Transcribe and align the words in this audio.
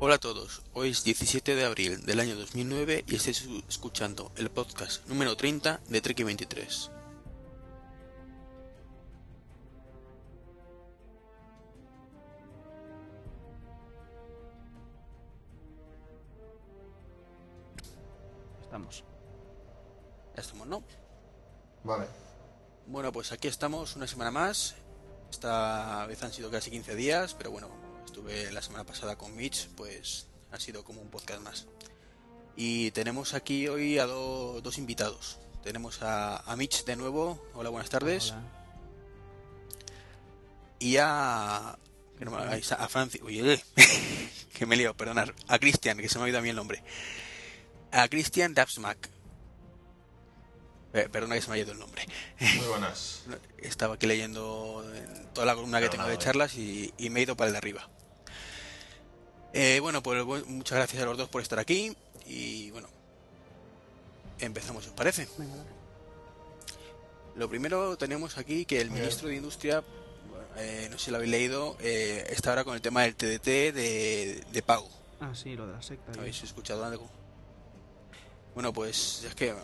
Hola 0.00 0.14
a 0.14 0.18
todos, 0.18 0.62
hoy 0.74 0.90
es 0.90 1.02
17 1.02 1.56
de 1.56 1.64
abril 1.64 2.06
del 2.06 2.20
año 2.20 2.36
2009 2.36 3.04
y 3.08 3.16
estáis 3.16 3.44
escuchando 3.68 4.30
el 4.36 4.48
podcast 4.48 5.04
número 5.08 5.36
30 5.36 5.80
de 5.88 6.00
Trek 6.00 6.24
23. 6.24 6.92
Estamos. 18.62 19.02
Ya 20.36 20.42
estamos, 20.42 20.68
¿no? 20.68 20.84
Vale. 21.82 22.06
Bueno, 22.86 23.10
pues 23.10 23.32
aquí 23.32 23.48
estamos 23.48 23.96
una 23.96 24.06
semana 24.06 24.30
más. 24.30 24.76
Esta 25.28 26.06
vez 26.06 26.22
han 26.22 26.32
sido 26.32 26.52
casi 26.52 26.70
15 26.70 26.94
días, 26.94 27.34
pero 27.34 27.50
bueno, 27.50 27.87
estuve 28.08 28.50
la 28.52 28.62
semana 28.62 28.84
pasada 28.84 29.16
con 29.16 29.36
Mitch, 29.36 29.68
pues 29.76 30.26
ha 30.50 30.58
sido 30.58 30.82
como 30.84 31.00
un 31.02 31.10
podcast 31.10 31.42
más. 31.42 31.66
Y 32.56 32.90
tenemos 32.92 33.34
aquí 33.34 33.68
hoy 33.68 33.98
a 33.98 34.06
do- 34.06 34.60
dos 34.62 34.78
invitados. 34.78 35.38
Tenemos 35.62 36.02
a, 36.02 36.38
a 36.38 36.56
Mitch 36.56 36.84
de 36.84 36.96
nuevo. 36.96 37.42
Hola, 37.54 37.68
buenas 37.70 37.90
tardes. 37.90 38.30
Hola. 38.32 38.42
Y 40.78 40.96
a. 40.98 41.78
que 42.18 42.24
no 42.24 42.30
me 42.30 42.38
hagáis, 42.38 42.72
a 42.72 42.88
Francis. 42.88 43.20
Oye, 43.24 43.62
que 44.54 44.66
me 44.66 44.74
he 44.74 44.78
liado, 44.78 44.94
perdonad. 44.96 45.28
A 45.46 45.58
Cristian, 45.58 45.98
que 45.98 46.08
se 46.08 46.18
me 46.18 46.24
ha 46.24 46.28
ido 46.28 46.38
a 46.38 46.42
mí 46.42 46.48
el 46.48 46.56
nombre. 46.56 46.82
A 47.92 48.08
Cristian 48.08 48.54
Dabsmack. 48.54 49.10
Eh, 50.94 51.08
perdona 51.12 51.34
que 51.34 51.42
se 51.42 51.50
me 51.50 51.56
ha 51.56 51.58
ido 51.58 51.72
el 51.72 51.78
nombre. 51.78 52.06
Muy 52.56 52.66
buenas. 52.68 53.24
Estaba 53.58 53.94
aquí 53.96 54.06
leyendo 54.06 54.82
en 54.94 55.32
toda 55.34 55.46
la 55.46 55.54
columna 55.54 55.78
que 55.78 55.82
Pero 55.84 55.90
tengo 55.92 56.02
nada, 56.04 56.10
de 56.16 56.22
eh. 56.22 56.24
charlas 56.24 56.54
y, 56.56 56.94
y 56.96 57.10
me 57.10 57.20
he 57.20 57.22
ido 57.24 57.36
para 57.36 57.48
el 57.48 57.52
de 57.52 57.58
arriba. 57.58 57.88
Eh, 59.52 59.78
bueno, 59.80 60.02
pues 60.02 60.24
muchas 60.46 60.76
gracias 60.78 61.02
a 61.02 61.06
los 61.06 61.16
dos 61.16 61.28
por 61.28 61.40
estar 61.42 61.58
aquí 61.58 61.96
y 62.26 62.70
bueno, 62.70 62.88
empezamos, 64.38 64.86
¿os 64.86 64.92
parece? 64.92 65.26
Venga. 65.38 65.64
Lo 67.36 67.48
primero 67.48 67.96
tenemos 67.96 68.36
aquí 68.36 68.64
que 68.64 68.80
el 68.80 68.90
ministro 68.90 69.28
de 69.28 69.36
Industria, 69.36 69.82
eh, 70.56 70.88
no 70.90 70.98
sé 70.98 71.06
si 71.06 71.10
lo 71.10 71.16
habéis 71.18 71.30
leído, 71.30 71.76
eh, 71.80 72.26
está 72.30 72.50
ahora 72.50 72.64
con 72.64 72.74
el 72.74 72.80
tema 72.82 73.02
del 73.02 73.14
TDT 73.14 73.44
de, 73.72 74.44
de 74.52 74.62
pago. 74.62 74.88
Ah, 75.20 75.32
sí, 75.34 75.54
lo 75.54 75.66
de 75.66 75.72
la 75.72 75.82
secta. 75.82 76.12
¿Habéis 76.18 76.42
escuchado 76.42 76.84
algo? 76.84 77.08
Bueno, 78.54 78.72
pues 78.72 79.22
es 79.24 79.34
que 79.34 79.54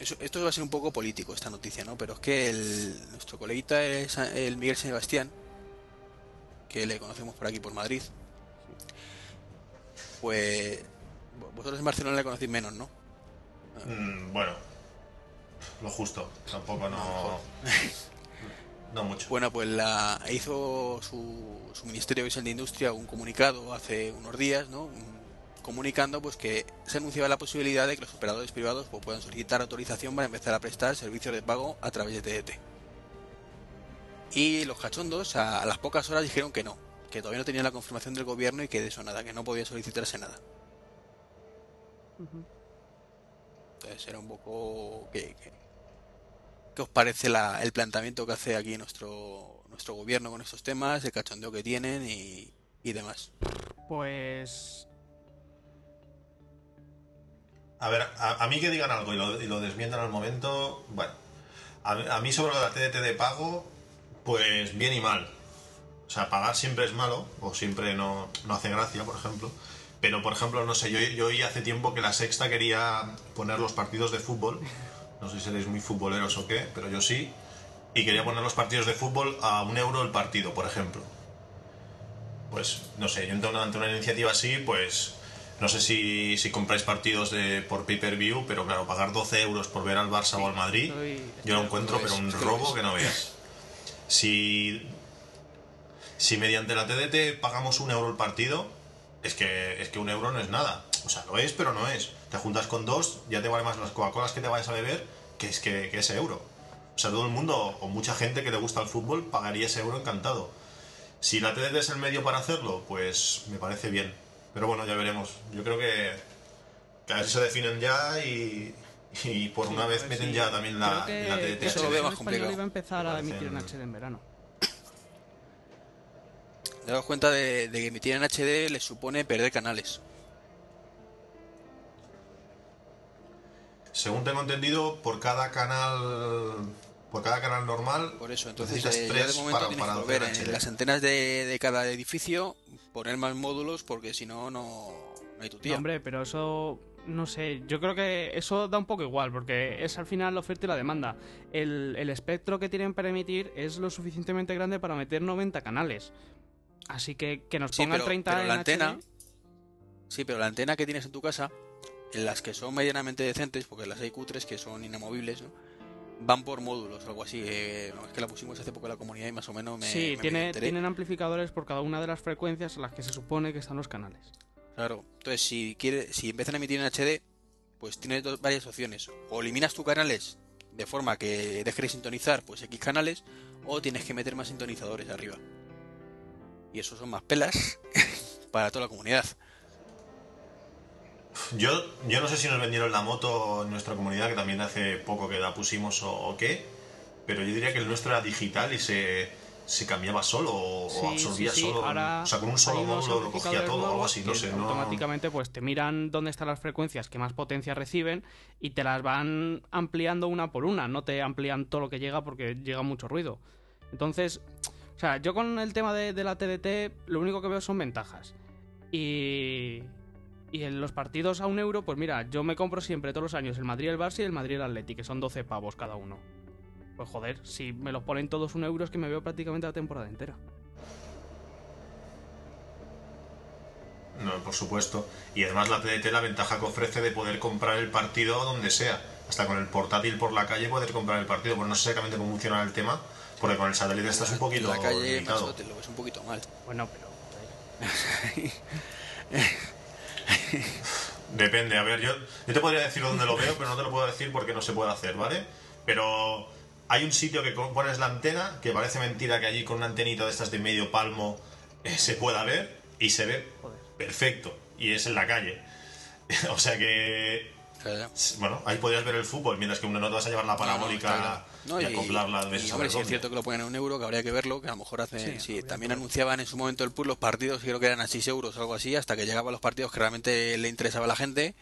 eso- 0.00 0.16
esto 0.20 0.42
va 0.42 0.48
a 0.48 0.52
ser 0.52 0.64
un 0.64 0.70
poco 0.70 0.92
político 0.92 1.32
esta 1.34 1.50
noticia, 1.50 1.84
¿no? 1.84 1.96
Pero 1.96 2.14
es 2.14 2.18
que 2.20 2.50
el, 2.50 3.10
nuestro 3.12 3.38
coleguita 3.38 3.82
es 3.84 4.18
el 4.18 4.56
Miguel 4.56 4.76
Sebastián, 4.76 5.30
que 6.68 6.84
le 6.86 6.98
conocemos 6.98 7.34
por 7.36 7.46
aquí 7.46 7.60
por 7.60 7.72
Madrid. 7.72 8.02
Pues 10.24 10.80
vo- 11.38 11.50
vosotros 11.54 11.78
en 11.80 11.84
Barcelona 11.84 12.16
le 12.16 12.24
conocéis 12.24 12.50
menos, 12.50 12.72
¿no? 12.72 12.88
Mm, 13.84 14.32
bueno, 14.32 14.52
lo 15.82 15.90
justo. 15.90 16.30
Tampoco 16.50 16.88
no. 16.88 17.38
No 18.94 19.04
mucho. 19.04 19.28
Bueno, 19.28 19.52
pues 19.52 19.68
la 19.68 20.18
hizo 20.30 20.98
su, 21.02 21.58
su 21.74 21.84
ministerio, 21.84 22.24
de 22.26 22.50
Industria, 22.50 22.94
un 22.94 23.04
comunicado 23.04 23.74
hace 23.74 24.12
unos 24.12 24.38
días, 24.38 24.68
¿no? 24.70 24.88
Comunicando 25.60 26.22
pues 26.22 26.36
que 26.38 26.64
se 26.86 26.96
anunciaba 26.96 27.28
la 27.28 27.36
posibilidad 27.36 27.86
de 27.86 27.96
que 27.96 28.00
los 28.06 28.14
operadores 28.14 28.50
privados 28.50 28.86
pues, 28.90 29.04
puedan 29.04 29.20
solicitar 29.20 29.60
autorización 29.60 30.16
para 30.16 30.24
empezar 30.24 30.54
a 30.54 30.58
prestar 30.60 30.96
servicios 30.96 31.34
de 31.34 31.42
pago 31.42 31.76
a 31.82 31.90
través 31.90 32.14
de 32.14 32.22
TDT. 32.42 32.58
Y 34.34 34.64
los 34.64 34.80
cachondos 34.80 35.36
a, 35.36 35.60
a 35.60 35.66
las 35.66 35.76
pocas 35.76 36.08
horas 36.08 36.22
dijeron 36.22 36.50
que 36.50 36.64
no, 36.64 36.78
que 37.14 37.22
todavía 37.22 37.38
no 37.38 37.44
tenían 37.44 37.62
la 37.62 37.70
confirmación 37.70 38.12
del 38.14 38.24
gobierno 38.24 38.64
y 38.64 38.68
que 38.68 38.80
de 38.80 38.88
eso 38.88 39.00
nada, 39.04 39.22
que 39.22 39.32
no 39.32 39.44
podía 39.44 39.64
solicitarse 39.64 40.18
nada. 40.18 40.36
Entonces 43.74 44.08
era 44.08 44.18
un 44.18 44.26
poco... 44.26 45.08
¿Qué, 45.12 45.36
qué, 45.40 45.52
qué 46.74 46.82
os 46.82 46.88
parece 46.88 47.28
la- 47.28 47.62
el 47.62 47.70
planteamiento 47.72 48.26
que 48.26 48.32
hace 48.32 48.56
aquí 48.56 48.76
nuestro, 48.76 49.62
nuestro 49.68 49.94
gobierno 49.94 50.28
con 50.32 50.40
estos 50.42 50.64
temas, 50.64 51.04
el 51.04 51.12
cachondeo 51.12 51.52
que 51.52 51.62
tienen 51.62 52.04
y, 52.04 52.52
y 52.82 52.92
demás? 52.92 53.30
Pues. 53.88 54.88
A 57.78 57.90
ver, 57.90 58.02
a, 58.02 58.42
a 58.42 58.48
mí 58.48 58.58
que 58.58 58.70
digan 58.70 58.90
algo 58.90 59.14
y 59.14 59.16
lo, 59.16 59.40
y 59.40 59.46
lo 59.46 59.60
desmientan 59.60 60.00
al 60.00 60.08
momento. 60.10 60.84
Bueno, 60.88 61.12
a, 61.84 61.92
a 62.16 62.20
mí 62.20 62.32
sobre 62.32 62.54
la 62.54 62.70
TDT 62.70 63.00
de 63.02 63.14
pago, 63.14 63.64
pues 64.24 64.76
bien 64.76 64.94
y 64.94 65.00
mal. 65.00 65.30
O 66.06 66.10
sea, 66.10 66.28
pagar 66.30 66.54
siempre 66.54 66.84
es 66.84 66.92
malo, 66.92 67.26
o 67.40 67.54
siempre 67.54 67.94
no, 67.94 68.28
no 68.46 68.54
hace 68.54 68.68
gracia, 68.70 69.04
por 69.04 69.16
ejemplo. 69.16 69.50
Pero, 70.00 70.22
por 70.22 70.32
ejemplo, 70.34 70.64
no 70.66 70.74
sé, 70.74 70.90
yo, 70.90 70.98
yo 71.00 71.26
oí 71.26 71.42
hace 71.42 71.62
tiempo 71.62 71.94
que 71.94 72.00
la 72.02 72.12
sexta 72.12 72.48
quería 72.50 73.16
poner 73.34 73.58
los 73.58 73.72
partidos 73.72 74.12
de 74.12 74.18
fútbol. 74.18 74.60
No 75.20 75.30
sé 75.30 75.38
si 75.38 75.44
seréis 75.46 75.66
muy 75.66 75.80
futboleros 75.80 76.36
o 76.36 76.46
qué, 76.46 76.66
pero 76.74 76.90
yo 76.90 77.00
sí. 77.00 77.32
Y 77.94 78.04
quería 78.04 78.22
poner 78.24 78.42
los 78.42 78.52
partidos 78.52 78.86
de 78.86 78.92
fútbol 78.92 79.36
a 79.40 79.62
un 79.62 79.78
euro 79.78 80.02
el 80.02 80.10
partido, 80.10 80.52
por 80.52 80.66
ejemplo. 80.66 81.02
Pues, 82.50 82.82
no 82.98 83.08
sé, 83.08 83.26
yo 83.26 83.48
una, 83.48 83.62
ante 83.62 83.78
una 83.78 83.90
iniciativa 83.90 84.30
así, 84.30 84.58
pues 84.58 85.14
no 85.60 85.68
sé 85.68 85.80
si, 85.80 86.36
si 86.36 86.50
compráis 86.50 86.82
partidos 86.82 87.30
de, 87.30 87.62
por 87.62 87.84
pay-per-view, 87.86 88.44
pero 88.46 88.66
claro, 88.66 88.86
pagar 88.86 89.12
12 89.12 89.42
euros 89.42 89.68
por 89.68 89.84
ver 89.84 89.96
al 89.96 90.10
Barça 90.10 90.34
o 90.34 90.46
al 90.46 90.54
Madrid, 90.54 90.90
Estoy- 90.90 91.22
yo 91.44 91.54
lo 91.54 91.62
encuentro, 91.64 91.98
pero 92.02 92.14
un 92.16 92.30
robo 92.30 92.74
que 92.74 92.82
no 92.82 92.92
veas. 92.94 93.32
Si, 94.06 94.86
si 96.24 96.38
mediante 96.38 96.74
la 96.74 96.86
TDT 96.86 97.38
pagamos 97.38 97.80
un 97.80 97.90
euro 97.90 98.08
el 98.08 98.16
partido, 98.16 98.66
es 99.22 99.34
que, 99.34 99.82
es 99.82 99.90
que 99.90 99.98
un 99.98 100.08
euro 100.08 100.32
no 100.32 100.40
es 100.40 100.48
nada. 100.48 100.84
O 101.04 101.10
sea, 101.10 101.22
lo 101.26 101.36
es, 101.36 101.52
pero 101.52 101.74
no 101.74 101.86
es. 101.86 102.12
Te 102.30 102.38
juntas 102.38 102.66
con 102.66 102.86
dos, 102.86 103.18
ya 103.28 103.42
te 103.42 103.48
vale 103.48 103.62
más 103.62 103.76
las 103.76 103.90
Coca-Colas 103.90 104.32
que 104.32 104.40
te 104.40 104.48
vayas 104.48 104.68
a 104.68 104.72
beber 104.72 105.04
que, 105.36 105.48
es 105.48 105.60
que, 105.60 105.90
que 105.90 105.98
ese 105.98 106.16
euro. 106.16 106.42
O 106.96 106.98
sea, 106.98 107.10
todo 107.10 107.26
el 107.26 107.30
mundo, 107.30 107.54
o 107.80 107.88
mucha 107.88 108.14
gente 108.14 108.42
que 108.42 108.50
le 108.50 108.56
gusta 108.56 108.80
el 108.80 108.88
fútbol, 108.88 109.26
pagaría 109.26 109.66
ese 109.66 109.80
euro 109.80 109.98
encantado. 110.00 110.50
Si 111.20 111.40
la 111.40 111.52
TDT 111.52 111.74
es 111.76 111.90
el 111.90 111.96
medio 111.96 112.22
para 112.24 112.38
hacerlo, 112.38 112.84
pues 112.88 113.42
me 113.50 113.58
parece 113.58 113.90
bien. 113.90 114.14
Pero 114.54 114.66
bueno, 114.66 114.86
ya 114.86 114.94
veremos. 114.94 115.30
Yo 115.52 115.62
creo 115.62 115.78
que, 115.78 116.12
que 117.06 117.12
a 117.12 117.16
ver 117.16 117.26
si 117.26 117.32
se 117.32 117.40
definen 117.42 117.80
ya 117.80 118.18
y, 118.24 118.74
y 119.24 119.48
por 119.50 119.66
una 119.66 119.84
a 119.84 119.88
vez 119.88 120.08
meten 120.08 120.28
si- 120.28 120.32
ya 120.34 120.50
también 120.50 120.80
la, 120.80 121.02
creo 121.04 121.06
que 121.06 121.28
la 121.28 121.36
TDT. 121.36 121.62
Eso 121.64 121.82
lo 121.82 121.90
veo 121.90 122.02
más 122.04 122.14
complicado. 122.14 122.50
iba 122.50 122.62
a 122.62 122.64
empezar 122.64 123.06
a 123.06 123.18
emitir 123.18 123.48
en 123.48 123.58
HD 123.58 123.82
en 123.82 123.92
verano. 123.92 124.20
Daos 126.86 127.04
cuenta 127.04 127.30
de, 127.30 127.68
de 127.68 127.80
que 127.80 127.86
emitir 127.88 128.14
en 128.14 128.22
HD 128.24 128.68
les 128.70 128.82
supone 128.84 129.24
perder 129.24 129.50
canales. 129.52 130.00
Según 133.92 134.24
tengo 134.24 134.40
entendido, 134.40 135.00
por 135.02 135.20
cada 135.20 135.50
canal 135.50 136.72
por 137.12 137.22
cada 137.22 137.40
canal 137.40 137.64
normal 137.64 138.14
Por 138.18 138.32
eso, 138.32 138.50
entonces 138.50 138.82
necesitas 138.84 138.96
eh, 138.96 139.12
ya 139.14 139.26
de 139.26 139.32
tres 139.32 139.36
momento 139.36 139.52
para, 139.52 139.68
tienes 139.68 139.86
para 139.86 139.94
que 139.94 139.98
volver 140.00 140.22
en 140.24 140.34
HD. 140.34 140.48
las 140.50 140.66
antenas 140.66 141.00
de, 141.00 141.46
de 141.46 141.58
cada 141.60 141.88
edificio, 141.88 142.56
poner 142.92 143.16
más 143.16 143.36
módulos 143.36 143.84
porque 143.84 144.12
si 144.14 144.26
no, 144.26 144.50
no 144.50 144.92
no 145.36 145.42
hay 145.42 145.48
tu 145.50 145.60
No, 145.60 145.60
tía. 145.60 145.76
hombre, 145.76 146.00
pero 146.00 146.22
eso. 146.22 146.80
No 147.06 147.26
sé, 147.26 147.62
yo 147.66 147.80
creo 147.80 147.94
que 147.94 148.30
eso 148.34 148.66
da 148.68 148.78
un 148.78 148.86
poco 148.86 149.02
igual, 149.02 149.30
porque 149.30 149.84
es 149.84 149.98
al 149.98 150.06
final 150.06 150.32
la 150.32 150.40
oferta 150.40 150.64
y 150.64 150.68
la 150.68 150.76
demanda. 150.76 151.18
El, 151.52 151.94
el 151.98 152.08
espectro 152.08 152.58
que 152.58 152.70
tienen 152.70 152.94
para 152.94 153.10
emitir 153.10 153.52
es 153.56 153.76
lo 153.76 153.90
suficientemente 153.90 154.54
grande 154.54 154.80
para 154.80 154.94
meter 154.94 155.20
90 155.20 155.60
canales. 155.60 156.12
Así 156.88 157.14
que 157.14 157.42
que 157.48 157.58
nos 157.58 157.70
Sí, 157.72 157.82
pongan 157.82 157.96
pero, 157.98 158.04
30 158.06 158.30
pero 158.30 158.42
en 158.42 158.48
la 158.48 158.54
antena, 158.54 158.90
HD. 158.92 159.04
sí, 160.08 160.24
pero 160.24 160.38
la 160.38 160.46
antena 160.46 160.76
que 160.76 160.84
tienes 160.84 161.04
en 161.06 161.12
tu 161.12 161.20
casa, 161.22 161.50
en 162.12 162.24
las 162.24 162.42
que 162.42 162.54
son 162.54 162.74
medianamente 162.74 163.22
decentes, 163.22 163.66
porque 163.66 163.86
las 163.86 164.00
hay 164.00 164.10
cutres 164.10 164.46
que 164.46 164.58
son 164.58 164.84
inamovibles, 164.84 165.42
¿no? 165.42 165.48
van 166.20 166.44
por 166.44 166.60
módulos 166.60 167.04
o 167.04 167.08
algo 167.08 167.22
así. 167.24 167.42
eh, 167.44 167.92
no, 167.94 168.06
es 168.06 168.12
que 168.12 168.20
la 168.20 168.28
pusimos 168.28 168.58
hace 168.60 168.72
poco 168.72 168.86
en 168.86 168.90
la 168.92 168.96
comunidad 168.96 169.26
y 169.26 169.32
más 169.32 169.48
o 169.48 169.52
menos 169.52 169.78
me. 169.78 169.86
sí, 169.90 170.14
me 170.16 170.22
tiene, 170.22 170.52
tienen 170.52 170.84
amplificadores 170.84 171.50
por 171.50 171.66
cada 171.66 171.80
una 171.80 172.00
de 172.00 172.06
las 172.06 172.20
frecuencias 172.20 172.76
en 172.76 172.82
las 172.82 172.94
que 172.94 173.02
se 173.02 173.12
supone 173.12 173.52
que 173.52 173.58
están 173.58 173.76
los 173.76 173.88
canales. 173.88 174.30
Claro, 174.76 175.04
entonces 175.18 175.40
si 175.42 175.76
quiere, 175.78 176.12
si 176.12 176.30
empiezan 176.30 176.54
a 176.54 176.58
emitir 176.58 176.80
en 176.80 176.86
HD, 176.86 177.20
pues 177.78 177.98
tienes 177.98 178.22
dos- 178.22 178.40
varias 178.40 178.66
opciones. 178.66 179.08
O 179.28 179.40
eliminas 179.42 179.74
tus 179.74 179.84
canales 179.84 180.38
de 180.72 180.86
forma 180.86 181.16
que 181.18 181.62
dejes 181.64 181.82
de 181.82 181.88
sintonizar 181.88 182.42
pues 182.44 182.62
X 182.62 182.78
canales, 182.80 183.24
o 183.66 183.82
tienes 183.82 184.04
que 184.04 184.14
meter 184.14 184.34
más 184.36 184.48
sintonizadores 184.48 185.08
arriba. 185.10 185.36
Y 186.74 186.80
eso 186.80 186.96
son 186.96 187.08
más 187.08 187.22
pelas 187.22 187.78
para 188.52 188.70
toda 188.70 188.86
la 188.86 188.88
comunidad. 188.88 189.24
Yo, 191.56 191.70
yo 192.08 192.20
no 192.20 192.28
sé 192.28 192.36
si 192.36 192.48
nos 192.48 192.60
vendieron 192.60 192.92
la 192.92 193.02
moto 193.02 193.62
en 193.64 193.70
nuestra 193.70 193.94
comunidad, 193.94 194.28
que 194.28 194.34
también 194.34 194.60
hace 194.60 194.96
poco 194.96 195.28
que 195.28 195.38
la 195.38 195.54
pusimos 195.54 196.02
o, 196.02 196.12
o 196.12 196.36
qué, 196.36 196.66
pero 197.26 197.40
yo 197.42 197.54
diría 197.54 197.72
que 197.72 197.78
el 197.78 197.88
nuestro 197.88 198.10
era 198.12 198.20
digital 198.20 198.72
y 198.72 198.78
se, 198.78 199.30
se 199.66 199.86
cambiaba 199.86 200.22
solo 200.22 200.50
o, 200.52 200.90
Sí, 200.90 201.06
absorbía 201.06 201.50
sí, 201.50 201.60
sí, 201.60 201.66
solo. 201.68 201.84
ahora 201.84 202.22
o 202.22 202.26
sea, 202.26 202.40
con 202.40 202.50
un 202.50 202.58
solo 202.58 202.84
módulo 202.84 203.20
lo 203.20 203.30
cogía 203.32 203.64
todo 203.64 203.82
o 203.84 203.90
algo 203.92 204.04
así, 204.04 204.22
no 204.24 204.34
sé. 204.34 204.52
No... 204.52 204.64
Automáticamente 204.64 205.30
pues 205.30 205.50
te 205.50 205.60
miran 205.60 206.10
dónde 206.10 206.30
están 206.30 206.48
las 206.48 206.60
frecuencias 206.60 207.08
que 207.08 207.18
más 207.18 207.32
potencia 207.32 207.74
reciben 207.74 208.24
y 208.60 208.70
te 208.70 208.84
las 208.84 209.02
van 209.02 209.62
ampliando 209.70 210.28
una 210.28 210.50
por 210.50 210.64
una, 210.64 210.88
no 210.88 211.02
te 211.04 211.22
amplían 211.22 211.66
todo 211.66 211.82
lo 211.82 211.88
que 211.88 211.98
llega 211.98 212.22
porque 212.24 212.56
llega 212.56 212.82
mucho 212.82 213.08
ruido. 213.08 213.38
Entonces, 213.92 214.40
o 214.96 214.98
sea, 214.98 215.16
yo 215.16 215.34
con 215.34 215.58
el 215.58 215.72
tema 215.72 215.92
de, 215.92 216.12
la 216.24 216.36
TDT 216.36 217.08
lo 217.08 217.20
único 217.20 217.42
que 217.42 217.48
veo 217.48 217.60
son 217.60 217.78
ventajas. 217.78 218.34
Y, 218.92 219.82
y 220.52 220.62
en 220.62 220.80
los 220.80 220.92
partidos 220.92 221.40
a 221.40 221.46
un 221.46 221.58
euro, 221.58 221.82
pues 221.82 221.98
mira, 221.98 222.28
yo 222.30 222.44
me 222.44 222.54
compro 222.54 222.80
siempre 222.80 223.12
todos 223.12 223.24
los 223.24 223.34
años 223.34 223.58
el 223.58 223.64
Madrid 223.64 223.88
el 223.88 223.98
Barça 223.98 224.20
y 224.20 224.22
el 224.22 224.32
Madrid 224.32 224.56
el 224.56 224.62
Atleti, 224.62 224.94
que 224.94 225.04
son 225.04 225.18
12 225.20 225.42
pavos 225.44 225.74
cada 225.74 225.96
uno. 225.96 226.18
Pues 226.96 227.08
joder, 227.08 227.40
si 227.42 227.72
me 227.72 227.90
los 227.90 228.04
ponen 228.04 228.28
todos 228.28 228.54
un 228.54 228.62
euro 228.62 228.84
es 228.84 228.90
que 228.90 228.98
me 228.98 229.08
veo 229.08 229.20
prácticamente 229.20 229.66
la 229.66 229.72
temporada 229.72 230.08
entera. 230.08 230.36
No, 234.22 234.32
por 234.44 234.54
supuesto. 234.54 235.08
Y 235.34 235.42
además 235.42 235.68
la 235.70 235.80
TDT 235.80 236.12
la 236.12 236.20
ventaja 236.20 236.60
que 236.60 236.66
ofrece 236.66 237.00
de 237.00 237.10
poder 237.10 237.40
comprar 237.40 237.78
el 237.78 237.90
partido 237.90 238.44
donde 238.44 238.70
sea. 238.70 239.00
Hasta 239.28 239.46
con 239.46 239.58
el 239.58 239.66
portátil 239.66 240.18
por 240.18 240.32
la 240.32 240.46
calle 240.46 240.68
poder 240.68 240.92
comprar 240.92 241.18
el 241.18 241.26
partido. 241.26 241.56
Pues 241.56 241.68
no 241.68 241.74
sé 241.74 241.90
exactamente 241.90 242.16
cómo 242.16 242.30
funciona 242.30 242.62
el 242.62 242.72
tema, 242.72 243.00
porque 243.44 243.58
con 243.58 243.68
el 243.68 243.74
satélite 243.74 244.08
estás 244.08 244.30
un 244.30 244.38
poquito 244.38 244.72
En 244.72 244.80
la 244.80 244.88
calle, 244.88 245.02
limitado. 245.02 245.40
macho, 245.42 245.54
te 245.54 245.64
lo 245.64 245.76
ves 245.76 245.86
un 245.88 245.94
poquito 245.94 246.22
mal. 246.22 246.40
Bueno, 246.64 246.88
pero... 246.90 247.08
Depende, 251.34 251.76
a 251.76 251.82
ver, 251.82 252.00
yo, 252.00 252.16
yo 252.46 252.54
te 252.54 252.60
podría 252.60 252.80
decir 252.80 253.02
dónde 253.02 253.26
lo 253.26 253.36
veo, 253.36 253.54
pero 253.58 253.68
no 253.68 253.76
te 253.76 253.82
lo 253.82 253.90
puedo 253.90 254.06
decir 254.06 254.32
porque 254.32 254.54
no 254.54 254.62
se 254.62 254.72
puede 254.72 254.90
hacer, 254.92 255.14
¿vale? 255.16 255.44
Pero 255.84 256.48
hay 256.88 257.04
un 257.04 257.12
sitio 257.12 257.42
que 257.42 257.50
pones 257.50 257.98
la 257.98 258.06
antena, 258.06 258.60
que 258.62 258.72
parece 258.72 258.98
mentira 258.98 259.40
que 259.40 259.46
allí 259.46 259.62
con 259.62 259.76
una 259.76 259.86
antenita 259.86 260.24
de 260.24 260.30
estas 260.30 260.50
de 260.50 260.58
medio 260.58 260.90
palmo 260.90 261.38
eh, 261.82 261.98
se 261.98 262.14
pueda 262.14 262.44
ver, 262.44 262.80
y 262.98 263.10
se 263.10 263.26
ve 263.26 263.46
Joder. 263.60 263.78
perfecto, 263.98 264.56
y 264.78 264.94
es 264.94 265.04
en 265.04 265.14
la 265.14 265.26
calle. 265.26 265.60
o 266.50 266.58
sea 266.58 266.78
que, 266.78 267.52
bueno, 268.38 268.62
ahí 268.64 268.78
podrías 268.78 269.04
ver 269.04 269.16
el 269.16 269.26
fútbol, 269.26 269.58
mientras 269.58 269.80
que 269.80 269.88
no 269.88 270.08
te 270.08 270.14
vas 270.14 270.24
a 270.24 270.30
llevar 270.30 270.46
la 270.46 270.56
parabólica 270.56 271.10
No, 271.10 271.28
no. 271.28 271.53
No, 271.66 271.80
y, 271.80 271.84
acoplarla 271.86 272.44
de 272.46 272.58
y, 272.58 272.70
hombre, 272.72 272.90
si 272.90 272.98
es 272.98 273.08
cierto 273.08 273.28
que 273.30 273.34
lo 273.34 273.42
ponen 273.42 273.62
a 273.62 273.66
un 273.66 273.74
euro, 273.74 273.98
que 273.98 274.04
habría 274.04 274.22
que 274.22 274.30
verlo, 274.30 274.60
que 274.60 274.68
a 274.68 274.72
lo 274.72 274.76
mejor 274.76 275.00
hace... 275.00 275.38
Sí, 275.40 275.54
Sí, 275.54 275.62
también 275.62 275.88
que 275.90 275.94
anunciaban 275.94 276.40
en 276.40 276.46
su 276.46 276.56
momento 276.56 276.84
el 276.84 276.90
pool 276.92 277.06
los 277.08 277.16
partidos, 277.18 277.60
creo 277.62 277.80
que 277.80 277.86
eran 277.86 278.00
a 278.00 278.06
6 278.06 278.28
euros 278.28 278.56
o 278.56 278.60
algo 278.60 278.74
así, 278.74 278.94
hasta 278.96 279.16
que 279.16 279.24
llegaban 279.26 279.52
los 279.52 279.60
partidos 279.60 279.90
que 279.92 279.98
realmente 280.00 280.56
le 280.58 280.68
interesaba 280.68 281.04
a 281.06 281.08
la 281.08 281.16
gente, 281.16 281.54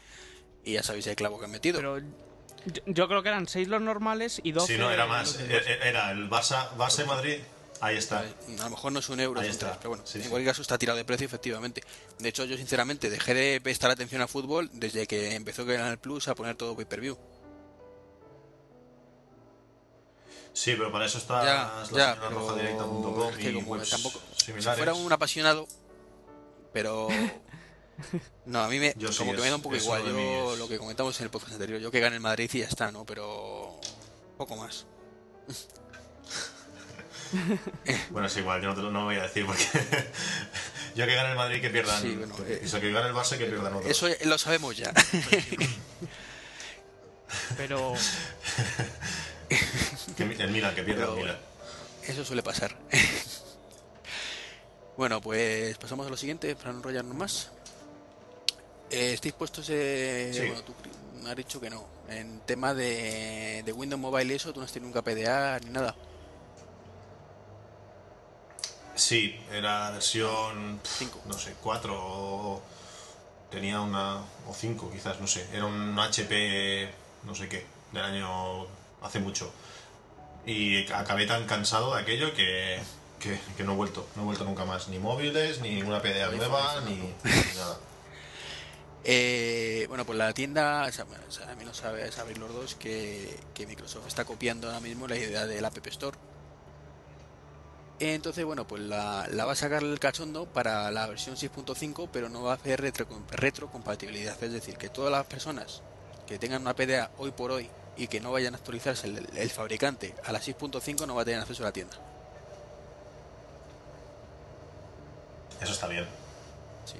y 0.64 0.72
ya 0.72 0.82
sabéis 0.82 1.06
el 1.06 1.16
clavo 1.16 1.38
que 1.38 1.44
han 1.44 1.50
metido. 1.52 1.78
Pero 1.78 1.98
yo, 1.98 2.82
yo 2.86 3.08
creo 3.08 3.22
que 3.22 3.28
eran 3.28 3.46
6 3.48 3.68
los 3.68 3.80
normales 3.82 4.40
y 4.42 4.52
12 4.52 4.74
Si 4.74 4.78
no, 4.78 4.90
era 4.90 5.06
más, 5.06 5.36
del 5.38 5.50
e- 5.50 5.54
Barça. 5.60 5.66
e- 5.84 5.88
era 5.88 6.10
el 6.10 6.28
Barça, 6.30 6.70
Barça 6.76 7.02
y 7.04 7.06
Madrid, 7.06 7.38
ahí 7.80 7.96
está. 7.96 8.20
A 8.20 8.24
lo 8.64 8.70
mejor 8.70 8.92
no 8.92 8.98
es 9.00 9.08
un 9.08 9.18
euro, 9.20 9.40
Ahí 9.40 9.46
son 9.46 9.52
está. 9.52 9.66
tres, 9.66 9.78
pero 9.78 9.88
bueno, 9.90 10.04
Sí, 10.06 10.18
en 10.18 10.24
sí. 10.24 10.30
cualquier 10.30 10.50
caso 10.52 10.62
está 10.62 10.78
tirado 10.78 10.96
de 10.96 11.04
precio, 11.04 11.26
efectivamente. 11.26 11.82
De 12.18 12.28
hecho, 12.28 12.44
yo 12.44 12.56
sinceramente 12.56 13.10
dejé 13.10 13.34
de 13.34 13.60
prestar 13.60 13.90
atención 13.90 14.22
al 14.22 14.28
fútbol 14.28 14.68
desde 14.72 15.06
que 15.06 15.34
empezó 15.34 15.66
Canal 15.66 15.98
Plus 15.98 16.28
a 16.28 16.34
poner 16.34 16.54
todo 16.56 16.76
pay-per-view. 16.76 17.16
Sí, 20.52 20.74
pero 20.76 20.92
para 20.92 21.06
eso 21.06 21.18
está 21.18 21.44
Ya, 21.44 21.84
la 21.92 21.98
ya, 21.98 22.20
pero 22.20 23.30
es 23.30 23.36
que 23.36 23.50
y 23.50 23.54
como 23.54 23.72
webs 23.72 23.90
tampoco... 23.90 24.20
Si 24.36 24.52
fuera 24.52 24.94
un 24.94 25.12
apasionado, 25.12 25.66
pero... 26.72 27.08
No, 28.46 28.60
a 28.64 28.68
mí 28.68 28.80
me, 28.80 28.94
Yo 28.96 29.12
sí, 29.12 29.18
como 29.18 29.32
que 29.32 29.40
me 29.40 29.48
da 29.48 29.56
un 29.56 29.62
poco 29.62 29.76
igual. 29.76 30.02
Yo 30.04 30.56
lo 30.56 30.66
que 30.66 30.78
comentamos 30.78 31.18
en 31.20 31.24
el 31.24 31.30
podcast 31.30 31.52
anterior, 31.52 31.78
yo 31.80 31.90
que 31.90 32.00
gane 32.00 32.16
el 32.16 32.22
Madrid 32.22 32.50
y 32.52 32.58
ya 32.58 32.66
está, 32.66 32.90
¿no? 32.90 33.04
Pero 33.04 33.78
poco 34.36 34.56
más. 34.56 34.86
Bueno, 38.10 38.26
es 38.26 38.36
igual, 38.36 38.60
yo 38.60 38.68
no 38.68 38.74
te 38.74 38.82
lo 38.82 38.90
no 38.90 39.04
voy 39.04 39.16
a 39.16 39.22
decir 39.22 39.46
porque 39.46 39.64
yo 40.94 41.06
que 41.06 41.14
gane 41.14 41.30
el 41.30 41.36
Madrid 41.36 41.62
que 41.62 41.70
pierdan. 41.70 42.02
Sí, 42.02 42.14
bueno, 42.14 42.36
que, 42.36 42.56
eh, 42.56 42.60
que 42.60 42.92
gane 42.92 43.08
el 43.08 43.14
Barça 43.14 43.38
que 43.38 43.46
pierdan 43.46 43.72
otros. 43.72 43.90
Eso 43.90 44.06
lo 44.26 44.36
sabemos 44.36 44.76
ya. 44.76 44.92
Pero 47.56 47.94
Que 50.16 50.22
el 50.24 50.50
Milan, 50.50 50.74
que 50.74 50.82
pierda 50.82 51.02
Pero 51.02 51.14
el 51.14 51.20
Milan. 51.22 51.38
Eso 52.06 52.24
suele 52.24 52.42
pasar. 52.42 52.76
bueno, 54.96 55.20
pues 55.20 55.76
pasamos 55.78 56.06
a 56.06 56.10
lo 56.10 56.16
siguiente 56.16 56.54
para 56.56 56.72
no 56.72 56.78
enrollarnos 56.78 57.16
más. 57.16 57.50
Eh, 58.90 59.12
¿Estáis 59.14 59.34
puestos? 59.34 59.66
Eh, 59.70 60.30
Sí. 60.32 60.40
Bueno, 60.40 60.62
tú 60.62 60.74
has 61.28 61.36
dicho 61.36 61.60
que 61.60 61.70
no. 61.70 61.86
En 62.08 62.40
tema 62.40 62.74
de, 62.74 63.62
de 63.64 63.72
Windows 63.72 64.00
Mobile 64.00 64.32
y 64.32 64.36
eso, 64.36 64.52
tú 64.52 64.60
no 64.60 64.66
has 64.66 64.72
tenido 64.72 64.88
nunca 64.88 65.02
PDA 65.02 65.58
ni 65.60 65.70
nada. 65.70 65.94
Sí, 68.94 69.40
era 69.50 69.90
versión. 69.90 70.80
Cinco. 70.84 71.20
No 71.26 71.38
sé, 71.38 71.54
4 71.62 71.94
o. 71.96 72.62
Tenía 73.50 73.80
una. 73.80 74.18
O 74.46 74.54
5 74.54 74.90
quizás, 74.90 75.20
no 75.20 75.26
sé. 75.26 75.46
Era 75.52 75.66
un 75.66 75.98
HP. 75.98 76.90
No 77.24 77.34
sé 77.34 77.48
qué. 77.48 77.66
Del 77.92 78.02
año. 78.02 78.66
Hace 79.00 79.18
mucho. 79.20 79.52
Y 80.46 80.90
acabé 80.92 81.26
tan 81.26 81.46
cansado 81.46 81.94
de 81.94 82.02
aquello 82.02 82.34
que. 82.34 82.80
Que, 83.20 83.38
que 83.56 83.62
no 83.62 83.74
he 83.74 83.76
vuelto, 83.76 84.04
no 84.16 84.22
he 84.22 84.24
vuelto 84.24 84.44
nunca 84.44 84.64
más, 84.64 84.88
ni 84.88 84.98
móviles, 84.98 85.60
ni 85.60 85.76
ninguna 85.76 86.02
PDA 86.02 86.28
nueva, 86.32 86.80
ni, 86.84 86.96
nada. 87.54 87.78
Eh, 89.04 89.86
bueno, 89.88 90.04
pues 90.04 90.18
la 90.18 90.32
tienda, 90.32 90.84
o 90.88 90.90
sea, 90.90 91.04
bueno, 91.04 91.22
o 91.28 91.30
sea, 91.30 91.50
a 91.50 91.54
mí 91.54 91.64
no 91.64 91.72
sabe, 91.72 92.10
sabéis 92.10 92.38
los 92.38 92.52
dos 92.52 92.74
que, 92.74 93.38
que 93.54 93.64
Microsoft 93.66 94.08
está 94.08 94.24
copiando 94.24 94.66
ahora 94.66 94.80
mismo 94.80 95.06
la 95.06 95.16
idea 95.16 95.46
del 95.46 95.64
App 95.64 95.86
Store. 95.86 96.18
Entonces, 98.00 98.44
bueno, 98.44 98.66
pues 98.66 98.82
la, 98.82 99.28
la 99.30 99.44
va 99.44 99.52
a 99.52 99.56
sacar 99.56 99.84
el 99.84 100.00
cachondo 100.00 100.46
para 100.46 100.90
la 100.90 101.06
versión 101.06 101.36
6.5, 101.36 102.08
pero 102.12 102.28
no 102.28 102.42
va 102.42 102.52
a 102.52 102.54
hacer 102.56 102.80
retro, 102.80 103.06
retrocompatibilidad. 103.30 104.42
Es 104.42 104.52
decir, 104.52 104.76
que 104.76 104.88
todas 104.88 105.12
las 105.12 105.26
personas 105.26 105.82
que 106.26 106.38
tengan 106.38 106.62
una 106.62 106.74
PDA 106.74 107.12
hoy 107.18 107.30
por 107.30 107.52
hoy 107.52 107.70
y 107.96 108.06
que 108.08 108.20
no 108.20 108.32
vayan 108.32 108.54
a 108.54 108.56
actualizarse 108.58 109.06
el, 109.06 109.28
el 109.36 109.50
fabricante 109.50 110.14
a 110.24 110.32
la 110.32 110.40
6.5 110.40 111.06
no 111.06 111.14
va 111.14 111.22
a 111.22 111.24
tener 111.24 111.40
acceso 111.40 111.62
a 111.62 111.66
la 111.66 111.72
tienda. 111.72 111.94
Eso 115.60 115.72
está 115.72 115.86
bien. 115.86 116.06
Sí, 116.84 116.96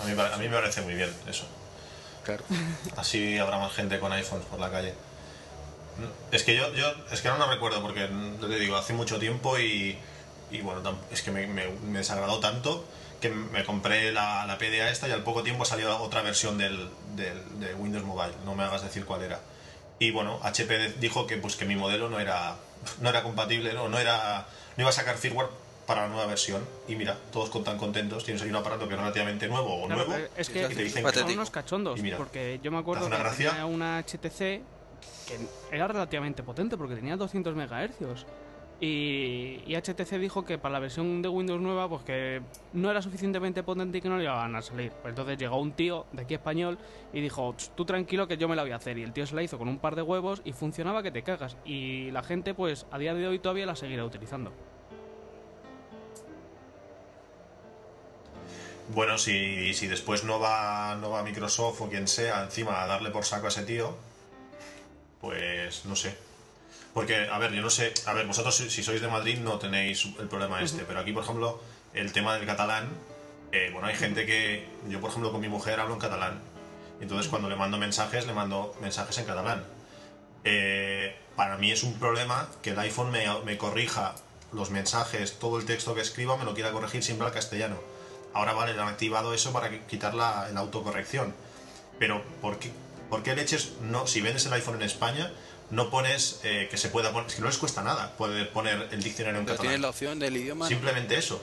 A 0.00 0.04
mí, 0.04 0.12
a 0.20 0.36
mí 0.36 0.48
me 0.48 0.54
parece 0.56 0.82
muy 0.82 0.94
bien 0.94 1.10
eso. 1.26 1.46
claro. 2.24 2.44
Así 2.96 3.38
habrá 3.38 3.58
más 3.58 3.72
gente 3.72 3.98
con 3.98 4.12
iPhones 4.12 4.46
por 4.46 4.60
la 4.60 4.70
calle. 4.70 4.94
Es 6.30 6.44
que 6.44 6.54
yo, 6.56 6.72
yo 6.74 6.86
es 7.10 7.20
que 7.22 7.28
ahora 7.28 7.46
no 7.46 7.50
recuerdo 7.52 7.80
porque 7.82 8.08
te 8.40 8.58
digo, 8.58 8.76
hace 8.76 8.92
mucho 8.92 9.18
tiempo 9.18 9.58
y, 9.58 9.98
y 10.50 10.60
bueno, 10.60 10.96
es 11.10 11.22
que 11.22 11.30
me, 11.32 11.46
me- 11.46 11.68
me 11.68 11.98
desagradó 11.98 12.38
tanto 12.38 12.84
que 13.20 13.30
me 13.30 13.64
compré 13.64 14.12
la, 14.12 14.46
la 14.46 14.58
PDA 14.58 14.90
esta 14.90 15.08
y 15.08 15.10
al 15.12 15.24
poco 15.24 15.42
tiempo 15.42 15.64
salió 15.64 15.98
otra 16.00 16.22
versión 16.22 16.56
del, 16.58 16.88
del- 17.16 17.58
de 17.58 17.74
Windows 17.74 18.04
Mobile, 18.04 18.32
no 18.44 18.54
me 18.54 18.62
hagas 18.64 18.82
decir 18.82 19.04
cuál 19.06 19.22
era. 19.22 19.40
Y 19.98 20.10
bueno, 20.10 20.38
HP 20.42 20.94
dijo 21.00 21.26
que 21.26 21.36
pues 21.36 21.56
que 21.56 21.64
mi 21.64 21.76
modelo 21.76 22.08
no 22.08 22.20
era 22.20 22.56
no 23.00 23.08
era 23.08 23.22
compatible, 23.22 23.72
no, 23.72 23.88
no 23.88 23.98
era 23.98 24.46
no 24.76 24.82
iba 24.82 24.90
a 24.90 24.92
sacar 24.92 25.16
firmware 25.16 25.48
para 25.86 26.02
la 26.02 26.08
nueva 26.08 26.26
versión 26.26 26.62
y 26.86 26.96
mira, 26.96 27.16
todos 27.32 27.48
con 27.48 27.64
tan 27.64 27.78
contentos, 27.78 28.22
tienes 28.22 28.42
ahí 28.42 28.50
un 28.50 28.56
aparato 28.56 28.86
que 28.86 28.94
es 28.94 29.00
relativamente 29.00 29.48
nuevo 29.48 29.82
o 29.82 29.86
Claro, 29.86 30.04
nuevo 30.04 30.22
eh, 30.22 30.30
es 30.36 30.50
y 30.50 30.52
que 30.52 30.68
te 30.68 30.82
dicen 30.84 31.04
que 31.04 31.12
son 31.12 31.30
unos 31.30 31.50
cachondos. 31.50 31.98
Y 31.98 32.02
mira, 32.02 32.16
porque 32.18 32.60
yo 32.62 32.70
me 32.70 32.78
acuerdo 32.78 33.08
¿te 33.08 33.14
hace 33.14 33.16
que 33.16 33.20
una 33.22 33.30
gracia? 33.30 33.50
tenía 33.50 33.66
una 33.66 33.98
HTC 34.02 34.38
que 35.26 35.38
era 35.72 35.88
relativamente 35.88 36.42
potente 36.42 36.76
porque 36.76 36.94
tenía 36.94 37.16
200 37.16 37.54
MHz. 37.54 38.26
Y, 38.80 39.74
HTC 39.74 40.18
dijo 40.18 40.44
que 40.44 40.56
para 40.56 40.74
la 40.74 40.78
versión 40.78 41.20
de 41.20 41.28
Windows 41.28 41.60
nueva, 41.60 41.88
pues 41.88 42.02
que 42.02 42.42
no 42.72 42.90
era 42.90 43.02
suficientemente 43.02 43.64
potente 43.64 43.98
y 43.98 44.00
que 44.00 44.08
no 44.08 44.18
le 44.18 44.24
iban 44.24 44.54
a 44.54 44.62
salir. 44.62 44.92
Entonces 45.04 45.36
llegó 45.36 45.60
un 45.60 45.72
tío 45.72 46.06
de 46.12 46.22
aquí 46.22 46.34
español 46.34 46.78
y 47.12 47.20
dijo: 47.20 47.54
"Ch, 47.56 47.70
Tú 47.74 47.84
tranquilo 47.84 48.28
que 48.28 48.36
yo 48.36 48.48
me 48.48 48.54
la 48.54 48.62
voy 48.62 48.70
a 48.70 48.76
hacer. 48.76 48.96
Y 48.98 49.02
el 49.02 49.12
tío 49.12 49.26
se 49.26 49.34
la 49.34 49.42
hizo 49.42 49.58
con 49.58 49.68
un 49.68 49.78
par 49.78 49.96
de 49.96 50.02
huevos 50.02 50.42
y 50.44 50.52
funcionaba 50.52 51.02
que 51.02 51.10
te 51.10 51.22
cagas. 51.22 51.56
Y 51.64 52.10
la 52.12 52.22
gente, 52.22 52.54
pues 52.54 52.86
a 52.92 52.98
día 52.98 53.14
de 53.14 53.26
hoy 53.26 53.40
todavía 53.40 53.66
la 53.66 53.74
seguirá 53.74 54.04
utilizando. 54.04 54.52
Bueno, 58.94 59.18
si, 59.18 59.74
si 59.74 59.86
después 59.86 60.24
no 60.24 60.38
va, 60.40 60.96
no 61.00 61.10
va 61.10 61.22
Microsoft 61.22 61.80
o 61.82 61.88
quien 61.90 62.08
sea 62.08 62.44
encima 62.44 62.82
a 62.82 62.86
darle 62.86 63.10
por 63.10 63.24
saco 63.24 63.46
a 63.46 63.48
ese 63.48 63.64
tío, 63.64 63.94
pues 65.20 65.84
no 65.84 65.96
sé. 65.96 66.27
Porque, 66.94 67.28
a 67.28 67.38
ver, 67.38 67.52
yo 67.52 67.62
no 67.62 67.70
sé, 67.70 67.92
a 68.06 68.12
ver, 68.12 68.26
vosotros 68.26 68.56
si, 68.56 68.82
sois 68.82 69.00
de 69.00 69.08
Madrid 69.08 69.38
no 69.38 69.58
tenéis 69.58 70.06
el 70.18 70.28
problema 70.28 70.62
este, 70.62 70.84
pero 70.84 71.00
aquí, 71.00 71.12
por 71.12 71.22
ejemplo, 71.22 71.60
el 71.94 72.12
tema 72.12 72.34
del 72.34 72.46
catalán, 72.46 72.88
eh, 73.52 73.70
bueno, 73.72 73.88
hay 73.88 73.94
gente 73.94 74.26
que, 74.26 74.66
yo 74.88 75.00
por 75.00 75.10
ejemplo 75.10 75.30
con 75.30 75.40
mi 75.40 75.48
mujer 75.48 75.80
hablo 75.80 75.94
en 75.94 76.00
catalán, 76.00 76.40
entonces 77.00 77.28
cuando 77.28 77.48
le 77.48 77.56
mando 77.56 77.78
mensajes, 77.78 78.26
le 78.26 78.32
mando 78.32 78.74
mensajes 78.80 79.18
en 79.18 79.24
catalán. 79.26 79.64
Eh, 80.44 81.14
para 81.36 81.56
mí 81.56 81.70
es 81.70 81.82
un 81.82 81.94
problema 81.98 82.48
que 82.62 82.70
el 82.70 82.78
iPhone 82.78 83.10
me, 83.10 83.26
me 83.44 83.56
corrija 83.58 84.14
los 84.52 84.70
mensajes, 84.70 85.38
todo 85.38 85.58
el 85.58 85.66
texto 85.66 85.94
que 85.94 86.00
escriba 86.00 86.36
me 86.36 86.44
lo 86.44 86.54
quiera 86.54 86.72
corregir 86.72 87.02
siempre 87.02 87.26
al 87.26 87.32
castellano. 87.32 87.76
Ahora 88.32 88.52
vale, 88.52 88.74
le 88.74 88.80
han 88.80 88.88
activado 88.88 89.34
eso 89.34 89.52
para 89.52 89.86
quitar 89.86 90.14
la, 90.14 90.48
la 90.52 90.60
autocorrección. 90.60 91.34
Pero 91.98 92.22
¿por 92.40 92.58
qué, 92.58 92.70
por 93.10 93.22
qué 93.22 93.34
leches 93.34 93.72
no, 93.82 94.06
si 94.06 94.20
vendes 94.20 94.46
el 94.46 94.52
iPhone 94.52 94.76
en 94.76 94.82
España, 94.82 95.30
no 95.70 95.90
pones 95.90 96.40
eh, 96.44 96.68
que 96.70 96.76
se 96.78 96.88
pueda 96.88 97.12
poner, 97.12 97.28
es 97.28 97.34
que 97.34 97.40
no 97.42 97.48
les 97.48 97.58
cuesta 97.58 97.82
nada 97.82 98.12
poder 98.16 98.50
poner 98.52 98.88
el 98.90 99.02
diccionario 99.02 99.40
en 99.40 99.44
Pero 99.46 99.56
catalán. 99.56 99.70
tienes 99.72 99.80
la 99.80 99.88
opción 99.90 100.18
del 100.18 100.36
idioma. 100.36 100.66
Simplemente 100.68 101.16
eso. 101.16 101.40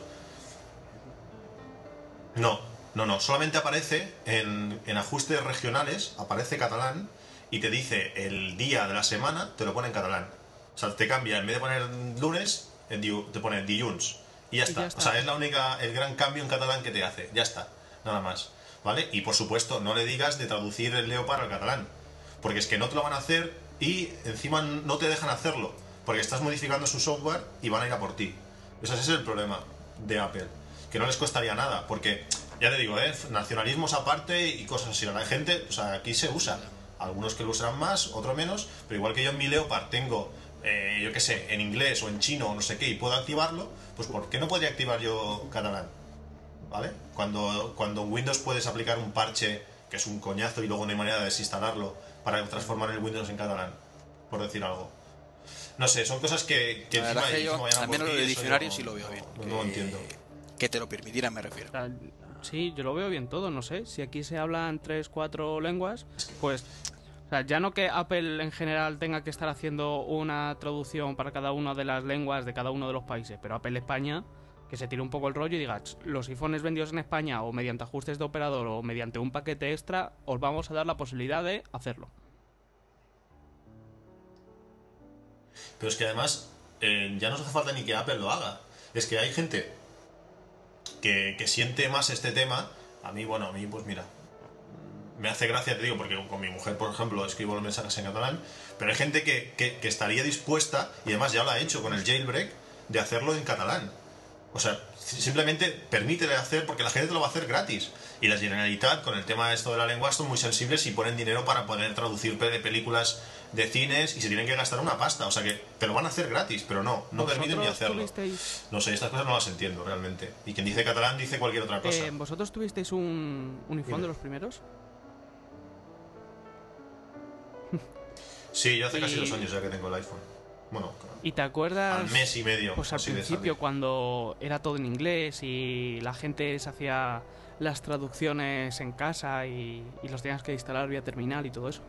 No, 2.35 2.59
no, 2.95 3.05
no. 3.05 3.19
Solamente 3.19 3.57
aparece 3.57 4.11
en, 4.25 4.79
en 4.85 4.97
ajustes 4.97 5.41
regionales, 5.43 6.13
aparece 6.17 6.57
catalán 6.57 7.09
y 7.51 7.59
te 7.59 7.69
dice 7.69 8.13
el 8.15 8.57
día 8.57 8.87
de 8.87 8.93
la 8.93 9.03
semana, 9.03 9.51
te 9.57 9.65
lo 9.65 9.73
pone 9.73 9.87
en 9.87 9.93
catalán. 9.93 10.27
O 10.73 10.77
sea, 10.77 10.95
te 10.95 11.07
cambia, 11.07 11.37
en 11.37 11.45
vez 11.45 11.55
de 11.55 11.59
poner 11.61 11.83
lunes, 12.19 12.69
te 12.89 13.39
pone 13.39 13.63
dilluns. 13.63 14.17
Y 14.51 14.57
ya 14.57 14.63
Y 14.65 14.67
está. 14.67 14.81
ya 14.81 14.87
está. 14.87 14.99
O 14.99 15.01
sea, 15.01 15.19
es 15.19 15.25
la 15.25 15.35
única, 15.35 15.79
el 15.81 15.93
gran 15.93 16.15
cambio 16.15 16.43
en 16.43 16.49
catalán 16.49 16.83
que 16.83 16.91
te 16.91 17.03
hace. 17.03 17.29
Ya 17.33 17.43
está. 17.43 17.69
nada 18.03 18.19
más. 18.21 18.49
¿Vale? 18.83 19.09
Y 19.11 19.21
por 19.21 19.33
supuesto, 19.33 19.79
no 19.79 19.95
le 19.95 20.05
digas 20.05 20.37
de 20.37 20.45
traducir 20.45 20.93
el 20.93 21.09
Leopard 21.09 21.41
al 21.43 21.49
catalán, 21.49 21.87
porque 22.41 22.59
es 22.59 22.67
que 22.67 22.77
no 22.77 22.87
te 22.89 22.95
lo 22.95 23.01
van 23.01 23.13
a 23.13 23.17
hacer 23.17 23.51
y 23.79 24.09
encima 24.25 24.61
no 24.61 24.97
te 24.97 25.07
dejan 25.07 25.29
hacerlo, 25.29 25.73
porque 26.05 26.21
estás 26.21 26.41
modificando 26.41 26.87
su 26.87 26.99
software 26.99 27.43
y 27.61 27.69
van 27.69 27.83
a 27.83 27.87
ir 27.87 27.93
a 27.93 27.99
por 27.99 28.15
ti. 28.15 28.33
Ese 28.81 28.93
es 28.95 29.07
el 29.09 29.23
problema 29.23 29.59
de 30.05 30.19
Apple, 30.19 30.47
que 30.91 30.99
no 30.99 31.07
les 31.07 31.17
costaría 31.17 31.55
nada, 31.55 31.87
porque 31.87 32.25
ya 32.61 32.69
te 32.69 32.77
digo, 32.77 32.97
¿eh? 32.99 33.13
nacionalismos 33.31 33.93
aparte 33.93 34.47
y 34.47 34.65
cosas 34.65 34.89
así. 34.89 35.05
La 35.05 35.25
gente, 35.25 35.67
o 35.77 35.81
aquí 35.81 36.13
se 36.13 36.29
usa. 36.29 36.59
Algunos 36.99 37.35
que 37.35 37.43
lo 37.43 37.49
usarán 37.49 37.77
más, 37.77 38.07
otros 38.07 38.35
menos, 38.35 38.69
pero 38.87 38.97
igual 38.97 39.13
que 39.13 39.23
yo 39.23 39.31
en 39.31 39.37
mi 39.37 39.47
Leopard 39.47 39.89
tengo, 39.89 40.31
eh, 40.63 41.01
yo 41.03 41.11
qué 41.11 41.19
sé, 41.19 41.53
en 41.53 41.59
inglés 41.59 42.01
o 42.03 42.07
en 42.07 42.19
chino 42.19 42.47
o 42.47 42.55
no 42.55 42.61
sé 42.61 42.77
qué, 42.77 42.87
y 42.87 42.95
puedo 42.95 43.13
activarlo, 43.13 43.69
pues 43.95 44.07
¿por 44.07 44.29
qué 44.29 44.39
no 44.39 44.47
podría 44.47 44.69
activar 44.69 45.01
yo 45.01 45.47
catalán? 45.51 45.87
¿Vale? 46.69 46.91
Cuando, 47.13 47.73
cuando 47.75 48.03
en 48.03 48.11
Windows 48.11 48.37
puedes 48.39 48.65
aplicar 48.67 48.97
un 48.97 49.11
parche 49.11 49.61
que 49.89 49.97
es 49.97 50.07
un 50.07 50.19
coñazo 50.19 50.63
y 50.63 50.67
luego 50.67 50.85
no 50.85 50.91
hay 50.91 50.97
manera 50.97 51.19
de 51.19 51.25
desinstalarlo 51.25 51.95
para 52.25 52.43
transformar 52.47 52.89
el 52.91 52.99
Windows 52.99 53.29
en 53.29 53.37
catalán, 53.37 53.71
por 54.29 54.41
decir 54.41 54.61
algo. 54.63 54.89
No 55.77 55.87
sé, 55.87 56.05
son 56.05 56.19
cosas 56.19 56.43
que, 56.43 56.87
que 56.89 56.97
encima, 56.97 57.21
que 57.23 57.43
yo, 57.43 57.51
encima 57.51 57.63
vayan 57.63 57.79
a 57.79 57.83
al 57.83 57.89
menos 57.89 58.07
lo 58.09 58.15
de 58.15 58.25
diccionario 58.25 58.71
sí 58.71 58.83
lo 58.83 58.93
veo 58.95 59.07
bien. 59.09 59.23
No, 59.47 59.61
que- 59.61 59.67
entiendo. 59.67 59.97
Que 60.59 60.67
te 60.69 60.79
lo 60.79 60.89
permitieran, 60.89 61.33
me 61.33 61.41
refiero. 61.41 61.69
Sí, 62.41 62.73
yo 62.75 62.83
lo 62.83 62.93
veo 62.93 63.09
bien 63.09 63.27
todo, 63.27 63.49
no 63.51 63.61
sé. 63.61 63.85
Si 63.85 64.01
aquí 64.01 64.23
se 64.23 64.37
hablan 64.37 64.79
tres, 64.79 65.07
cuatro 65.09 65.59
lenguas, 65.61 66.05
pues. 66.41 66.63
O 67.25 67.29
sea, 67.29 67.41
ya 67.41 67.59
no 67.59 67.73
que 67.73 67.89
Apple 67.89 68.41
en 68.43 68.51
general 68.51 68.99
tenga 68.99 69.23
que 69.23 69.31
estar 69.31 69.49
haciendo 69.49 70.01
una 70.03 70.55
traducción 70.59 71.15
para 71.15 71.31
cada 71.31 71.51
una 71.51 71.73
de 71.73 71.83
las 71.83 72.03
lenguas 72.03 72.45
de 72.45 72.53
cada 72.53 72.69
uno 72.71 72.87
de 72.87 72.93
los 72.93 73.03
países, 73.03 73.37
pero 73.41 73.55
Apple 73.55 73.77
España, 73.79 74.23
que 74.75 74.79
se 74.79 74.89
tire 74.89 75.01
un 75.01 75.09
poco 75.09 75.29
el 75.29 75.33
rollo 75.33 75.55
y 75.55 75.59
diga, 75.59 75.81
"Ch, 75.81 75.95
los 76.03 76.27
iPhones 76.27 76.61
vendidos 76.61 76.91
en 76.91 76.99
España 76.99 77.41
o 77.43 77.53
mediante 77.53 77.85
ajustes 77.85 78.19
de 78.19 78.25
operador 78.25 78.67
o 78.67 78.83
mediante 78.83 79.19
un 79.19 79.31
paquete 79.31 79.71
extra, 79.71 80.11
os 80.25 80.37
vamos 80.41 80.69
a 80.69 80.73
dar 80.73 80.85
la 80.85 80.97
posibilidad 80.97 81.43
de 81.45 81.63
hacerlo. 81.71 82.09
Pero 85.79 85.89
es 85.89 85.95
que 85.95 86.03
además 86.05 86.49
eh, 86.81 87.15
ya 87.19 87.29
no 87.29 87.35
hace 87.35 87.45
falta 87.45 87.71
ni 87.71 87.83
que 87.83 87.95
Apple 87.95 88.17
lo 88.17 88.29
haga. 88.29 88.59
Es 88.93 89.05
que 89.07 89.17
hay 89.17 89.31
gente 89.31 89.71
que, 91.01 91.35
que 91.37 91.47
siente 91.47 91.87
más 91.87 92.09
este 92.09 92.31
tema. 92.33 92.69
A 93.01 93.13
mí, 93.13 93.23
bueno, 93.23 93.45
a 93.47 93.51
mí 93.53 93.65
pues 93.65 93.85
mira, 93.85 94.03
me 95.19 95.29
hace 95.29 95.47
gracia, 95.47 95.77
te 95.77 95.83
digo, 95.83 95.95
porque 95.95 96.21
con 96.27 96.41
mi 96.41 96.49
mujer, 96.49 96.77
por 96.77 96.91
ejemplo, 96.91 97.25
escribo 97.25 97.53
los 97.53 97.63
mensajes 97.63 97.97
en 97.97 98.03
catalán, 98.05 98.41
pero 98.77 98.91
hay 98.91 98.97
gente 98.97 99.23
que, 99.23 99.53
que- 99.55 99.77
que 99.79 99.87
estaría 99.87 100.21
dispuesta, 100.23 100.91
y 101.05 101.11
además 101.11 101.31
ya 101.31 101.45
lo 101.45 101.51
ha 101.51 101.59
hecho 101.59 101.81
con 101.81 101.93
el 101.93 102.03
jailbreak, 102.03 102.51
de 102.89 102.99
hacerlo 102.99 103.33
en 103.35 103.43
catalán. 103.45 103.89
O 104.55 104.59
sea, 104.59 104.79
si- 104.97 105.21
simplemente 105.21 105.69
permítele 105.89 106.33
hacer, 106.33 106.65
porque 106.65 106.81
la 106.81 106.89
gente 106.89 107.09
te 107.09 107.13
lo 107.13 107.19
va 107.19 107.27
a 107.27 107.29
hacer 107.29 107.45
gratis. 107.45 107.91
Y 108.21 108.29
la 108.29 108.37
Generalitat, 108.37 109.03
con 109.03 109.17
el 109.17 109.25
tema 109.25 109.49
de 109.49 109.55
esto 109.55 109.71
de 109.73 109.77
la 109.77 109.85
lengua, 109.85 110.13
son 110.13 110.29
muy 110.29 110.37
sensibles 110.37 110.85
y 110.85 110.91
ponen 110.91 111.17
dinero 111.17 111.43
para 111.43 111.65
poder 111.65 111.93
traducir 111.93 112.39
pe- 112.39 112.59
películas 112.61 113.21
de 113.51 113.67
cines 113.67 114.15
y 114.15 114.21
se 114.21 114.29
tienen 114.29 114.47
que 114.47 114.55
gastar 114.55 114.79
una 114.79 114.97
pasta. 114.97 115.27
O 115.27 115.31
sea 115.31 115.43
que 115.43 115.61
te 115.77 115.87
lo 115.87 115.93
van 115.93 116.05
a 116.05 116.07
hacer 116.07 116.29
gratis, 116.29 116.63
pero 116.65 116.83
no, 116.83 117.05
no 117.11 117.25
permiten 117.25 117.59
ni 117.59 117.67
¿Vosotros 117.67 117.75
hacerlo. 117.75 118.01
tuvisteis- 118.07 118.61
No 118.71 118.79
sé, 118.79 118.93
estas 118.93 119.09
cosas 119.09 119.25
no 119.25 119.33
las 119.33 119.47
entiendo 119.47 119.83
realmente. 119.83 120.31
Y 120.45 120.53
quien 120.53 120.65
dice 120.65 120.85
catalán 120.85 121.17
dice 121.17 121.37
cualquier 121.37 121.63
otra 121.63 121.81
cosa. 121.81 121.97
eh, 121.97 122.11
¿Vosotros 122.11 122.49
tuvisteis 122.53 122.93
un, 122.93 123.59
un 123.67 123.77
iPhone 123.77 124.01
de 124.01 124.07
los 124.07 124.17
primeros? 124.17 124.61
Sí, 128.53 128.77
yo 128.77 128.87
hace 128.87 129.01
casi 129.01 129.15
dos 129.15 129.31
años 129.33 129.51
ya 129.51 129.61
que 129.61 129.67
tengo 129.67 129.89
el 129.89 129.95
iPhone. 129.95 130.19
Bueno, 130.75 130.91
¿Y 131.23 131.31
te 131.31 131.41
acuerdas? 131.41 131.99
al 132.01 132.09
mes 132.11 132.35
y 132.35 132.43
medio. 132.43 132.75
Pues 132.75 132.91
al 132.93 132.99
principio, 133.01 133.57
cuando 133.57 134.35
era 134.41 134.59
todo 134.59 134.75
en 134.75 134.85
inglés 134.85 135.41
y 135.41 135.99
la 136.01 136.13
gente 136.13 136.59
se 136.59 136.69
hacía 136.69 137.23
las 137.59 137.81
traducciones 137.81 138.79
en 138.81 138.91
casa 138.91 139.47
y, 139.47 139.83
y 140.03 140.07
los 140.09 140.21
tenías 140.21 140.43
que 140.43 140.51
instalar 140.51 140.87
vía 140.89 141.01
terminal 141.01 141.45
y 141.45 141.51
todo 141.51 141.69
eso. 141.69 141.81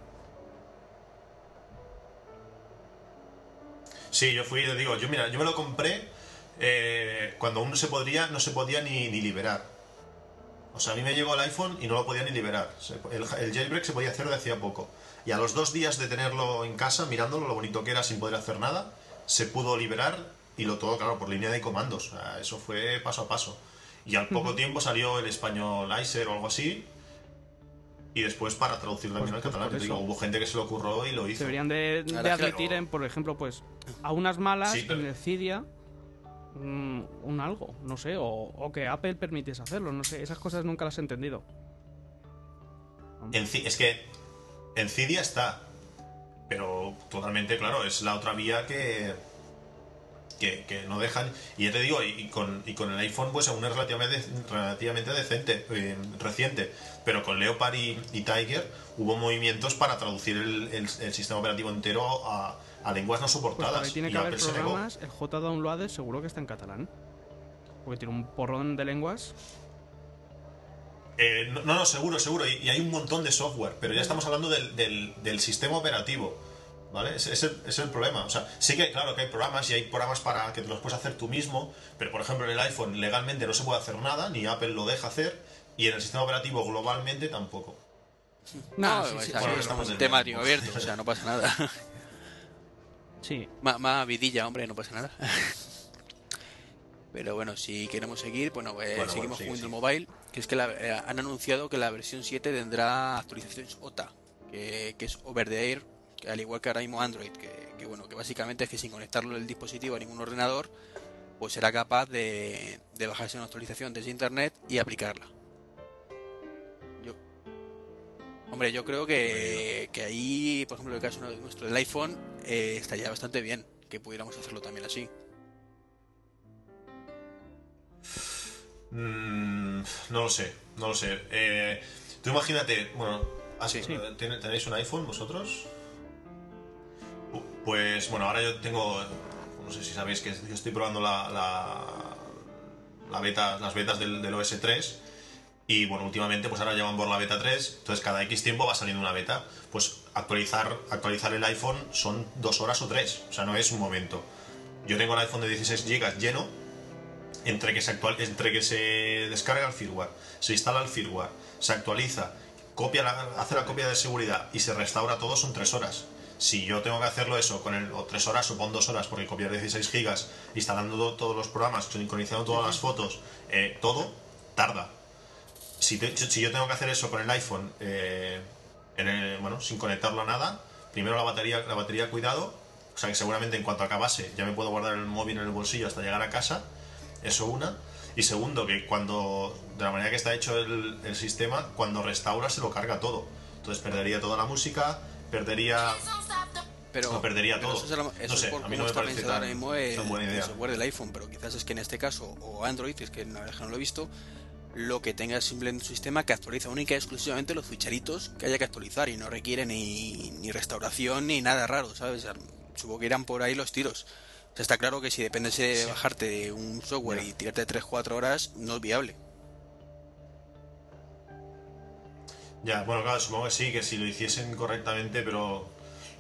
Sí, 4.10 4.32
yo 4.32 4.44
fui, 4.44 4.64
te 4.64 4.74
digo, 4.76 4.96
yo 4.96 5.08
mira, 5.08 5.28
yo 5.28 5.38
me 5.38 5.44
lo 5.44 5.54
compré 5.54 6.08
eh, 6.60 7.34
cuando 7.38 7.60
aún 7.60 7.70
no 7.70 7.76
se 7.76 7.88
podría, 7.88 8.28
no 8.28 8.40
se 8.40 8.52
podía 8.52 8.80
ni, 8.80 9.08
ni 9.08 9.20
liberar. 9.20 9.64
O 10.74 10.80
sea, 10.80 10.92
a 10.92 10.96
mí 10.96 11.02
me 11.02 11.14
llegó 11.14 11.34
el 11.34 11.40
iPhone 11.40 11.76
y 11.80 11.86
no 11.86 11.94
lo 11.94 12.06
podía 12.06 12.22
ni 12.22 12.30
liberar. 12.30 12.70
El, 13.10 13.22
el 13.22 13.52
jailbreak 13.52 13.84
se 13.84 13.92
podía 13.92 14.10
hacer 14.10 14.28
de 14.28 14.34
hacía 14.34 14.56
poco. 14.60 14.88
Y 15.26 15.32
a 15.32 15.36
los 15.38 15.54
dos 15.54 15.72
días 15.72 15.98
de 15.98 16.06
tenerlo 16.06 16.64
en 16.64 16.76
casa, 16.76 17.06
mirándolo, 17.06 17.48
lo 17.48 17.54
bonito 17.54 17.82
que 17.84 17.90
era 17.90 18.02
sin 18.04 18.20
poder 18.20 18.36
hacer 18.36 18.60
nada, 18.60 18.92
se 19.26 19.46
pudo 19.46 19.76
liberar 19.76 20.16
y 20.56 20.64
lo 20.64 20.78
todo, 20.78 20.96
claro, 20.96 21.18
por 21.18 21.28
línea 21.28 21.50
de 21.50 21.60
comandos. 21.60 22.12
O 22.12 22.16
sea, 22.16 22.38
eso 22.40 22.58
fue 22.58 23.00
paso 23.02 23.22
a 23.22 23.28
paso. 23.28 23.58
Y 24.06 24.14
al 24.14 24.28
poco 24.28 24.54
tiempo 24.54 24.80
salió 24.80 25.18
el 25.18 25.26
español 25.26 25.90
o 25.90 25.92
algo 26.32 26.46
así. 26.46 26.84
Y 28.14 28.22
después 28.22 28.54
para 28.54 28.78
traducirlo 28.80 29.16
también 29.16 29.34
Pues- 29.34 29.44
al 29.44 29.50
catalán. 29.52 29.70
Te 29.76 29.82
digo, 29.82 29.98
hubo 29.98 30.14
gente 30.14 30.38
que 30.38 30.46
se 30.46 30.56
lo 30.56 30.62
ocurrió 30.62 31.04
y 31.06 31.12
lo 31.12 31.28
hizo. 31.28 31.40
Deberían 31.40 31.68
de, 31.68 32.04
de 32.04 32.30
admitir, 32.30 32.68
claro. 32.68 32.76
en, 32.76 32.86
por 32.86 33.04
ejemplo, 33.04 33.36
pues 33.36 33.62
a 34.02 34.12
unas 34.12 34.38
malas 34.38 34.72
Sí, 34.72 34.84
pero- 34.86 35.00
en 35.00 35.06
el 35.06 35.14
Cydia 35.16 35.64
mm, 36.54 37.00
un 37.24 37.40
algo, 37.40 37.74
no 37.82 37.96
sé, 37.98 38.16
o, 38.16 38.24
o 38.24 38.72
que 38.72 38.86
Apple 38.88 39.16
permitiese 39.16 39.60
hacerlo, 39.60 39.92
no 39.92 40.02
sé, 40.04 40.22
esas 40.22 40.38
cosas 40.38 40.64
nunca 40.64 40.86
las 40.86 40.96
he 40.96 41.02
entendido. 41.02 41.42
En 43.32 43.42
es 43.42 43.76
que 43.76 44.06
en 44.76 44.88
Cydia 44.88 45.20
está, 45.20 45.60
pero 46.48 46.94
totalmente, 47.10 47.58
claro, 47.58 47.84
es 47.84 48.02
la 48.02 48.14
otra 48.14 48.32
vía 48.34 48.66
que, 48.66 49.14
que, 50.38 50.64
que 50.68 50.82
no 50.84 50.98
dejan. 50.98 51.30
Y 51.56 51.64
ya 51.66 51.72
te 51.72 51.80
digo, 51.80 52.02
y, 52.02 52.08
y 52.10 52.28
con, 52.28 52.62
y 52.66 52.74
con 52.74 52.92
el 52.92 52.98
iPhone, 52.98 53.30
pues 53.32 53.48
aún 53.48 53.64
es 53.64 53.70
relativamente, 53.72 54.22
relativamente 54.50 55.10
decente, 55.12 55.66
eh, 55.70 55.96
reciente. 56.20 56.72
Pero 57.04 57.22
con 57.22 57.38
Leopard 57.40 57.74
y, 57.74 57.98
y 58.12 58.20
Tiger 58.22 58.70
hubo 58.98 59.16
movimientos 59.16 59.74
para 59.74 59.96
traducir 59.98 60.36
el, 60.36 60.68
el- 60.72 60.88
el 61.00 61.14
sistema 61.14 61.40
operativo 61.40 61.70
entero 61.70 62.26
a, 62.26 62.56
a 62.84 62.92
lenguas 62.92 63.20
no 63.20 63.24
Pues 63.26 63.32
soportadas. 63.32 63.92
tiene 63.92 64.08
y 64.08 64.12
que 64.12 64.18
haber 64.18 64.38
se 64.40 64.52
negó. 64.52 64.64
programas, 64.64 64.98
el 65.02 65.08
J-Downloader 65.08 65.90
seguro 65.90 66.20
que 66.20 66.26
está 66.26 66.40
en 66.40 66.46
catalán. 66.46 66.88
Porque 67.84 67.98
tiene 67.98 68.12
un 68.14 68.24
porrón 68.26 68.76
de 68.76 68.84
lenguas. 68.84 69.34
Eh, 71.18 71.48
no, 71.50 71.62
no, 71.62 71.86
seguro, 71.86 72.18
seguro. 72.18 72.46
Y, 72.46 72.54
y 72.58 72.68
hay 72.70 72.80
un 72.80 72.90
montón 72.90 73.24
de 73.24 73.32
software, 73.32 73.76
pero 73.80 73.94
ya 73.94 74.02
estamos 74.02 74.24
hablando 74.26 74.48
del, 74.50 74.76
del- 74.76 75.14
del 75.22 75.40
sistema 75.40 75.76
operativo. 75.78 76.36
¿Vale? 76.92 77.16
Ese, 77.16 77.32
ese- 77.32 77.46
ese 77.46 77.68
es 77.68 77.78
el 77.80 77.90
problema. 77.90 78.24
O 78.24 78.30
sea, 78.30 78.48
sí 78.58 78.76
que, 78.76 78.90
claro, 78.92 79.14
que 79.14 79.22
hay 79.22 79.28
programas 79.28 79.68
y 79.70 79.74
hay 79.74 79.82
programas 79.82 80.20
para 80.20 80.52
que 80.52 80.62
te 80.62 80.68
los 80.68 80.78
puedes 80.80 80.98
hacer 80.98 81.14
tú 81.18 81.28
mismo, 81.28 81.74
pero 81.98 82.10
por 82.12 82.20
ejemplo 82.20 82.44
en 82.46 82.52
el 82.52 82.60
iPhone 82.60 83.00
legalmente 83.00 83.46
no 83.46 83.52
se 83.54 83.64
puede 83.64 83.80
hacer 83.80 83.96
nada, 83.96 84.30
ni 84.30 84.46
Apple 84.46 84.68
lo 84.68 84.86
deja 84.86 85.08
hacer, 85.08 85.36
y 85.76 85.88
en 85.88 85.94
el 85.94 86.00
sistema 86.00 86.22
operativo 86.24 86.64
globalmente 86.64 87.28
tampoco. 87.28 87.76
Nah, 88.76 89.00
no, 89.00 89.20
sí, 89.20 89.26
sí, 89.26 89.32
bueno, 89.32 89.56
estamos 89.58 89.90
en 89.90 89.98
tema 89.98 90.18
abierto, 90.20 90.70
o 90.74 90.80
sea, 90.80 90.96
no 90.96 91.04
pasa 91.04 91.24
nada. 91.24 91.54
sí. 93.20 93.48
Más, 93.62 93.78
más 93.80 94.06
vidilla, 94.06 94.46
hombre, 94.46 94.66
no 94.66 94.74
pasa 94.74 94.92
nada. 94.94 95.10
Pero 97.12 97.34
bueno, 97.34 97.56
si 97.56 97.88
queremos 97.88 98.20
seguir, 98.20 98.52
bueno, 98.52 98.80
eh, 98.82 98.94
bueno, 98.96 99.10
seguimos 99.12 99.38
jugando 99.38 99.64
el 99.66 99.70
mobile, 99.70 100.06
que 100.36 100.40
es 100.40 100.46
que 100.46 100.54
la- 100.54 100.70
eh, 100.70 100.92
han 101.06 101.18
anunciado 101.18 101.70
que 101.70 101.78
la 101.78 101.88
versión 101.90 102.22
7 102.22 102.52
tendrá 102.52 103.16
actualizaciones 103.16 103.78
OTA, 103.80 104.12
que, 104.50 104.94
que 104.98 105.06
es 105.06 105.18
over 105.24 105.48
the 105.48 105.70
air, 105.70 105.82
que 106.20 106.28
al 106.28 106.38
igual 106.38 106.60
que 106.60 106.68
ahora 106.68 106.82
mismo 106.82 107.00
Android, 107.00 107.30
que, 107.30 107.72
que 107.78 107.86
bueno, 107.86 108.06
que 108.06 108.14
básicamente 108.16 108.64
es 108.64 108.68
que 108.68 108.76
sin 108.76 108.90
conectarlo 108.90 109.34
el 109.34 109.46
dispositivo 109.46 109.96
a 109.96 109.98
ningún 109.98 110.20
ordenador, 110.20 110.68
pues 111.38 111.54
será 111.54 111.72
capaz 111.72 112.04
de, 112.10 112.78
de 112.96 113.06
bajarse 113.06 113.38
una 113.38 113.46
actualización 113.46 113.94
desde 113.94 114.10
internet 114.10 114.52
y 114.68 114.76
aplicarla. 114.76 115.26
Yo, 117.02 117.14
hombre, 118.50 118.72
yo 118.72 118.84
creo 118.84 119.06
que, 119.06 119.88
que 119.90 120.02
ahí, 120.02 120.66
por 120.68 120.74
ejemplo, 120.76 120.94
en 120.98 121.02
el 121.02 121.10
caso 121.10 121.20
nuestro 121.40 121.66
del 121.66 121.76
iPhone, 121.76 122.14
eh, 122.44 122.76
estaría 122.78 123.08
bastante 123.08 123.40
bien 123.40 123.64
que 123.88 124.00
pudiéramos 124.00 124.36
hacerlo 124.36 124.60
también 124.60 124.84
así. 124.84 125.08
Mm, 128.90 129.65
no 130.10 130.22
lo 130.24 130.30
sé, 130.30 130.52
no 130.76 130.88
lo 130.88 130.94
sé. 130.94 131.20
Eh, 131.30 131.82
tú 132.22 132.30
imagínate, 132.30 132.90
bueno, 132.96 133.20
así, 133.60 133.82
Sí. 133.82 133.96
¿ten- 134.18 134.40
¿tenéis 134.40 134.66
un 134.66 134.74
iPhone 134.74 135.06
vosotros? 135.06 135.64
Pu- 137.32 137.42
Pues 137.64 138.10
bueno, 138.10 138.26
ahora 138.26 138.42
yo 138.42 138.60
tengo, 138.60 139.02
no 139.64 139.72
sé 139.72 139.82
si 139.84 139.92
sabéis 139.92 140.20
que 140.20 140.30
yo 140.32 140.54
estoy 140.54 140.72
probando 140.72 141.00
la, 141.00 141.28
la, 141.30 141.84
la 143.10 143.20
beta, 143.20 143.58
las 143.58 143.74
betas 143.74 143.98
del, 143.98 144.22
del 144.22 144.34
OS 144.34 144.60
3 144.60 145.00
y 145.68 145.86
bueno, 145.86 146.04
últimamente 146.06 146.48
pues 146.48 146.60
ahora 146.60 146.74
llevan 146.74 146.96
por 146.96 147.08
la 147.08 147.18
beta 147.18 147.40
3, 147.40 147.78
entonces 147.80 148.04
cada 148.04 148.22
X 148.22 148.44
tiempo 148.44 148.66
va 148.66 148.74
saliendo 148.76 149.00
una 149.02 149.10
beta. 149.12 149.44
Pues 149.72 149.96
actualizar, 150.14 150.76
actualizar 150.90 151.34
el 151.34 151.42
iPhone 151.44 151.76
son 151.92 152.24
dos 152.36 152.60
horas 152.60 152.80
o 152.82 152.86
tres, 152.86 153.24
o 153.28 153.32
sea, 153.32 153.44
no 153.44 153.56
es 153.56 153.72
un 153.72 153.80
momento. 153.80 154.22
Yo 154.86 154.96
tengo 154.96 155.14
el 155.14 155.20
iPhone 155.20 155.40
de 155.40 155.48
16 155.48 155.84
GB 155.86 156.18
lleno, 156.18 156.46
entre 157.46 157.72
que 157.74 157.80
se 157.80 157.92
actual, 157.92 158.16
entre 158.20 158.52
que 158.52 158.62
se 158.62 158.76
descarga 159.30 159.66
el 159.66 159.72
firmware, 159.72 160.10
se 160.40 160.52
instala 160.52 160.82
el 160.82 160.88
firmware, 160.88 161.30
se 161.58 161.72
actualiza, 161.72 162.32
copia 162.74 163.02
la- 163.02 163.28
hace 163.38 163.54
la 163.54 163.64
copia 163.64 163.88
de 163.88 163.96
seguridad 163.96 164.48
y 164.52 164.60
se 164.60 164.74
restaura 164.74 165.18
todo 165.18 165.36
son 165.36 165.52
tres 165.52 165.72
horas. 165.74 166.04
Si 166.38 166.66
yo 166.66 166.82
tengo 166.82 166.98
que 167.00 167.06
hacerlo 167.06 167.38
eso 167.38 167.62
con 167.62 167.74
el, 167.74 167.90
o 167.92 168.04
tres 168.04 168.26
horas 168.26 168.50
o 168.50 168.56
dos 168.56 168.88
horas 168.90 169.06
porque 169.06 169.26
copiar 169.26 169.50
16 169.50 169.88
gigas, 169.88 170.28
instalando 170.54 170.96
to- 170.98 171.14
todos 171.14 171.34
los 171.34 171.48
programas, 171.48 171.86
sincronizando 171.86 172.44
todas 172.44 172.66
las 172.66 172.78
fotos, 172.78 173.20
eh, 173.48 173.78
todo 173.80 174.12
tarda. 174.54 174.90
si, 175.78 175.98
si 175.98 176.40
yo 176.40 176.50
tengo 176.52 176.66
que 176.66 176.72
hacer 176.72 176.88
eso 176.88 177.10
con 177.10 177.20
el 177.20 177.30
iPhone, 177.30 177.72
eh, 177.80 178.40
en 178.96 179.08
el- 179.08 179.38
bueno, 179.38 179.60
sin 179.60 179.78
conectarlo 179.78 180.22
a 180.22 180.24
nada, 180.24 180.60
primero 180.92 181.16
la 181.16 181.22
batería, 181.22 181.60
la 181.60 181.74
batería 181.74 182.10
cuidado, 182.10 182.54
o 182.94 182.98
sea 182.98 183.08
que 183.10 183.14
seguramente 183.14 183.56
en 183.58 183.62
cuanto 183.62 183.84
acabase 183.84 184.32
ya 184.36 184.44
me 184.46 184.52
puedo 184.52 184.70
guardar 184.70 184.94
el 184.94 185.04
móvil 185.04 185.36
en 185.36 185.44
el 185.44 185.50
bolsillo 185.50 185.86
hasta 185.86 186.00
llegar 186.00 186.22
a 186.22 186.30
casa, 186.30 186.64
eso 187.26 187.46
una. 187.46 187.76
Y 188.16 188.22
segundo, 188.22 188.66
que 188.66 188.86
cuando, 188.86 189.58
de 189.76 189.84
la 189.84 189.90
manera 189.92 190.08
que 190.10 190.16
está 190.16 190.32
hecho 190.34 190.56
el, 190.58 190.98
el 191.04 191.14
sistema, 191.16 191.68
cuando 191.76 192.02
restaura 192.02 192.48
se 192.48 192.60
lo 192.60 192.70
carga 192.70 192.98
todo. 193.00 193.26
Entonces 193.58 193.82
perdería 193.82 194.20
toda 194.20 194.36
la 194.36 194.46
música, 194.46 195.00
perdería 195.30 195.94
Pero, 196.92 197.12
Lo 197.12 197.20
perdería 197.20 197.56
pero 197.56 197.68
todo. 197.74 197.76
Eso 197.84 197.86
es, 197.86 197.92
a 197.92 197.96
lo- 197.96 198.12
eso 198.18 198.32
No 198.32 198.36
sé, 198.38 198.46
es 198.46 198.52
por 198.52 198.64
a 198.64 198.68
mí 198.68 198.76
no 198.76 198.84
me 198.84 198.88
está 198.88 199.02
parece 199.02 199.24
ahora 199.24 199.46
mismo 199.46 199.74
el, 199.74 199.96
software 199.96 200.70
del 200.70 200.80
iPhone, 200.82 201.10
pero 201.12 201.28
quizás 201.28 201.54
es 201.54 201.64
que 201.64 201.72
en 201.72 201.78
este 201.78 201.98
caso, 201.98 202.24
o 202.40 202.64
Android, 202.64 202.94
es 203.02 203.10
que 203.10 203.26
la 203.26 203.40
verdad 203.40 203.54
que 203.54 203.64
no 203.64 203.68
lo 203.68 203.76
he 203.76 203.78
visto, 203.78 204.08
lo 204.74 205.02
que 205.02 205.12
tenga 205.12 205.36
es 205.36 205.44
simplemente 205.44 205.84
un 205.84 205.88
sistema 205.88 206.24
que 206.24 206.32
actualiza 206.32 206.70
única 206.70 206.94
y 206.94 206.96
exclusivamente 206.96 207.54
los 207.54 207.66
ficheritos 207.66 208.30
que 208.38 208.46
haya 208.46 208.56
que 208.56 208.64
actualizar 208.64 209.10
y 209.10 209.18
no 209.18 209.28
requiere 209.28 209.66
ni, 209.66 210.30
ni 210.40 210.50
restauración 210.52 211.26
ni 211.26 211.42
nada 211.42 211.66
raro, 211.66 211.94
¿sabes? 211.94 212.26
Supongo 212.76 213.00
que 213.00 213.06
irán 213.06 213.24
por 213.26 213.42
ahí 213.42 213.54
los 213.54 213.72
tiros. 213.72 214.06
O 214.56 214.58
sea, 214.58 214.62
está 214.62 214.78
claro 214.78 215.02
que 215.02 215.10
si 215.10 215.22
dependes 215.22 215.58
de 215.58 215.84
bajarte 215.84 216.50
un 216.50 216.80
software 216.80 217.22
y 217.22 217.34
tirarte 217.34 217.66
3-4 217.66 218.12
horas, 218.12 218.52
no 218.56 218.76
es 218.76 218.80
viable. 218.80 219.14
Ya, 222.64 222.82
bueno, 222.84 223.02
claro, 223.02 223.20
supongo 223.20 223.44
que 223.44 223.50
sí, 223.50 223.70
que 223.70 223.82
si 223.82 223.98
lo 223.98 224.06
hiciesen 224.06 224.56
correctamente, 224.56 225.22
pero 225.22 225.68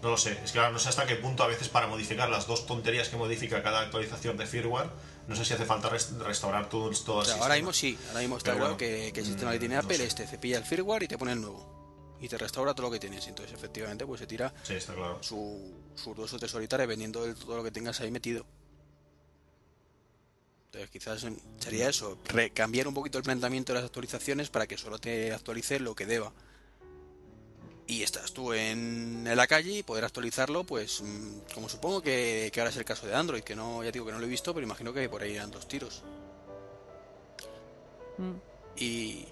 no 0.02 0.10
lo 0.10 0.18
sé. 0.18 0.32
Es 0.44 0.52
que 0.52 0.58
claro, 0.58 0.72
no 0.74 0.78
sé 0.78 0.90
hasta 0.90 1.06
qué 1.06 1.16
punto 1.16 1.42
a 1.44 1.46
veces 1.46 1.70
para 1.70 1.86
modificar 1.86 2.28
las 2.28 2.46
dos 2.46 2.66
tonterías 2.66 3.08
que 3.08 3.16
modifica 3.16 3.62
cada 3.62 3.80
actualización 3.80 4.36
de 4.36 4.46
firmware, 4.46 4.90
no 5.28 5.34
sé 5.34 5.46
si 5.46 5.54
hace 5.54 5.64
falta 5.64 5.88
res- 5.88 6.12
restaurar 6.18 6.68
todo, 6.68 6.90
todo 6.90 7.16
O 7.20 7.24
sea, 7.24 7.36
ahora 7.36 7.54
mismo 7.54 7.72
sí, 7.72 7.98
ahora 8.08 8.20
mismo 8.20 8.36
está 8.36 8.54
claro 8.54 8.76
que, 8.76 9.12
que 9.14 9.20
el 9.20 9.26
sistema 9.26 9.52
que 9.52 9.58
tiene 9.58 9.76
no 9.76 9.80
Apple 9.80 10.04
es 10.04 10.14
te 10.14 10.26
cepilla 10.26 10.58
el 10.58 10.64
firmware 10.64 11.04
y 11.04 11.08
te 11.08 11.16
pone 11.16 11.32
el 11.32 11.40
nuevo. 11.40 11.74
Y 12.20 12.28
te 12.28 12.36
restaura 12.38 12.74
todo 12.74 12.86
lo 12.88 12.92
que 12.92 12.98
tienes. 13.00 13.26
Entonces, 13.26 13.54
efectivamente, 13.54 14.06
pues 14.06 14.20
se 14.20 14.26
tira 14.26 14.52
Sí, 14.62 14.74
está 14.74 14.94
claro. 14.94 15.18
su, 15.22 15.74
sus 15.96 16.16
dos 16.16 16.32
o 16.32 16.38
tres 16.38 16.54
horitas 16.54 16.78
dependiendo 16.78 17.24
de 17.24 17.34
todo 17.34 17.56
lo 17.56 17.64
que 17.64 17.70
tengas 17.70 18.00
ahí 18.00 18.10
metido. 18.10 18.44
Entonces 20.66 20.90
quizás 20.90 21.24
mm, 21.24 21.36
sería 21.58 21.88
eso, 21.88 22.18
re- 22.26 22.50
cambiar 22.50 22.86
un 22.88 22.94
poquito 22.94 23.18
el 23.18 23.24
planteamiento 23.24 23.72
de 23.72 23.80
las 23.80 23.86
actualizaciones 23.86 24.50
para 24.50 24.66
que 24.66 24.76
solo 24.76 24.98
te 24.98 25.32
actualice 25.32 25.80
lo 25.80 25.94
que 25.94 26.06
deba. 26.06 26.32
Y 27.88 28.02
estás 28.02 28.32
tú 28.32 28.52
en, 28.52 29.24
la 29.36 29.46
calle 29.46 29.70
y 29.78 29.82
poder 29.84 30.04
actualizarlo, 30.04 30.64
pues 30.64 31.00
mm, 31.02 31.38
como 31.54 31.68
supongo 31.68 32.02
que, 32.02 32.50
que 32.52 32.60
ahora 32.60 32.70
es 32.70 32.76
el 32.76 32.84
caso 32.84 33.06
de 33.06 33.14
Android, 33.14 33.42
que 33.42 33.54
no, 33.54 33.84
ya 33.84 33.92
digo 33.92 34.04
que 34.04 34.12
no 34.12 34.18
lo 34.18 34.26
he 34.26 34.28
visto, 34.28 34.52
pero 34.52 34.66
imagino 34.66 34.92
que 34.92 35.08
por 35.08 35.22
ahí 35.22 35.32
irán 35.32 35.50
dos 35.52 35.68
tiros. 35.68 36.02
Mm. 38.18 38.32
Y... 38.76 39.24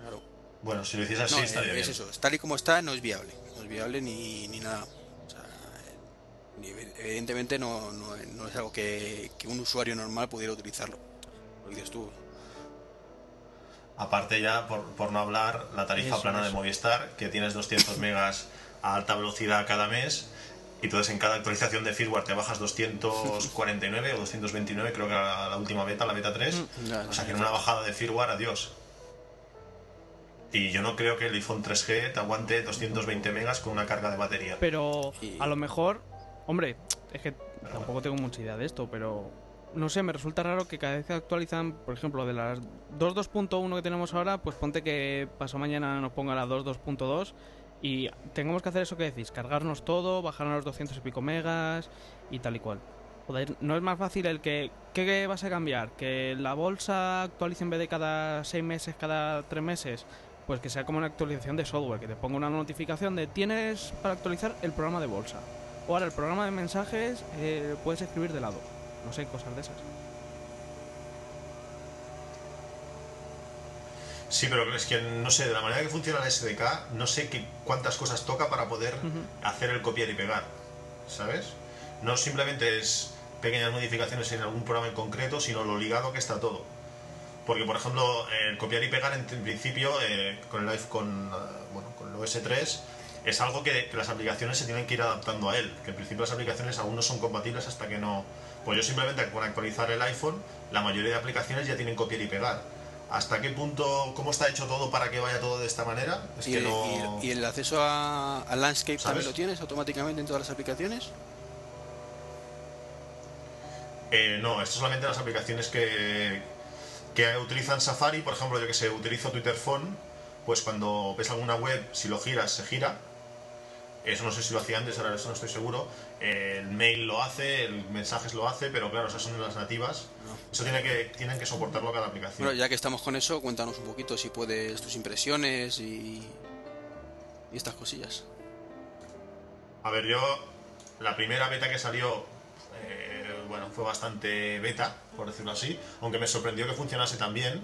Claro, 0.00 0.22
Bueno, 0.62 0.84
si 0.84 0.96
lo 0.96 1.02
hiciese 1.02 1.24
así 1.24 1.34
no, 1.34 1.42
estaría 1.42 1.70
es 1.70 1.74
bien. 1.74 1.90
eso, 1.90 2.06
tal 2.20 2.34
y 2.34 2.38
como 2.38 2.54
está 2.56 2.80
no 2.82 2.92
es 2.94 3.00
viable, 3.02 3.32
no 3.56 3.62
es 3.64 3.68
viable 3.68 4.00
ni, 4.00 4.46
ni 4.48 4.60
nada. 4.60 4.86
Evidentemente 6.98 7.58
no, 7.58 7.92
no, 7.92 8.16
no 8.16 8.48
es 8.48 8.56
algo 8.56 8.72
que, 8.72 9.30
que 9.38 9.48
un 9.48 9.60
usuario 9.60 9.94
normal 9.96 10.28
pudiera 10.28 10.52
utilizarlo. 10.52 10.98
Lo 11.64 11.70
dices 11.70 11.90
tú. 11.90 12.10
Aparte 13.96 14.40
ya, 14.40 14.66
por, 14.66 14.82
por 14.92 15.12
no 15.12 15.18
hablar, 15.18 15.66
la 15.76 15.86
tarifa 15.86 16.14
Eso, 16.14 16.22
plana 16.22 16.42
de. 16.42 16.50
Movistar, 16.50 17.10
que 17.16 17.28
tienes 17.28 17.52
200 17.54 17.98
megas 17.98 18.48
a 18.82 18.94
alta 18.94 19.14
velocidad 19.14 19.66
cada 19.66 19.88
mes, 19.88 20.30
y 20.80 20.86
entonces 20.86 21.12
en 21.12 21.18
cada 21.18 21.34
actualización 21.34 21.84
de 21.84 21.92
firmware 21.92 22.24
te 22.24 22.32
bajas 22.32 22.58
249 22.58 24.14
o 24.14 24.18
229, 24.18 24.92
creo 24.92 25.06
que 25.06 25.12
era 25.12 25.50
la 25.50 25.56
última 25.58 25.84
beta, 25.84 26.06
la 26.06 26.14
beta 26.14 26.32
3. 26.32 26.54
Mm, 26.54 26.86
ya, 26.86 27.06
o 27.08 27.12
sea 27.12 27.26
que 27.26 27.32
en 27.32 27.36
una 27.36 27.50
bajada 27.50 27.82
de 27.82 27.92
firmware, 27.92 28.30
adiós. 28.30 28.72
Y 30.52 30.70
yo 30.70 30.82
no 30.82 30.96
creo 30.96 31.16
que 31.16 31.26
el 31.26 31.34
iPhone 31.34 31.62
3G 31.62 32.12
te 32.12 32.18
aguante 32.18 32.62
220 32.62 33.30
megas 33.32 33.60
con 33.60 33.72
una 33.72 33.86
carga 33.86 34.10
de 34.10 34.16
batería. 34.16 34.56
Pero 34.58 35.12
a 35.38 35.46
lo 35.46 35.56
mejor, 35.56 36.00
hombre, 36.50 36.76
es 37.12 37.22
que 37.22 37.32
tampoco 37.72 38.02
tengo 38.02 38.16
mucha 38.16 38.42
idea 38.42 38.56
de 38.56 38.64
esto, 38.64 38.88
pero 38.90 39.30
no 39.74 39.88
sé, 39.88 40.02
me 40.02 40.12
resulta 40.12 40.42
raro 40.42 40.66
que 40.66 40.78
cada 40.78 40.96
vez 40.96 41.06
que 41.06 41.12
actualizan, 41.12 41.72
por 41.72 41.94
ejemplo, 41.94 42.26
de 42.26 42.32
las 42.32 42.60
2.2.1 42.98 43.76
que 43.76 43.82
tenemos 43.82 44.12
ahora, 44.14 44.38
pues 44.38 44.56
ponte 44.56 44.82
que 44.82 45.28
pasó 45.38 45.58
mañana 45.58 46.00
nos 46.00 46.12
ponga 46.12 46.34
la 46.34 46.46
2.2.2 46.46 47.34
y 47.82 48.08
tengamos 48.32 48.62
que 48.62 48.68
hacer 48.68 48.82
eso 48.82 48.96
que 48.96 49.04
decís, 49.04 49.30
cargarnos 49.30 49.84
todo, 49.84 50.22
bajar 50.22 50.48
a 50.48 50.56
los 50.56 50.64
200 50.64 50.96
y 50.96 51.00
pico 51.00 51.22
megas 51.22 51.88
y 52.30 52.40
tal 52.40 52.56
y 52.56 52.60
cual. 52.60 52.80
Joder, 53.26 53.54
¿no 53.60 53.76
es 53.76 53.82
más 53.82 53.96
fácil 53.96 54.26
el 54.26 54.40
que... 54.40 54.72
¿Qué 54.92 55.26
vas 55.28 55.44
a 55.44 55.50
cambiar? 55.50 55.92
¿Que 55.92 56.34
la 56.36 56.54
bolsa 56.54 57.22
actualice 57.22 57.62
en 57.62 57.70
vez 57.70 57.78
de 57.78 57.86
cada 57.86 58.42
6 58.42 58.64
meses, 58.64 58.96
cada 58.98 59.44
3 59.44 59.62
meses? 59.62 60.04
Pues 60.48 60.58
que 60.58 60.68
sea 60.68 60.84
como 60.84 60.98
una 60.98 61.06
actualización 61.06 61.56
de 61.56 61.64
software, 61.64 62.00
que 62.00 62.08
te 62.08 62.16
ponga 62.16 62.36
una 62.38 62.50
notificación 62.50 63.14
de 63.14 63.28
tienes 63.28 63.94
para 64.02 64.14
actualizar 64.14 64.56
el 64.62 64.72
programa 64.72 65.00
de 65.00 65.06
bolsa. 65.06 65.38
O 65.90 65.94
ahora 65.94 66.06
el 66.06 66.12
programa 66.12 66.44
de 66.44 66.52
mensajes 66.52 67.18
eh, 67.40 67.74
puedes 67.82 68.00
escribir 68.00 68.32
de 68.32 68.40
lado. 68.40 68.60
No 69.04 69.12
sé, 69.12 69.24
cosas 69.24 69.52
de 69.56 69.62
esas. 69.62 69.74
Sí, 74.28 74.46
pero 74.48 74.72
es 74.72 74.86
que 74.86 75.00
no 75.00 75.32
sé, 75.32 75.48
de 75.48 75.52
la 75.52 75.62
manera 75.62 75.82
que 75.82 75.88
funciona 75.88 76.24
el 76.24 76.30
SDK, 76.30 76.92
no 76.92 77.08
sé 77.08 77.28
qué, 77.28 77.44
cuántas 77.64 77.96
cosas 77.96 78.24
toca 78.24 78.48
para 78.48 78.68
poder 78.68 78.94
hacer 79.42 79.70
el 79.70 79.82
copiar 79.82 80.08
y 80.08 80.14
pegar, 80.14 80.44
¿sabes? 81.08 81.54
No 82.02 82.16
simplemente 82.16 82.78
es 82.78 83.10
pequeñas 83.42 83.72
modificaciones 83.72 84.30
en 84.30 84.42
algún 84.42 84.62
programa 84.62 84.86
en 84.86 84.94
concreto, 84.94 85.40
sino 85.40 85.64
lo 85.64 85.76
ligado 85.76 86.12
que 86.12 86.20
está 86.20 86.38
todo. 86.38 86.62
Porque, 87.48 87.64
por 87.64 87.74
ejemplo, 87.74 88.28
el 88.48 88.56
copiar 88.58 88.84
y 88.84 88.88
pegar 88.88 89.12
en, 89.14 89.24
principio 89.24 89.90
eh, 90.02 90.38
con 90.52 90.62
el 90.62 90.68
iPhone, 90.68 90.88
con, 90.88 91.32
eh, 91.34 91.52
bueno, 91.72 91.88
con 91.98 92.14
el 92.14 92.14
OS 92.14 92.40
3 92.44 92.80
es 93.24 93.40
algo 93.40 93.62
que, 93.62 93.88
que 93.88 93.96
las 93.96 94.08
aplicaciones 94.08 94.58
se 94.58 94.64
tienen 94.64 94.86
que 94.86 94.94
ir 94.94 95.02
adaptando 95.02 95.50
a 95.50 95.56
él. 95.58 95.74
Que 95.84 95.90
en 95.90 95.96
principio 95.96 96.22
las 96.22 96.32
aplicaciones 96.32 96.78
aún 96.78 96.96
no 96.96 97.02
son 97.02 97.18
compatibles 97.18 97.66
hasta 97.66 97.88
que 97.88 97.98
no. 97.98 98.24
Pues 98.64 98.76
yo 98.76 98.82
simplemente 98.82 99.28
con 99.30 99.42
actualizar 99.44 99.90
el 99.90 100.00
iPhone, 100.02 100.42
la 100.72 100.80
mayoría 100.82 101.10
de 101.10 101.16
aplicaciones 101.16 101.66
ya 101.66 101.76
tienen 101.76 101.96
copiar 101.96 102.20
y 102.20 102.26
pegar. 102.26 102.62
¿Hasta 103.10 103.40
qué 103.40 103.50
punto, 103.50 104.12
cómo 104.14 104.30
está 104.30 104.48
hecho 104.48 104.66
todo 104.66 104.90
para 104.90 105.10
que 105.10 105.18
vaya 105.18 105.40
todo 105.40 105.58
de 105.58 105.66
esta 105.66 105.84
manera? 105.84 106.22
Es 106.38 106.46
¿Y, 106.46 106.52
que 106.52 106.58
el, 106.58 106.64
no. 106.64 106.86
y 106.86 106.94
el- 106.94 107.24
y 107.24 107.30
el 107.38 107.44
acceso 107.44 107.82
a, 107.82 108.42
a 108.42 108.56
Landscape 108.56 108.98
también 108.98 109.22
¿Sabes? 109.22 109.26
lo 109.26 109.32
tienes 109.34 109.60
automáticamente 109.60 110.20
en 110.20 110.26
todas 110.26 110.40
las 110.42 110.50
aplicaciones? 110.50 111.08
Eh, 114.12 114.38
no, 114.42 114.60
esto 114.62 114.76
solamente 114.76 115.06
las 115.06 115.18
aplicaciones 115.18 115.68
que, 115.68 116.42
que 117.14 117.36
utilizan 117.38 117.80
Safari, 117.80 118.22
por 118.22 118.34
ejemplo, 118.34 118.58
yo 118.60 118.66
que 118.66 118.74
sé, 118.74 118.90
utilizo 118.90 119.30
Twitter 119.30 119.54
Phone, 119.54 119.96
pues 120.46 120.62
cuando 120.62 121.14
ves 121.16 121.30
alguna 121.30 121.54
web, 121.54 121.84
si 121.92 122.08
lo 122.08 122.18
giras, 122.18 122.50
se 122.52 122.64
gira. 122.64 122.96
Eso 124.04 124.24
no 124.24 124.32
sé 124.32 124.42
si 124.42 124.54
lo 124.54 124.60
hacía 124.60 124.78
antes, 124.78 124.98
ahora 124.98 125.14
eso 125.14 125.28
no 125.28 125.34
estoy 125.34 125.50
seguro. 125.50 125.86
El 126.20 126.66
mail 126.66 127.06
lo 127.06 127.22
hace, 127.22 127.66
el 127.66 127.84
mensajes 127.90 128.32
lo 128.32 128.48
hace, 128.48 128.70
pero 128.70 128.90
claro, 128.90 129.08
esas 129.08 129.22
son 129.22 129.40
las 129.40 129.56
nativas. 129.56 130.06
Eso 130.50 130.64
tiene 130.64 130.82
que, 130.82 131.12
tienen 131.16 131.38
que 131.38 131.46
soportarlo 131.46 131.92
cada 131.92 132.06
aplicación. 132.06 132.46
Bueno, 132.46 132.58
ya 132.58 132.68
que 132.68 132.74
estamos 132.74 133.02
con 133.02 133.14
eso, 133.16 133.40
cuéntanos 133.42 133.78
un 133.78 133.84
poquito 133.84 134.16
si 134.16 134.30
puedes 134.30 134.80
tus 134.80 134.96
impresiones 134.96 135.78
y, 135.80 136.26
y 137.52 137.56
estas 137.56 137.74
cosillas. 137.74 138.24
A 139.82 139.90
ver, 139.90 140.06
yo 140.06 140.20
la 141.00 141.16
primera 141.16 141.48
beta 141.48 141.68
que 141.70 141.78
salió, 141.78 142.24
eh, 142.84 143.44
bueno, 143.48 143.70
fue 143.70 143.84
bastante 143.84 144.60
beta, 144.60 144.96
por 145.16 145.26
decirlo 145.26 145.52
así, 145.52 145.78
aunque 146.00 146.18
me 146.18 146.26
sorprendió 146.26 146.66
que 146.66 146.74
funcionase 146.74 147.16
tan 147.16 147.32
bien, 147.34 147.62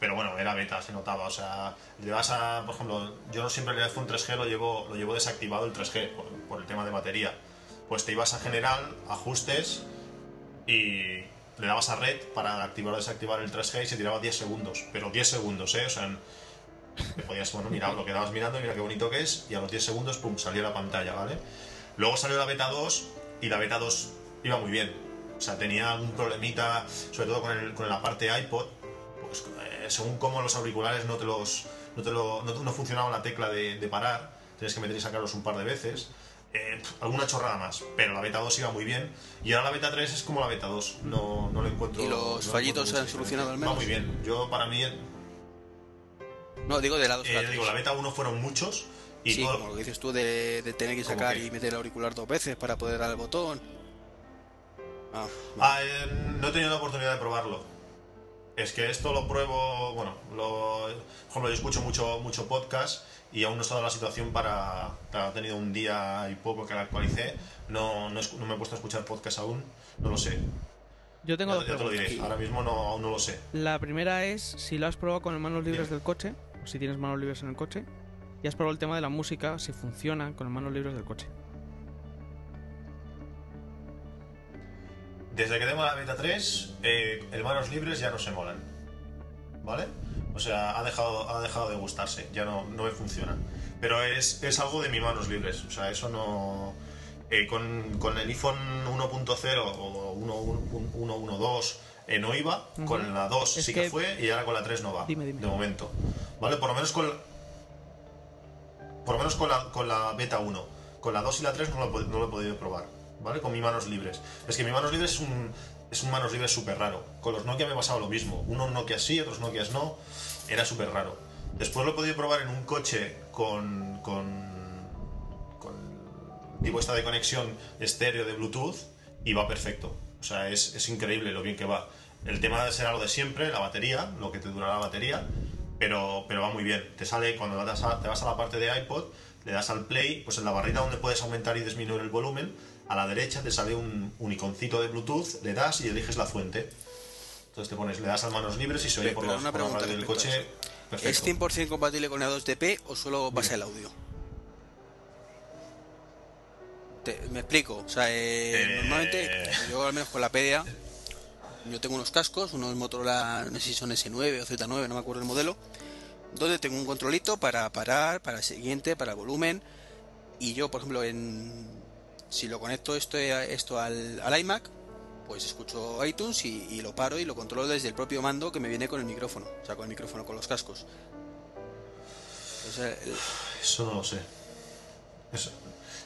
pero 0.00 0.14
bueno, 0.14 0.38
era 0.38 0.54
beta, 0.54 0.80
se 0.82 0.92
notaba, 0.92 1.26
o 1.26 1.30
sea, 1.30 1.74
le 2.02 2.10
vas 2.10 2.30
a, 2.30 2.62
por 2.64 2.74
ejemplo, 2.74 3.14
yo 3.32 3.42
no 3.42 3.50
siempre 3.50 3.74
el 3.74 3.82
iPhone 3.82 4.06
3G 4.06 4.36
lo 4.36 4.44
llevo, 4.44 4.86
lo 4.88 4.96
llevo 4.96 5.14
desactivado 5.14 5.66
el 5.66 5.72
3G 5.72 6.14
por, 6.14 6.26
por 6.48 6.60
el 6.60 6.66
tema 6.66 6.84
de 6.84 6.90
batería, 6.90 7.34
pues 7.88 8.04
te 8.04 8.12
ibas 8.12 8.34
a 8.34 8.38
general, 8.38 8.94
ajustes 9.08 9.82
y 10.66 11.24
le 11.58 11.66
dabas 11.66 11.88
a 11.88 11.96
red 11.96 12.20
para 12.34 12.62
activar 12.62 12.94
o 12.94 12.96
desactivar 12.96 13.40
el 13.40 13.50
3G 13.50 13.82
y 13.82 13.86
se 13.86 13.96
tiraba 13.96 14.20
10 14.20 14.36
segundos, 14.36 14.84
pero 14.92 15.10
10 15.10 15.28
segundos, 15.28 15.74
¿eh? 15.74 15.86
O 15.86 15.90
sea, 15.90 16.08
te 17.16 17.22
podías, 17.22 17.52
bueno, 17.52 17.70
mira, 17.70 17.92
lo 17.92 18.04
quedabas 18.04 18.30
mirando, 18.32 18.60
mira 18.60 18.74
qué 18.74 18.80
bonito 18.80 19.10
que 19.10 19.20
es, 19.20 19.46
y 19.50 19.54
a 19.54 19.60
los 19.60 19.70
10 19.70 19.84
segundos, 19.84 20.18
pum, 20.18 20.38
salía 20.38 20.62
la 20.62 20.74
pantalla, 20.74 21.14
¿vale? 21.14 21.38
Luego 21.96 22.16
salió 22.16 22.38
la 22.38 22.44
beta 22.44 22.68
2 22.70 23.08
y 23.40 23.48
la 23.48 23.58
beta 23.58 23.78
2 23.78 24.12
iba 24.44 24.56
muy 24.58 24.70
bien. 24.70 24.92
O 25.36 25.40
sea, 25.40 25.56
tenía 25.56 25.92
algún 25.92 26.12
problemita, 26.12 26.86
sobre 27.12 27.28
todo 27.28 27.42
con, 27.42 27.56
el, 27.56 27.74
con 27.74 27.88
la 27.88 28.02
parte 28.02 28.28
iPod, 28.40 28.66
pues 29.28 29.44
eh, 29.62 29.86
según 29.88 30.18
cómo 30.18 30.42
los 30.42 30.54
auriculares 30.56 31.04
no 31.06 31.16
te 31.16 31.24
los 31.24 31.64
no, 31.96 32.02
te 32.02 32.10
lo, 32.10 32.42
no, 32.42 32.54
no 32.54 32.72
funcionaba 32.72 33.10
la 33.10 33.22
tecla 33.22 33.48
de, 33.50 33.78
de 33.78 33.88
parar, 33.88 34.38
tienes 34.58 34.74
que 34.74 34.80
meter 34.80 34.96
y 34.96 35.00
sacarlos 35.00 35.34
un 35.34 35.42
par 35.42 35.56
de 35.56 35.64
veces. 35.64 36.08
Eh, 36.54 36.80
alguna 37.02 37.26
chorrada 37.26 37.58
más, 37.58 37.82
pero 37.96 38.14
la 38.14 38.20
beta 38.22 38.38
2 38.38 38.58
iba 38.60 38.70
muy 38.70 38.84
bien. 38.84 39.12
Y 39.44 39.52
ahora 39.52 39.66
la 39.66 39.70
beta 39.72 39.90
3 39.90 40.10
es 40.12 40.22
como 40.22 40.40
la 40.40 40.46
beta 40.46 40.66
2, 40.66 40.98
no, 41.02 41.50
no 41.52 41.60
lo 41.62 41.68
encuentro. 41.68 42.02
¿Y 42.02 42.08
los 42.08 42.46
no 42.46 42.52
fallitos 42.52 42.88
se 42.88 42.98
han 42.98 43.06
solucionado 43.08 43.50
al. 43.50 43.56
Va 43.56 43.60
menos? 43.60 43.76
muy 43.76 43.84
bien. 43.86 44.22
Yo, 44.24 44.48
para 44.48 44.66
mí, 44.66 44.82
eh, 44.82 44.96
No, 46.66 46.80
digo 46.80 46.96
de 46.98 47.08
lado 47.08 47.22
digo, 47.22 47.64
la 47.66 47.72
beta 47.74 47.92
1 47.92 48.10
fueron 48.12 48.40
muchos. 48.40 48.86
Y 49.24 49.32
sí, 49.34 49.42
todo- 49.42 49.54
como 49.58 49.66
lo 49.68 49.72
que 49.74 49.80
dices 49.80 49.98
tú 49.98 50.12
de, 50.12 50.62
de 50.62 50.72
tener 50.72 50.96
que 50.96 51.02
¿Cómo 51.02 51.14
sacar 51.14 51.36
y 51.36 51.50
meter 51.50 51.70
el 51.70 51.74
auricular 51.76 52.14
dos 52.14 52.28
veces 52.28 52.56
para 52.56 52.78
poder 52.78 52.98
dar 52.98 53.10
el 53.10 53.16
botón. 53.16 53.60
Ah, 55.12 55.26
Ah, 55.60 55.78
eh, 55.82 56.06
no 56.40 56.48
he 56.48 56.52
tenido 56.52 56.70
la 56.70 56.76
oportunidad 56.76 57.12
de 57.14 57.18
probarlo. 57.18 57.62
Es 58.58 58.72
que 58.72 58.90
esto 58.90 59.12
lo 59.12 59.28
pruebo, 59.28 59.94
bueno, 59.94 60.14
lo, 60.34 60.88
por 60.88 61.30
ejemplo, 61.30 61.48
yo 61.48 61.54
escucho 61.54 61.80
mucho, 61.80 62.18
mucho 62.20 62.48
podcast 62.48 63.04
y 63.32 63.44
aún 63.44 63.54
no 63.54 63.60
he 63.60 63.62
estado 63.62 63.78
en 63.80 63.84
la 63.84 63.90
situación 63.90 64.32
para. 64.32 64.86
Ha 65.12 65.32
tenido 65.32 65.56
un 65.56 65.72
día 65.72 66.28
y 66.28 66.34
poco 66.34 66.66
que 66.66 66.74
la 66.74 66.80
actualicé. 66.80 67.36
No, 67.68 68.10
no, 68.10 68.20
no 68.40 68.46
me 68.46 68.54
he 68.54 68.56
puesto 68.56 68.74
a 68.74 68.78
escuchar 68.78 69.04
podcast 69.04 69.38
aún. 69.38 69.62
No 69.98 70.10
lo 70.10 70.16
sé. 70.16 70.40
Yo 71.22 71.38
tengo 71.38 71.52
Ya, 71.52 71.58
dos 71.58 71.66
ya 71.68 71.76
te 71.76 71.84
lo 71.84 71.90
diré. 71.90 72.20
Ahora 72.20 72.36
mismo 72.36 72.64
no, 72.64 72.70
aún 72.70 73.02
no 73.02 73.10
lo 73.10 73.20
sé. 73.20 73.38
La 73.52 73.78
primera 73.78 74.24
es 74.24 74.42
si 74.42 74.76
lo 74.76 74.88
has 74.88 74.96
probado 74.96 75.22
con 75.22 75.34
las 75.34 75.40
manos 75.40 75.62
libres 75.62 75.88
Bien. 75.88 75.90
del 75.98 76.02
coche, 76.02 76.34
o 76.60 76.66
si 76.66 76.80
tienes 76.80 76.98
manos 76.98 77.20
libres 77.20 77.42
en 77.42 77.50
el 77.50 77.54
coche. 77.56 77.84
Y 78.42 78.48
has 78.48 78.56
probado 78.56 78.72
el 78.72 78.78
tema 78.80 78.96
de 78.96 79.02
la 79.02 79.08
música, 79.08 79.60
si 79.60 79.72
funciona 79.72 80.32
con 80.34 80.50
manos 80.50 80.72
libres 80.72 80.94
del 80.94 81.04
coche. 81.04 81.28
Desde 85.38 85.58
que 85.58 85.64
tengo 85.66 85.82
la 85.84 85.94
beta 85.94 86.16
3, 86.16 86.70
eh, 86.82 87.24
el 87.32 87.44
manos 87.44 87.70
libres 87.70 87.98
ya 88.00 88.10
no 88.10 88.18
se 88.18 88.30
molan. 88.32 88.56
¿Vale? 89.62 89.86
O 90.34 90.40
sea, 90.40 90.78
ha 90.78 90.82
dejado, 90.82 91.30
ha 91.30 91.40
dejado 91.40 91.70
de 91.70 91.76
gustarse, 91.76 92.28
ya 92.32 92.44
no, 92.44 92.64
no 92.64 92.82
me 92.84 92.90
funciona. 92.90 93.36
Pero 93.80 94.02
es, 94.02 94.42
es 94.42 94.58
algo 94.58 94.82
de 94.82 94.88
mis 94.88 95.00
manos 95.00 95.28
libres, 95.28 95.64
o 95.64 95.70
sea, 95.70 95.90
eso 95.90 96.08
no. 96.08 96.74
eh, 97.30 97.46
con, 97.46 97.98
con 97.98 98.18
el 98.18 98.28
iPhone 98.28 98.58
1.0 98.86 99.62
o 99.78 100.16
1.12 100.16 101.74
eh, 102.08 102.18
no 102.18 102.34
iba, 102.34 102.66
Ujú. 102.76 102.84
con 102.86 103.14
la 103.14 103.28
2 103.28 103.58
Es 103.58 103.64
sí 103.66 103.74
que, 103.74 103.82
que- 103.82 103.90
fue 103.90 104.20
y 104.20 104.30
ahora 104.30 104.44
con 104.44 104.54
la 104.54 104.62
3 104.64 104.82
no 104.82 104.92
va. 104.94 105.04
Dime, 105.06 105.24
dime. 105.26 105.40
De 105.40 105.46
momento. 105.46 105.90
¿Vale? 106.40 106.56
Por 106.56 106.68
lo 106.70 106.74
menos 106.74 106.90
con. 106.92 107.12
Por 109.04 109.14
lo 109.14 109.18
menos 109.18 109.36
con 109.36 109.48
la, 109.48 109.70
con 109.70 109.86
la 109.88 110.12
beta 110.12 110.38
1. 110.40 110.66
Con 111.00 111.14
la 111.14 111.22
2 111.22 111.40
y 111.40 111.42
la 111.44 111.52
3 111.52 111.70
no 111.74 111.86
lo, 111.86 112.00
no 112.00 112.18
lo 112.18 112.26
he 112.26 112.30
podido 112.30 112.56
probar. 112.56 112.84
¿Vale? 113.20 113.40
Con 113.40 113.52
mis 113.52 113.62
manos 113.62 113.86
libres. 113.88 114.20
Es 114.46 114.56
que 114.56 114.64
mi 114.64 114.70
manos 114.70 114.92
libres 114.92 115.12
es 115.14 115.20
un, 115.20 115.52
es 115.90 116.02
un 116.02 116.10
manos 116.10 116.32
libres 116.32 116.52
súper 116.52 116.78
raro. 116.78 117.04
Con 117.20 117.32
los 117.34 117.44
Nokia 117.44 117.66
me 117.66 117.74
pasaba 117.74 117.98
lo 117.98 118.08
mismo. 118.08 118.42
Unos 118.46 118.70
Nokia 118.72 118.98
sí, 118.98 119.20
otros 119.20 119.40
Nokia 119.40 119.64
no. 119.72 119.96
Era 120.48 120.64
súper 120.64 120.90
raro. 120.90 121.16
Después 121.58 121.84
lo 121.84 121.92
he 121.92 121.94
podido 121.94 122.14
probar 122.16 122.42
en 122.42 122.48
un 122.48 122.64
coche 122.64 123.16
con. 123.32 123.98
con. 124.02 124.46
con 125.58 125.74
tipo 126.62 126.78
esta 126.80 126.94
de 126.94 127.02
conexión 127.04 127.56
estéreo 127.80 128.24
de 128.24 128.32
Bluetooth 128.34 128.76
y 129.24 129.32
va 129.32 129.46
perfecto. 129.48 129.94
O 130.20 130.24
sea, 130.24 130.48
es, 130.48 130.74
es 130.74 130.88
increíble 130.88 131.32
lo 131.32 131.42
bien 131.42 131.56
que 131.56 131.64
va. 131.64 131.88
El 132.24 132.40
tema 132.40 132.70
será 132.72 132.92
lo 132.92 132.98
de 133.00 133.08
siempre, 133.08 133.48
la 133.50 133.60
batería, 133.60 134.12
lo 134.18 134.32
que 134.32 134.38
te 134.40 134.48
dura 134.48 134.68
la 134.68 134.78
batería, 134.78 135.26
pero, 135.78 136.24
pero 136.28 136.42
va 136.42 136.50
muy 136.50 136.64
bien. 136.64 136.84
Te 136.96 137.04
sale 137.06 137.36
cuando 137.36 137.56
vas 137.56 137.82
a- 137.84 138.00
te 138.00 138.08
vas 138.08 138.22
a 138.22 138.26
la 138.26 138.36
parte 138.36 138.58
de 138.58 138.76
iPod, 138.80 139.04
le 139.44 139.52
das 139.52 139.70
al 139.70 139.86
play, 139.86 140.22
pues 140.24 140.36
en 140.38 140.44
la 140.44 140.50
barrita 140.50 140.80
donde 140.80 140.96
puedes 140.96 141.22
aumentar 141.22 141.56
y 141.56 141.60
disminuir 141.60 142.00
el 142.00 142.10
volumen, 142.10 142.52
a 142.88 142.96
la 142.96 143.06
derecha 143.06 143.42
te 143.42 143.50
sale 143.50 143.74
un, 143.74 144.12
un 144.18 144.32
iconcito 144.32 144.80
de 144.80 144.88
Bluetooth, 144.88 145.42
le 145.42 145.52
das 145.54 145.80
y 145.82 145.88
eliges 145.88 146.16
la 146.16 146.26
fuente. 146.26 146.70
Entonces 147.48 147.68
te 147.68 147.76
pones, 147.76 148.00
le 148.00 148.06
das 148.06 148.24
a 148.24 148.30
manos 148.30 148.56
libres 148.56 148.84
y 148.84 148.90
se 148.90 149.00
oye 149.00 149.10
por, 149.12 149.24
los, 149.26 149.40
una 149.40 149.52
por 149.52 149.60
la 149.62 149.78
radio 149.80 149.96
del 149.96 150.04
coche. 150.06 150.30
¿Es 151.02 151.22
100% 151.24 151.68
compatible 151.68 152.08
con 152.08 152.20
la 152.20 152.30
2DP 152.30 152.80
o 152.86 152.96
solo 152.96 153.30
basa 153.30 153.54
el 153.56 153.62
audio? 153.62 153.90
Te- 157.04 157.20
me 157.30 157.40
explico. 157.40 157.76
O 157.84 157.88
sea, 157.88 158.10
eh, 158.10 158.62
Eh. 158.62 158.76
normalmente 158.82 159.50
yo 159.70 159.86
al 159.86 159.92
menos 159.92 160.08
con 160.08 160.20
la 160.20 160.30
PDA, 160.30 160.64
yo 161.70 161.80
tengo 161.80 161.94
unos 161.96 162.10
cascos, 162.10 162.52
unos 162.52 162.74
Motorola, 162.76 163.46
no 163.50 163.58
sé 163.60 163.66
si 163.66 163.74
son 163.74 163.90
S9 163.90 164.42
o 164.42 164.46
Z9, 164.46 164.88
no 164.88 164.94
me 164.94 165.00
acuerdo 165.00 165.20
el 165.22 165.28
modelo, 165.28 165.56
donde 166.34 166.58
tengo 166.58 166.76
un 166.76 166.86
controlito 166.86 167.36
para 167.38 167.70
parar, 167.72 168.20
para 168.22 168.38
el 168.38 168.44
siguiente, 168.44 168.96
para 168.96 169.12
el 169.12 169.16
volumen. 169.18 169.62
Y 170.38 170.54
yo, 170.54 170.70
por 170.70 170.80
ejemplo, 170.80 171.02
en 171.04 171.77
si 172.28 172.48
lo 172.48 172.60
conecto 172.60 172.94
esto, 172.94 173.16
esto 173.18 173.78
al, 173.78 174.20
al 174.20 174.38
iMac, 174.40 174.68
pues 175.26 175.44
escucho 175.44 176.04
iTunes 176.04 176.44
y, 176.44 176.66
y 176.70 176.80
lo 176.80 176.94
paro 176.94 177.18
y 177.18 177.24
lo 177.24 177.34
controlo 177.34 177.66
desde 177.68 177.88
el 177.88 177.94
propio 177.94 178.22
mando 178.22 178.50
que 178.52 178.60
me 178.60 178.68
viene 178.68 178.88
con 178.88 179.00
el 179.00 179.06
micrófono, 179.06 179.46
o 179.62 179.66
sea, 179.66 179.76
con 179.76 179.84
el 179.84 179.88
micrófono, 179.90 180.24
con 180.24 180.36
los 180.36 180.46
cascos. 180.48 180.86
Sea, 182.74 182.88
el- 182.88 183.14
Eso 183.62 183.86
no 183.86 183.94
lo 183.94 184.04
sé. 184.04 184.18
Eso- 185.32 185.50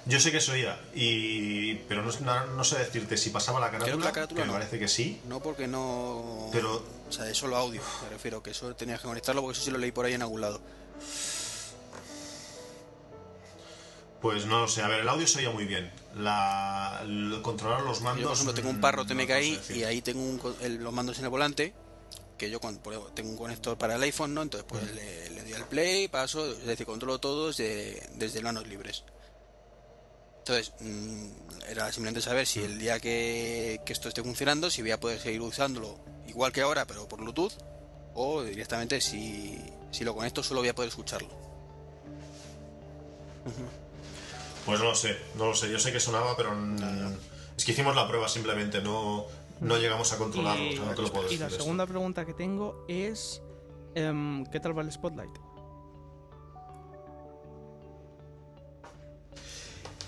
Yo 0.06 0.18
sé 0.18 0.32
que 0.32 0.40
se 0.40 0.50
oía, 0.52 0.80
y... 0.94 1.74
pero 1.88 2.02
no, 2.02 2.46
no- 2.46 2.64
sé 2.64 2.78
decirte 2.78 3.16
si 3.16 3.30
pasaba 3.30 3.60
la 3.60 3.70
carátula, 3.70 3.96
que 3.98 4.04
la 4.04 4.12
carátula 4.12 4.40
que 4.40 4.46
me 4.46 4.52
no. 4.52 4.58
parece 4.58 4.78
que 4.80 4.88
sí. 4.88 5.20
no 5.28 5.40
porque 5.40 5.68
no... 5.68 6.48
Pero- 6.52 6.82
O 7.08 7.12
sea, 7.12 7.28
es 7.28 7.36
solo 7.38 7.56
audio, 7.56 7.80
me 8.02 8.08
refiero, 8.10 8.42
que 8.42 8.50
eso 8.50 8.74
tenías 8.74 9.00
que 9.00 9.06
conectarlo 9.06 9.42
porque 9.42 9.56
eso 9.56 9.64
sí 9.64 9.70
lo 9.70 9.78
leí 9.78 9.92
por 9.92 10.04
ahí 10.06 10.14
en 10.14 10.22
algún 10.22 10.40
lado. 10.40 10.60
Pues 14.22 14.46
no 14.46 14.60
lo 14.60 14.68
sé. 14.68 14.82
A 14.82 14.88
ver, 14.88 15.00
el 15.00 15.08
audio 15.08 15.26
se 15.26 15.40
oía 15.40 15.50
muy 15.50 15.64
bien. 15.66 15.90
La... 16.16 17.00
el 17.02 17.40
controlar 17.42 17.82
los 17.82 18.00
mandos... 18.00 18.22
Yo, 18.22 18.28
por 18.28 18.34
ejemplo, 18.36 18.54
tengo 18.54 18.70
un 18.70 18.78
mm, 18.78 18.80
parro 18.80 19.02
no 19.02 19.08
TMKI 19.08 19.56
decir. 19.56 19.76
y 19.76 19.84
ahí 19.84 20.00
tengo 20.00 20.22
un 20.22 20.40
el- 20.60 20.76
los 20.76 20.92
mandos 20.92 21.18
en 21.18 21.24
el 21.24 21.30
volante, 21.30 21.74
que 22.38 22.48
yo 22.48 22.60
tengo 23.14 23.30
un 23.30 23.36
conector 23.36 23.76
para 23.76 23.96
el 23.96 24.02
iPhone, 24.04 24.32
¿no? 24.34 24.42
Entonces 24.42 24.64
pues 24.68 24.94
le, 24.94 25.30
le 25.30 25.42
doy 25.42 25.52
al 25.54 25.66
play, 25.66 26.06
paso, 26.08 26.46
es 26.52 26.64
decir, 26.64 26.86
controlo 26.86 27.18
todo 27.18 27.48
desde, 27.48 28.00
desde 28.14 28.40
manos 28.42 28.66
libres. 28.68 29.02
Entonces, 30.38 30.72
mm, 30.80 31.26
era 31.68 31.86
simplemente 31.92 32.20
saber 32.20 32.46
si 32.46 32.60
el 32.60 32.78
día 32.78 32.98
que, 33.00 33.80
que 33.84 33.92
esto 33.92 34.08
esté 34.08 34.22
funcionando, 34.22 34.70
si 34.70 34.82
voy 34.82 34.90
a 34.92 35.00
poder 35.00 35.20
seguir 35.20 35.40
usándolo 35.40 35.98
igual 36.28 36.52
que 36.52 36.60
ahora, 36.62 36.84
pero 36.84 37.08
por 37.08 37.20
Bluetooth, 37.20 37.52
o 38.14 38.42
directamente 38.42 39.00
si, 39.00 39.58
si 39.90 40.04
lo 40.04 40.14
conecto 40.14 40.42
solo 40.44 40.60
voy 40.60 40.68
a 40.68 40.74
poder 40.74 40.88
escucharlo. 40.90 41.28
Pues 44.66 44.78
no 44.78 44.86
lo 44.86 44.94
sé, 44.94 45.18
no 45.36 45.46
lo 45.46 45.54
sé. 45.54 45.70
Yo 45.70 45.78
sé 45.78 45.92
que 45.92 46.00
sonaba, 46.00 46.36
pero... 46.36 46.52
Es 47.56 47.64
que 47.64 47.72
hicimos 47.72 47.94
la 47.94 48.08
prueba 48.08 48.28
simplemente, 48.28 48.80
no, 48.80 49.26
no 49.60 49.76
llegamos 49.76 50.12
a 50.12 50.18
controlarlo. 50.18 50.64
Y, 50.64 50.74
o 50.74 50.76
sea, 50.76 50.84
no 50.86 50.94
te 50.94 51.02
lo 51.02 51.12
puedo 51.12 51.24
y 51.24 51.26
decir 51.26 51.40
la 51.40 51.46
esto. 51.46 51.60
segunda 51.60 51.86
pregunta 51.86 52.24
que 52.24 52.32
tengo 52.32 52.84
es: 52.88 53.42
em, 53.94 54.44
¿qué 54.46 54.58
tal 54.58 54.76
va 54.76 54.82
el 54.82 54.90
Spotlight? 54.90 55.30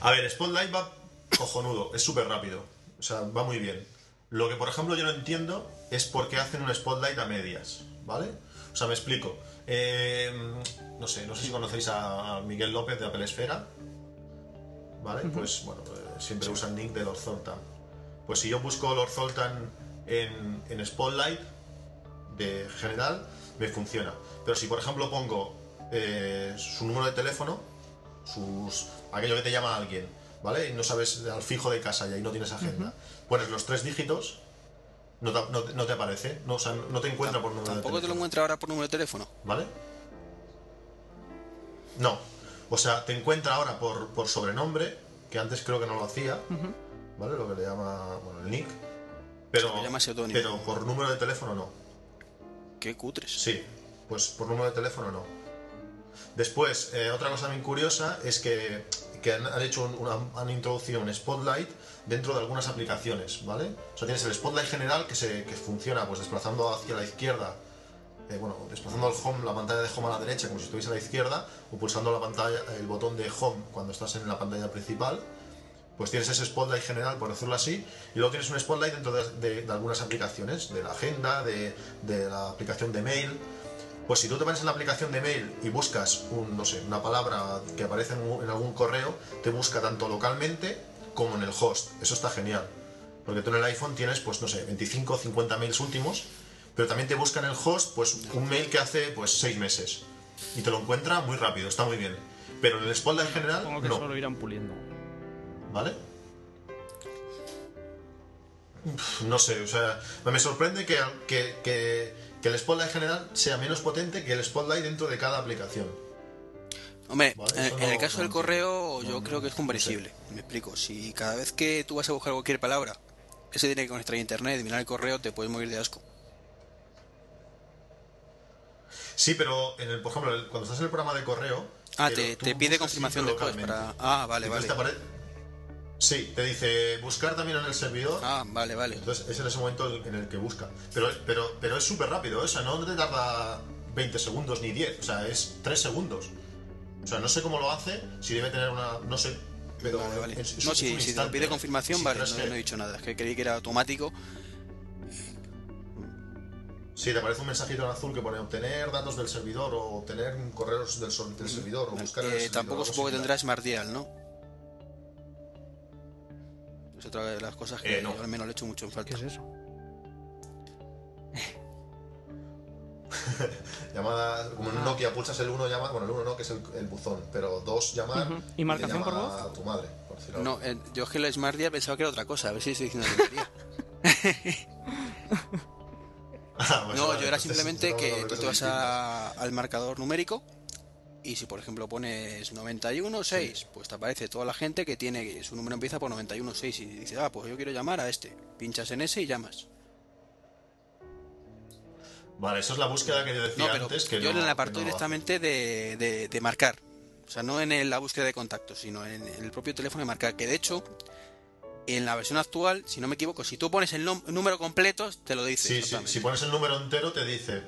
A 0.00 0.10
ver, 0.10 0.28
Spotlight 0.30 0.74
va 0.74 0.90
cojonudo, 1.36 1.94
es 1.94 2.02
súper 2.02 2.28
rápido. 2.28 2.64
O 2.98 3.02
sea, 3.02 3.20
va 3.22 3.44
muy 3.44 3.58
bien. 3.58 3.86
Lo 4.30 4.48
que, 4.48 4.56
por 4.56 4.68
ejemplo, 4.68 4.96
yo 4.96 5.04
no 5.04 5.10
entiendo 5.10 5.70
es 5.90 6.06
por 6.06 6.28
qué 6.28 6.38
hacen 6.38 6.62
un 6.62 6.74
Spotlight 6.74 7.18
a 7.18 7.26
medias, 7.26 7.84
¿vale? 8.04 8.30
O 8.72 8.76
sea, 8.76 8.86
me 8.86 8.94
explico. 8.94 9.36
Eh, 9.66 10.32
no 10.98 11.06
sé, 11.06 11.26
no 11.26 11.36
sé 11.36 11.44
si 11.44 11.50
conocéis 11.50 11.88
a 11.88 12.40
Miguel 12.44 12.72
López 12.72 12.98
de 12.98 13.06
Apple 13.06 13.24
Esfera. 13.24 13.66
¿Vale? 15.04 15.22
Pues 15.28 15.62
bueno, 15.64 15.82
eh, 15.86 16.14
siempre 16.18 16.48
usan 16.48 16.74
nick 16.74 16.92
de 16.92 17.04
Lord 17.04 17.18
Zoltan. 17.18 17.58
Pues 18.26 18.40
si 18.40 18.48
yo 18.48 18.58
busco 18.60 18.94
Lord 18.94 19.10
Zoltan 19.10 19.70
en, 20.06 20.62
en 20.68 20.84
Spotlight, 20.84 21.38
de 22.38 22.66
general, 22.78 23.26
me 23.58 23.68
funciona. 23.68 24.12
Pero 24.44 24.56
si 24.56 24.66
por 24.66 24.78
ejemplo 24.78 25.10
pongo 25.10 25.54
eh, 25.92 26.54
su 26.58 26.86
número 26.86 27.04
de 27.06 27.12
teléfono, 27.12 27.60
sus 28.24 28.86
aquello 29.12 29.36
que 29.36 29.42
te 29.42 29.50
llama 29.50 29.76
alguien, 29.76 30.08
¿vale? 30.42 30.70
Y 30.70 30.72
no 30.72 30.82
sabes 30.82 31.24
al 31.26 31.42
fijo 31.42 31.70
de 31.70 31.80
casa 31.80 32.08
y 32.08 32.14
ahí 32.14 32.22
no 32.22 32.30
tienes 32.30 32.50
agenda. 32.52 32.94
Pones 33.28 33.48
los 33.50 33.66
tres 33.66 33.84
dígitos, 33.84 34.38
no 35.20 35.32
te, 35.32 35.52
no 35.52 35.60
te- 35.62 35.74
no 35.74 35.84
te 35.84 35.92
aparece, 35.92 36.40
no, 36.46 36.54
o 36.54 36.58
sea, 36.58 36.74
no 36.90 37.00
te 37.00 37.08
encuentra 37.08 37.40
por 37.42 37.50
número 37.52 37.68
de 37.68 37.74
Tampoco 37.76 37.88
te 37.88 37.92
lo 37.94 38.00
teléfono. 38.00 38.14
encuentro 38.18 38.40
ahora 38.42 38.58
por 38.58 38.68
número 38.70 38.82
de 38.88 38.90
teléfono. 38.90 39.28
¿Vale? 39.44 39.66
No. 41.98 42.18
O 42.70 42.78
sea, 42.78 43.04
te 43.04 43.12
encuentra 43.16 43.54
ahora 43.56 43.78
por, 43.78 44.08
por 44.08 44.28
sobrenombre, 44.28 44.96
que 45.30 45.38
antes 45.38 45.62
creo 45.62 45.80
que 45.80 45.86
no 45.86 45.94
lo 45.96 46.04
hacía, 46.04 46.38
¿vale? 47.18 47.36
Lo 47.36 47.48
que 47.48 47.60
le 47.60 47.66
llama, 47.66 48.16
bueno, 48.24 48.40
el 48.40 48.50
nick. 48.50 48.66
Pero, 49.50 49.68
pero 50.32 50.56
por 50.64 50.82
número 50.86 51.10
de 51.10 51.16
teléfono 51.16 51.54
no. 51.54 51.68
Qué 52.80 52.96
cutres. 52.96 53.30
Sí, 53.42 53.62
pues 54.08 54.28
por 54.28 54.48
número 54.48 54.66
de 54.66 54.72
teléfono 54.72 55.12
no. 55.12 55.22
Después, 56.36 56.92
eh, 56.94 57.10
otra 57.10 57.30
cosa 57.30 57.48
bien 57.48 57.62
curiosa 57.62 58.18
es 58.24 58.40
que, 58.40 58.84
que 59.22 59.32
han, 59.34 59.46
han 59.46 59.62
hecho 59.62 59.84
un- 59.84 59.94
una, 59.94 60.16
han 60.40 60.50
introducido 60.50 61.00
un 61.00 61.12
Spotlight 61.12 61.68
dentro 62.06 62.34
de 62.34 62.40
algunas 62.40 62.68
aplicaciones, 62.68 63.44
¿vale? 63.44 63.66
O 63.94 63.98
sea, 63.98 64.06
tienes 64.06 64.24
el 64.24 64.34
Spotlight 64.34 64.68
general 64.68 65.06
que, 65.06 65.14
se, 65.14 65.44
que 65.44 65.54
funciona 65.54 66.06
pues 66.06 66.18
desplazando 66.20 66.68
hacia 66.74 66.96
la 66.96 67.04
izquierda, 67.04 67.54
eh, 68.30 68.36
bueno, 68.38 68.56
desplazando 68.70 69.08
el 69.08 69.14
home, 69.22 69.44
la 69.44 69.54
pantalla 69.54 69.82
de 69.82 69.88
home 69.94 70.06
a 70.08 70.10
la 70.10 70.18
derecha 70.18 70.48
como 70.48 70.58
si 70.58 70.66
estuviese 70.66 70.88
a 70.90 70.92
la 70.92 70.98
izquierda, 70.98 71.46
o 71.72 71.76
pulsando 71.76 72.12
la 72.12 72.20
pantalla, 72.20 72.58
el 72.78 72.86
botón 72.86 73.16
de 73.16 73.30
home 73.40 73.62
cuando 73.72 73.92
estás 73.92 74.16
en 74.16 74.26
la 74.28 74.38
pantalla 74.38 74.70
principal. 74.70 75.20
Pues 75.96 76.10
tienes 76.10 76.28
ese 76.28 76.44
spotlight 76.44 76.82
general, 76.82 77.18
por 77.18 77.28
decirlo 77.28 77.54
así, 77.54 77.86
y 78.14 78.18
luego 78.18 78.32
tienes 78.32 78.50
un 78.50 78.58
spotlight 78.58 78.94
dentro 78.94 79.12
de, 79.12 79.30
de- 79.38 79.62
de 79.62 79.72
algunas 79.72 80.00
aplicaciones, 80.00 80.72
de 80.74 80.82
la 80.82 80.90
agenda, 80.90 81.44
de, 81.44 81.72
de 82.02 82.28
la 82.28 82.48
aplicación 82.50 82.92
de 82.92 83.00
mail. 83.02 83.38
Pues 84.08 84.18
si 84.20 84.28
tú 84.28 84.36
te 84.36 84.44
pones 84.44 84.58
en 84.60 84.66
la 84.66 84.72
aplicación 84.72 85.12
de 85.12 85.20
mail 85.20 85.54
y 85.62 85.68
buscas 85.70 86.24
un, 86.32 86.56
no 86.56 86.64
sé, 86.64 86.82
una 86.86 87.00
palabra 87.02 87.60
que 87.76 87.84
aparece 87.84 88.14
en, 88.14 88.42
en 88.42 88.50
algún 88.50 88.72
correo, 88.72 89.14
te 89.44 89.50
busca 89.50 89.80
tanto 89.80 90.08
localmente 90.08 90.78
como 91.14 91.36
en 91.36 91.42
el 91.44 91.50
host. 91.58 91.90
Eso 92.02 92.14
está 92.14 92.28
genial. 92.28 92.66
Porque 93.24 93.40
tú 93.42 93.50
en 93.50 93.56
el 93.56 93.64
iPhone 93.64 93.94
tienes, 93.94 94.18
pues 94.20 94.42
no 94.42 94.48
sé, 94.48 94.64
25 94.64 95.14
o 95.14 95.16
50 95.16 95.56
mails 95.58 95.78
últimos, 95.80 96.24
pero 96.74 96.88
también 96.88 97.08
te 97.08 97.14
busca 97.14 97.40
en 97.40 97.46
el 97.46 97.56
host, 97.64 97.94
pues 97.94 98.14
un 98.32 98.48
mail 98.48 98.68
que 98.70 98.78
hace, 98.78 99.08
pues, 99.08 99.30
6 99.38 99.56
meses. 99.58 100.02
Y 100.56 100.62
te 100.62 100.70
lo 100.70 100.80
encuentra 100.80 101.20
muy 101.20 101.36
rápido, 101.36 101.68
está 101.68 101.84
muy 101.84 101.96
bien. 101.96 102.16
Pero 102.60 102.78
en 102.78 102.88
el 102.88 102.94
spotlight 102.94 103.32
general, 103.32 103.60
Supongo 103.62 103.82
que 103.82 103.88
no. 103.88 103.98
solo 103.98 104.16
irán 104.16 104.36
puliendo. 104.36 104.74
¿Vale? 105.72 105.92
Uf, 108.84 109.22
No 109.22 109.38
sé, 109.38 109.60
o 109.62 109.66
sea, 109.66 110.00
me 110.24 110.38
sorprende 110.38 110.84
que, 110.84 110.96
que, 111.26 111.56
que- 111.64 112.24
que 112.42 112.48
el 112.50 112.58
Spotlight 112.58 112.92
general 112.92 113.30
sea 113.32 113.56
menos 113.56 113.80
potente 113.80 114.22
que 114.22 114.34
el 114.34 114.44
Spotlight 114.44 114.84
dentro 114.84 115.06
de 115.06 115.16
cada 115.16 115.38
aplicación. 115.38 115.86
Hombre, 117.08 117.32
Vale, 117.36 117.52
en, 117.68 117.82
en 117.82 117.90
el 117.90 117.98
caso 117.98 118.18
no 118.18 118.24
del 118.24 118.32
correo 118.32 119.02
yo 119.02 119.08
No, 119.12 119.24
creo 119.24 119.40
que 119.40 119.48
es 119.48 119.54
comprensible. 119.54 120.12
Me 120.30 120.40
explico. 120.40 120.76
Si 120.76 121.14
cada 121.14 121.36
vez 121.36 121.52
que 121.52 121.84
tú 121.88 121.94
vas 121.96 122.08
a 122.10 122.12
buscar 122.12 122.34
cualquier 122.34 122.60
palabra, 122.60 122.98
ese 123.50 123.66
tiene 123.68 123.82
que 123.84 123.88
conectar 123.88 124.14
a 124.14 124.18
internet 124.18 124.60
y 124.60 124.64
mirar 124.64 124.80
el 124.80 124.84
correo, 124.86 125.18
te 125.20 125.32
puedes 125.32 125.50
morir 125.50 125.70
de 125.70 125.78
asco. 125.78 126.02
Sí, 129.16 129.34
pero 129.34 129.78
en 129.78 129.90
el, 129.90 130.00
por 130.00 130.10
ejemplo, 130.12 130.34
el- 130.34 130.46
cuando 130.48 130.64
estás 130.64 130.78
en 130.78 130.84
el 130.86 130.90
programa 130.90 131.14
de 131.18 131.24
correo. 131.24 131.66
Ah, 131.96 132.10
te, 132.10 132.36
te 132.36 132.54
pide 132.56 132.78
confirmación 132.78 133.26
después 133.26 133.54
para... 133.56 133.94
Ah, 133.98 134.26
vale, 134.28 134.48
vale. 134.48 134.68
apare- 134.68 134.94
Sí, 135.98 136.32
te 136.34 136.44
dice 136.44 136.98
buscar 136.98 137.36
también 137.36 137.58
en 137.58 137.64
el 137.66 137.72
servidor. 137.74 138.20
Ah, 138.22 138.42
vale, 138.46 138.74
vale. 138.74 138.96
Entonces 138.96 139.26
es 139.28 139.38
en 139.40 139.46
ese 139.46 139.58
momento 139.58 140.02
en 140.04 140.14
el 140.14 140.28
que 140.28 140.36
busca. 140.36 140.68
Pero, 140.92 141.08
pero, 141.24 141.56
pero 141.60 141.76
es 141.76 141.84
súper 141.84 142.10
rápido, 142.10 142.40
¿eh? 142.40 142.44
o 142.44 142.48
sea, 142.48 142.62
no 142.62 142.84
te 142.84 142.94
tarda 142.94 143.60
20 143.94 144.18
segundos 144.18 144.60
ni 144.60 144.72
10, 144.72 144.98
o 145.00 145.02
sea, 145.02 145.26
es 145.28 145.56
3 145.62 145.80
segundos. 145.80 146.26
O 147.02 147.06
sea, 147.06 147.20
no 147.20 147.28
sé 147.28 147.42
cómo 147.42 147.58
lo 147.60 147.70
hace, 147.70 148.02
si 148.20 148.34
debe 148.34 148.50
tener 148.50 148.70
una. 148.70 148.98
No 149.08 149.16
sé. 149.16 149.38
Pero 149.82 149.98
Vale, 149.98 150.18
vale. 150.18 150.40
es- 150.40 150.58
es- 150.58 150.64
No, 150.64 150.74
si, 150.74 151.00
si 151.00 151.14
te 151.14 151.26
pide 151.26 151.48
confirmación, 151.48 151.98
Sí, 151.98 152.04
vale, 152.04 152.20
no, 152.20 152.36
que- 152.36 152.46
no 152.48 152.54
he 152.54 152.58
dicho 152.58 152.76
nada. 152.76 152.96
Es 152.96 153.02
que 153.02 153.14
creí 153.16 153.34
que 153.36 153.42
era 153.42 153.54
automático. 153.54 154.12
Sí, 156.94 157.12
te 157.12 157.18
aparece 157.18 157.40
un 157.40 157.48
mensajito 157.48 157.82
en 157.84 157.90
azul 157.90 158.14
que 158.14 158.22
pone 158.22 158.38
obtener 158.38 158.90
datos 158.92 159.16
del 159.16 159.28
servidor 159.28 159.74
o 159.74 159.82
obtener 159.96 160.36
correos 160.54 161.00
del, 161.00 161.10
sol- 161.10 161.36
del 161.36 161.48
servidor 161.48 161.88
o 161.90 161.96
buscar 161.96 162.24
el 162.24 162.30
Eh, 162.30 162.34
servidor, 162.34 162.52
tampoco 162.54 162.84
supongo 162.84 163.08
que 163.08 163.14
tendrá 163.16 163.36
Smartdial, 163.36 163.92
¿no? 163.92 164.06
Es 166.98 167.04
otra 167.06 167.24
de 167.24 167.40
las 167.40 167.56
cosas 167.56 167.82
que 167.82 167.98
Eh, 167.98 168.02
no. 168.02 168.14
yo 168.14 168.22
al 168.22 168.28
menos 168.28 168.46
le 168.46 168.52
echo 168.52 168.64
mucho 168.64 168.84
en 168.86 168.92
falta. 168.92 169.10
¿Qué 169.10 169.16
es 169.26 169.32
eso? 169.32 169.42
Llamadas, 173.94 174.48
como 174.50 174.70
en 174.70 174.76
un 174.76 174.82
Ah. 174.82 174.84
Nokia 174.86 175.12
pulsas 175.12 175.38
el 175.40 175.50
1 175.50 175.68
llama, 175.68 175.90
bueno, 175.90 176.06
el 176.06 176.12
1 176.12 176.24
no, 176.24 176.36
que 176.36 176.42
es 176.42 176.50
el, 176.50 176.62
el 176.76 176.86
buzón, 176.86 177.20
pero 177.32 177.60
2 177.60 177.94
llamar. 177.94 178.28
¿Y 178.56 178.64
marcación 178.64 178.98
te 178.98 179.04
por 179.04 179.14
voz? 179.14 179.42
a 179.42 179.52
tu 179.52 179.62
madre, 179.64 179.88
por 180.08 180.16
decirlo. 180.18 180.42
No, 180.42 180.58
eh, 180.62 180.78
yo 180.94 181.04
es 181.04 181.10
que 181.10 181.18
el 181.18 181.32
Smartdial 181.32 181.72
pensaba 181.72 181.96
que 181.96 182.04
era 182.04 182.10
otra 182.10 182.24
cosa, 182.24 182.48
a 182.50 182.52
ver 182.52 182.62
si 182.62 182.70
estoy 182.70 182.86
diciendo 182.90 183.08
tontería. 183.16 183.50
Ah, 186.70 186.82
pues 186.86 186.96
No, 186.98 187.08
vale, 187.08 187.20
yo 187.22 187.28
era 187.28 187.38
simplemente 187.38 187.94
que 187.96 188.24
tú 188.28 188.36
te 188.36 188.46
vas 188.46 188.62
a- 188.62 189.30
al 189.30 189.52
marcador 189.52 189.98
numérico 189.98 190.42
y 191.22 191.36
si 191.36 191.46
por 191.46 191.58
ejemplo 191.58 191.88
pones 191.88 192.52
91.6, 192.52 193.66
pues 193.72 193.88
te 193.88 193.94
aparece 193.94 194.28
toda 194.28 194.44
la 194.44 194.54
gente 194.54 194.84
que 194.84 194.96
tiene 194.96 195.42
su 195.42 195.56
número 195.56 195.74
empieza 195.74 195.98
por 195.98 196.10
91.6 196.10 196.78
y 196.80 196.86
dices, 196.86 197.18
ah, 197.18 197.30
pues 197.32 197.48
yo 197.48 197.56
quiero 197.56 197.70
llamar 197.72 198.00
a 198.00 198.08
este. 198.08 198.36
Pinchas 198.58 198.90
en 198.90 199.00
ese 199.02 199.22
y 199.22 199.26
llamas. 199.26 199.68
Vale, 202.38 202.60
eso 202.60 202.72
es 202.72 202.78
la 202.78 202.86
búsqueda 202.86 203.24
que 203.24 203.34
yo 203.34 203.42
decía 203.42 203.64
No, 203.66 203.72
pero 203.72 203.84
antes. 203.84 204.04
Que 204.06 204.20
yo 204.20 204.32
no, 204.32 204.38
en 204.40 204.44
el 204.44 204.50
apartado 204.50 204.80
no 204.80 204.84
directamente 204.86 205.38
de, 205.38 205.96
de- 205.96 206.28
de 206.28 206.40
marcar. 206.40 206.76
O 207.26 207.30
sea, 207.30 207.42
no 207.42 207.60
en 207.60 207.72
el- 207.72 207.88
la 207.88 207.98
búsqueda 207.98 208.24
de 208.24 208.34
contactos, 208.34 208.78
sino 208.80 209.06
en 209.06 209.26
el 209.26 209.50
propio 209.50 209.74
teléfono 209.74 210.02
de 210.02 210.06
marcar. 210.06 210.34
Que 210.36 210.46
de 210.46 210.54
hecho, 210.56 210.82
en 211.86 212.04
la 212.06 212.16
versión 212.16 212.38
actual, 212.38 212.82
si 212.86 213.00
no 213.00 213.08
me 213.08 213.14
equivoco, 213.14 213.44
si 213.44 213.56
tú 213.58 213.70
pones 213.70 213.92
el 213.92 214.04
número 214.04 214.58
completo, 214.58 215.10
te 215.24 215.34
lo 215.34 215.44
dice. 215.44 215.68
Sí, 215.68 215.82
sí, 215.82 215.96
si 216.06 216.20
pones 216.20 216.42
el 216.42 216.50
número 216.50 216.76
entero 216.80 217.12
te 217.12 217.24
dice. 217.24 217.62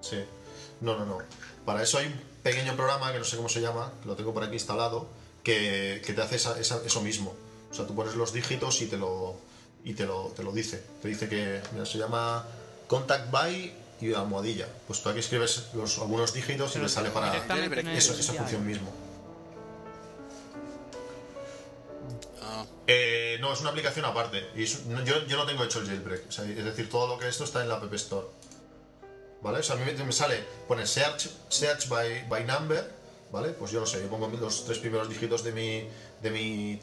Sí. 0.00 0.18
No, 0.80 0.96
no, 0.98 1.06
no. 1.06 1.18
Para 1.64 1.82
eso 1.82 1.98
hay 1.98 2.06
un 2.06 2.20
pequeño 2.42 2.76
programa 2.76 3.12
que 3.12 3.18
no 3.18 3.24
sé 3.24 3.36
cómo 3.36 3.48
se 3.48 3.60
llama, 3.60 3.92
lo 4.04 4.14
tengo 4.14 4.32
por 4.32 4.44
aquí 4.44 4.54
instalado, 4.54 5.08
que, 5.42 6.02
que 6.04 6.12
te 6.12 6.22
hace 6.22 6.36
esa- 6.36 6.58
esa- 6.60 6.80
eso 6.84 7.00
mismo. 7.00 7.34
O 7.70 7.74
sea, 7.74 7.86
tú 7.86 7.94
pones 7.94 8.14
los 8.14 8.32
dígitos 8.32 8.80
y 8.82 8.86
te 8.86 8.96
lo 8.96 9.36
y 9.84 9.94
te 9.94 10.04
lo, 10.06 10.32
te 10.36 10.42
lo 10.42 10.52
dice. 10.52 10.82
Te 11.02 11.08
dice 11.08 11.28
que 11.28 11.60
mira, 11.72 11.86
se 11.86 11.98
llama 11.98 12.44
Contact 12.88 13.30
by 13.30 13.74
y 14.00 14.14
almohadilla. 14.14 14.68
Pues 14.86 15.02
tú 15.02 15.08
aquí 15.08 15.20
escribes 15.20 15.68
los, 15.74 15.98
algunos 15.98 16.32
dígitos 16.34 16.74
y 16.76 16.80
te 16.80 16.88
sale 16.88 17.10
para 17.10 17.30
esa 17.98 18.32
función 18.42 18.66
mismo. 18.66 18.92
Ah, 22.56 22.66
Eh, 22.86 23.38
no, 23.40 23.52
es 23.52 23.60
una 23.60 23.70
aplicación 23.70 24.04
aparte. 24.04 24.48
Y 24.54 24.64
no, 24.88 25.04
yo, 25.04 25.20
no 25.36 25.46
tengo 25.46 25.64
hecho 25.64 25.80
el 25.80 25.86
jailbreak. 25.86 26.28
es 26.28 26.64
decir, 26.64 26.88
todo 26.88 27.06
lo 27.06 27.18
que 27.18 27.28
esto 27.28 27.44
está 27.44 27.62
en 27.62 27.68
la 27.68 27.76
App 27.76 27.92
Store. 27.94 28.26
¿Vale? 29.42 29.58
O 29.58 29.62
sea, 29.62 29.76
a 29.76 29.78
mí 29.78 29.84
me, 29.92 30.12
sale, 30.12 30.42
pone 30.66 30.86
search, 30.86 31.28
search 31.48 31.88
by, 31.88 32.26
by 32.28 32.44
number, 32.44 32.90
¿vale? 33.30 33.50
Pues 33.50 33.70
yo 33.70 33.80
no 33.80 33.86
sé, 33.86 34.00
yo 34.00 34.08
pongo 34.08 34.28
los 34.28 34.64
tres 34.64 34.78
primeros 34.78 35.08
dígitos 35.08 35.44
de 35.44 35.52
mi, 35.52 35.88
de 36.22 36.30
mi, 36.30 36.80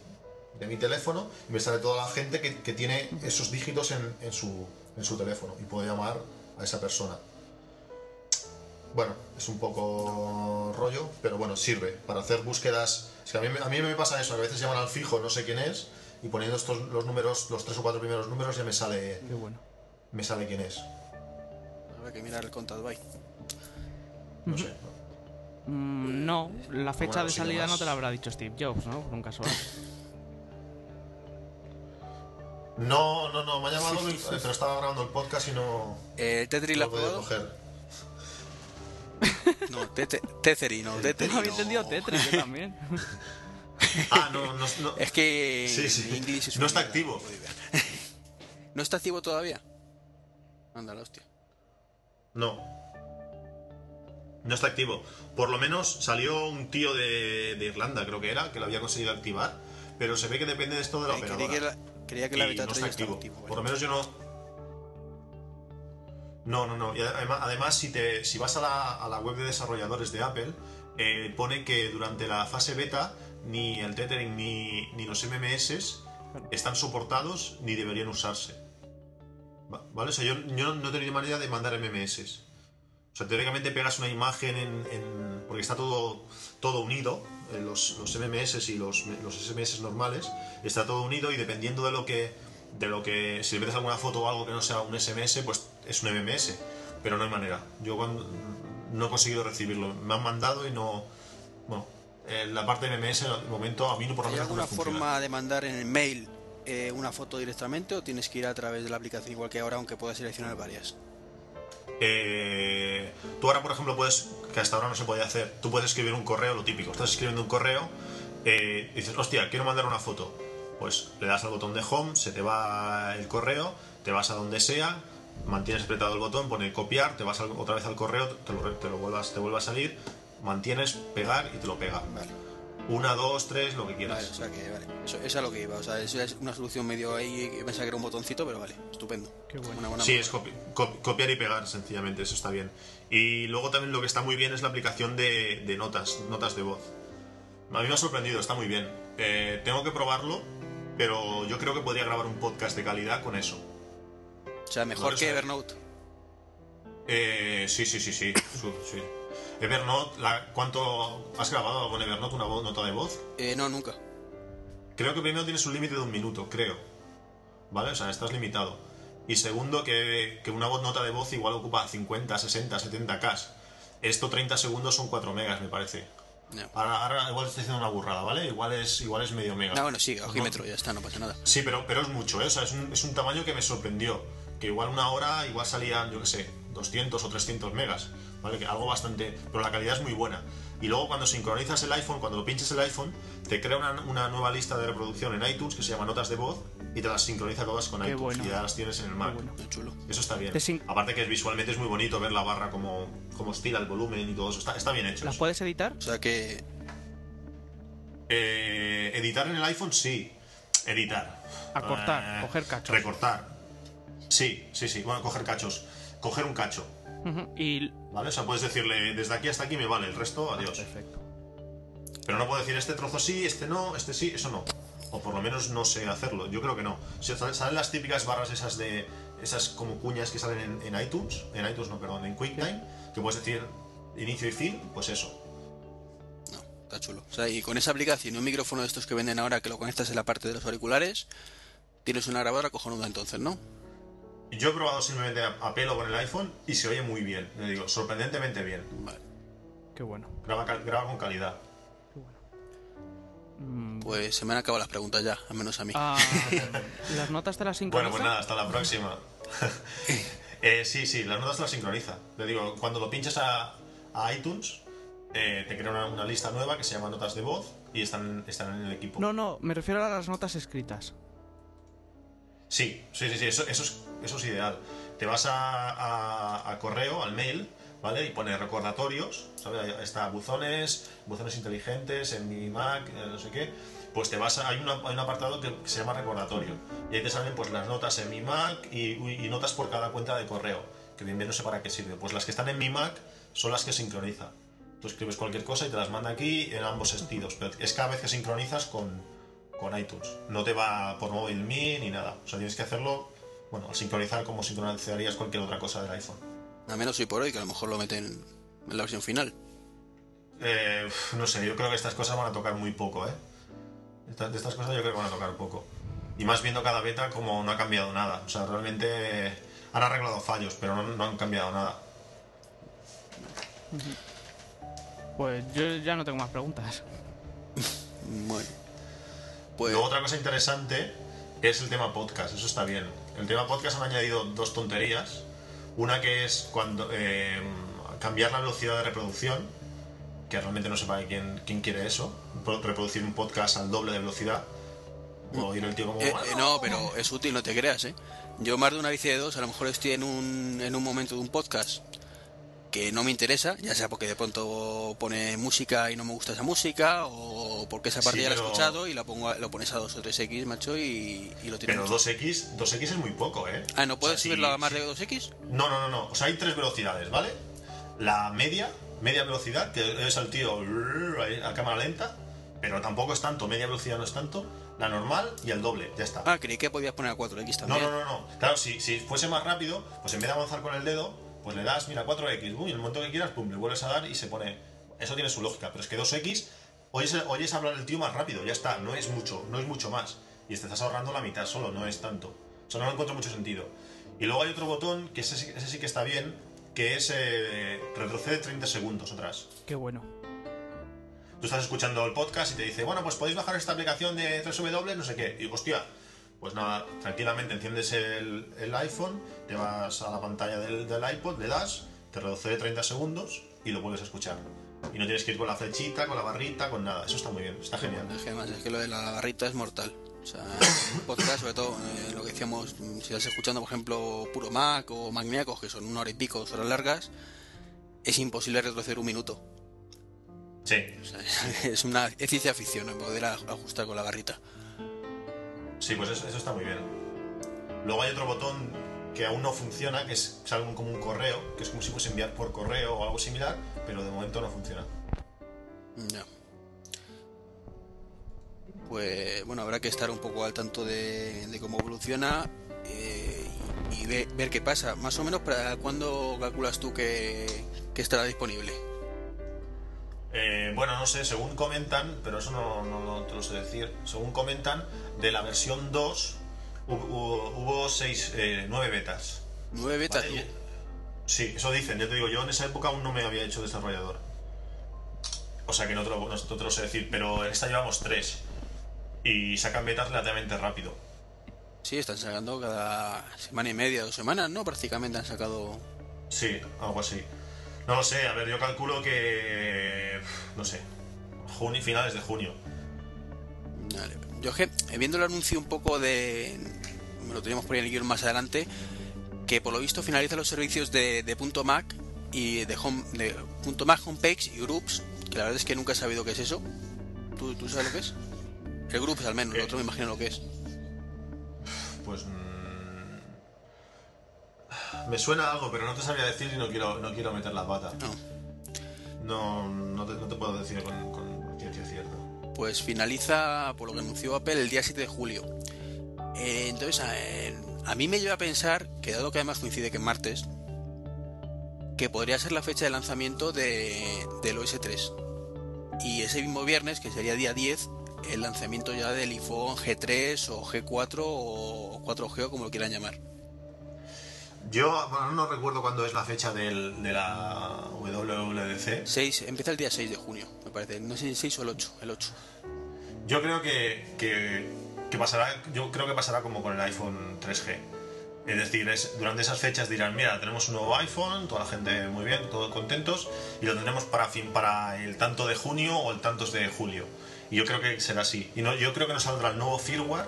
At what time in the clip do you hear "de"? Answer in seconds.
0.59-0.67, 27.25-27.29, 56.93-57.55, 57.57-57.65, 60.75-60.81, 61.01-61.07, 69.37-69.45, 70.11-70.21, 81.39-81.47, 91.85-91.91, 92.79-92.87, 102.87-102.97, 103.21-103.49, 105.19-105.29, 108.83-108.89, 121.73-121.81, 145.15-145.63, 145.65-145.77, 146.57-146.63, 152.75-152.83, 162.85-162.91, 165.95-166.01, 171.03-171.11, 194.77-194.85, 196.29-196.35, 228.77-229.05, 238.81-238.87, 240.47-240.55, 267.35-267.41, 290.37-290.45, 314.51-314.59, 338.97-339.03, 344.11-344.19, 348.91-348.99, 349.29-349.37, 351.35-351.41, 354.27-354.35, 364.93-365.03, 380.49-380.53, 404.35-404.63, 418.99-419.09, 444.23-444.29, 451.05-451.67, 465.41-465.51, 492.33-492.41, 496.19-496.77, 501.11-501.43, 501.43-501.55, 502.85-502.95, 503.33-503.55, 525.21-525.27, 533.05-533.11, 533.71-534.47, 547.23-547.33, 550.29-550.35, 565.67-565.73, 566.71-566.87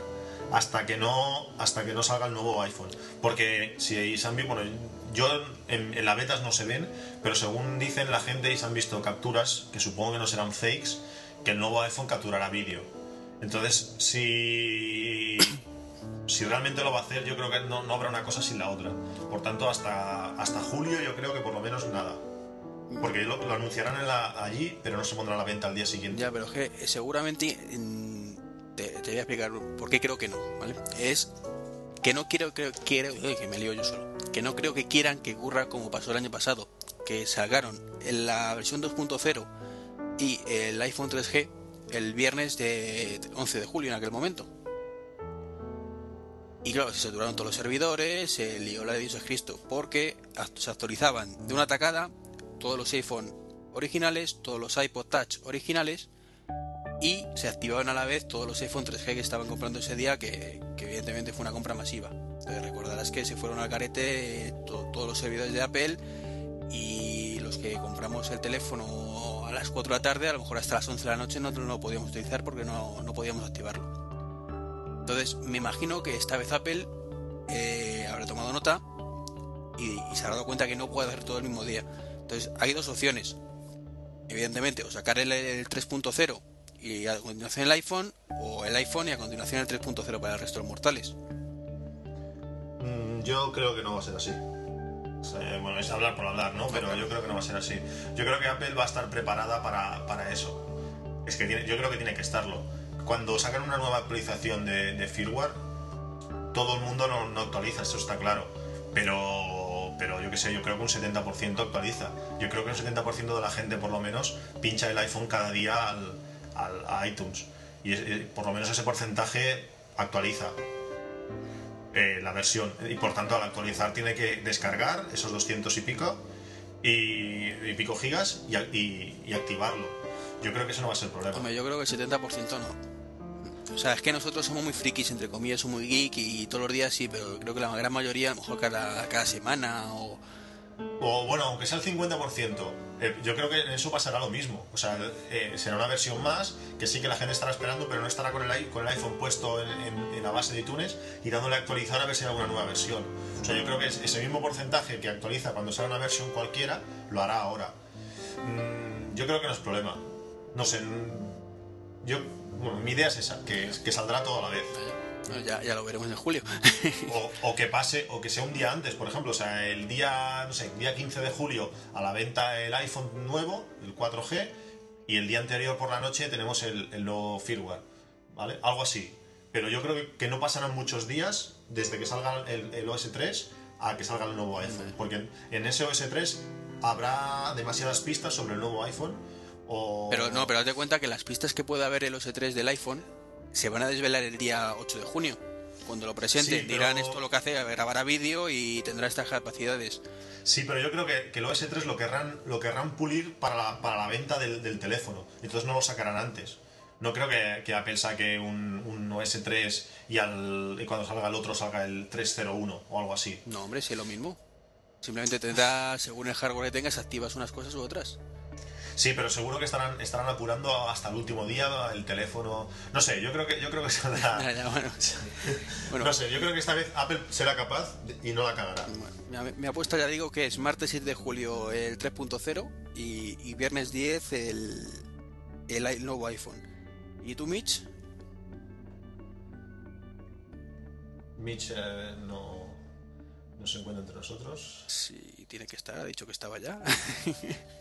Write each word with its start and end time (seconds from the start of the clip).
hasta 0.52 0.86
que 0.86 0.98
no 0.98 1.48
hasta 1.58 1.86
que 1.86 1.94
no 1.94 2.04
salga 2.04 2.28
el 2.28 2.34
nuevo 2.34 2.62
iPhone. 2.62 2.90
Porque 3.22 3.76
si 3.78 4.18
se 4.18 4.28
han 4.28 4.36
visto, 4.36 4.54
bueno, 4.56 4.70
yo 5.14 5.28
en, 5.68 5.98
en 5.98 6.06
las 6.06 6.16
betas 6.18 6.42
no 6.44 6.52
se 6.52 6.66
ven, 6.66 6.90
pero 7.24 7.36
según 7.36 7.80
dicen 7.80 8.12
la 8.12 8.20
gente 8.20 8.52
y 8.52 8.58
se 8.58 8.66
han 8.66 8.74
visto 8.74 9.02
capturas, 9.02 9.68
que 9.72 9.80
supongo 9.80 10.14
que 10.14 10.20
no 10.20 10.28
serán 10.28 10.52
fakes, 10.52 10.98
que 11.44 11.52
el 11.52 11.60
nuevo 11.60 11.82
iPhone 11.82 12.08
capturará 12.08 12.50
vídeo. 12.50 12.82
Entonces, 13.42 13.96
si, 14.00 15.38
si 16.28 16.46
realmente 16.46 16.84
lo 16.84 16.92
va 16.92 17.00
a 17.00 17.04
hacer, 17.04 17.24
yo 17.26 17.36
creo 17.36 17.50
que 17.52 17.60
no, 17.62 17.84
no 17.84 17.94
habrá 17.94 18.10
una 18.10 18.24
cosa 18.24 18.42
sin 18.42 18.60
la 18.60 18.70
otra. 18.70 18.92
Por 19.30 19.42
tanto, 19.42 19.70
hasta, 19.70 20.32
hasta 20.36 20.60
julio 20.62 21.00
yo 21.02 21.16
creo 21.16 21.34
que 21.34 21.42
por 21.42 21.54
lo 21.54 21.60
menos 21.60 21.86
nada. 21.88 22.16
Porque 23.02 23.24
lo, 23.24 23.38
lo 23.38 23.54
anunciarán 23.54 24.00
en 24.00 24.08
la- 24.08 24.44
allí, 24.44 24.78
pero 24.84 24.98
no 24.98 25.04
se 25.04 25.16
pondrá 25.16 25.36
a 25.36 25.38
la 25.38 25.44
venta 25.44 25.68
al 25.68 25.76
día 25.76 25.86
siguiente. 25.86 26.22
Ya, 26.22 26.32
pero 26.32 26.46
es 26.46 26.52
que 26.52 26.88
seguramente 26.88 27.58
te, 28.76 29.02
voy 29.04 29.18
a 29.18 29.22
explicar 29.22 29.52
por 29.78 29.90
qué 29.90 30.00
creo 30.00 30.18
que 30.18 30.28
no, 30.28 30.38
¿vale? 30.60 30.76
Es 31.00 31.32
que 32.02 32.14
no 32.14 32.28
quiero, 32.28 32.54
creo, 32.54 32.72
quiero, 32.86 33.14
que 33.14 33.48
me 33.48 33.58
lío 33.58 33.74
yo 33.74 33.84
solo, 33.84 34.18
que 34.32 34.42
no 34.42 34.56
creo 34.56 34.74
que 34.74 34.88
quieran 34.88 35.20
que 35.20 35.36
ocurra 35.36 35.70
como 35.70 35.90
pasó 35.90 36.12
el 36.12 36.18
año 36.18 36.32
pasado, 36.32 36.70
que 37.06 37.26
sacaron 37.26 37.80
en 38.02 38.26
la 38.26 38.54
versión 38.56 38.82
2.0 38.82 39.46
y 40.20 40.40
el 40.48 40.82
iPhone 40.82 41.10
3G 41.10 41.50
el 41.92 42.14
viernes 42.14 42.58
de 42.58 43.20
11 43.36 43.60
de 43.60 43.66
julio 43.66 43.92
en 43.92 43.98
aquel 43.98 44.12
momento. 44.12 44.46
Y 46.64 46.74
claro, 46.74 46.92
se 46.92 47.00
saturaron 47.00 47.36
todos 47.36 47.48
los 47.48 47.56
servidores, 47.56 48.32
se 48.32 48.60
lió 48.60 48.86
la 48.86 48.94
de 48.94 49.00
Dios 49.00 49.14
es 49.14 49.24
Cristo, 49.24 49.60
porque 49.70 50.18
se 50.56 50.72
actualizaban 50.72 51.48
de 51.48 51.54
una 51.54 51.68
tacada 51.68 52.10
todos 52.60 52.78
los 52.78 52.92
iPhone 52.94 53.32
originales, 53.74 54.42
todos 54.42 54.60
los 54.60 54.76
iPod 54.78 55.06
Touch 55.06 55.38
originales 55.44 56.10
y 57.06 57.24
se 57.36 57.48
activaban 57.48 57.88
a 57.90 57.94
la 57.94 58.06
vez 58.06 58.28
todos 58.28 58.48
los 58.48 58.60
iPhone 58.64 58.84
3G 58.84 59.06
que 59.14 59.20
estaban 59.20 59.48
comprando 59.48 59.78
ese 59.78 59.96
día, 59.96 60.18
que, 60.18 60.60
evidentemente 60.80 61.34
fue 61.34 61.44
una 61.44 61.52
compra 61.52 61.76
masiva. 61.76 62.10
Entonces 62.10 62.62
recordarás 62.64 63.12
que 63.12 63.26
se 63.26 63.36
fueron 63.36 63.60
al 63.60 63.70
carete 63.70 64.48
eh, 64.48 64.54
to- 64.66 64.90
todos 64.92 65.08
los 65.08 65.18
servidores 65.20 65.54
de 65.54 65.62
Apple 65.62 65.98
y 66.72 67.40
los 67.42 67.58
que 67.60 67.74
compramos 67.74 68.32
el 68.32 68.40
teléfono 68.40 69.46
a 69.46 69.52
las 69.52 69.70
4 69.70 69.94
de 69.94 70.00
la 70.00 70.02
tarde, 70.02 70.30
a 70.30 70.34
lo 70.34 70.40
mejor 70.40 70.58
hasta 70.58 70.76
las 70.76 70.88
11 70.88 71.04
de 71.04 71.10
la 71.12 71.18
noche 71.18 71.40
no 71.40 71.52
no 71.52 71.60
lo 71.66 71.80
podíamos 71.80 72.10
utilizar 72.10 72.44
porque 72.44 72.66
no, 72.66 73.02
no 73.04 73.14
podíamos 73.14 73.46
activarlo. 73.46 74.98
Entonces 75.02 75.36
me 75.36 75.58
imagino 75.60 76.02
que 76.02 76.16
esta 76.16 76.38
vez 76.38 76.52
Apple 76.52 76.88
eh, 77.50 78.08
habrá 78.12 78.26
tomado 78.26 78.52
nota 78.52 78.82
y, 79.78 79.92
y 80.12 80.16
se 80.16 80.24
habrá 80.24 80.38
dado 80.38 80.46
cuenta 80.46 80.68
que 80.68 80.76
no 80.76 80.90
puede 80.90 81.10
hacer 81.10 81.24
todo 81.24 81.38
el 81.38 81.44
mismo 81.44 81.64
día. 81.64 81.84
Entonces 82.22 82.50
hay 82.60 82.74
dos 82.74 82.88
opciones. 82.88 83.36
Evidentemente, 84.28 84.84
o 84.84 84.90
sacar 84.90 85.20
el, 85.20 85.32
el 85.32 85.68
3.0 85.70 86.42
y 86.82 87.08
a 87.08 87.18
continuación 87.18 87.66
el 87.66 87.72
iPhone, 87.72 88.14
o 88.30 88.66
el 88.66 88.76
iPhone 88.76 89.08
y 89.08 89.12
a 89.12 89.18
continuación 89.18 89.62
el 89.62 89.68
3.0 89.68 90.20
para 90.20 90.34
el 90.34 90.40
resto 90.40 90.60
de 90.60 90.64
los 90.64 90.70
mortales. 90.70 91.14
Mm, 92.82 93.22
Yo 93.24 93.52
creo 93.52 93.76
que 93.76 93.84
no 93.84 93.94
va 93.96 94.00
a 94.00 94.04
ser 94.04 94.16
así. 94.16 94.32
Bueno, 95.62 95.80
es 95.80 95.90
hablar 95.90 96.16
por 96.16 96.28
hablar, 96.28 96.54
¿no? 96.54 96.68
Pero 96.68 96.96
yo 96.96 97.08
creo 97.10 97.22
que 97.22 97.28
no 97.28 97.34
va 97.34 97.40
a 97.40 97.44
ser 97.44 97.56
así. 97.56 97.80
Yo 98.16 98.26
creo 98.26 98.40
que 98.40 98.48
Apple 98.48 98.74
va 98.76 98.84
a 98.84 98.86
estar 98.86 99.10
preparada 99.10 99.64
para, 99.64 100.06
para 100.06 100.30
eso. 100.32 100.62
Es 101.26 101.36
que 101.36 101.48
yo 101.66 101.78
creo 101.78 101.90
que 101.90 101.98
tiene 101.98 102.14
que 102.14 102.22
estarlo. 102.22 102.62
Cuando 103.06 103.40
sacan 103.40 103.64
una 103.64 103.78
nueva 103.78 103.98
actualización 103.98 104.66
de, 104.66 104.94
de 104.94 105.08
firmware, 105.08 105.50
todo 106.54 106.76
el 106.76 106.82
mundo 106.82 107.08
no, 107.08 107.28
no 107.30 107.42
actualiza, 107.42 107.82
eso 107.82 107.98
está 107.98 108.18
claro. 108.18 108.46
Pero, 108.94 109.96
pero 109.98 110.22
yo 110.22 110.30
qué 110.30 110.38
sé, 110.38 110.54
yo 110.54 110.62
creo 110.62 110.78
que 110.78 110.84
un 110.84 110.90
70% 110.90 111.60
actualiza. 111.60 112.12
Yo 112.40 112.48
creo 112.50 112.64
que 112.64 112.70
un 112.70 112.76
70% 112.76 113.36
de 113.36 113.42
la 113.42 113.50
gente, 113.50 113.78
por 113.78 113.90
lo 113.90 114.00
menos, 114.00 114.38
pincha 114.62 114.92
el 114.92 114.98
iPhone 115.00 115.26
cada 115.26 115.52
día 115.52 115.90
al, 115.90 116.14
al- 116.56 116.86
a 116.88 117.08
iTunes. 117.08 117.46
Y 117.84 117.94
eh, 117.94 118.28
por 118.34 118.46
lo 118.46 118.54
menos 118.54 118.70
ese 118.70 118.84
porcentaje 118.84 119.70
actualiza 119.98 120.48
eh, 121.94 122.20
la 122.22 122.34
versión. 122.34 122.74
Y 122.90 122.96
por 122.96 123.14
tanto, 123.14 123.36
al 123.36 123.44
actualizar, 123.44 123.94
tiene 123.94 124.14
que 124.16 124.38
descargar 124.38 125.06
esos 125.14 125.32
200 125.32 125.78
y 125.78 125.82
pico 125.82 126.18
y, 126.84 127.74
pico 127.74 127.96
gigas 127.96 128.42
y, 128.50 128.56
y- 128.78 129.24
y 129.28 129.34
activarlo. 129.34 129.86
Yo 130.44 130.54
creo 130.54 130.66
que 130.66 130.74
eso 130.74 130.82
no 130.82 130.88
va 130.88 130.94
a 130.94 130.98
ser 130.98 131.10
problema. 131.10 131.36
Hombre, 131.38 131.56
yo 131.56 131.64
creo 131.66 131.78
que 131.78 131.84
el 131.84 132.00
70% 132.10 132.20
no. 132.60 132.96
O 133.74 133.78
sea, 133.78 133.94
es 133.94 134.02
que 134.02 134.14
nosotros 134.14 134.46
somos 134.46 134.64
muy 134.64 134.74
frikis, 134.74 135.10
entre 135.12 135.28
comillas, 135.30 135.62
somos 135.62 135.80
muy 135.80 135.88
geek 135.88 136.18
y 136.18 136.48
todos 136.48 136.62
los 136.64 136.72
días 136.72 136.94
sí, 136.94 137.08
pero 137.08 137.40
creo 137.40 137.54
que 137.54 137.60
la 137.60 137.76
gran 137.76 137.92
mayoría, 137.92 138.32
a 138.32 138.36
lo 138.36 138.42
mejor 138.42 138.60
cada, 138.60 139.08
cada 139.10 139.26
semana 139.26 139.94
o... 139.94 140.18
O 141.02 141.26
bueno, 141.28 141.46
aunque 141.46 141.66
sea 141.66 141.78
el 141.78 141.84
50%, 141.84 142.58
eh, 143.02 143.16
yo 143.24 143.36
creo 143.36 143.50
que 143.50 143.60
en 143.62 143.72
eso 143.72 143.92
pasará 143.92 144.20
lo 144.20 144.30
mismo. 144.30 144.66
O 144.74 144.78
sea, 144.78 144.98
eh, 145.30 145.54
será 145.56 145.76
una 145.76 145.88
versión 145.88 146.22
más 146.24 146.56
que 146.80 146.88
sí 146.88 147.02
que 147.02 147.08
la 147.08 147.16
gente 147.16 147.34
estará 147.34 147.52
esperando, 147.52 147.88
pero 147.88 148.02
no 148.02 148.08
estará 148.08 148.32
con 148.32 148.50
el, 148.50 148.70
con 148.70 148.84
el 148.88 148.94
iPhone 148.94 149.14
puesto 149.20 149.62
en, 149.62 150.24
la 150.24 150.32
base 150.32 150.54
de 150.54 150.62
iTunes 150.62 150.98
y 151.24 151.30
dándole 151.30 151.56
a 151.56 151.60
actualizar 151.60 152.02
a 152.02 152.06
ver 152.06 152.16
si 152.16 152.24
hay 152.24 152.30
alguna 152.30 152.48
nueva 152.48 152.66
versión. 152.66 153.04
O 153.42 153.46
sea, 153.46 153.56
yo 153.56 153.64
creo 153.64 153.78
que 153.78 153.86
es- 153.88 154.02
ese 154.04 154.22
mismo 154.22 154.42
porcentaje 154.42 155.00
que 155.00 155.10
actualiza 155.10 155.52
cuando 155.54 155.72
sale 155.72 155.90
una 155.90 156.00
versión 156.00 156.30
cualquiera, 156.32 156.82
lo 157.12 157.22
hará 157.22 157.42
ahora. 157.42 157.74
Mm, 158.44 159.16
yo 159.16 159.26
creo 159.28 159.40
que 159.42 159.48
no 159.48 159.54
es 159.54 159.60
problema. 159.60 159.96
No 160.56 160.66
sé. 160.66 160.82
mm, 160.82 162.06
Yo, 162.06 162.20
bueno, 162.60 162.80
mi 162.80 162.92
idea 162.92 163.08
es 163.08 163.18
esa, 163.18 163.44
que, 163.46 163.70
que 163.84 163.92
saldrá 163.92 164.24
todo 164.24 164.40
a 164.40 164.42
la 164.44 164.50
vez. 164.50 164.64
Bueno, 165.28 165.46
ya, 165.46 165.62
ya 165.64 165.76
lo 165.76 165.84
veremos 165.84 166.08
en 166.08 166.16
julio. 166.16 166.42
O, 167.14 167.32
o 167.50 167.56
que 167.56 167.68
pase, 167.68 168.08
o 168.10 168.22
que 168.22 168.30
sea 168.30 168.44
un 168.44 168.54
día 168.54 168.72
antes, 168.72 168.96
por 168.96 169.08
ejemplo, 169.08 169.32
o 169.32 169.34
sea, 169.34 169.68
el 169.68 169.88
día, 169.88 170.46
no 170.48 170.54
sé, 170.54 170.66
el 170.66 170.80
día 170.80 170.96
15 170.96 171.22
de 171.22 171.30
julio 171.30 171.72
a 171.94 172.02
la 172.02 172.14
venta 172.14 172.62
el 172.62 172.74
iPhone 172.74 173.10
nuevo, 173.28 173.66
el 173.84 173.96
4G, 173.96 174.50
y 175.08 175.18
el 175.18 175.28
día 175.28 175.40
anterior 175.40 175.78
por 175.78 175.90
la 175.90 176.00
noche 176.00 176.30
tenemos 176.30 176.64
el, 176.64 176.90
el 176.94 177.06
nuevo 177.06 177.40
firmware, 177.40 177.82
¿vale? 178.34 178.60
Algo 178.64 178.82
así. 178.82 179.16
Pero 179.52 179.70
yo 179.70 179.82
creo 179.82 180.18
que, 180.18 180.28
no 180.28 180.40
pasarán 180.40 180.76
muchos 180.76 181.08
días 181.08 181.62
desde 181.70 181.98
que 181.98 182.06
salga 182.06 182.44
el, 182.50 182.74
el 182.74 182.90
OS 182.90 183.12
3 183.12 183.52
a 183.80 183.96
que 183.96 184.04
salga 184.04 184.26
el 184.26 184.36
nuevo 184.36 184.60
iPhone. 184.60 184.94
Porque 184.98 185.16
en, 185.16 185.30
en 185.52 185.72
SOS 185.72 186.10
3 186.10 186.44
habrá 186.82 187.54
demasiadas 187.56 188.02
pistas 188.02 188.34
sobre 188.34 188.56
el 188.56 188.60
nuevo 188.60 188.84
iPhone. 188.84 189.16
O... 189.68 190.10
Pero 190.12 190.30
no, 190.32 190.46
pero 190.46 190.60
date 190.60 190.74
cuenta 190.74 191.00
que 191.00 191.08
las 191.08 191.24
pistas 191.24 191.54
que 191.54 191.64
puede 191.64 191.86
haber 191.86 192.04
el 192.04 192.16
OS 192.16 192.32
3 192.34 192.54
del 192.54 192.68
iPhone 192.68 193.04
se 193.56 193.70
van 193.70 193.84
a 193.84 193.88
desvelar 193.88 194.24
el 194.24 194.38
día 194.38 194.76
8 194.78 195.00
de 195.00 195.06
junio. 195.06 195.38
Cuando 195.88 196.06
lo 196.08 196.16
presenten, 196.16 196.60
Sí, 196.62 196.66
pero- 196.68 196.80
dirán 196.80 196.98
esto 196.98 197.20
lo 197.20 197.30
que 197.30 197.36
hace, 197.38 197.54
grabará 197.54 198.04
vídeo 198.04 198.50
y 198.50 198.82
tendrá 198.84 199.08
estas 199.08 199.28
capacidades. 199.30 200.02
Sí, 200.44 200.64
pero 200.66 200.80
yo 200.80 200.92
creo 200.92 201.06
que, 201.06 201.32
que 201.32 201.40
el 201.40 201.46
OS 201.46 201.66
3 201.70 201.86
lo 201.86 201.96
querrán, 201.96 202.40
lo 202.46 202.60
querrán 202.60 202.96
pulir 202.96 203.36
para 203.36 203.56
la, 203.56 203.82
para 203.82 203.98
la 203.98 204.08
venta 204.08 204.38
del, 204.40 204.62
del 204.62 204.80
teléfono. 204.80 205.26
Entonces 205.42 205.66
no 205.68 205.74
lo 205.74 205.82
sacarán 205.82 206.18
antes. 206.18 206.58
No 207.00 207.14
creo 207.14 207.28
que, 207.30 207.62
que 207.66 207.74
Apple 207.74 207.98
saque 207.98 208.40
un, 208.40 208.82
un 208.86 209.12
OS 209.12 209.44
3 209.44 209.90
y, 210.10 210.18
al, 210.18 210.78
y 210.80 210.86
cuando 210.86 211.06
salga 211.06 211.28
el 211.28 211.36
otro 211.36 211.54
salga 211.54 211.86
el 211.86 212.08
301 212.10 212.84
o 212.90 213.00
algo 213.00 213.14
así. 213.14 213.40
No, 213.46 213.64
hombre, 213.64 213.82
sí 213.82 213.94
es 213.94 213.98
lo 213.98 214.06
mismo. 214.06 214.38
Simplemente 215.02 215.40
tendrá, 215.40 215.98
según 216.00 216.28
el 216.28 216.34
hardware 216.34 216.66
que 216.72 216.72
tengas, 216.80 216.98
activas 216.98 217.36
unas 217.36 217.52
cosas 217.52 217.76
u 217.76 217.82
otras. 217.82 218.18
Sí, 218.96 219.14
pero 219.14 219.30
seguro 219.30 219.60
que 219.60 219.66
estarán, 219.66 220.00
estarán 220.00 220.28
apurando 220.30 220.90
hasta 220.90 221.10
el 221.10 221.16
último 221.16 221.46
día 221.46 221.68
el 221.94 222.06
teléfono. 222.06 222.70
No 222.94 223.02
sé, 223.02 223.22
yo 223.22 223.32
creo 223.34 223.46
que, 223.46 223.60
yo 223.60 223.70
creo 223.70 223.84
que 223.84 223.90
saldrá. 223.92 224.42
Ya, 224.42 224.52
ya, 224.54 224.70
bueno. 224.70 224.90
Bueno, 225.92 226.06
No 226.06 226.14
sé, 226.14 226.32
yo 226.32 226.40
creo 226.40 226.54
que 226.54 226.60
esta 226.60 226.74
vez 226.74 226.92
Apple 226.96 227.20
será 227.30 227.56
capaz 227.56 227.96
y 228.24 228.32
no 228.32 228.44
la 228.44 228.56
cagará. 228.56 228.86
bueno, 228.88 229.44
mi, 229.44 229.52
mi 229.54 229.68
apuesta 229.68 229.98
ya 229.98 230.08
digo 230.08 230.32
que 230.32 230.46
es 230.46 230.58
martes 230.58 230.90
7 230.92 231.06
de 231.06 231.14
julio 231.14 231.72
el 231.72 231.98
3.0 231.98 232.70
y, 232.96 233.38
y 233.50 233.54
viernes 233.56 233.92
10 233.92 234.34
el, 234.34 234.88
el, 235.68 236.06
nuevo 236.06 236.28
iPhone. 236.28 236.62
¿Y 237.24 237.36
tú, 237.36 237.48
Mitch? 237.48 237.84
Mitch 241.38 241.72
eh, 241.76 242.16
no, 242.22 242.66
no 243.60 243.68
se 243.68 243.80
encuentra 243.80 244.02
entre 244.02 244.16
nosotros. 244.16 244.86
Sí, 244.88 245.46
tiene 245.48 245.66
que 245.66 245.76
estar, 245.76 245.98
ha 246.00 246.06
dicho 246.06 246.26
que 246.26 246.32
estaba 246.32 246.60
ya. 246.60 246.82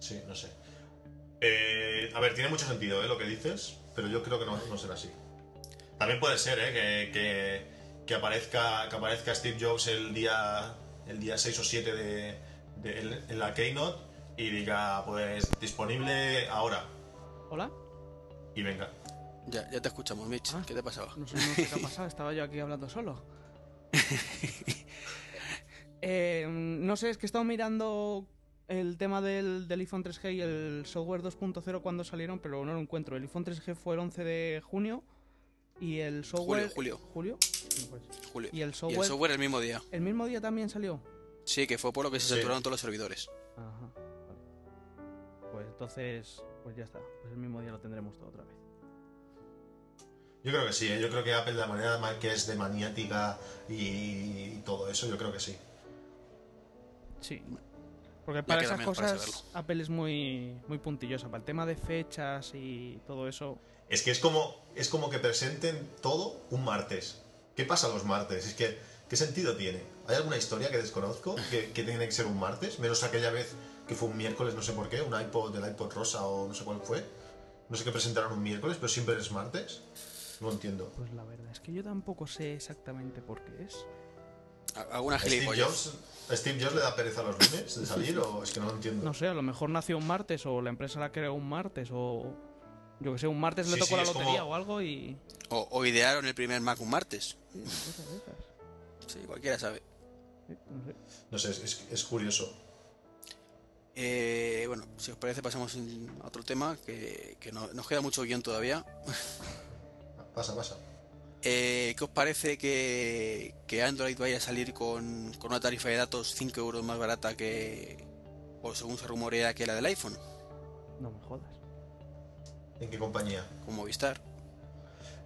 Sí, 0.00 0.20
no 0.26 0.34
sé. 0.34 0.48
Eh, 1.40 2.10
a 2.14 2.20
ver, 2.20 2.34
tiene 2.34 2.50
mucho 2.50 2.66
sentido 2.66 3.02
¿eh? 3.04 3.06
lo 3.08 3.16
que 3.16 3.24
dices, 3.24 3.78
pero 3.94 4.08
yo 4.08 4.22
creo 4.22 4.38
que 4.40 4.46
no, 4.46 4.56
no 4.56 4.76
será 4.76 4.94
así. 4.94 5.10
También 5.98 6.18
puede 6.18 6.36
ser 6.38 6.58
¿eh? 6.58 6.72
que, 6.72 7.12
que, 7.12 7.66
que 8.06 8.14
aparezca, 8.14 8.88
que 8.88 8.96
aparezca 8.96 9.34
Steve 9.34 9.56
Jobs 9.60 9.86
el 9.86 10.12
día, 10.12 10.74
el 11.06 11.20
día 11.20 11.38
6 11.38 11.58
o 11.58 11.64
7 11.64 11.94
de, 11.94 12.38
de- 12.76 13.00
en- 13.00 13.30
en 13.30 13.38
la 13.38 13.54
Keynote 13.54 14.02
y 14.36 14.50
diga, 14.50 15.04
pues 15.04 15.48
disponible 15.60 16.48
ahora. 16.48 16.84
¿Hola? 17.50 17.70
Y 18.54 18.62
venga. 18.62 18.90
ya, 19.46 19.70
ya 19.70 19.80
te 19.80 19.88
escuchamos, 19.88 20.26
Mitch. 20.28 20.52
Ah. 20.54 20.62
¿Qué 20.66 20.74
te 20.74 20.82
pasaba? 20.82 21.12
No 21.16 21.26
sé, 21.26 21.36
no 21.36 21.54
sé 21.54 21.66
qué 21.68 21.74
ha 21.74 21.78
pasado, 21.82 22.08
estaba 22.08 22.32
yo 22.32 22.42
aquí 22.44 22.58
hablando 22.58 22.88
solo. 22.88 23.22
Eh, 26.02 26.46
no 26.48 26.96
sé, 26.96 27.10
es 27.10 27.18
que 27.18 27.26
he 27.26 27.28
estado 27.28 27.44
mirando 27.44 28.26
el 28.70 28.96
tema 28.96 29.20
del, 29.20 29.66
del 29.68 29.80
iPhone 29.80 30.04
3G 30.04 30.34
y 30.34 30.40
el 30.40 30.86
software 30.86 31.22
2.0 31.22 31.82
cuando 31.82 32.04
salieron, 32.04 32.38
pero 32.38 32.64
no 32.64 32.72
lo 32.72 32.78
encuentro. 32.80 33.16
El 33.16 33.22
iPhone 33.24 33.44
3G 33.44 33.74
fue 33.74 33.94
el 33.94 34.00
11 34.00 34.24
de 34.24 34.62
junio 34.64 35.02
y 35.80 35.98
el 35.98 36.24
software... 36.24 36.70
Julio, 36.74 36.96
¿Julio? 37.12 37.36
Julio. 38.32 38.50
¿Y 38.52 38.60
el 38.62 38.70
Y 38.70 38.72
software, 38.74 39.00
el 39.00 39.04
software 39.08 39.30
el 39.32 39.38
mismo 39.38 39.58
día. 39.60 39.82
el 39.90 40.00
mismo 40.02 40.26
día 40.26 40.40
también 40.40 40.68
salió? 40.68 41.00
Sí, 41.44 41.66
que 41.66 41.78
fue 41.78 41.92
por 41.92 42.04
lo 42.04 42.10
que 42.10 42.20
se 42.20 42.28
Sí. 42.28 42.34
saturaron 42.36 42.62
todos 42.62 42.72
los 42.74 42.80
servidores. 42.80 43.28
Ajá, 43.56 43.90
vale. 43.96 45.50
Pues 45.52 45.66
entonces, 45.66 46.42
pues 46.62 46.76
ya 46.76 46.84
está. 46.84 47.00
Pues 47.22 47.32
el 47.32 47.38
mismo 47.38 47.60
día 47.60 47.72
lo 47.72 47.80
tendremos 47.80 48.16
todo 48.18 48.28
otra 48.28 48.44
vez. 48.44 48.54
Yo 50.44 50.52
creo 50.52 50.66
que 50.66 50.72
sí, 50.72 50.86
¿eh? 50.88 51.00
yo 51.00 51.10
creo 51.10 51.24
que 51.24 51.34
Apple, 51.34 51.52
de 51.54 51.58
la 51.60 51.66
manera 51.66 51.98
ma- 51.98 52.18
que 52.18 52.32
es 52.32 52.46
de 52.46 52.54
maniática 52.54 53.38
y 53.68 54.58
todo 54.60 54.88
eso, 54.88 55.08
yo 55.08 55.18
creo 55.18 55.32
que 55.32 55.40
sí. 55.40 55.56
Sí. 57.20 57.42
Porque 58.24 58.42
para 58.42 58.62
esas 58.62 58.80
cosas 58.82 59.44
Apple 59.54 59.82
es 59.82 59.88
muy, 59.88 60.56
muy 60.68 60.78
puntillosa. 60.78 61.26
Para 61.26 61.38
el 61.38 61.44
tema 61.44 61.66
de 61.66 61.76
fechas 61.76 62.52
y 62.54 63.00
todo 63.06 63.28
eso. 63.28 63.58
Es 63.88 64.02
que 64.02 64.10
es 64.10 64.20
como, 64.20 64.56
es 64.76 64.88
como 64.88 65.10
que 65.10 65.18
presenten 65.18 65.88
todo 66.00 66.40
un 66.50 66.64
martes. 66.64 67.22
¿Qué 67.56 67.64
pasa 67.64 67.88
los 67.88 68.04
martes? 68.04 68.46
Es 68.46 68.54
que, 68.54 68.78
¿qué 69.08 69.16
sentido 69.16 69.56
tiene? 69.56 69.82
¿Hay 70.06 70.16
alguna 70.16 70.36
historia 70.36 70.70
que 70.70 70.78
desconozco 70.78 71.36
que, 71.50 71.72
que 71.72 71.82
tiene 71.82 72.06
que 72.06 72.12
ser 72.12 72.26
un 72.26 72.38
martes? 72.38 72.78
Menos 72.78 73.02
aquella 73.02 73.30
vez 73.30 73.54
que 73.88 73.94
fue 73.96 74.08
un 74.08 74.16
miércoles, 74.16 74.54
no 74.54 74.62
sé 74.62 74.72
por 74.72 74.88
qué, 74.88 75.02
un 75.02 75.20
iPod 75.20 75.52
del 75.52 75.68
iPod 75.68 75.92
rosa 75.92 76.24
o 76.24 76.46
no 76.46 76.54
sé 76.54 76.64
cuál 76.64 76.80
fue. 76.80 77.04
No 77.68 77.76
sé 77.76 77.84
qué 77.84 77.90
presentaron 77.90 78.32
un 78.32 78.42
miércoles, 78.42 78.76
pero 78.76 78.88
siempre 78.88 79.16
es 79.16 79.32
martes. 79.32 79.82
No 80.40 80.50
entiendo. 80.50 80.92
Pues 80.96 81.12
la 81.12 81.24
verdad 81.24 81.50
es 81.52 81.60
que 81.60 81.72
yo 81.72 81.82
tampoco 81.82 82.26
sé 82.26 82.54
exactamente 82.54 83.20
por 83.20 83.44
qué 83.44 83.64
es. 83.64 83.84
A- 84.76 84.96
Alguna 84.96 85.18
¿Steve 85.18 85.34
gilipollas. 85.36 85.66
Jobs, 85.68 85.92
¿A 86.30 86.36
Steve 86.36 86.62
Jobs 86.62 86.74
le 86.76 86.80
da 86.80 86.94
pereza 86.94 87.22
los 87.22 87.34
lunes 87.38 87.74
de 87.76 87.86
salir 87.86 88.18
o 88.18 88.42
es 88.44 88.50
que 88.52 88.60
no 88.60 88.66
lo 88.66 88.72
entiendo? 88.74 89.04
No 89.04 89.12
sé, 89.14 89.26
a 89.26 89.34
lo 89.34 89.42
mejor 89.42 89.70
nació 89.70 89.98
un 89.98 90.06
martes 90.06 90.46
o 90.46 90.60
la 90.62 90.70
empresa 90.70 91.00
la 91.00 91.10
creó 91.12 91.34
un 91.34 91.48
martes 91.48 91.88
o. 91.92 92.32
Yo 93.00 93.12
que 93.14 93.18
sé, 93.18 93.26
un 93.26 93.40
martes 93.40 93.66
le 93.68 93.74
Sí, 93.74 93.80
tocó 93.80 93.90
sí, 93.90 93.96
la 93.96 94.04
lotería 94.04 94.40
como- 94.40 94.50
o 94.52 94.54
algo 94.54 94.82
y. 94.82 95.16
O, 95.48 95.66
o 95.70 95.84
idearon 95.86 96.26
el 96.26 96.34
primer 96.34 96.60
Mac 96.60 96.80
un 96.80 96.90
martes. 96.90 97.36
Sí, 97.52 97.62
esas. 97.62 98.06
Sí, 99.06 99.18
cualquiera 99.26 99.58
sabe. 99.58 99.82
Sí, 100.46 100.54
no 100.70 100.84
sé. 100.84 100.94
No 101.30 101.38
sé, 101.38 101.50
es, 101.50 101.58
es- 101.64 101.84
es 101.90 102.04
curioso. 102.04 102.52
Eh, 103.96 104.64
bueno, 104.68 104.84
si 104.98 105.10
os 105.10 105.16
parece 105.16 105.42
pasamos 105.42 105.74
en- 105.74 106.08
a 106.22 106.26
otro 106.28 106.42
tema, 106.42 106.76
que, 106.86 107.36
que 107.40 107.50
no- 107.52 107.68
nos 107.72 107.88
queda 107.88 108.00
mucho 108.02 108.22
guion 108.22 108.42
todavía. 108.42 108.84
Pasa, 110.34 110.54
pasa. 110.54 110.76
Eh, 111.42 111.94
¿Qué 111.96 112.04
os 112.04 112.10
parece 112.10 112.58
que, 112.58 113.54
que 113.66 113.82
Android 113.82 114.18
vaya 114.18 114.36
a 114.36 114.40
salir 114.40 114.74
con, 114.74 115.32
con 115.38 115.50
una 115.50 115.60
tarifa 115.60 115.88
de 115.88 115.96
datos 115.96 116.34
5 116.34 116.60
euros 116.60 116.84
más 116.84 116.98
barata 116.98 117.34
que, 117.36 118.04
o 118.62 118.74
según 118.74 118.98
se 118.98 119.06
rumorea, 119.06 119.54
que 119.54 119.66
la 119.66 119.74
del 119.74 119.86
iPhone, 119.86 120.16
No 121.00 121.10
me 121.10 121.20
jodas. 121.26 121.48
¿En 122.80 122.90
qué 122.90 122.98
compañía? 122.98 123.46
con 123.64 123.74
Movistar? 123.74 124.20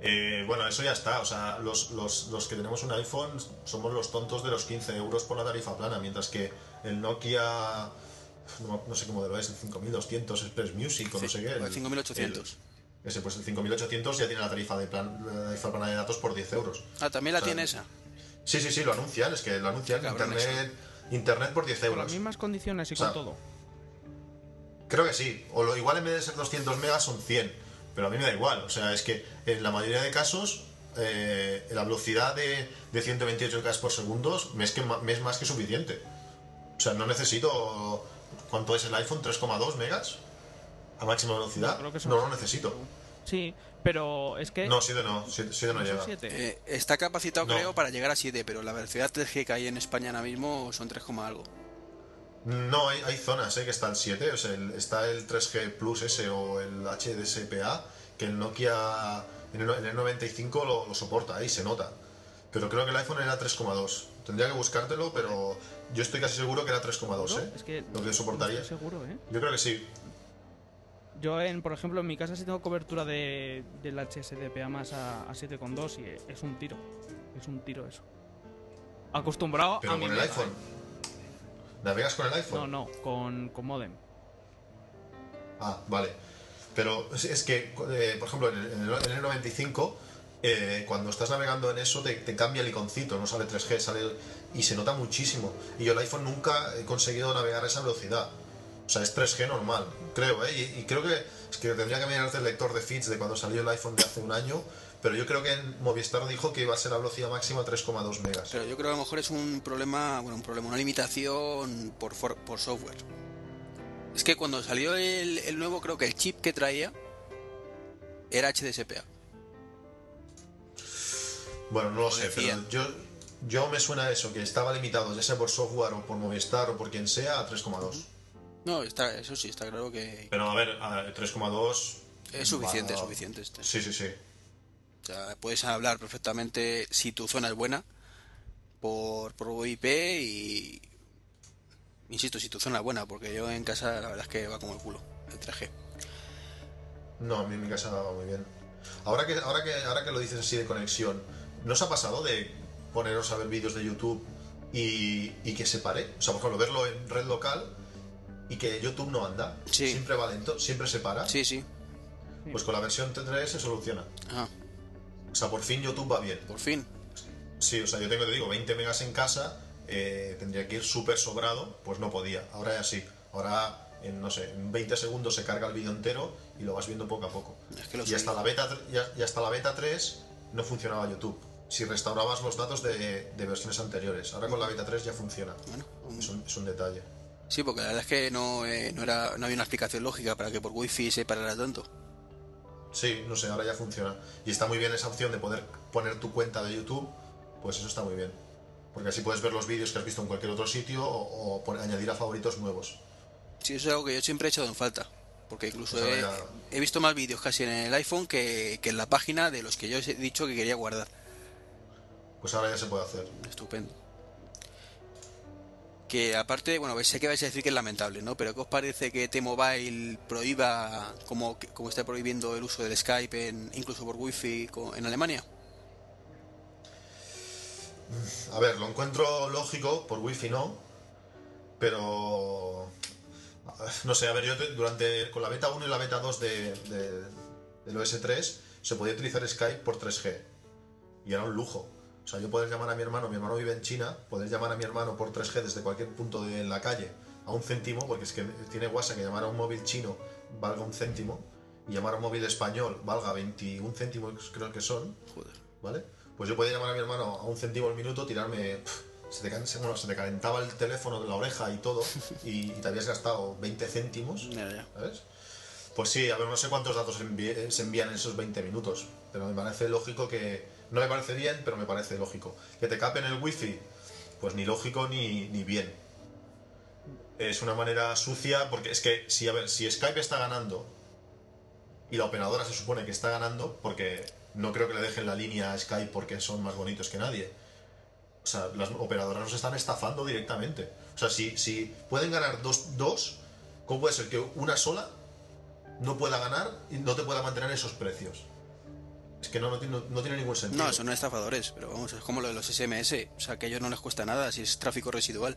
Eh, 0.01 0.45
bueno, 0.47 0.67
eso 0.69 0.83
ya 0.83 0.93
está. 0.93 1.21
O 1.21 1.25
sea, 1.25 1.59
los, 1.61 1.91
los- 1.93 2.29
los 2.29 2.47
que 2.47 2.57
tenemos 2.57 2.83
un 2.85 2.93
iPhone 2.93 3.31
somos 3.65 3.93
los 3.93 4.11
tontos 4.13 4.45
de 4.45 4.51
los 4.51 4.65
15 4.65 4.97
euros 4.97 5.25
por 5.25 5.37
la 5.37 5.45
tarifa 5.45 5.77
plana, 5.77 5.99
mientras 5.99 6.29
que 6.29 6.53
el 6.85 7.01
Nokia, 7.01 7.91
no, 8.67 8.83
no 8.87 8.95
sé 8.95 9.07
qué 9.07 9.13
modelo 9.13 9.39
es, 9.39 9.49
el 9.49 9.57
5200 9.57 10.43
Express 10.43 10.75
Music 10.75 11.13
o 11.15 11.21
no 11.21 11.29
sé 11.29 11.41
qué. 11.41 11.53
el- 11.53 11.65
de 11.65 11.71
5800. 11.71 12.57
Ese, 13.05 13.21
pues 13.21 13.37
el 13.37 13.45
5800 13.45 14.19
ya 14.19 14.27
tiene 14.27 14.41
la 14.41 14.49
tarifa 14.49 14.79
de 14.79 14.87
plan, 14.87 15.23
la 15.27 15.45
tarifa 15.45 15.71
plana 15.71 15.89
de 15.89 15.95
datos 15.95 16.17
por 16.17 16.35
10 16.35 16.53
euros. 16.55 16.85
Ah, 17.01 17.11
también 17.11 17.35
la 17.35 17.39
o 17.39 17.43
sea, 17.43 17.47
tiene 17.47 17.63
esa. 17.65 17.85
Sí, 18.45 18.61
sí, 18.61 18.71
sí, 18.73 18.83
lo 18.85 18.93
anuncian, 18.93 19.33
es 19.33 19.43
que 19.43 19.59
lo 19.59 19.69
anuncian. 19.69 20.01
Cabrón, 20.01 20.33
Internet, 20.33 20.73
internet 21.11 21.53
por 21.53 21.67
10 21.67 21.79
Con 21.79 21.89
euros. 21.89 22.05
las 22.05 22.13
mismas 22.13 22.37
condiciones 22.37 22.91
y 22.91 22.95
O 22.95 22.97
sea, 22.97 23.13
con 23.13 23.15
todo. 23.15 23.37
Creo 24.89 25.05
que 25.05 25.13
sí. 25.13 25.47
O 25.53 25.65
lo 25.65 25.77
igual 25.77 25.99
en 25.99 26.05
vez 26.05 26.15
de 26.15 26.23
ser 26.23 26.35
200 26.35 26.79
megas 26.79 27.03
son 27.05 27.21
100. 27.21 27.53
Pero 27.95 28.07
a 28.07 28.11
mí 28.11 28.17
me 28.19 28.25
da 28.25 28.33
igual. 28.33 28.63
O 28.65 28.69
sea, 28.69 28.93
es 28.93 29.03
que 29.03 29.25
en 29.47 29.63
la 29.63 29.71
mayoría 29.71 30.03
de 30.03 30.11
casos 30.11 30.65
eh, 30.97 31.67
la 31.73 31.85
velocidad 31.85 32.35
de, 32.35 32.69
de 32.93 33.03
128 33.03 33.63
K 33.63 33.73
por 33.81 33.93
segundo 33.93 34.41
me 34.55 34.65
es, 34.65 34.73
que, 34.73 34.83
me 34.83 35.13
es 35.13 35.21
más 35.21 35.39
que 35.39 35.47
suficiente. 35.47 36.01
O 36.77 36.81
sea, 36.81 36.95
no 36.95 37.07
necesito... 37.07 38.07
¿Cuánto 38.51 38.75
es 38.75 38.85
el 38.85 38.95
iPhone? 38.95 39.23
¿3,2 39.23 39.77
megas? 39.77 40.17
¿A 41.01 41.05
máxima 41.05 41.35
velocidad? 41.35 41.73
No, 41.75 41.79
creo 41.79 41.93
que 41.93 42.01
son 42.01 42.11
no 42.11 42.17
lo 42.19 42.29
necesito. 42.29 42.75
Sí, 43.25 43.55
pero 43.83 44.39
es 44.39 44.51
que. 44.51 44.67
No, 44.69 44.81
7 44.81 45.03
no. 45.03 45.25
7 45.29 45.67
no 45.73 45.81
¿no 45.81 45.83
llega. 45.85 46.05
siete? 46.05 46.29
Eh, 46.31 46.59
está 46.67 46.97
capacitado, 46.97 47.47
No. 47.47 47.55
creo, 47.55 47.75
para 47.75 47.91
llegar 47.91 48.11
a 48.11 48.17
7, 48.17 48.45
pero 48.45 48.63
la 48.63 48.73
velocidad 48.73 49.11
3G 49.13 49.45
que 49.47 49.53
hay 49.53 49.67
en 49.67 49.77
España 49.77 50.11
ahora 50.11 50.23
mismo 50.23 50.73
son 50.73 50.89
3, 50.89 51.05
algo. 51.21 51.43
No, 52.45 52.89
hay, 52.91 53.01
hay 53.07 53.17
zonas 53.17 53.57
eh, 53.57 53.65
que 53.65 53.71
está 53.71 53.89
el 53.89 53.97
7, 53.97 54.31
o 54.33 54.37
sea, 54.37 54.53
el- 54.53 54.73
está 54.73 55.09
el 55.09 55.27
3G 55.27 55.71
Plus 55.79 56.03
ese 56.03 56.29
o 56.29 56.61
el 56.61 56.87
HDSPA, 56.87 57.85
que 58.19 58.27
el 58.27 58.39
Nokia 58.39 59.25
en 59.55 59.63
el, 59.63 59.71
en 59.71 59.87
el 59.87 59.97
95 59.97 60.65
lo, 60.67 60.87
lo 60.87 60.95
soporta, 60.95 61.37
ahí 61.37 61.49
se 61.49 61.65
nota. 61.65 61.91
Pero 62.53 62.69
creo 62.69 62.85
que 62.85 62.91
el 62.91 62.97
iPhone 62.99 63.21
era 63.23 63.39
3,2. 63.39 64.05
Tendría 64.27 64.47
que 64.49 64.53
buscártelo, 64.55 65.13
pero 65.13 65.57
yo 65.95 66.03
estoy 66.03 66.21
casi 66.21 66.37
seguro 66.37 66.65
que 66.65 66.71
era 66.71 66.83
3,2, 66.83 66.93
¿Seguro? 67.29 67.39
¿eh? 67.45 67.51
Es 67.57 67.63
que. 67.65 67.85
Lo 67.93 68.03
que 68.03 68.13
soportaría. 68.13 68.57
no 68.57 68.63
estoy 68.63 68.79
seguro, 68.79 69.05
¿eh? 69.07 69.17
Yo 69.31 69.41
creo 69.41 69.51
que 69.53 69.59
sí. 69.59 69.87
Yo, 71.21 71.41
en, 71.41 71.63
por 71.63 71.73
ejemplo, 71.73 72.01
en 72.01 72.07
mi 72.07 72.17
casa 72.17 72.37
sí 72.37 72.45
tengo 72.45 72.61
cobertura 72.61 73.05
de, 73.05 73.65
del 73.83 73.99
HSDPA 73.99 74.69
más 74.69 74.93
a, 74.93 75.23
a 75.23 75.33
7,2 75.33 75.99
y 76.01 76.33
es 76.33 76.43
un 76.43 76.59
tiro. 76.59 76.77
Es 77.41 77.49
un 77.49 77.61
tiro 77.61 77.87
eso. 77.87 78.03
Acostumbrado 79.13 79.79
Pero 79.81 79.93
a 79.95 79.97
mi 79.97 80.07
con 80.07 80.15
el 80.15 80.21
iPhone. 80.21 80.53
¿Navegas 81.85 82.15
con 82.15 82.27
el 82.27 82.31
No, 82.33 82.37
iPhone? 82.37 82.71
no, 82.71 82.87
con, 83.03 83.49
con 83.51 83.67
modem. 83.67 83.93
Ah, 85.61 85.81
vale. 85.89 86.11
Pero 86.75 87.09
es, 87.15 87.45
que, 87.45 87.73
eh, 87.91 88.17
por 88.19 88.29
ejemplo, 88.29 88.49
en 88.51 88.59
el, 88.59 88.73
en 88.73 88.83
el- 88.83 89.05
en 89.05 89.13
el 89.13 89.23
95, 89.23 89.97
eh, 90.43 90.85
cuando 90.89 91.11
estás 91.11 91.31
navegando 91.31 91.71
en 91.71 91.79
eso, 91.79 92.03
te, 92.03 92.15
te 92.17 92.35
cambia 92.35 92.63
el 92.63 92.69
iconcito, 92.69 93.19
no 93.19 93.27
sale 93.27 93.45
3G, 93.47 93.79
sale 93.79 94.01
el- 94.01 94.17
y 94.55 94.63
se 94.63 94.75
nota 94.75 94.93
muchísimo. 94.95 95.53
Y 95.79 95.85
yo 95.85 95.93
el 95.93 95.99
iPhone 96.01 96.25
nunca 96.25 96.75
he 96.77 96.85
conseguido 96.85 97.33
navegar 97.33 97.63
a 97.63 97.67
esa 97.69 97.81
velocidad. 97.83 98.29
O 98.87 98.89
sea, 98.89 99.03
es 99.03 99.17
3G 99.17 99.49
normal, 99.49 99.87
creo, 100.15 100.45
¿eh? 100.45 100.53
Y, 100.77 100.81
y 100.81 100.85
creo 100.85 101.03
que 101.03 101.15
es 101.15 101.57
que 101.57 101.69
tendría 101.75 101.99
que 102.01 102.07
mirarte 102.07 102.39
el 102.39 102.45
lector 102.45 102.73
de 102.75 102.81
feeds 102.81 103.09
de 103.09 103.17
cuando 103.19 103.37
salió 103.37 103.63
el 103.63 103.69
iPhone 103.69 103.97
de 103.97 104.03
hace 104.05 104.21
un 104.21 104.31
año, 104.33 104.63
pero 105.01 105.15
yo 105.15 105.27
creo 105.27 105.43
que 105.43 105.53
en 105.53 105.83
Movistar 105.83 106.27
dijo 106.29 106.53
que 106.53 106.63
iba 106.63 106.75
a 106.75 106.77
ser 106.77 106.93
la 106.93 106.99
velocidad 106.99 107.31
máxima 107.31 107.63
3,2 107.65 108.21
megas. 108.21 108.49
Pero 108.53 108.65
yo 108.65 108.77
creo 108.77 108.89
que 108.91 108.95
a 108.95 108.97
lo 108.97 109.03
mejor 109.05 109.19
es 109.19 109.31
un 109.31 109.61
problema, 109.65 110.21
bueno, 110.21 110.37
un 110.37 110.43
problema, 110.43 110.69
una 110.69 110.77
limitación 110.77 111.95
por, 111.99 112.15
for- 112.15 112.37
por 112.37 112.59
software. 112.61 112.97
Es 114.15 114.23
que 114.23 114.37
cuando 114.37 114.63
salió 114.63 114.95
el, 114.97 115.39
el 115.39 115.59
nuevo, 115.59 115.81
creo 115.81 115.97
que 115.99 116.05
el 116.07 116.15
chip 116.15 116.41
que 116.41 116.53
traía 116.53 116.93
era 118.31 118.51
HDSPA. 118.51 119.05
Bueno, 121.71 121.91
no 121.91 122.01
lo 122.03 122.11
sé, 122.11 122.31
pero 122.35 122.69
yo, 122.69 122.87
yo 123.49 123.69
me 123.69 123.81
suena 123.81 124.11
eso, 124.11 124.33
que 124.33 124.43
estaba 124.43 124.73
limitado, 124.73 125.15
ya 125.17 125.23
sea 125.23 125.37
por 125.37 125.51
software 125.51 125.93
o 125.95 126.07
por 126.07 126.17
Movistar 126.19 126.71
o 126.71 126.77
por 126.77 126.91
quien 126.91 127.09
sea, 127.09 127.41
a 127.41 127.49
3,2. 127.51 128.05
No, 128.65 128.83
está, 128.83 129.19
eso 129.19 129.37
sí, 129.37 129.49
está 129.49 129.69
claro 129.69 129.93
que 129.93 130.29
Pero 130.31 130.51
a 130.51 130.55
ver, 130.55 130.71
a 130.81 131.13
3,2... 131.15 131.97
es 132.33 132.49
suficiente, 132.49 132.95
es 132.95 133.01
suficiente. 133.01 133.43
este. 133.43 133.63
Sí, 133.63 133.83
sí, 133.83 133.93
sí. 133.93 134.07
O 135.03 135.07
sea, 135.07 135.37
puedes 135.37 135.65
hablar 135.65 135.99
perfectamente 135.99 136.87
si 136.91 137.13
tu 137.13 137.29
zona 137.29 137.49
es 137.49 137.55
buena 137.55 137.85
por, 138.81 139.35
por 139.35 139.49
VoIP 139.49 139.85
y... 139.85 140.83
Insisto, 142.09 142.39
si 142.39 142.49
tu 142.49 142.61
zona 142.61 142.79
es 142.79 142.85
buena, 142.85 143.07
porque 143.07 143.35
yo 143.35 143.51
en 143.51 143.65
casa 143.65 144.01
la 144.01 144.09
verdad 144.09 144.23
es 144.23 144.29
que 144.29 144.47
va 144.47 144.59
como 144.59 144.75
el 144.75 144.79
culo, 144.79 145.01
el 145.31 145.41
3G. 145.41 145.69
No, 147.21 147.41
a 147.41 147.47
mí 147.47 147.55
en 147.55 147.63
mi 147.63 147.69
casa 147.69 147.91
va 147.91 148.13
muy 148.13 148.27
bien. 148.27 148.45
Ahora 149.05 149.27
que, 149.27 149.35
ahora 149.39 149.63
que, 149.63 149.75
ahora 149.85 150.05
que 150.05 150.13
lo 150.13 150.19
dices 150.21 150.41
así 150.41 150.57
de 150.57 150.65
conexión, 150.65 151.23
¿no 151.65 151.73
os 151.73 151.83
ha 151.83 151.89
pasado 151.89 152.23
de 152.23 152.51
poneros 152.93 153.31
a 153.33 153.37
ver 153.37 153.49
vídeos 153.49 153.75
de 153.75 153.85
YouTube 153.85 154.25
y, 154.73 155.33
y 155.45 155.55
que 155.55 155.67
se 155.67 155.79
pare? 155.79 156.15
O 156.19 156.23
sea, 156.23 156.33
por 156.35 156.41
ejemplo, 156.41 156.59
verlo 156.59 156.87
en 156.87 157.09
red 157.09 157.25
local 157.25 157.65
y 158.49 158.57
que 158.57 158.81
YouTube 158.81 159.11
no 159.11 159.25
anda. 159.27 159.57
Sí. 159.71 159.89
Siempre 159.91 160.17
va 160.17 160.31
lento, 160.31 160.59
siempre 160.59 160.87
se 160.87 161.01
para. 161.01 161.29
Sí, 161.29 161.45
sí. 161.45 161.65
Pues 162.51 162.63
con 162.63 162.75
la 162.75 162.81
versión 162.81 163.13
T3 163.15 163.47
se 163.47 163.59
soluciona. 163.59 164.05
O 165.33 165.35
sea, 165.35 165.49
por 165.51 165.63
fin 165.63 165.83
YouTube 165.83 166.11
va 166.13 166.21
bien. 166.21 166.39
por 166.47 166.59
fin. 166.59 166.87
Sí, 167.59 167.81
o 167.81 167.87
sea, 167.87 167.99
yo 168.01 168.09
tengo, 168.09 168.25
te 168.27 168.33
digo, 168.33 168.49
20 168.49 168.75
megas 168.75 169.01
en 169.01 169.13
casa, 169.13 169.59
eh, 169.89 170.37
tendría 170.39 170.69
que 170.69 170.77
ir 170.77 170.85
súper 170.85 171.17
sobrado, 171.17 171.79
pues 171.85 171.99
no 171.99 172.11
podía. 172.11 172.47
Ahora 172.53 172.75
ya 172.75 172.85
sí. 172.85 173.03
Ahora, 173.33 173.91
en, 174.03 174.21
no 174.21 174.31
sé, 174.31 174.51
en 174.51 174.71
20 174.71 174.97
segundos 174.97 175.35
se 175.35 175.45
carga 175.45 175.67
el 175.69 175.73
vídeo 175.73 175.91
entero 175.91 176.37
y 176.61 176.65
lo 176.65 176.75
vas 176.75 176.87
viendo 176.87 177.09
poco 177.09 177.27
a 177.27 177.31
poco. 177.31 177.57
Es 177.81 177.89
que 177.89 178.03
y, 178.07 178.15
hasta 178.15 178.35
la 178.35 178.43
beta, 178.43 178.69
tr- 178.69 179.09
y, 179.17 179.23
hasta 179.23 179.41
la 179.41 179.49
beta 179.49 179.75
3 179.75 180.23
no 180.53 180.63
funcionaba 180.63 181.09
YouTube. 181.09 181.41
Si 181.71 181.85
restaurabas 181.87 182.43
los 182.43 182.57
datos 182.59 182.83
de, 182.83 183.33
de 183.33 183.47
versiones 183.47 183.81
anteriores. 183.81 184.35
Ahora 184.35 184.49
con 184.49 184.61
la 184.61 184.67
beta 184.69 184.85
3 184.85 185.03
ya 185.05 185.13
funciona. 185.15 185.55
Bueno, 185.69 185.85
un- 186.09 186.19
Es 186.19 186.29
un, 186.29 186.45
es 186.47 186.57
un 186.59 186.67
detalle. 186.67 187.03
Sí, 187.49 187.63
porque 187.63 187.81
la 187.83 187.89
verdad 187.89 188.03
es 188.03 188.09
que 188.09 188.31
no, 188.31 188.65
eh, 188.67 188.93
no, 188.93 189.03
era, 189.03 189.37
no 189.37 189.47
había 189.47 189.55
una 189.57 189.63
explicación 189.65 190.03
lógica 190.03 190.35
para 190.35 190.51
que 190.51 190.61
por 190.61 190.73
wifi 190.73 191.11
se 191.11 191.25
parara 191.25 191.55
tanto. 191.57 191.85
Sí, 192.93 193.25
no 193.29 193.37
sé, 193.37 193.49
ahora 193.49 193.65
ya 193.65 193.75
funciona. 193.75 194.17
Y 194.47 194.51
está 194.51 194.67
muy 194.67 194.79
bien 194.79 194.93
esa 194.93 195.09
opción 195.09 195.33
de 195.33 195.39
poder 195.39 195.65
poner 195.93 196.19
tu 196.21 196.33
cuenta 196.33 196.63
de 196.63 196.75
YouTube, 196.75 197.09
pues 197.63 197.77
eso 197.79 197.87
está 197.89 198.03
muy 198.03 198.15
bien. 198.15 198.33
Porque 198.93 199.09
así 199.09 199.21
puedes 199.23 199.43
ver 199.43 199.53
los 199.53 199.67
vídeos 199.67 199.91
que 199.93 199.99
has 199.99 200.05
visto 200.05 200.23
en 200.23 200.29
cualquier 200.29 200.53
otro 200.53 200.67
sitio 200.67 201.05
o, 201.05 201.63
añadir 201.81 202.09
a 202.11 202.15
favoritos 202.15 202.59
nuevos. 202.59 202.99
Sí, 203.61 203.75
eso 203.75 203.89
es 203.89 203.93
algo 203.95 204.05
que 204.05 204.15
yo 204.15 204.21
siempre 204.23 204.49
he 204.49 204.51
echado 204.51 204.69
en 204.69 204.75
falta. 204.75 205.09
Porque 205.49 205.67
incluso 205.69 205.99
Pues 205.99 206.19
he, 206.19 206.21
ya- 206.21 206.37
he 206.71 206.81
visto 206.81 207.01
más 207.01 207.15
vídeos 207.15 207.41
casi 207.41 207.65
en 207.65 207.71
el 207.71 207.95
iPhone 207.95 208.27
que, 208.27 208.79
que 208.81 208.91
en 208.91 208.97
la 208.97 209.07
página 209.07 209.51
de 209.51 209.63
los 209.63 209.77
que 209.77 209.89
yo 209.89 209.99
he 209.99 210.15
dicho 210.15 210.47
que 210.47 210.55
quería 210.55 210.75
guardar. 210.77 211.09
Pues 212.41 212.55
ahora 212.55 212.71
ya 212.71 212.79
se 212.79 212.87
puede 212.87 213.05
hacer. 213.05 213.27
Estupendo. 213.49 213.93
Que 216.09 216.37
aparte, 216.37 216.79
bueno, 216.79 217.03
sé 217.03 217.19
que 217.19 217.27
vais 217.27 217.43
a 217.43 217.47
decir 217.47 217.63
que 217.63 217.71
es 217.71 217.75
lamentable, 217.75 218.23
¿no? 218.23 218.37
Pero 218.37 218.55
¿qué 218.55 218.61
os 218.61 218.67
parece 218.67 219.11
que 219.11 219.27
T-Mobile 219.27 220.19
prohíba, 220.29 221.15
como, 221.27 221.59
como 221.73 221.89
está 221.89 222.05
prohibiendo 222.05 222.57
el 222.57 222.63
uso 222.63 222.83
del 222.85 222.97
Skype, 222.97 223.49
en, 223.49 223.71
incluso 223.75 224.05
por 224.05 224.17
wifi 224.17 224.69
en 224.97 225.07
Alemania? 225.07 225.43
A 228.53 228.61
ver, 228.61 228.77
lo 228.79 228.89
encuentro 228.89 229.49
lógico, 229.49 230.07
por 230.07 230.19
wifi 230.21 230.51
no, 230.51 230.77
pero... 231.79 232.91
No 234.05 234.15
sé, 234.15 234.29
a 234.29 234.33
ver, 234.33 234.45
yo 234.45 234.57
te- 234.57 234.73
durante 234.75 235.31
con 235.31 235.43
la 235.43 235.49
beta 235.49 235.71
1 235.71 235.87
y 235.87 235.89
la 235.89 235.99
beta 235.99 236.21
2 236.21 236.39
de, 236.39 236.73
de- 236.91 237.25
del 237.87 237.97
OS 237.97 238.21
3 238.21 238.61
se 238.83 238.95
podía 238.95 239.15
utilizar 239.15 239.47
Skype 239.49 239.79
por 239.81 239.99
3G 239.99 240.39
y 241.27 241.33
era 241.33 241.43
un 241.45 241.55
lujo. 241.55 241.89
O 242.25 242.27
sea, 242.27 242.41
yo 242.41 242.51
poder 242.51 242.71
llamar 242.71 242.89
a 242.91 242.95
mi 242.95 243.03
hermano, 243.03 243.29
mi 243.29 243.35
hermano 243.37 243.57
vive 243.57 243.73
en 243.73 243.83
China, 243.83 244.17
poder 244.31 244.49
llamar 244.49 244.73
a 244.73 244.77
mi 244.77 244.85
hermano 244.85 245.17
por 245.17 245.31
3G 245.33 245.63
desde 245.63 245.83
cualquier 245.83 246.09
punto 246.09 246.43
de 246.43 246.65
la 246.65 246.81
calle 246.81 247.11
a 247.47 247.53
un 247.53 247.63
céntimo, 247.63 248.07
porque 248.07 248.25
es 248.25 248.33
que 248.33 248.43
tiene 248.71 248.87
WhatsApp 248.87 249.19
que 249.19 249.23
llamar 249.25 249.45
a 249.45 249.49
un 249.49 249.57
móvil 249.57 249.83
chino 249.85 250.17
valga 250.61 250.83
un 250.83 250.93
céntimo 250.95 251.45
y 251.89 251.93
llamar 251.93 252.15
a 252.15 252.17
un 252.17 252.23
móvil 252.23 252.43
español 252.45 252.99
valga 253.05 253.33
21 253.35 253.93
céntimos 253.95 254.51
creo 254.53 254.73
que 254.73 254.81
son, 254.81 255.15
Joder. 255.35 255.53
¿vale? 255.83 256.05
Pues 256.39 256.49
yo 256.49 256.57
podía 256.57 256.73
llamar 256.73 256.91
a 256.91 256.95
mi 256.95 257.01
hermano 257.01 257.25
a 257.25 257.43
un 257.45 257.57
céntimo 257.59 257.89
al 257.89 257.95
minuto, 257.95 258.25
tirarme. 258.25 258.77
pf, 258.79 259.03
se, 259.29 259.49
te, 259.51 259.67
se- 259.67 259.79
bueno, 259.79 259.95
se 259.97 260.07
te 260.07 260.17
calentaba 260.17 260.61
el 260.65 260.71
teléfono 260.75 261.21
de 261.21 261.29
la 261.29 261.35
oreja 261.35 261.71
y 261.73 261.77
todo, 261.79 262.03
y, 262.45 262.71
y 262.73 262.81
te 262.81 262.89
habías 262.89 263.07
gastado 263.07 263.57
20 263.61 263.87
céntimos, 263.87 264.49
Ya, 264.51 264.71
ya. 264.71 264.87
¿sabes? 264.95 265.23
Pues 265.95 266.09
sí, 266.09 266.31
a 266.31 266.39
ver, 266.39 266.49
no 266.49 266.57
sé 266.57 266.69
cuántos 266.71 266.97
datos 266.97 267.17
se 267.17 267.83
envían 267.83 268.09
en 268.09 268.15
esos 268.15 268.35
20 268.35 268.63
minutos, 268.63 269.07
pero 269.33 269.47
me 269.47 269.55
parece 269.55 269.89
lógico 269.91 270.27
que. 270.27 270.73
No 270.95 271.01
me 271.01 271.09
parece 271.09 271.35
bien, 271.35 271.61
pero 271.65 271.77
me 271.77 271.87
parece 271.87 272.17
lógico. 272.17 272.55
Que 272.79 272.87
te 272.87 272.99
capen 272.99 273.25
el 273.25 273.43
wifi, 273.43 273.81
pues 274.41 274.55
ni 274.55 274.65
lógico 274.65 275.09
ni, 275.09 275.49
bien. 275.65 275.93
Es 277.41 277.63
una 277.63 277.75
manera 277.75 278.15
sucia, 278.15 278.71
porque 278.71 278.93
es 278.93 279.01
que, 279.01 279.25
si, 279.27 279.49
a 279.49 279.53
ver, 279.53 279.69
si 279.69 279.91
Skype 279.91 280.21
está 280.21 280.39
ganando 280.39 280.87
y 282.13 282.17
la 282.17 282.27
operadora 282.27 282.65
se 282.65 282.75
supone 282.75 283.05
que 283.05 283.11
está 283.11 283.29
ganando, 283.29 283.77
porque 283.83 284.25
no 284.55 284.73
creo 284.73 284.87
que 284.87 284.95
le 284.95 285.01
dejen 285.01 285.27
la 285.27 285.35
línea 285.35 285.73
a 285.73 285.79
Skype 285.79 286.13
porque 286.13 286.41
son 286.41 286.63
más 286.63 286.77
bonitos 286.77 287.09
que 287.09 287.19
nadie. 287.19 287.53
O 288.45 288.47
sea, 288.47 288.69
las 288.77 288.91
operadoras 288.91 289.43
nos 289.43 289.53
están 289.53 289.75
estafando 289.75 290.25
directamente. 290.25 290.93
O 291.17 291.19
sea, 291.19 291.29
si, 291.29 291.57
si 291.57 291.93
pueden 292.09 292.31
ganar 292.31 292.63
dos, 292.63 292.97
dos, 292.97 293.39
¿cómo 293.85 294.03
puede 294.03 294.15
ser 294.15 294.29
que 294.29 294.39
una 294.39 294.77
sola 294.77 295.11
no 295.99 296.17
pueda 296.17 296.39
ganar 296.39 296.71
y 296.89 296.99
no 296.99 297.17
te 297.17 297.25
pueda 297.25 297.43
mantener 297.43 297.73
esos 297.73 297.91
precios? 297.95 298.45
Es 299.45 299.51
que 299.51 299.61
no, 299.61 299.71
no, 299.71 299.79
tiene- 299.79 300.01
no 300.09 300.23
tiene 300.23 300.39
ningún 300.39 300.57
sentido. 300.57 300.83
No, 300.85 300.91
son 300.93 301.11
estafadores, 301.11 301.71
pero 301.73 301.91
vamos, 301.91 302.13
es 302.15 302.21
como 302.25 302.41
lo 302.41 302.49
de 302.49 302.55
los 302.55 302.67
SMS. 302.71 303.29
O 303.37 303.41
sea, 303.41 303.59
que 303.59 303.67
a 303.67 303.69
ellos 303.69 303.83
no 303.83 303.91
les 303.91 304.01
cuesta 304.01 304.25
nada 304.25 304.51
si 304.51 304.63
es 304.63 304.79
tráfico 304.79 305.11
residual. 305.11 305.57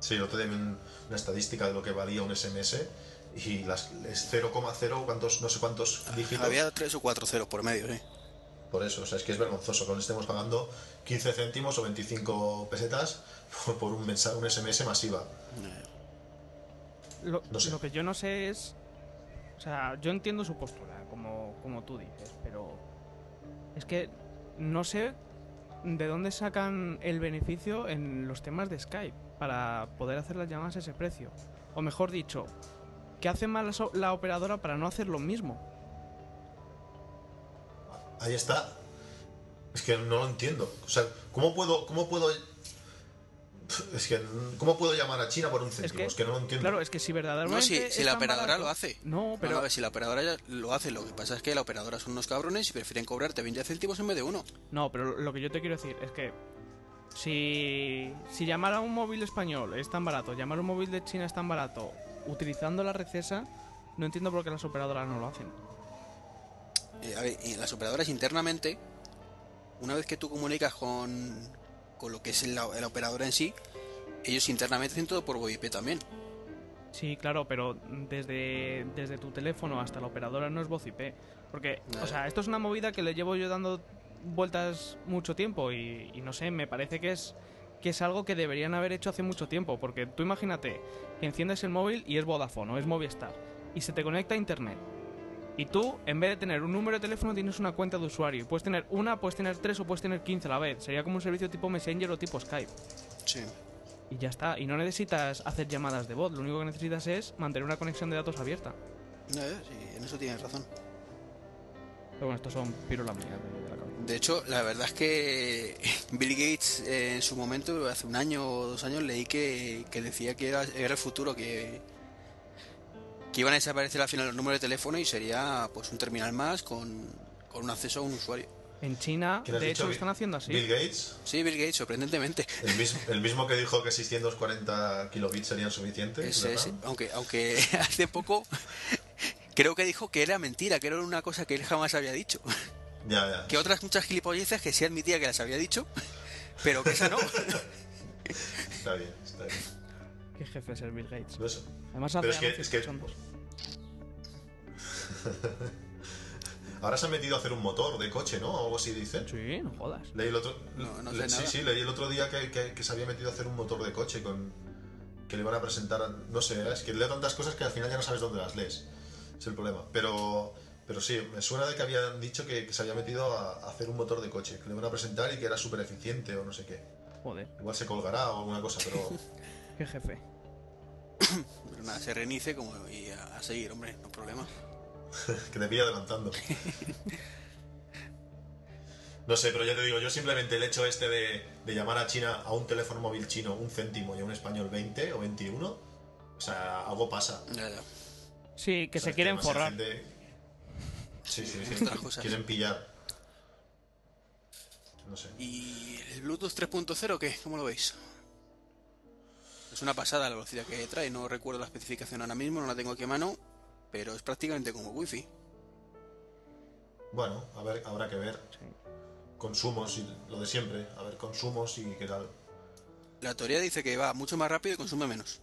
Sí, 0.00 0.16
no 0.18 0.28
te 0.28 0.36
den 0.36 0.50
un- 0.52 0.78
una 1.08 1.16
estadística 1.16 1.66
de 1.66 1.72
lo 1.72 1.82
que 1.82 1.92
valía 1.92 2.22
un 2.22 2.30
SMS 2.36 2.86
y 3.36 3.64
las, 3.64 3.90
es 4.06 4.28
0,0, 4.30 5.04
cuántos, 5.06 5.40
no 5.40 5.48
sé 5.48 5.58
cuántos 5.60 6.04
dígitos. 6.14 6.44
Había 6.44 6.70
tres 6.72 6.94
o 6.94 7.00
cuatro 7.00 7.26
ceros 7.26 7.48
por 7.48 7.62
medio, 7.62 7.86
¿eh? 7.90 8.02
Por 8.70 8.84
eso, 8.84 9.02
o 9.02 9.06
sea, 9.06 9.16
es 9.18 9.24
que 9.24 9.32
es 9.32 9.38
vergonzoso 9.38 9.86
que 9.86 9.98
estemos 9.98 10.26
pagando 10.26 10.70
15 11.04 11.32
céntimos 11.32 11.78
o 11.78 11.82
25 11.82 12.68
pesetas 12.70 13.20
por, 13.64 13.78
por 13.78 13.92
un, 13.94 14.06
mensaje, 14.06 14.36
un 14.36 14.44
SMS 14.48 14.84
masiva. 14.84 15.24
Lo, 17.24 17.42
No 17.50 17.60
sé. 17.60 17.70
lo 17.70 17.80
que 17.80 17.90
yo 17.90 18.02
no 18.02 18.14
sé 18.14 18.48
es. 18.48 18.74
O 19.58 19.60
sea, 19.60 19.98
yo 20.00 20.10
entiendo 20.10 20.44
su 20.44 20.56
postura, 20.56 20.99
como, 21.62 21.82
tú 21.84 21.98
dices, 21.98 22.34
pero. 22.42 22.68
Es 23.76 23.84
que 23.84 24.10
no 24.58 24.84
sé 24.84 25.14
de 25.84 26.06
dónde 26.06 26.30
sacan 26.30 26.98
el 27.02 27.20
beneficio 27.20 27.88
en 27.88 28.28
los 28.28 28.42
temas 28.42 28.68
de 28.68 28.78
Skype 28.78 29.16
para 29.38 29.88
poder 29.96 30.18
hacer 30.18 30.36
las 30.36 30.48
llamadas 30.48 30.76
a 30.76 30.78
ese 30.80 30.92
precio. 30.92 31.30
O 31.74 31.82
mejor 31.82 32.10
dicho, 32.10 32.46
¿qué 33.20 33.28
hace 33.28 33.46
mal 33.46 33.66
la, 33.66 33.90
la 33.94 34.12
operadora 34.12 34.58
para 34.58 34.76
no 34.76 34.86
hacer 34.86 35.08
lo 35.08 35.18
mismo? 35.18 35.60
Ahí 38.20 38.34
está. 38.34 38.68
Es 39.74 39.82
que 39.82 39.96
no 39.96 40.16
lo 40.16 40.28
entiendo. 40.28 40.70
O 40.84 40.88
sea, 40.88 41.04
¿cómo 41.32 41.54
puedo, 41.54 41.86
cómo 41.86 42.08
puedo, 42.08 42.28
es 43.94 44.06
que 44.08 44.20
cómo 44.58 44.76
puedo 44.78 44.94
llamar 44.94 45.20
a 45.20 45.28
China 45.28 45.50
por 45.50 45.62
un 45.62 45.70
céntimo? 45.70 46.04
Es 46.04 46.14
que, 46.14 46.24
no 46.24 46.32
lo 46.32 46.38
entiendo. 46.38 46.62
Claro, 46.62 46.80
es 46.80 46.90
que 46.90 46.98
si 46.98 47.12
verdaderamente. 47.12 47.80
No, 47.84 47.90
si, 47.90 48.02
la 48.04 48.14
operadora 48.14 48.46
barato- 48.54 48.60
lo 48.64 48.68
hace. 48.68 48.98
No, 49.04 49.36
pero 49.40 49.48
pero. 49.50 49.58
a 49.58 49.60
ver, 49.62 49.70
si 49.70 49.80
la 49.80 49.88
operadora 49.88 50.22
ya 50.22 50.36
lo 50.48 50.72
hace, 50.72 50.90
lo 50.90 51.04
que 51.06 51.12
pasa 51.12 51.36
es 51.36 51.42
que 51.42 51.54
la 51.54 51.60
operadora 51.60 51.98
son 51.98 52.12
unos 52.12 52.26
cabrones 52.26 52.68
y 52.70 52.72
prefieren 52.72 53.04
cobrarte 53.04 53.42
20 53.42 53.62
céntimos 53.64 53.98
en 54.00 54.06
vez 54.08 54.16
de 54.16 54.22
uno. 54.22 54.44
No, 54.70 54.90
pero 54.90 55.18
lo 55.18 55.32
que 55.32 55.40
yo 55.40 55.50
te 55.50 55.60
quiero 55.60 55.76
decir 55.76 55.96
es 56.02 56.10
que 56.12 56.32
si, 57.14 58.12
si 58.30 58.46
llamar 58.46 58.74
a 58.74 58.80
un 58.80 58.92
móvil 58.94 59.22
español 59.22 59.78
es 59.78 59.90
tan 59.90 60.04
barato, 60.04 60.34
llamar 60.34 60.58
a 60.58 60.60
un 60.60 60.66
móvil 60.68 60.90
de 60.90 61.04
China 61.04 61.24
es 61.26 61.34
tan 61.34 61.48
barato, 61.48 61.92
utilizando 62.26 62.82
la 62.84 62.92
red 62.92 63.06
CESA, 63.08 63.44
no 63.96 64.06
entiendo 64.06 64.30
por 64.30 64.44
qué 64.44 64.50
las 64.50 64.64
operadoras 64.64 65.06
no 65.08 65.18
lo 65.18 65.26
hacen. 65.26 65.46
Eh, 67.02 67.14
a 67.16 67.22
ver, 67.22 67.38
y 67.44 67.56
las 67.56 67.72
operadoras 67.72 68.08
internamente, 68.08 68.78
una 69.80 69.94
vez 69.94 70.06
que 70.06 70.16
tú 70.16 70.28
comunicas 70.28 70.74
con, 70.74 71.36
con 72.00 72.12
lo 72.12 72.22
que 72.22 72.30
es 72.30 72.46
la, 72.46 72.66
la 72.80 72.86
operadora 72.86 73.26
en 73.26 73.32
sí, 73.32 73.52
ellos 74.24 74.48
internamente 74.48 74.94
hacen 74.94 75.06
todo 75.06 75.22
por 75.22 75.36
VoIP 75.36 75.68
también. 75.70 75.98
Sí, 76.92 77.16
claro, 77.16 77.46
pero 77.46 77.76
desde, 78.08 78.86
desde 78.96 79.18
tu 79.18 79.30
teléfono 79.30 79.80
hasta 79.80 80.00
la 80.00 80.06
operadora 80.06 80.48
no 80.48 80.62
es 80.62 80.66
voz 80.66 80.86
IP. 80.86 81.14
Porque, 81.50 81.82
o 82.02 82.06
sea, 82.06 82.26
esto 82.26 82.40
es 82.40 82.48
una 82.48 82.58
movida 82.58 82.90
que 82.90 83.02
le 83.02 83.14
llevo 83.14 83.36
yo 83.36 83.48
dando 83.48 83.80
vueltas 84.24 84.98
mucho 85.06 85.36
tiempo 85.36 85.72
y, 85.72 86.10
y 86.14 86.20
no 86.22 86.32
sé, 86.32 86.50
me 86.50 86.66
parece 86.66 87.00
que 87.00 87.12
es 87.12 87.34
que 87.80 87.90
es 87.90 88.02
algo 88.02 88.24
que 88.24 88.34
deberían 88.34 88.74
haber 88.74 88.92
hecho 88.92 89.10
hace 89.10 89.22
mucho 89.22 89.46
tiempo. 89.46 89.78
Porque 89.78 90.06
tú 90.06 90.22
imagínate 90.22 90.80
que 91.20 91.26
enciendes 91.26 91.62
el 91.64 91.70
móvil 91.70 92.02
y 92.06 92.18
es 92.18 92.24
Vodafone 92.24 92.72
o 92.72 92.78
es 92.78 92.86
Movistar 92.86 93.32
y 93.74 93.82
se 93.82 93.92
te 93.92 94.02
conecta 94.02 94.34
a 94.34 94.38
internet. 94.38 94.78
Y 95.60 95.66
tú, 95.66 95.98
en 96.06 96.18
vez 96.18 96.30
de 96.30 96.36
tener 96.38 96.62
un 96.62 96.72
número 96.72 96.96
de 96.96 97.02
teléfono, 97.02 97.34
tienes 97.34 97.58
una 97.58 97.72
cuenta 97.72 97.98
de 97.98 98.06
usuario. 98.06 98.48
Puedes 98.48 98.62
tener 98.62 98.86
una, 98.88 99.20
puedes 99.20 99.36
tener 99.36 99.58
tres 99.58 99.78
o 99.78 99.84
puedes 99.84 100.00
tener 100.00 100.22
15 100.22 100.48
a 100.48 100.52
la 100.52 100.58
vez. 100.58 100.82
Sería 100.82 101.04
como 101.04 101.16
un 101.16 101.20
servicio 101.20 101.50
tipo 101.50 101.68
Messenger 101.68 102.10
o 102.12 102.18
tipo 102.18 102.40
Skype. 102.40 102.72
Sí. 103.26 103.40
Y 104.08 104.16
ya 104.16 104.30
está. 104.30 104.58
Y 104.58 104.64
no 104.64 104.78
necesitas 104.78 105.42
hacer 105.44 105.68
llamadas 105.68 106.08
de 106.08 106.14
voz. 106.14 106.32
Lo 106.32 106.40
único 106.40 106.60
que 106.60 106.64
necesitas 106.64 107.06
es 107.08 107.34
mantener 107.36 107.64
una 107.64 107.76
conexión 107.76 108.08
de 108.08 108.16
datos 108.16 108.40
abierta. 108.40 108.74
Ya, 109.28 109.42
sí, 109.42 109.96
en 109.98 110.02
eso 110.02 110.16
tienes 110.16 110.40
razón. 110.40 110.64
Pero 112.12 112.24
bueno, 112.24 112.36
estos 112.36 112.54
son 112.54 112.72
pirulas 112.88 113.14
mías 113.18 113.28
de, 113.28 113.60
de 113.60 113.68
la 113.68 113.76
cabeza. 113.76 114.06
De 114.06 114.16
hecho, 114.16 114.42
la 114.48 114.62
verdad 114.62 114.86
es 114.86 114.94
que 114.94 115.76
Bill 116.12 116.30
Gates 116.30 116.84
eh, 116.86 117.16
en 117.16 117.22
su 117.22 117.36
momento, 117.36 117.86
hace 117.86 118.06
un 118.06 118.16
año 118.16 118.50
o 118.50 118.66
dos 118.66 118.82
años, 118.84 119.02
leí 119.02 119.26
que, 119.26 119.84
que 119.90 120.00
decía 120.00 120.34
que 120.34 120.48
era, 120.48 120.62
era 120.62 120.92
el 120.92 120.96
futuro, 120.96 121.36
que, 121.36 121.82
que 123.32 123.40
iban 123.40 123.52
a 123.52 123.56
desaparecer 123.56 124.00
al 124.00 124.08
final 124.08 124.26
los 124.26 124.34
números 124.34 124.60
de 124.60 124.66
teléfono 124.66 124.98
y 124.98 125.04
sería 125.04 125.68
pues 125.72 125.90
un 125.92 125.98
terminal 125.98 126.32
más 126.32 126.62
con, 126.62 127.08
con 127.48 127.64
un 127.64 127.70
acceso 127.70 128.00
a 128.00 128.02
un 128.02 128.14
usuario. 128.14 128.48
En 128.82 128.98
China, 128.98 129.42
¿Quién 129.44 129.56
has 129.56 129.60
de 129.60 129.66
dicho? 129.68 129.76
hecho, 129.76 129.82
lo 129.84 129.88
Bill- 129.90 129.94
están 129.96 130.08
haciendo 130.08 130.36
así. 130.38 130.52
Bill 130.52 130.66
Gates, 130.66 131.16
Sí, 131.24 131.42
Bill 131.42 131.58
Gates, 131.58 131.76
sorprendentemente. 131.76 132.46
el 132.62 132.74
mismo, 132.76 132.98
el 133.08 133.20
mismo 133.20 133.46
que 133.46 133.54
dijo 133.56 133.82
que 133.82 133.90
640 133.92 135.10
kilobits 135.12 135.48
serían 135.48 135.70
suficientes. 135.70 136.24
Ese- 136.24 136.48
¿verdad? 136.48 136.66
ese- 136.66 136.74
aunque, 136.84 137.10
aunque 137.12 137.58
hace 137.80 138.08
poco 138.08 138.42
creo 139.54 139.74
que 139.74 139.84
dijo 139.84 140.10
que 140.10 140.22
era 140.22 140.38
mentira, 140.38 140.80
que 140.80 140.86
era 140.86 140.98
una 141.00 141.20
cosa 141.22 141.44
que 141.44 141.54
él 141.54 141.64
jamás 141.64 141.94
había 141.94 142.12
dicho. 142.12 142.40
Ya, 143.06 143.30
ya. 143.30 143.46
Que 143.48 143.58
otras 143.58 143.82
muchas 143.82 144.04
gilipolleces 144.06 144.60
que 144.62 144.72
sí 144.72 144.84
admitía 144.86 145.20
que 145.20 145.26
las 145.26 145.40
había 145.40 145.56
dicho, 145.58 145.86
pero 146.64 146.82
que 146.82 146.90
esa 146.90 147.08
no. 147.10 147.18
Está 148.72 148.94
bien, 148.94 149.12
está 149.24 149.44
bien. 149.44 149.58
Qué 150.40 150.46
jefe 150.46 150.72
es 150.72 150.80
el 150.80 150.90
Bill 150.92 151.06
Gates. 151.06 151.38
No 151.38 151.46
sé. 151.46 151.60
Además 151.90 152.16
hace 152.16 152.20
Pero 152.22 152.32
es 152.32 152.38
que- 152.40 152.62
es 152.62 152.68
que-. 152.70 152.80
Ahora 156.80 156.96
se 156.96 157.04
han 157.04 157.12
metido 157.12 157.36
a 157.36 157.40
hacer 157.40 157.52
un 157.52 157.60
motor 157.60 157.98
de 157.98 158.08
coche, 158.08 158.40
¿no? 158.40 158.50
O 158.54 158.64
algo 158.64 158.76
así 158.76 158.92
dicen. 158.92 159.28
Sí, 159.28 159.60
no 159.62 159.70
jodas. 159.76 160.00
Leí 160.14 160.28
el 160.28 160.34
otro, 160.36 160.56
No, 160.78 161.02
no 161.02 161.12
le- 161.12 161.28
sé 161.28 161.42
sí, 161.46 161.58
sí, 161.58 161.62
leí 161.62 161.80
el 161.80 161.88
otro 161.88 162.08
día 162.08 162.30
que, 162.30 162.50
que- 162.50 162.72
que 162.72 162.82
se 162.82 162.92
había 162.92 163.04
metido 163.04 163.28
a 163.28 163.34
hacer 163.34 163.46
un 163.46 163.54
motor 163.54 163.82
de 163.82 163.92
coche 163.92 164.22
con 164.22 164.50
que 165.28 165.36
le 165.36 165.42
van 165.42 165.56
a 165.56 165.60
presentar, 165.60 166.00
a- 166.00 166.08
no 166.08 166.40
sé, 166.40 166.66
es 166.72 166.80
que 166.84 166.94
leo 166.94 167.06
tantas 167.06 167.34
cosas 167.34 167.54
que 167.54 167.64
al 167.64 167.70
final 167.70 167.90
ya 167.90 167.96
no 167.98 168.02
sabes 168.02 168.22
dónde 168.22 168.38
las 168.38 168.56
lees. 168.56 168.86
Es 169.38 169.46
el 169.46 169.52
problema. 169.54 169.84
Pero, 169.92 170.54
pero 170.86 171.02
sí, 171.02 171.20
me 171.34 171.42
suena 171.42 171.66
de 171.66 171.74
que 171.74 171.82
habían 171.82 172.18
dicho 172.18 172.46
que, 172.46 172.64
que 172.66 172.72
se 172.72 172.80
había 172.80 172.94
metido 172.94 173.26
a, 173.36 173.56
a 173.62 173.68
hacer 173.68 173.90
un 173.90 173.98
motor 173.98 174.22
de 174.22 174.30
coche, 174.30 174.58
que 174.58 174.70
le 174.70 174.74
van 174.74 174.86
a 174.86 174.90
presentar 174.90 175.30
y 175.34 175.38
que 175.38 175.44
era 175.44 175.58
súper 175.58 175.80
eficiente 175.80 176.34
o 176.34 176.46
no 176.46 176.52
sé 176.54 176.64
qué. 176.64 176.80
Joder, 177.22 177.46
Igual 177.60 177.76
se 177.76 177.84
colgará 177.84 178.30
o 178.30 178.38
alguna 178.38 178.62
cosa, 178.62 178.80
pero 178.82 179.06
qué 179.76 179.84
jefe. 179.86 180.18
Pero 181.70 181.82
nada, 181.84 181.98
se 181.98 182.12
reinice 182.14 182.54
como 182.54 182.88
y 182.88 183.10
a, 183.10 183.36
a 183.36 183.42
seguir, 183.42 183.70
hombre, 183.72 183.94
no 184.02 184.10
problema. 184.10 184.46
que 185.52 185.58
te 185.58 185.68
pilla 185.68 185.82
adelantando. 185.82 186.30
No 189.26 189.36
sé, 189.36 189.52
pero 189.52 189.64
ya 189.64 189.76
te 189.76 189.82
digo, 189.82 190.00
yo 190.00 190.10
simplemente 190.10 190.56
el 190.56 190.62
hecho 190.64 190.84
este 190.84 191.08
de, 191.08 191.44
de 191.64 191.74
llamar 191.74 191.98
a 191.98 192.06
China 192.06 192.42
a 192.44 192.52
un 192.52 192.66
teléfono 192.66 193.00
móvil 193.00 193.28
chino 193.28 193.54
un 193.54 193.70
céntimo 193.70 194.16
y 194.16 194.20
a 194.20 194.24
un 194.24 194.32
español 194.32 194.68
20 194.70 195.12
o 195.12 195.20
21, 195.20 195.66
o 195.68 196.40
sea, 196.40 196.80
algo 196.86 197.08
pasa. 197.08 197.44
Ya, 197.52 197.68
ya. 197.68 197.80
Sí, 198.56 198.88
que 198.88 198.98
O 198.98 199.00
sea, 199.00 199.10
se 199.12 199.14
quieren 199.14 199.38
forrar. 199.40 199.68
gente- 199.70 200.04
Sí, 201.22 201.46
sí, 201.46 201.60
sí. 201.64 201.84
Cosas. 201.84 202.22
Quieren 202.22 202.44
pillar. 202.44 202.92
No 205.08 205.16
sé. 205.16 205.28
¿Y 205.38 206.00
el 206.12 206.22
Bluetooth 206.22 206.52
3.0 206.52 207.18
qué? 207.18 207.36
¿Cómo 207.44 207.56
lo 207.56 207.64
veis? 207.64 207.94
Es 209.72 209.82
una 209.82 209.94
pasada 209.94 210.28
la 210.28 210.34
velocidad 210.34 210.64
que 210.64 210.86
trae, 210.86 211.10
no 211.10 211.28
recuerdo 211.28 211.60
la 211.60 211.66
especificación 211.66 212.20
ahora 212.22 212.34
mismo, 212.34 212.60
no 212.60 212.66
la 212.66 212.74
tengo 212.74 212.90
aquí 212.90 213.04
a 213.04 213.06
mano, 213.06 213.36
pero 213.90 214.14
es 214.14 214.22
prácticamente 214.22 214.72
como 214.72 214.90
Wi-Fi. 214.90 215.26
Bueno, 217.12 217.44
a 217.56 217.62
ver, 217.62 217.82
habrá 217.86 218.08
que 218.08 218.16
ver. 218.16 218.40
Sí. 218.50 218.66
Consumos 219.38 219.98
y 219.98 220.06
lo 220.28 220.40
de 220.40 220.46
siempre. 220.46 220.86
A 220.96 221.02
ver, 221.02 221.16
consumos 221.16 221.78
y 221.78 221.84
qué 221.96 222.06
tal. 222.06 222.28
La 223.20 223.34
teoría 223.34 223.60
dice 223.60 223.82
que 223.82 223.96
va 223.96 224.12
mucho 224.12 224.36
más 224.36 224.50
rápido 224.50 224.74
y 224.74 224.76
consume 224.76 225.06
menos. 225.06 225.40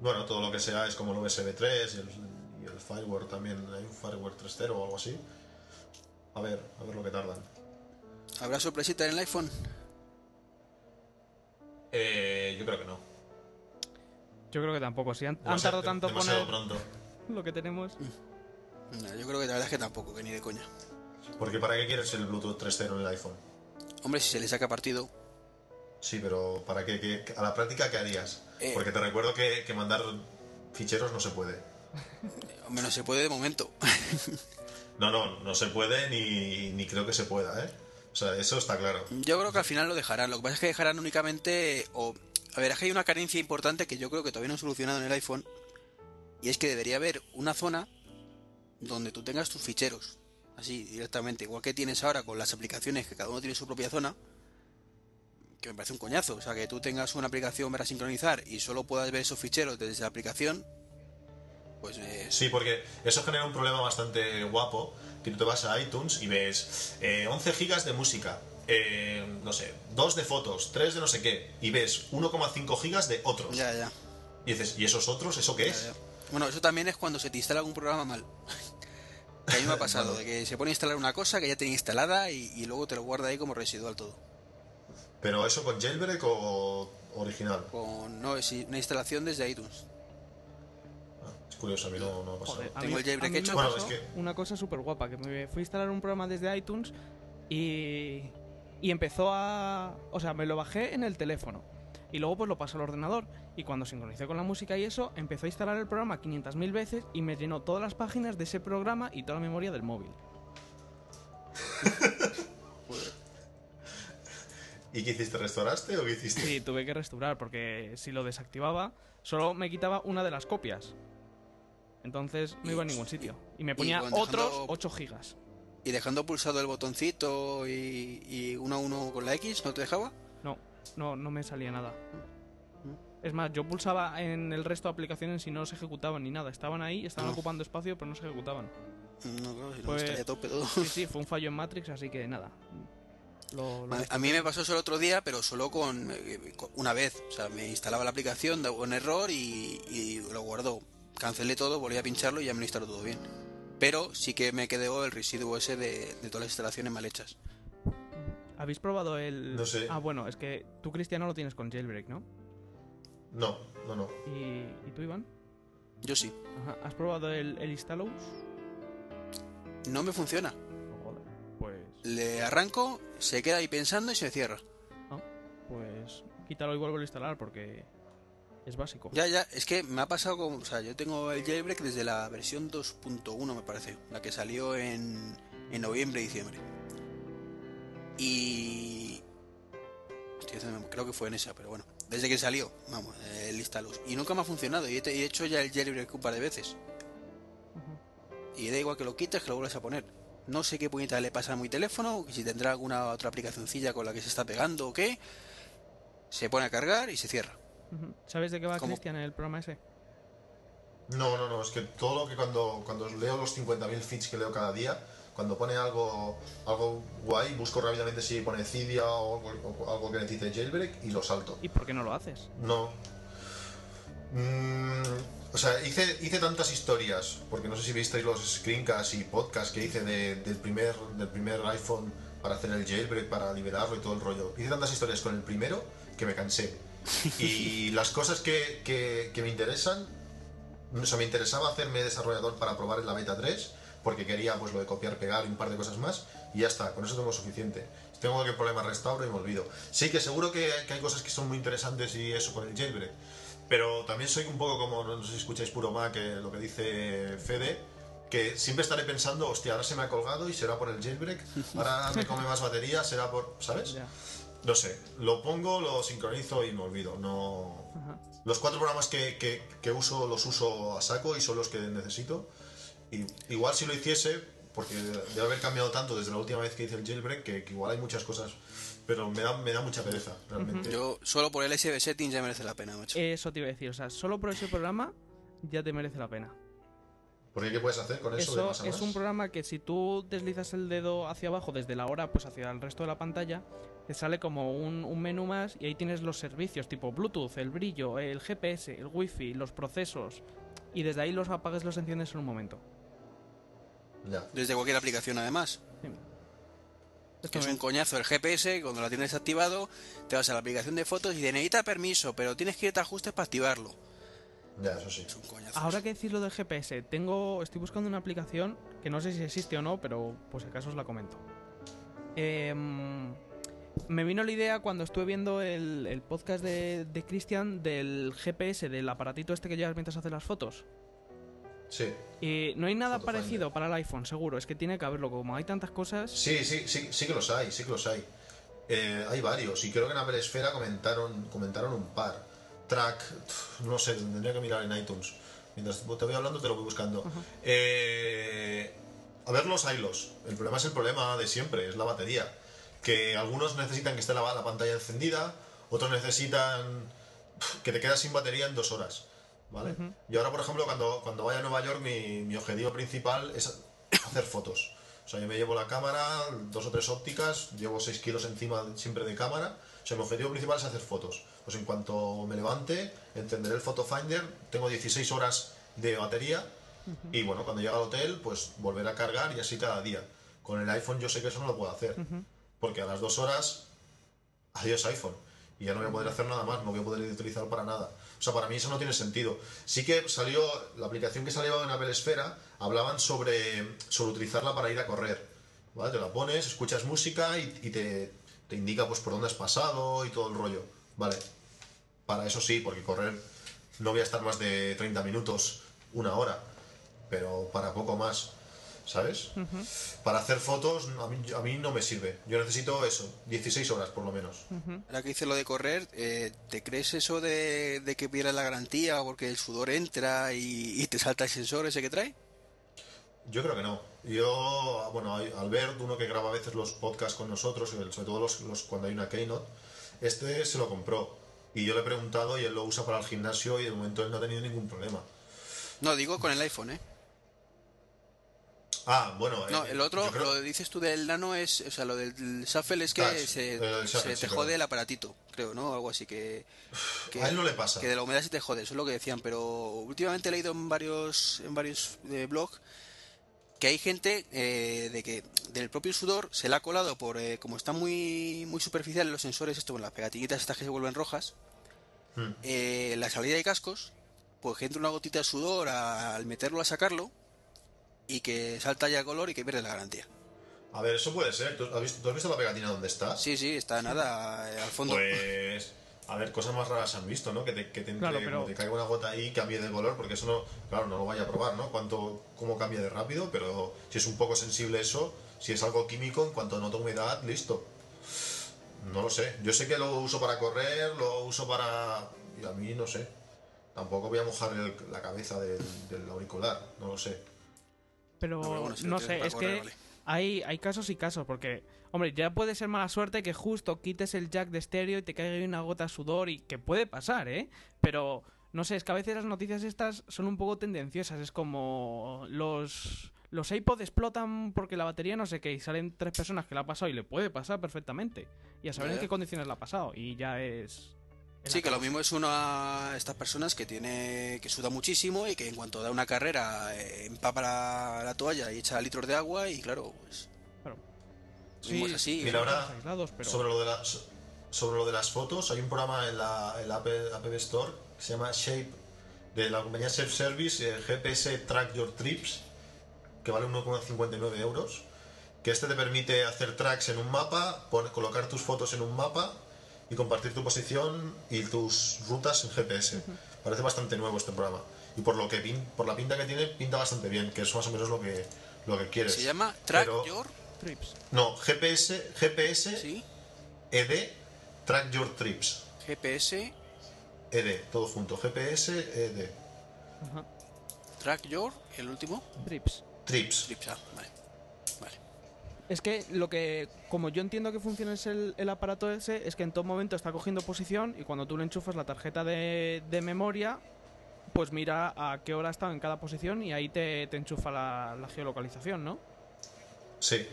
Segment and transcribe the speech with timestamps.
[0.00, 2.08] Bueno, todo lo que sea es como el USB 3 y el,
[2.62, 3.66] y el fireware también.
[3.74, 5.18] Hay un fireware 3.0 o algo así.
[6.34, 7.42] A ver, a ver lo que tardan.
[8.40, 9.50] ¿Habrá sorpresita en el iPhone?
[11.92, 12.98] Eh, yo creo que no.
[14.52, 15.14] Yo creo que tampoco.
[15.14, 16.84] Si han, tardado tanto en demasiado poner pronto.
[17.28, 17.92] lo que tenemos.
[18.92, 20.62] No, yo creo que la verdad es que tampoco, que ni de coña.
[21.38, 23.34] Porque ¿para qué quieres el Bluetooth 3.0 en el iPhone?
[24.02, 25.08] Hombre, si se le saca partido,
[26.00, 26.98] Sí, pero ¿para qué?
[26.98, 28.42] ¿Qué- a la práctica, ¿qué harías?
[28.58, 28.72] Eh.
[28.74, 30.00] Porque te recuerdo que, que mandar
[30.72, 31.62] ficheros no se puede.
[32.66, 33.70] hombre, no se puede de momento.
[34.98, 37.70] No, no, no se puede ni, ni creo que se pueda, ¿eh?
[38.12, 39.04] O sea, eso está claro.
[39.10, 40.30] Yo creo que al final lo dejarán.
[40.30, 41.86] Lo que pasa es que dejarán únicamente.
[41.92, 42.14] O,
[42.54, 44.58] a ver, es que hay una carencia importante que yo creo que todavía no han
[44.58, 45.44] solucionado en el iPhone.
[46.42, 47.86] Y es que debería haber una zona
[48.80, 50.18] donde tú tengas tus ficheros.
[50.56, 51.44] Así, directamente.
[51.44, 54.14] Igual que tienes ahora con las aplicaciones, que cada uno tiene su propia zona.
[55.60, 56.34] Que me parece un coñazo.
[56.36, 59.78] O sea, que tú tengas una aplicación para sincronizar y solo puedas ver esos ficheros
[59.78, 60.64] desde la aplicación.
[61.80, 64.94] Pues eh, Sí, porque eso genera un problema bastante guapo,
[65.24, 69.52] que tú te vas a iTunes y ves eh, 11 gigas de música, eh, no
[69.52, 73.56] sé, 2 de fotos, 3 de no sé qué, y ves 1,5 gigas de otros.
[73.56, 73.90] ya, ya.
[74.46, 75.36] Y dices, ¿y esos otros?
[75.36, 75.84] ¿Eso qué Ya, es?
[75.84, 75.92] ya.
[76.30, 78.24] Bueno, eso también es cuando se te instala algún programa mal.
[79.46, 81.48] Que a mí me ha pasado, de que se pone a instalar una cosa que
[81.48, 84.16] ya tiene instalada y, y luego te lo guarda ahí como residual todo.
[85.20, 87.66] Pero eso con jailbreak o original.
[87.72, 89.84] Con no, es una instalación desde iTunes.
[91.60, 92.56] Curioso, a mí no, no ha pasado.
[92.58, 93.52] Joder, a Tengo mí, el jailbreak hecho.
[93.54, 96.26] Bueno, pasó es que- una cosa súper guapa, que me fui a instalar un programa
[96.26, 96.92] desde iTunes
[97.48, 98.22] y,
[98.80, 99.94] y empezó a...
[100.10, 101.62] O sea, me lo bajé en el teléfono
[102.12, 103.24] y luego pues lo pasé al ordenador
[103.56, 107.04] y cuando sincronicé con la música y eso, empezó a instalar el programa 500.000 veces
[107.12, 110.10] y me llenó todas las páginas de ese programa y toda la memoria del móvil.
[114.92, 115.38] ¿Y qué hiciste?
[115.38, 116.40] ¿Restauraste o qué hiciste?
[116.40, 118.92] Sí, tuve que restaurar porque si lo desactivaba
[119.22, 120.94] solo me quitaba una de las copias.
[122.04, 123.36] Entonces no iba a ningún sitio.
[123.58, 125.36] Y me ponía otros dejando- 8 gigas.
[125.84, 129.80] Y dejando pulsado el botoncito y, y uno a uno con la X, ¿no te
[129.82, 130.12] dejaba?
[130.42, 130.58] No,
[130.96, 131.94] no, no me salía nada.
[133.22, 136.50] Es más, yo pulsaba en el resto de aplicaciones y no se ejecutaban ni nada.
[136.50, 137.32] Estaban ahí, estaban No.
[137.34, 138.70] ocupando espacio, pero no se ejecutaban.
[139.42, 140.64] No, claro, si no Pues- estaría tope todo.
[140.66, 142.50] Sí, sí, fue un fallo en Matrix, así que nada.
[143.52, 146.70] Lo- lo- A, mí me pasó eso el otro día, pero solo con, eh, con-
[146.76, 147.22] una vez.
[147.28, 150.80] O sea, me instalaba la aplicación, daba un error y, y lo guardó.
[151.20, 153.18] Cancelé todo, volví a pincharlo y ya me lo instaló todo bien.
[153.78, 157.36] Pero sí que me quedó el residuo ese de, de todas las instalaciones mal hechas.
[158.56, 159.54] ¿Habéis probado el...?
[159.54, 159.86] No sé.
[159.90, 162.22] Ah, bueno, es que tú, Cristiano, lo tienes con jailbreak, ¿no?
[163.32, 164.08] No, no, no.
[164.26, 165.26] ¿Y, ¿y tú, Iván?
[166.02, 166.32] Yo sí.
[166.62, 166.78] Ajá.
[166.82, 167.78] ¿Has probado el, el?
[169.88, 170.54] No me funciona.
[171.04, 171.22] Joder,
[171.58, 171.76] pues...
[172.02, 174.58] Le arranco, se queda ahí pensando y se cierra.
[175.10, 175.20] no,
[175.68, 177.84] pues quítalo y vuelvo a instalar porque
[178.70, 179.10] es básico.
[179.12, 180.54] Ya, ya, es que me ha pasado con...
[180.54, 183.96] O sea, yo tengo el jailbreak desde la versión 2.1 me parece.
[184.10, 185.36] La que salió en,
[185.70, 186.58] en noviembre, diciembre.
[188.18, 189.22] Y...
[190.40, 191.84] Estoy haciendo- creo que fue en esa, pero bueno.
[192.08, 193.14] Desde que salió, vamos,
[193.44, 194.00] el Instalus.
[194.06, 194.88] Y nunca me ha funcionado.
[194.88, 196.76] Y he, hecho ya el jailbreak un par de veces.
[198.56, 200.04] Y da igual que lo quites, que lo vuelvas a poner.
[200.46, 204.04] No sé qué puñeta le pasa a mi teléfono, si tendrá alguna otra aplicacioncilla con
[204.04, 205.18] la que se está pegando o qué.
[206.30, 207.56] Se pone a cargar y se cierra.
[208.26, 208.78] ¿Sabes de qué va.
[208.78, 209.78] Cristian en el programa ese?
[211.08, 214.38] No, no, no, es que todo lo que cuando, cuando leo los 50.000 feeds que
[214.38, 214.96] leo cada día,
[215.34, 220.18] cuando pone algo, algo guay, busco rápidamente si pone Cydia o algo, o algo que
[220.18, 221.58] necesite jailbreak y lo salto.
[221.62, 222.48] ¿Y por qué no lo haces?
[222.60, 222.90] No.
[224.32, 225.02] Mm,
[225.52, 229.72] o sea, hice, hice tantas historias, porque no sé si visteis los screencasts y podcasts
[229.72, 233.98] que hice de- del, primer, del primer iPhone para hacer el jailbreak, para liberarlo y
[233.98, 234.54] todo el rollo.
[234.56, 235.82] Hice tantas historias con el primero
[236.16, 236.78] que me cansé.
[237.38, 240.06] Y las cosas que, que- que me interesan,
[240.94, 243.72] o sea, me interesaba hacerme desarrollador para probar en la beta 3,
[244.02, 246.24] porque quería pues lo de copiar, pegar y un par de cosas más,
[246.54, 247.86] y ya está, con eso tengo suficiente.
[248.14, 249.66] Si tengo cualquier problema restauro y me olvido.
[249.90, 252.76] Sí que seguro que, que hay cosas que son muy interesantes y eso con el
[252.76, 253.10] jailbreak,
[253.68, 256.58] pero también soy un poco como, no sé si escucháis Puro Mac, que lo que
[256.58, 257.78] dice Fede,
[258.30, 261.40] que siempre estaré pensando, hostia, ahora se me ha colgado y será por el jailbreak,
[261.76, 263.92] ahora me come más batería, será por, ¿sabes?
[263.92, 264.06] Ya.
[264.64, 267.16] No sé, lo pongo, lo sincronizo y me olvido.
[267.18, 267.90] No...
[267.96, 268.18] Ajá.
[268.44, 271.78] Los cuatro programas que, que- que uso los uso a saco y son los que
[271.78, 272.48] necesito.
[273.10, 274.40] Y, igual si lo hiciese,
[274.74, 277.72] porque debe haber cambiado tanto desde la última vez que hice el jailbreak, que, que
[277.72, 278.52] igual hay muchas cosas,
[279.06, 280.90] pero me da, me da mucha pereza, realmente.
[280.90, 283.18] Yo solo por el SB settings ya merece la pena, macho.
[283.18, 285.12] Eso te iba a decir, o sea, solo por ese programa
[285.62, 286.54] ya te merece la pena.
[287.52, 288.54] Porque ¿qué puedes hacer con eso?
[288.54, 289.02] de Eso más a es más?
[289.02, 292.70] un programa que si tú deslizas el dedo hacia abajo desde la hora pues hacia
[292.70, 293.62] el resto de la pantalla,
[294.06, 297.70] te sale como un, un menú más y ahí tienes los servicios tipo Bluetooth, el
[297.70, 300.42] brillo, el GPS, el Wi-Fi, los procesos
[300.94, 302.78] y desde ahí los apagas los enciendes en un momento.
[304.28, 304.46] Ya.
[304.52, 305.80] Desde cualquier aplicación, además.
[307.42, 309.88] Esto es un coñazo el GPS, cuando lo tienes activado,
[310.28, 313.00] te vas a la aplicación de fotos y dice, necesita permiso, pero tienes que irte
[313.00, 313.94] a ajustes para activarlo.
[314.82, 315.24] Ya, eso sí.
[315.26, 315.78] Es un coñazo.
[315.78, 319.42] Ahora que decís lo del GPS, tengo, estoy buscando una aplicación que no sé si
[319.42, 321.36] existe o no, pero pues si acaso os la comento.
[322.36, 323.34] Em,
[324.08, 328.88] me vino la idea cuando estuve viendo el, el podcast de, de Christian del GPS,
[328.88, 330.84] del aparatito este que llevas mientras haces las fotos.
[331.88, 332.12] Sí.
[332.40, 333.34] Y no hay nada Finder.
[333.34, 334.56] parecido para el iPhone, seguro.
[334.56, 335.28] Es que tiene que haberlo.
[335.28, 336.30] Como hay tantas cosas.
[336.30, 338.24] Sí, sí, sí, sí que los hay, sí que los hay.
[338.88, 342.44] Eh, hay varios, y creo que en Apple Esfera comentaron, comentaron un par.
[342.90, 343.22] Track,
[343.84, 345.32] no sé, tendría que mirar en iTunes.
[345.76, 347.24] Mientras te voy hablando, te lo voy buscando.
[347.62, 348.92] Eh,
[349.46, 350.32] a verlos, haylos.
[350.48, 352.52] El problema es el problema de siempre, es la batería.
[353.02, 355.54] Que algunos necesitan que esté la, la pantalla encendida,
[355.88, 357.08] otros necesitan
[357.84, 359.26] que te quedas sin batería en dos horas.
[359.70, 359.94] ¿Vale?
[360.28, 363.78] Y ahora, por ejemplo, cuando, cuando vaya a Nueva York, mi, mi objetivo principal es
[364.26, 364.92] hacer fotos.
[365.24, 366.26] O sea, yo me llevo la cámara,
[366.72, 369.78] dos o tres ópticas, llevo 6 kilos encima siempre de cámara.
[370.02, 371.44] O sea, mi objetivo principal es hacer fotos.
[371.70, 374.42] Pues en cuanto me levante, encenderé el Photo Finder,
[374.72, 376.66] tengo 16 horas de batería
[377.30, 380.20] y bueno, cuando llegue al hotel, pues volver a cargar y así cada día.
[380.64, 382.16] Con el iPhone yo sé que eso no lo puedo hacer,
[382.80, 383.84] porque a las dos horas,
[384.74, 385.36] adiós iPhone.
[385.78, 387.84] Y ya no voy a poder hacer nada más, no voy a poder utilizarlo para
[387.84, 388.10] nada.
[388.36, 389.56] O sea, para mí eso no tiene sentido.
[389.84, 390.60] Sí que salió,
[390.96, 395.46] la aplicación que salió en Apple Esfera, hablaban sobre, sobre utilizarla para ir a correr.
[395.94, 396.10] ¿Vale?
[396.10, 398.32] Te la pones, escuchas música y, y te,
[398.66, 400.82] te indica pues por dónde has pasado y todo el rollo.
[401.16, 401.36] Vale.
[402.30, 403.34] Para eso sí, porque correr
[403.98, 405.80] no voy a estar más de 30 minutos,
[406.12, 406.58] una hora.
[407.28, 408.50] Pero para poco más.
[409.06, 409.50] ¿Sabes?
[410.22, 412.38] Para hacer fotos a mí, a mí no me sirve.
[412.46, 414.58] Yo necesito eso, 16 horas por lo menos.
[415.08, 418.62] Ahora que hice lo de correr, eh, ¿te crees eso de, de que pierdas la
[418.62, 422.36] garantía porque el sudor entra y, y te salta el sensor ese que trae?
[423.50, 424.00] Yo creo que no.
[424.22, 428.60] Yo, bueno, Albert, uno que graba a veces los podcasts con nosotros, sobre todo los,
[428.60, 429.66] los- cuando hay una keynote,
[430.20, 431.36] este se lo compró.
[431.74, 434.24] Y yo le he preguntado y él lo usa para el gimnasio y de momento
[434.24, 435.20] él no ha tenido ningún problema.
[436.00, 437.00] No, digo con el iPhone, ¿eh?
[439.06, 439.66] Ah, bueno.
[439.70, 442.16] No, eh, el otro, creo- lo que dices tú del nano es, o sea, lo
[442.16, 444.56] del shuffle es que Touch, se, shuffle, se sí, te perdón.
[444.56, 445.94] jode el aparatito, creo, ¿no?
[445.94, 446.64] Algo así que,
[447.30, 448.00] que A él no le pasa.
[448.00, 449.60] que de la humedad se te jode, eso es lo que decían, pero
[449.90, 452.78] últimamente he leído en varios en varios eh, blogs
[453.80, 457.58] que hay gente eh, de que del propio sudor se le ha colado por eh,
[457.58, 461.14] como están muy muy superficiales los sensores, esto con las pegatillitas estas que se vuelven
[461.14, 461.54] rojas,
[462.36, 462.52] Hmm.
[462.62, 464.12] eh, la salida de cascos
[464.62, 467.32] pues que entre una gotita de sudor a- al meterlo a sacarlo
[468.28, 470.28] y que salta ya color y que pierde la garantía.
[470.92, 471.76] A ver, eso puede ser.
[471.76, 473.36] ¿Tú has visto, tú has visto la pegatina donde está?
[473.36, 475.14] Sí, sí, está nada eh, al fondo.
[475.14, 475.92] Pues.
[476.30, 477.64] A ver, cosas más raras se han visto, ¿no?
[477.64, 479.90] Que te, que te, entre- Claro, pero- te caiga una gota ahí y cambie de
[479.90, 480.64] color, porque eso no.
[480.88, 481.90] Claro, no lo vaya a probar, ¿no?
[481.90, 486.06] Cuánto, cómo cambia de rápido, pero si es un poco sensible eso, si es algo
[486.06, 487.84] químico, en cuanto nota humedad, listo.
[489.12, 489.56] No lo sé.
[489.62, 492.28] Yo sé que lo uso para correr, lo uso para.
[492.62, 493.26] Y a mí no sé.
[493.94, 497.42] Tampoco voy a mojar el- la cabeza del, del auricular, no lo sé.
[498.38, 499.92] Pero No, pero bueno, si lo no tienes sé, es correr, que vale.
[500.26, 504.34] hay, hay casos y casos, porque, hombre, ya puede ser mala suerte que justo quites
[504.34, 507.48] el jack de estéreo y te caiga una gota de sudor y que puede pasar,
[507.48, 507.68] ¿eh?
[508.00, 508.42] Pero,
[508.72, 512.46] no sé, es que a veces las noticias estas son un poco tendenciosas, es como
[512.48, 513.32] los...
[513.52, 516.82] Los iPod explotan porque la batería no sé qué y salen tres personas que la
[516.82, 518.46] ha pasado y le puede pasar perfectamente.
[518.80, 521.16] Y a saber en qué condiciones la ha pasado y ya es...
[521.64, 525.68] Sí, que lo mismo es una estas personas que tiene que suda muchísimo y que
[525.68, 529.68] en cuanto da una carrera eh, empapa la, la toalla y echa litros de agua
[529.68, 530.48] y claro, pues
[531.88, 532.42] Mismo es así.
[532.44, 533.48] Mira, ahora, aislados, pero...
[533.48, 534.18] Sobre lo de las
[534.70, 538.22] sobre lo de las fotos, hay un programa en la, en la App Store que
[538.24, 538.88] se llama Shape
[539.56, 542.60] de la compañía Self Service eh, GPS Track Your Trips
[543.44, 545.02] que vale 1,59 euros
[545.64, 549.52] que este te permite hacer tracks en un mapa, colocar tus fotos en un mapa
[550.08, 553.22] y compartir tu posición y tus rutas en GPS.
[553.64, 554.80] Parece bastante nuevo este programa
[555.16, 557.74] y por lo que pin- por la pinta que tiene pinta bastante bien, que es
[557.74, 558.46] más o menos lo que
[558.86, 559.34] lo que quieres.
[559.34, 560.46] Se llama Track Pero- Your,
[560.80, 561.14] Trips.
[561.30, 563.22] No, GPS GPS sí,
[563.92, 564.30] ED
[564.86, 565.84] Track Your Trips.
[566.06, 566.72] GPS,
[567.52, 568.36] ED, todo junto.
[568.36, 569.50] GPS, ED.
[570.22, 570.44] Ajá.
[571.22, 573.04] Track Your, el último, Trips.
[573.24, 573.66] Trips.
[573.66, 574.28] Trips, ah, vale.
[575.00, 575.14] Vale.
[575.88, 579.54] Es que lo que, como yo entiendo que funciona es el, el aparato ese, es
[579.54, 583.02] que en todo momento está cogiendo posición y cuando tú le enchufas la tarjeta de,
[583.10, 583.78] de memoria,
[584.52, 588.16] pues mira a qué hora estado en cada posición y ahí te, te enchufa la,
[588.20, 589.18] la geolocalización, ¿no?
[590.18, 590.46] Sí,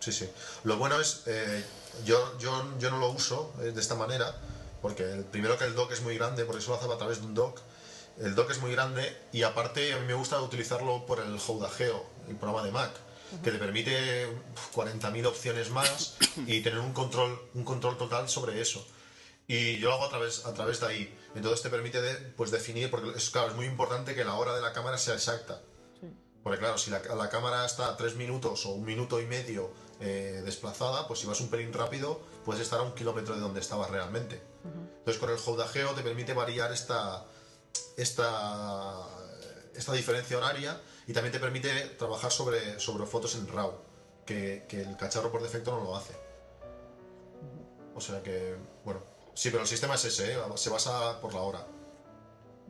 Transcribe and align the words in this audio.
sí, 0.00 0.12
sí. 0.12 0.28
Lo 0.64 0.76
bueno 0.76 1.00
es, 1.00 1.22
eh, 1.26 1.64
yo, 2.04 2.38
yo, 2.38 2.78
yo 2.78 2.90
no 2.90 2.98
lo 2.98 3.10
uso 3.10 3.52
eh, 3.60 3.72
de 3.72 3.80
esta 3.80 3.94
manera, 3.94 4.34
porque 4.82 5.02
el, 5.04 5.24
primero 5.24 5.56
que 5.58 5.64
el 5.64 5.74
dock 5.74 5.92
es 5.92 6.02
muy 6.02 6.16
grande, 6.16 6.44
porque 6.44 6.60
eso 6.62 6.70
lo 6.70 6.76
hace 6.78 6.92
a 6.92 6.98
través 6.98 7.20
de 7.20 7.26
un 7.26 7.34
dock. 7.34 7.60
El 8.18 8.34
dock 8.34 8.50
es 8.50 8.58
muy 8.60 8.72
grande 8.72 9.16
y 9.32 9.42
aparte 9.44 9.92
a 9.94 9.98
mí 9.98 10.06
me 10.06 10.14
gusta 10.14 10.40
utilizarlo 10.40 11.06
por 11.06 11.20
el 11.20 11.38
Houdageo, 11.38 12.04
el 12.28 12.36
programa 12.36 12.62
de 12.64 12.70
Mac, 12.72 12.90
que 13.42 13.50
te 13.52 13.58
permite 13.58 14.26
uf, 14.26 14.76
40.000 14.76 15.26
opciones 15.26 15.70
más 15.70 16.16
y 16.46 16.60
tener 16.60 16.80
un 16.80 16.92
control, 16.92 17.40
un 17.54 17.64
control 17.64 17.96
total 17.96 18.28
sobre 18.28 18.60
eso. 18.60 18.84
Y 19.46 19.78
yo 19.78 19.88
lo 19.88 19.94
hago 19.94 20.04
a 20.06 20.10
través, 20.10 20.44
a 20.46 20.54
través 20.54 20.80
de 20.80 20.86
ahí. 20.86 21.18
Entonces 21.34 21.62
te 21.62 21.70
permite 21.70 22.00
de- 22.02 22.14
pues 22.36 22.50
definir, 22.50 22.90
porque 22.90 23.10
es, 23.16 23.30
claro, 23.30 23.48
es 23.50 23.54
muy 23.56 23.66
importante 23.66 24.14
que 24.14 24.24
la 24.24 24.34
hora 24.34 24.54
de 24.54 24.60
la 24.60 24.72
cámara 24.72 24.98
sea 24.98 25.14
exacta. 25.14 25.60
Porque 26.42 26.58
claro, 26.58 26.78
si 26.78 26.90
la, 26.90 27.00
la 27.00 27.28
cámara 27.28 27.66
está 27.66 27.96
tres 27.96 28.16
minutos 28.16 28.64
o 28.66 28.70
un 28.70 28.84
minuto 28.84 29.20
y 29.20 29.26
medio 29.26 29.70
eh, 30.00 30.40
desplazada, 30.44 31.06
pues 31.06 31.20
si 31.20 31.26
vas 31.26 31.40
un 31.40 31.50
pelín 31.50 31.72
rápido, 31.72 32.20
puedes 32.44 32.62
estar 32.62 32.80
a 32.80 32.82
un 32.82 32.94
kilómetro 32.94 33.34
de 33.34 33.40
donde 33.40 33.60
estabas 33.60 33.90
realmente. 33.90 34.40
Entonces 34.64 35.18
con 35.18 35.30
el 35.30 35.36
Houdageo 35.36 35.90
te 35.94 36.02
permite 36.02 36.32
variar 36.32 36.72
esta, 36.72 37.26
esta, 37.98 39.06
esta 39.74 39.92
diferencia 39.92 40.38
horaria 40.38 40.80
y 41.06 41.12
también 41.12 41.32
te 41.32 41.40
permite 41.40 41.68
trabajar 41.98 42.32
sobre, 42.32 42.80
sobre 42.80 43.04
fotos 43.04 43.34
en 43.34 43.46
RAW, 43.46 43.74
que, 44.24 44.64
que 44.68 44.80
el 44.80 44.96
cacharro 44.96 45.30
por 45.30 45.42
defecto 45.42 45.72
no 45.72 45.84
lo 45.84 45.94
hace. 45.94 46.14
O 47.94 48.00
sea 48.00 48.22
que, 48.22 48.56
bueno, 48.84 49.02
sí, 49.34 49.50
pero 49.50 49.62
el 49.62 49.68
sistema 49.68 49.96
es 49.96 50.04
ese, 50.06 50.32
¿eh? 50.32 50.38
se 50.54 50.70
basa 50.70 51.20
por 51.20 51.34
la 51.34 51.40
hora. 51.40 51.66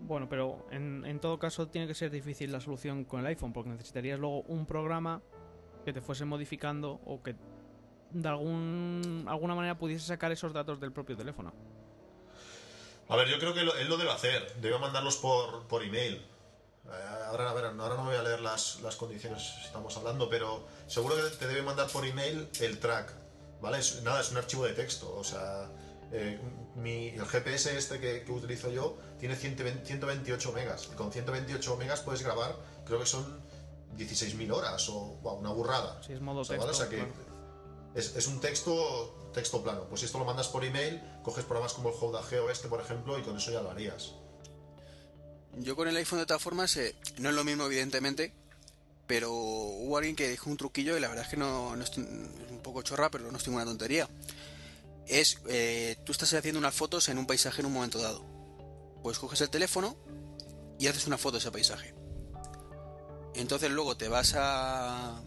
Bueno, 0.01 0.29
pero 0.29 0.67
en, 0.71 1.05
en 1.05 1.21
todo 1.21 1.39
caso 1.39 1.69
tiene 1.69 1.87
que 1.87 1.95
ser 1.95 2.11
difícil 2.11 2.51
la 2.51 2.61
solución 2.61 3.05
con 3.05 3.21
el 3.21 3.27
iPhone, 3.27 3.53
porque 3.53 3.71
necesitarías 3.71 4.19
luego 4.19 4.41
un 4.43 4.67
programa 4.67 5.23
que 5.85 5.93
te 5.93 6.01
fuese 6.01 6.25
modificando 6.25 7.01
o 7.05 7.23
que 7.23 7.37
de 8.11 8.29
algún, 8.29 9.25
alguna 9.29 9.55
manera 9.55 9.79
pudiese 9.79 10.05
sacar 10.07 10.33
esos 10.33 10.53
datos 10.53 10.81
del 10.81 10.93
propio 10.93 11.17
teléfono. 11.17 11.53
A 13.09 13.17
ver, 13.17 13.29
yo 13.29 13.39
creo 13.39 13.55
que 13.55 13.63
lo- 13.63 13.75
él 13.77 13.89
lo 13.89 13.97
debe 13.97 14.11
hacer. 14.11 14.55
Debe 14.61 14.79
mandarlos 14.79 15.17
por, 15.17 15.67
por 15.69 15.83
email. 15.83 16.15
Eh, 16.15 16.91
ahora, 17.27 17.51
a 17.51 17.55
ver, 17.55 17.65
ahora 17.67 17.97
no 17.97 18.05
voy 18.05 18.17
a 18.17 18.23
leer 18.23 18.41
las, 18.41 18.81
las 18.83 18.97
condiciones 18.97 19.53
que 19.61 19.67
estamos 19.67 19.97
hablando, 19.97 20.29
pero 20.29 20.67
seguro 20.87 21.15
que 21.17 21.37
te 21.37 21.47
debe 21.47 21.63
mandar 21.63 21.89
por 21.89 22.05
email 22.07 22.49
el 22.61 22.79
track. 22.79 23.13
¿Vale? 23.61 23.79
Nada, 24.05 24.21
es 24.21 24.31
un 24.31 24.39
archivo 24.39 24.65
de 24.65 24.73
texto. 24.75 25.13
O 25.15 25.25
sea, 25.25 25.69
eh, 26.13 26.41
mi, 26.81 27.09
el 27.09 27.27
GPS 27.27 27.77
este 27.77 28.01
que, 28.01 28.25
que 28.25 28.33
utilizo 28.33 28.71
yo 28.71 28.99
tiene 29.19 29.37
120 29.37 29.87
128 29.87 30.53
megas. 30.53 30.89
Y 30.93 30.97
con 30.97 31.13
128 31.13 31.77
megas 31.77 32.01
puedes 32.01 32.23
grabar, 32.23 32.57
creo 32.85 33.01
que 33.01 33.07
son 33.07 33.41
16.000 33.97 34.53
horas 34.53 34.89
o 34.89 35.19
una 35.39 35.51
burrada. 35.51 36.03
Si 36.03 36.13
es 36.13 36.21
modo 36.21 36.41
O 36.41 36.45
sea, 36.45 36.57
texto. 36.57 36.67
¿vale? 36.67 36.77
O 36.77 36.81
sea 36.81 36.89
que 36.89 36.97
claro. 36.97 37.13
es, 37.95 38.17
es 38.17 38.27
un 38.27 38.41
texto 38.41 39.17
texto 39.33 39.63
plano. 39.63 39.85
Pues 39.89 40.01
si 40.01 40.07
esto 40.07 40.19
lo 40.19 40.25
mandas 40.25 40.49
por 40.49 40.65
email, 40.65 41.01
coges 41.23 41.45
programas 41.45 41.73
como 41.73 41.91
el 41.91 41.95
Houdageo 41.95 42.51
este, 42.51 42.69
por 42.69 42.81
ejemplo, 42.81 43.19
y 43.19 43.23
con 43.23 43.37
eso 43.37 43.51
ya 43.51 43.63
lo 43.63 43.71
harías. 43.71 44.13
Yo 45.57 45.75
con 45.75 45.89
el 45.89 45.97
iPhone 45.97 46.21
de 46.21 46.27
todas 46.27 46.43
formas, 46.43 46.77
eh, 46.77 46.95
no 47.19 47.29
es 47.29 47.35
lo 47.35 47.45
mismo 47.45 47.65
evidentemente, 47.65 48.33
pero 49.07 49.33
hubo 49.33 49.97
alguien 49.97 50.15
que 50.15 50.29
dijo 50.29 50.49
un 50.49 50.57
truquillo 50.57 50.97
y 50.97 51.01
la 51.01 51.09
verdad 51.09 51.25
es 51.25 51.31
que 51.31 51.37
no, 51.37 51.75
es 51.81 51.97
un 51.97 52.61
poco 52.63 52.83
chorra, 52.83 53.11
pero 53.11 53.31
no 53.31 53.37
es 53.37 53.47
ninguna 53.47 53.65
tontería. 53.65 54.09
Es, 55.07 55.39
eh, 55.49 55.97
tú 56.05 56.13
estás 56.13 56.33
haciendo 56.35 56.59
unas 56.59 56.75
fotos 56.75 57.09
en 57.09 57.19
un 57.19 57.27
paisaje 57.27 57.61
en 57.61 57.67
un 57.67 57.73
momento 57.73 57.99
dado. 58.01 58.25
Pues 59.03 59.19
coges 59.19 59.41
el 59.41 59.51
teléfono 59.51 59.97
y 60.79 60.87
haces 60.87 61.07
una 61.07 61.19
foto 61.19 61.33
de 61.33 61.39
ese 61.41 61.51
paisaje. 61.51 61.95
Entonces 63.35 63.71
luego 63.71 63.97
te 63.97 64.09
vas 64.09 64.35
a... 64.35 65.19
a 65.19 65.23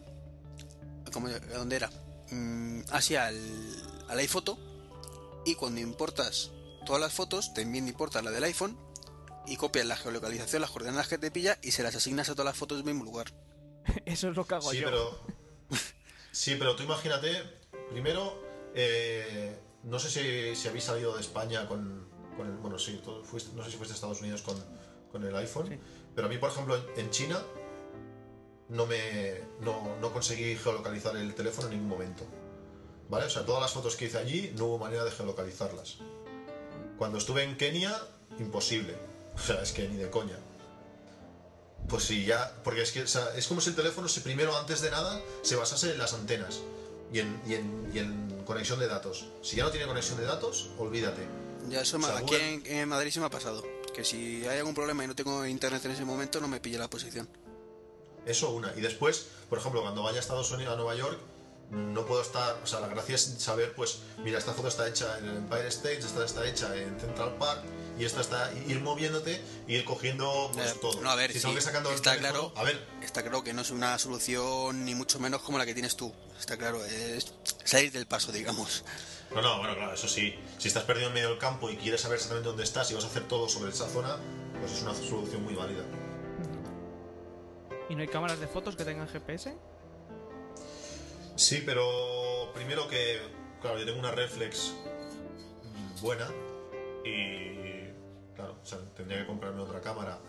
¿cómo- 1.12 1.28
¿A 1.28 1.58
dónde 1.58 1.76
era? 1.78 1.90
Mm, 2.32 2.82
hacia 2.92 3.30
el, 3.30 3.76
al 4.08 4.20
iPhoto 4.20 4.58
y 5.46 5.56
cuando 5.56 5.82
importas 5.82 6.52
todas 6.86 7.02
las 7.02 7.14
fotos, 7.14 7.54
también 7.54 7.88
importas 7.88 8.24
la 8.24 8.32
del 8.32 8.44
iPhone 8.46 8.78
y 9.46 9.58
copias 9.58 9.86
la 9.86 9.98
geolocalización, 9.98 10.62
las 10.62 10.72
coordenadas 10.72 11.08
que 11.08 11.18
te 11.18 11.32
pilla 11.32 11.60
y 11.62 11.72
se 11.72 11.84
las 11.84 11.96
asignas 11.96 12.30
a 12.30 12.34
todas 12.34 12.46
las 12.46 12.58
fotos 12.58 12.78
del 12.78 12.86
mismo 12.86 13.04
lugar. 13.04 13.34
Eso 14.06 14.30
es 14.30 14.36
lo 14.36 14.46
que 14.46 14.56
hago 14.56 14.72
Sí, 14.72 14.80
yo. 14.80 14.86
pero. 14.86 15.20
Sí, 16.32 16.56
pero 16.58 16.76
tú 16.76 16.82
imagínate, 16.82 17.30
primero, 17.92 18.42
eh, 18.74 19.56
no 19.84 20.00
sé 20.00 20.10
si, 20.10 20.56
si 20.56 20.68
habéis 20.68 20.84
salido 20.86 21.14
de 21.16 21.22
España 21.22 21.68
con, 21.68 22.08
con 22.38 22.48
el. 22.48 22.54
Bueno, 22.58 22.80
sí, 22.80 23.02
fuiste- 23.24 23.54
no 23.54 23.64
sé 23.64 23.72
si 23.72 23.78
fuiste 23.78 23.94
a 23.94 23.96
Estados 23.96 24.22
Unidos 24.22 24.42
con, 24.42 24.56
con 25.12 25.24
el 25.24 25.36
iPhone, 25.36 25.68
Sí. 25.68 25.80
pero 26.16 26.28
a 26.28 26.30
mí, 26.30 26.38
por 26.38 26.50
ejemplo, 26.52 26.78
en- 26.98 27.10
China 27.12 27.42
no 28.70 28.86
me 28.86 29.42
no, 29.62 29.98
no 30.00 30.12
conseguí 30.14 30.56
geolocalizar 30.56 31.16
el 31.18 31.34
teléfono 31.36 31.68
en 31.68 31.74
ningún 31.76 31.90
momento. 31.90 32.24
¿Vale? 33.10 33.26
O 33.26 33.30
sea, 33.30 33.46
todas 33.46 33.62
las 33.62 33.72
fotos 33.72 33.96
que 33.96 34.06
hice 34.06 34.18
allí 34.18 34.54
no 34.58 34.66
hubo 34.66 34.78
manera 34.80 35.04
de 35.04 35.12
geolocalizarlas. 35.12 35.98
Cuando 36.98 37.18
estuve 37.18 37.44
en 37.44 37.58
Kenia, 37.58 37.96
imposible. 38.40 38.96
O 39.36 39.38
sea, 39.40 39.62
es 39.62 39.72
que 39.74 39.88
ni 39.90 39.98
de 39.98 40.10
coña. 40.10 40.38
Pues 41.90 42.06
sí, 42.06 42.26
ya, 42.26 42.56
porque 42.64 42.82
es 42.82 42.92
que 42.94 43.04
o 43.04 43.08
sea, 43.08 43.36
es 43.36 43.48
como 43.48 43.60
si 43.60 43.70
el 43.72 43.76
teléfono 43.76 44.08
se 44.08 44.22
primero, 44.22 44.56
antes 44.58 44.80
de 44.82 44.90
nada, 44.90 45.22
se 45.42 45.56
basase 45.58 45.92
en 45.92 45.98
las 46.00 46.14
antenas 46.14 46.62
y 47.12 47.20
en, 47.20 47.42
y 47.46 47.56
en- 47.56 47.92
y 47.94 48.00
en 48.00 48.33
conexión 48.46 48.80
de 48.80 48.88
datos. 48.88 49.26
Si 49.42 49.56
ya 49.58 49.64
no 49.64 49.72
tiene 49.72 49.86
conexión 49.88 50.18
de 50.18 50.26
datos, 50.26 50.70
olvídate. 50.78 51.28
Ya 51.70 51.82
eso 51.82 51.98
me- 51.98 52.06
O 52.06 52.08
sea, 52.08 52.18
aquí 52.18 52.26
Google- 52.36 52.54
en, 52.54 52.66
en 52.66 52.90
Madrid 52.90 53.12
se 53.12 53.20
me 53.20 53.26
ha 53.26 53.30
pasado. 53.30 53.64
Que 53.96 54.04
si 54.04 54.46
hay 54.48 54.58
algún 54.60 54.74
problema 54.74 55.04
y 55.04 55.08
no 55.08 55.16
tengo 55.16 55.46
internet 55.46 55.84
en 55.86 55.92
ese 55.92 56.04
momento, 56.06 56.42
no 56.42 56.48
me 56.48 56.60
pille 56.60 56.78
la 56.78 56.90
posición. 56.90 57.28
Eso 58.26 58.52
una. 58.52 58.74
Y 58.76 58.82
después, 58.82 59.28
por 59.50 59.60
ejemplo, 59.60 59.82
cuando 59.82 60.02
vaya 60.04 60.18
a 60.18 60.20
Estados 60.22 60.50
Unidos, 60.52 60.74
a 60.74 60.78
Nueva 60.78 60.96
York, 60.96 61.20
no 61.72 62.06
puedo 62.06 62.22
estar, 62.22 62.60
o 62.64 62.68
sea, 62.68 62.80
la 62.80 62.88
gracia 62.88 63.16
es 63.16 63.36
saber, 63.40 63.74
pues, 63.76 64.00
mira, 64.24 64.38
esta 64.40 64.54
foto 64.54 64.68
está 64.68 64.88
hecha 64.88 65.18
en 65.18 65.26
el 65.26 65.38
Empire 65.38 65.68
State, 65.68 66.00
esta 66.00 66.24
está 66.26 66.48
hecha 66.48 66.76
en 66.76 67.00
Central 67.00 67.36
Park, 67.40 67.62
y 67.98 68.06
esta 68.06 68.22
está, 68.22 68.52
ir 68.68 68.80
moviéndote 68.82 69.42
y 69.68 69.76
ir 69.76 69.86
cogiendo 69.86 70.52
pues, 70.54 70.72
Eh, 70.72 70.76
todo. 70.82 71.02
no, 71.02 71.10
a 71.10 71.16
ver, 71.16 71.32
si 71.34 71.40
sí, 71.40 71.48
está 71.58 71.72
teléfono- 71.82 72.20
claro. 72.20 72.54
A 72.56 72.64
ver, 72.64 72.86
Está 73.02 73.22
claro 73.24 73.44
que 73.44 73.54
no 73.54 73.62
es 73.62 73.72
una 73.72 73.98
solución 74.00 74.86
ni 74.86 74.96
mucho 74.96 75.20
menos 75.20 75.42
como 75.42 75.58
la 75.58 75.66
que 75.66 75.74
tienes 75.74 75.96
tú. 75.96 76.14
Está 76.40 76.58
claro, 76.58 76.84
es 76.86 77.34
salir 77.64 77.92
del 77.92 78.06
paso, 78.06 78.32
digamos. 78.32 78.84
no, 79.34 79.42
no, 79.42 79.58
bueno, 79.60 79.76
claro, 79.76 79.94
eso 79.94 80.08
sí. 80.08 80.36
Si 80.58 80.68
estás 80.68 80.84
perdido 80.84 81.08
en 81.08 81.14
medio 81.14 81.30
del 81.30 81.38
campo 81.38 81.70
y 81.70 81.78
quieres 81.78 82.02
saber 82.02 82.16
exactamente 82.16 82.50
dónde 82.50 82.64
estás 82.64 82.92
y 82.92 82.96
vas 82.96 83.04
a 83.04 83.08
hacer 83.08 83.28
todo 83.28 83.48
sobre 83.48 83.72
esa 83.72 83.88
zona, 83.88 84.18
pues 84.60 84.74
es 84.74 84.82
una 84.82 84.94
solución 84.94 85.44
muy 85.44 85.56
válida. 85.56 85.84
¿Y 87.90 87.96
no 87.96 88.02
hay 88.02 88.08
cámaras 88.08 88.40
de 88.40 88.48
fotos 88.48 88.76
que 88.76 88.86
tengan 88.86 89.08
GPS? 89.08 89.56
Sí, 91.36 91.64
pero 91.66 92.52
primero 92.54 92.88
que, 92.88 93.20
claro, 93.62 93.80
yo 93.80 93.86
tengo 93.86 94.00
una 94.00 94.12
reflex 94.12 94.74
buena 96.02 96.28
y, 97.04 97.90
claro, 98.36 98.58
o 98.62 98.66
sea, 98.66 98.80
tendría 98.96 99.22
que 99.22 99.28
comprarme 99.28 99.62
otra 99.62 99.82
cámara. 99.82 100.20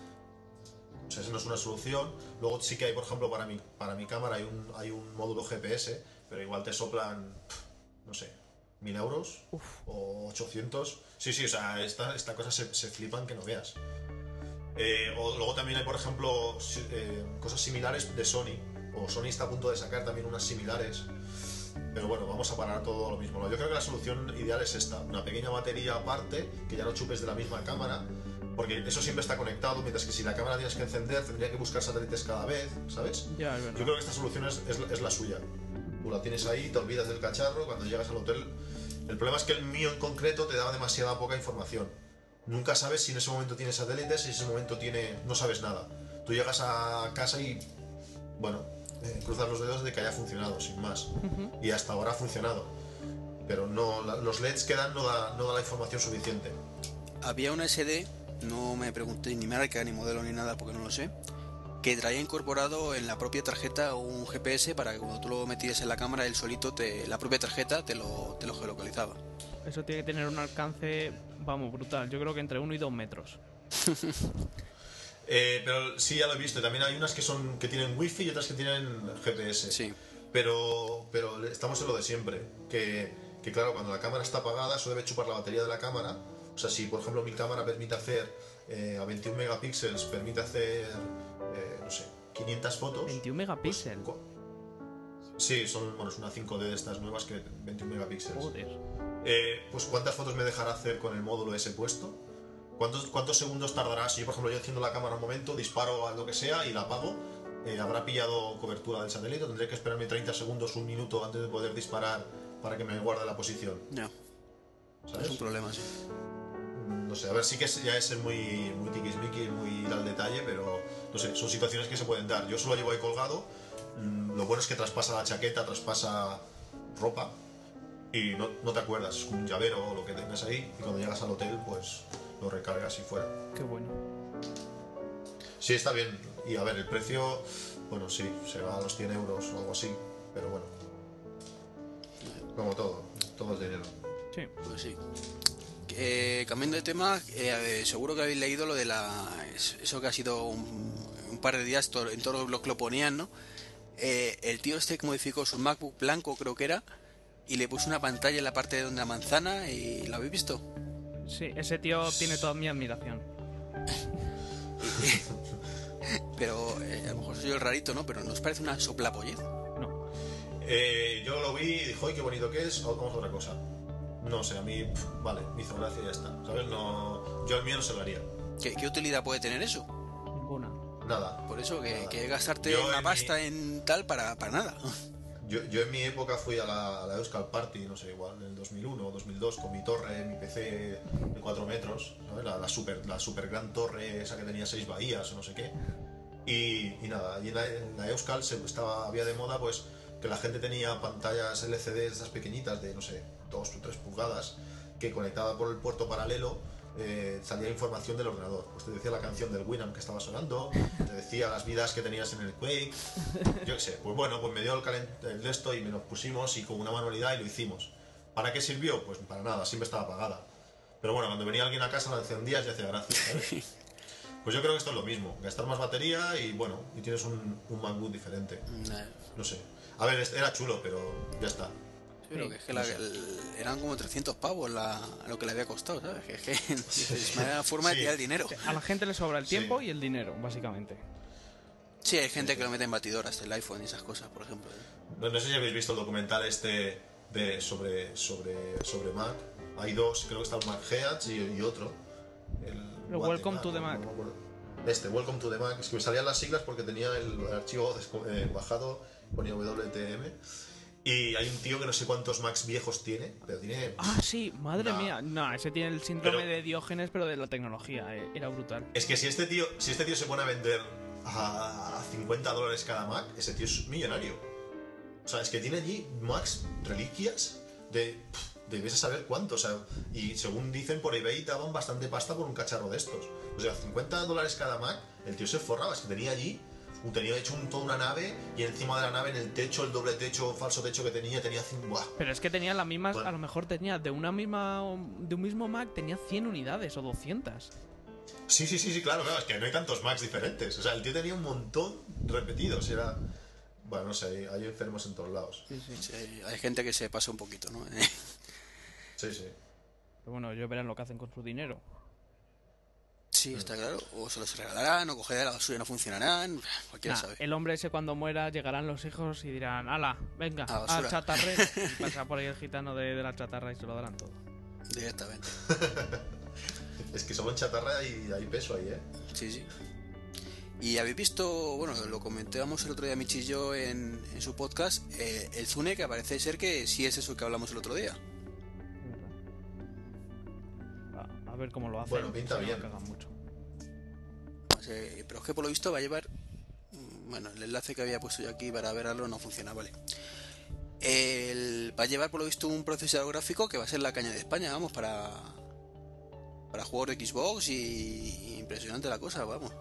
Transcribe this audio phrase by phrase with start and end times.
[1.06, 2.12] O sea, esa no es una solución.
[2.40, 5.14] Luego sí que hay, por ejemplo, para mi, para mi cámara hay un, hay un
[5.16, 7.34] módulo GPS, pero igual te soplan,
[8.06, 8.32] no sé,
[8.80, 9.42] mil euros
[9.86, 11.00] o 800.
[11.18, 13.74] Sí, sí, o sea, esta, esta cosa se, se flipan que no veas.
[14.76, 16.58] Eh, o luego también hay, por ejemplo,
[16.90, 18.56] eh, cosas similares de Sony.
[18.96, 21.04] O Sony está a punto de sacar también unas similares.
[21.92, 23.48] Pero bueno, vamos a parar todo lo mismo.
[23.48, 25.00] Yo creo que la solución ideal es esta.
[25.00, 28.04] Una pequeña batería aparte, que ya no chupes de la misma cámara.
[28.56, 31.56] Porque eso siempre está conectado, mientras que si la cámara tienes que encender, tendría que
[31.56, 33.26] buscar satélites cada vez, ¿sabes?
[33.38, 33.78] Ya, es verdad.
[33.78, 35.38] Yo creo que esta solución es, es- es la suya.
[36.02, 38.44] Tú la tienes ahí, te olvidas del cacharro, cuando llegas al hotel...
[39.08, 41.88] El problema es que el mío en concreto te daba demasiada poca información.
[42.46, 45.18] Nunca sabes si en ese momento tiene satélites, si en ese momento tiene...
[45.26, 45.88] No sabes nada.
[46.24, 47.58] Tú llegas a casa y...
[48.38, 48.64] Bueno,
[49.02, 51.08] eh, cruzas los dedos de que haya funcionado, sin más.
[51.62, 52.64] Y hasta ahora ha funcionado.
[53.48, 56.50] Pero no, la- los LEDs que dan no da, no da la información suficiente.
[57.22, 58.06] Había una SD,
[58.42, 61.10] no me pregunté ni marca, ni modelo, ni nada, porque no lo sé,
[61.82, 65.80] que traía incorporado en la propia tarjeta un GPS para que cuando tú lo metieras
[65.82, 69.14] en la cámara, él solito, te, la propia tarjeta te lo, te lo geolocalizaba.
[69.66, 72.08] Eso tiene que tener un alcance, vamos, brutal.
[72.10, 73.38] Yo creo que entre 1 y 2 metros.
[75.26, 76.60] Eh, pero sí, ya lo he visto.
[76.60, 79.72] También hay unas que son que tienen wifi y otras que tienen GPS.
[79.72, 79.90] Sí.
[80.32, 82.42] Pero, pero estamos en lo de siempre.
[82.68, 85.78] Que, que claro, cuando la cámara está apagada, eso debe chupar la batería de la
[85.78, 86.18] cámara.
[86.54, 88.32] O sea, si por ejemplo mi cámara permite hacer
[88.68, 90.86] eh, a 21 megapíxeles, permite hacer,
[91.54, 93.06] eh, no sé, 500 fotos.
[93.06, 93.98] 21 megapíxeles.
[94.04, 94.16] cu-
[95.36, 98.42] Sí, son, bueno, es una 5D de estas nuevas que 21 megapíxeles.
[98.42, 98.68] Joder.
[99.24, 102.14] Eh, pues ¿cuántas fotos me dejará hacer con el módulo ese puesto?
[102.78, 104.08] ¿Cuántos, ¿Cuántos segundos tardará?
[104.08, 106.66] Si yo, por ejemplo, yo enciendo la cámara un momento, disparo a lo que sea
[106.66, 107.16] y la apago,
[107.66, 109.44] eh, ¿habrá pillado cobertura del satélite?
[109.46, 112.24] ¿Tendré que esperarme 30 segundos, un minuto antes de poder disparar
[112.62, 113.80] para que me guarde la posición?
[113.90, 114.08] No,
[115.10, 115.26] ¿Sabes?
[115.26, 115.80] es un problema, sí.
[116.88, 120.04] No sé, a ver, sí que es- ya es muy, muy tiquismiqui, muy ir al
[120.04, 120.80] detalle, pero
[121.12, 122.46] no sé, son situaciones que se pueden dar.
[122.48, 123.44] Yo solo llevo ahí colgado,
[124.02, 126.40] mm, lo bueno es que traspasa la chaqueta, traspasa
[127.00, 127.30] ropa
[128.12, 130.82] y no, no te acuerdas, es como un llavero o lo que tengas ahí y
[130.82, 132.02] cuando llegas al hotel pues
[132.40, 133.26] lo recargas y fuera.
[133.54, 133.86] Qué bueno.
[135.58, 136.18] Sí, está bien.
[136.46, 137.40] Y a ver, el precio,
[137.90, 139.90] bueno, sí, se va a los 100 euros o algo así,
[140.34, 140.66] pero bueno.
[142.54, 143.02] Como todo,
[143.38, 143.82] todo es dinero.
[144.34, 144.42] Sí.
[144.68, 144.96] Pues sí.
[145.96, 149.28] Eh, cambiando de tema, eh, seguro que habéis leído lo de la.
[149.54, 150.92] es- Eso que ha sido un,
[151.30, 153.28] un par de días en todos los que lo ponían, ¿no?
[153.96, 156.82] Eh, el tío este que modificó su MacBook blanco, creo que era,
[157.46, 160.32] y le puso una pantalla en la parte de donde la manzana, y ¿lo habéis
[160.32, 160.60] visto?
[161.28, 163.22] Sí, ese tío tiene toda mi admiración.
[166.36, 168.04] Pero eh, a lo mejor soy yo el rarito, ¿no?
[168.04, 169.38] Pero ¿nos parece una soplapollez?
[169.38, 170.10] No.
[170.62, 172.82] Eh, yo lo vi y dije, ¡ay, qué bonito que es!
[172.82, 173.52] Vamos a otra cosa.
[174.24, 176.28] No sé, a mí, pf, vale, me hizo gracia y ya está.
[176.46, 176.66] ¿Sabes?
[176.66, 178.20] No, yo al mío no se lo haría.
[178.62, 179.86] ¿Qué, qué utilidad puede tener eso?
[180.24, 180.70] Ninguna.
[181.06, 181.46] Nada.
[181.46, 182.08] Por eso que, Nada.
[182.08, 184.74] que gastarte Yo una en pasta en tal para, para nada.
[185.46, 188.38] Yo, yo en mi época fui a la, a la Euskal Party, no sé, igual,
[188.38, 192.46] en el 2001 o 2002, con mi torre, mi PC de 4 metros, ¿sabes?
[192.46, 195.52] La, la super, la super gran torre, esa que tenía 6 bahías o no sé
[195.52, 195.70] qué.
[196.46, 199.84] Y, y nada, y en la, en la Euskal se, estaba, había de moda pues
[200.22, 203.22] que la gente tenía pantallas LCD, estas pequeñitas de, no sé,
[203.54, 204.56] 2 o 3 pulgadas,
[205.00, 206.58] que conectada por el puerto paralelo
[206.96, 208.66] eh, salía información del ordenador.
[208.72, 212.02] Pues te decía la canción del Winamp que estaba sonando, te decía las vidas que
[212.02, 212.92] tenías en el Quake,
[213.66, 213.98] yo qué sé.
[214.02, 216.62] Pues bueno, pues me dio el, calent el de esto y me nos pusimos y
[216.62, 217.92] con una manualidad y lo hicimos.
[218.34, 219.04] ¿Para qué sirvió?
[219.04, 220.46] Pues para nada, siempre estaba apagada.
[221.00, 223.76] Pero bueno, cuando venía alguien a casa la encendías y hacía gracia, ¿sabes?
[224.44, 227.24] Pues yo creo que esto es lo mismo, gastar más batería y bueno, y tienes
[227.24, 228.60] un, un MacBook diferente.
[228.88, 229.06] Nah.
[229.36, 229.58] No sé.
[229.98, 230.98] A ver, era chulo, pero
[231.40, 231.70] ya está.
[232.34, 235.66] Pero que es que la- el- eran como 300 pavos la, lo que le había
[235.66, 236.24] costado, ¿sabes?
[236.24, 238.46] Que es que es una forma de tirar el dinero.
[238.66, 239.50] A la gente le sobra el Sí.
[239.56, 240.96] tiempo y el dinero, básicamente.
[242.00, 244.70] Sí, hay gente que lo mete en batidoras, el iPhone y esas cosas, por ejemplo.
[245.20, 247.00] No, no sé si habéis visto el documental este
[247.32, 249.34] de, sobre, sobre, sobre Mac.
[249.78, 251.92] Hay dos, creo que está el Mac Heads y, y otro.
[252.64, 254.00] El, Welcome to the Mac.
[254.00, 254.44] no.
[254.86, 255.78] Este, Welcome to the Mac.
[255.80, 257.96] Es que me salían las siglas porque tenía el, archivo
[258.28, 259.02] eh, bajado,
[259.34, 260.30] ponía WTM.
[261.06, 263.94] Y hay un tío que no sé cuántos Macs viejos tiene, pero tiene.
[263.98, 265.20] Ah, sí, madre mía.
[265.20, 268.16] No, ese tiene el síndrome Pero- de Diógenes, pero de la tecnología.
[268.16, 268.86] eh, Era brutal.
[268.94, 270.80] Es que si este tío, si este tío se pone a vender
[271.26, 274.34] a 50 dólares cada Mac, ese tío es millonario.
[275.24, 277.60] O sea, es que tiene allí Macs reliquias
[277.92, 278.18] de.
[278.32, 279.56] pff, de ves a saber cuánto.
[279.56, 279.76] O sea,
[280.14, 283.26] y según dicen por eBay daban bastante pasta por un cacharro de estos.
[283.56, 285.92] O sea, 50 dólares cada Mac, el tío se forraba.
[285.92, 286.60] Es que tenía allí.
[287.12, 289.92] Tenía hecho un- toda una nave y encima de la nave, en el techo, el
[289.92, 291.60] doble techo, falso techo que tenía, tenía.
[291.62, 292.04] cin- ¡buah!
[292.18, 293.28] Pero es que tenía las mismas, Bueno.
[293.28, 294.82] a lo mejor tenía de una misma
[295.18, 297.70] de un mismo Mac tenía 100 unidades o 200.
[298.46, 300.78] Sí, sí, sí, sí, claro, claro, es que no hay tantos Macs diferentes.
[300.78, 302.88] O sea, el tío tenía un montón repetidos.
[302.90, 303.18] Era.
[303.86, 305.64] Bueno, no sé, hay, hay enfermos en todos lados.
[305.68, 305.94] Sí, sí.
[306.00, 307.84] Sí, hay- hay gente que se pasa un poquito, ¿no?
[309.16, 309.44] Sí, sí.
[310.24, 311.80] Pero bueno, ellos verán lo que hacen con su dinero.
[313.34, 313.98] Sí, está claro.
[314.16, 316.60] O se los regalarán, o cogerán la basura y no funcionarán.
[316.90, 317.36] Cualquiera Nah, sabe.
[317.38, 321.10] el hombre ese cuando muera llegarán los hijos y dirán, ala, venga, A al basura".
[321.10, 321.62] chatarrero.
[321.98, 324.30] Y pasa por ahí el gitano de, de la chatarra y se lo darán todo.
[324.94, 325.48] Directamente.
[327.12, 328.98] Es que somos chatarra y hay peso ahí, ¿eh?
[329.32, 329.64] Sí, sí.
[330.80, 334.54] Y habéis visto, bueno, lo comentábamos el otro día Michi y yo en, en su
[334.56, 337.94] podcast, eh, el Zune, que parece ser que sí es eso que hablamos el otro
[337.94, 338.16] día.
[341.54, 342.10] A, ver cómo lo hacen.
[342.10, 342.80] Bueno, pinta no bien.
[342.80, 343.28] cagan mucho.
[344.78, 346.28] O sea, pero es que por lo visto va a llevar.
[346.92, 349.92] mm, Bueno, el enlace que había puesto yo aquí para verlo no funciona, vale.
[351.00, 354.12] El, va a llevar por lo visto un procesador gráfico que va a ser la
[354.12, 355.30] caña de España, vamos, para.
[356.70, 359.72] Para juegos de Xbox y, y impresionante la cosa, vamos.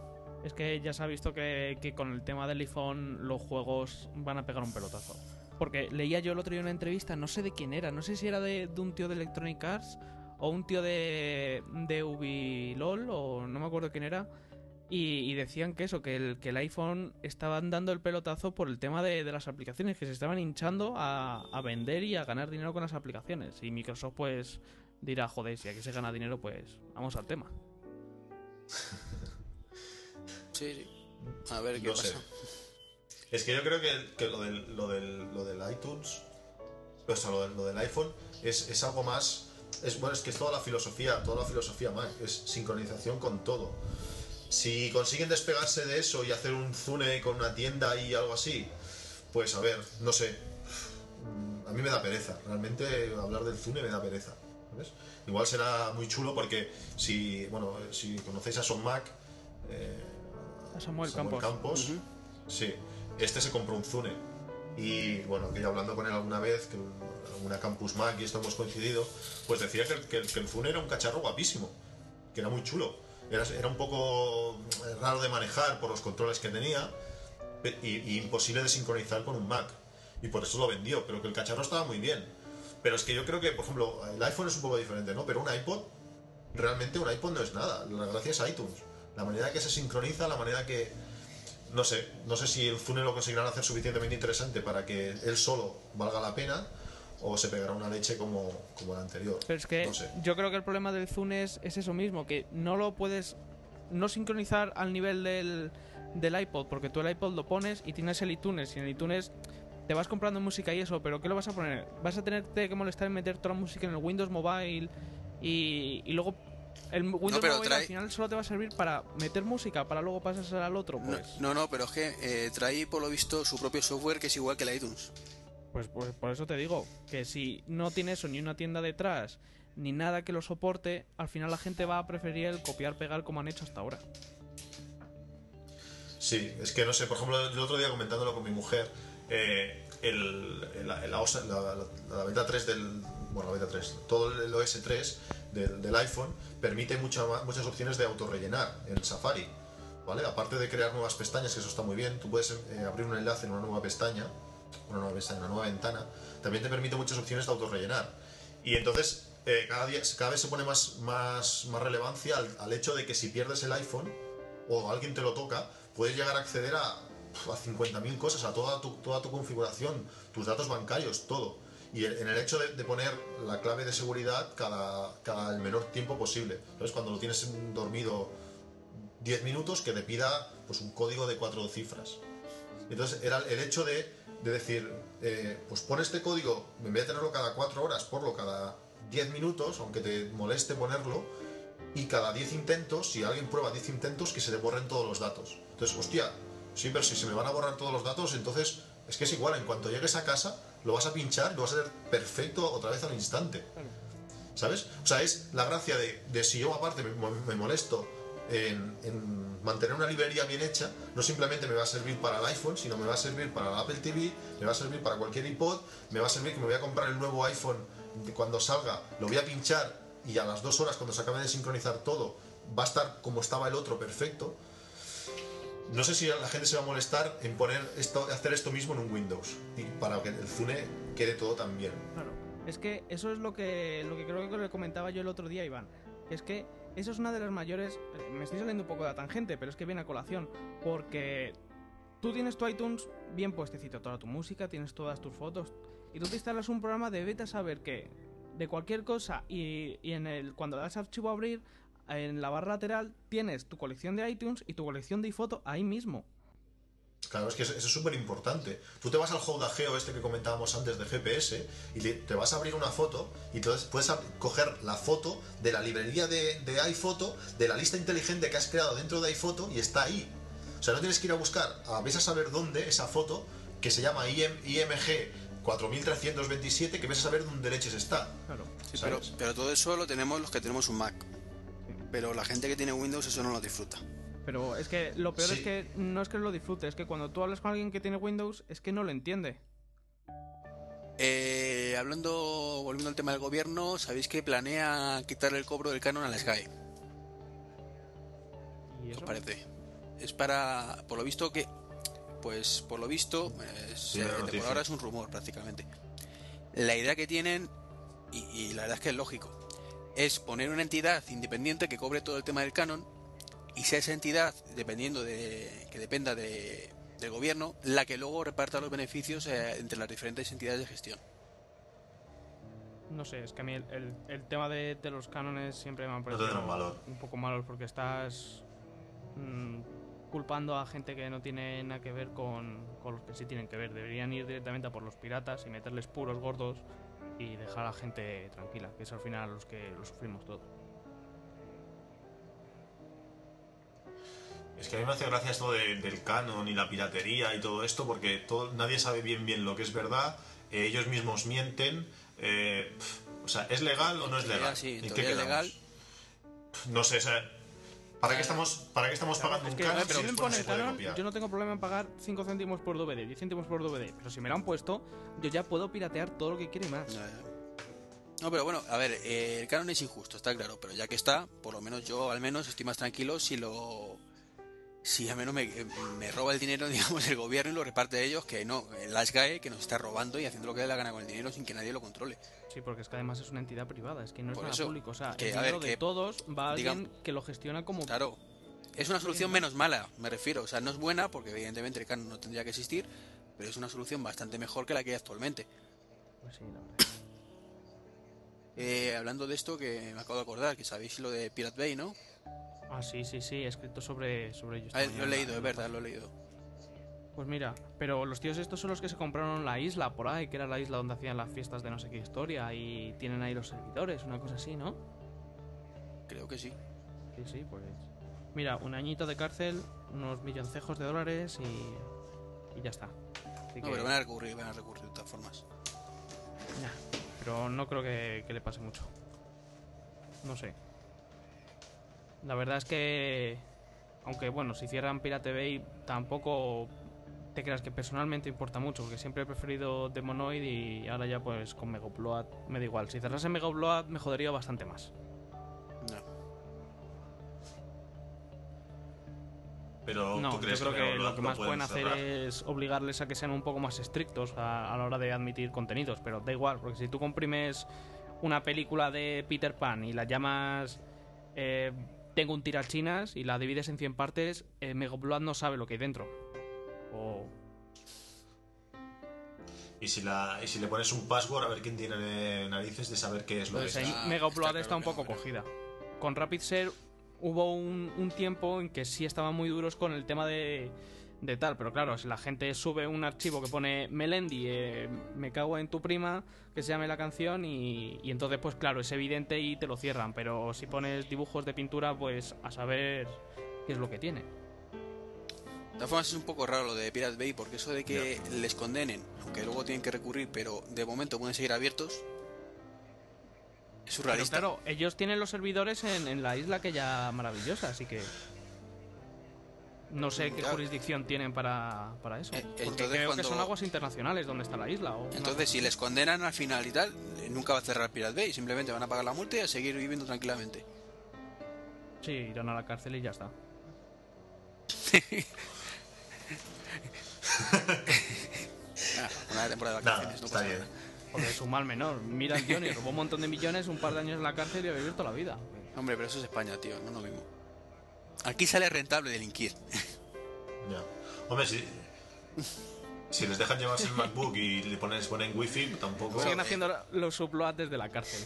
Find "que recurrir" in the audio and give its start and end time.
500.02-500.48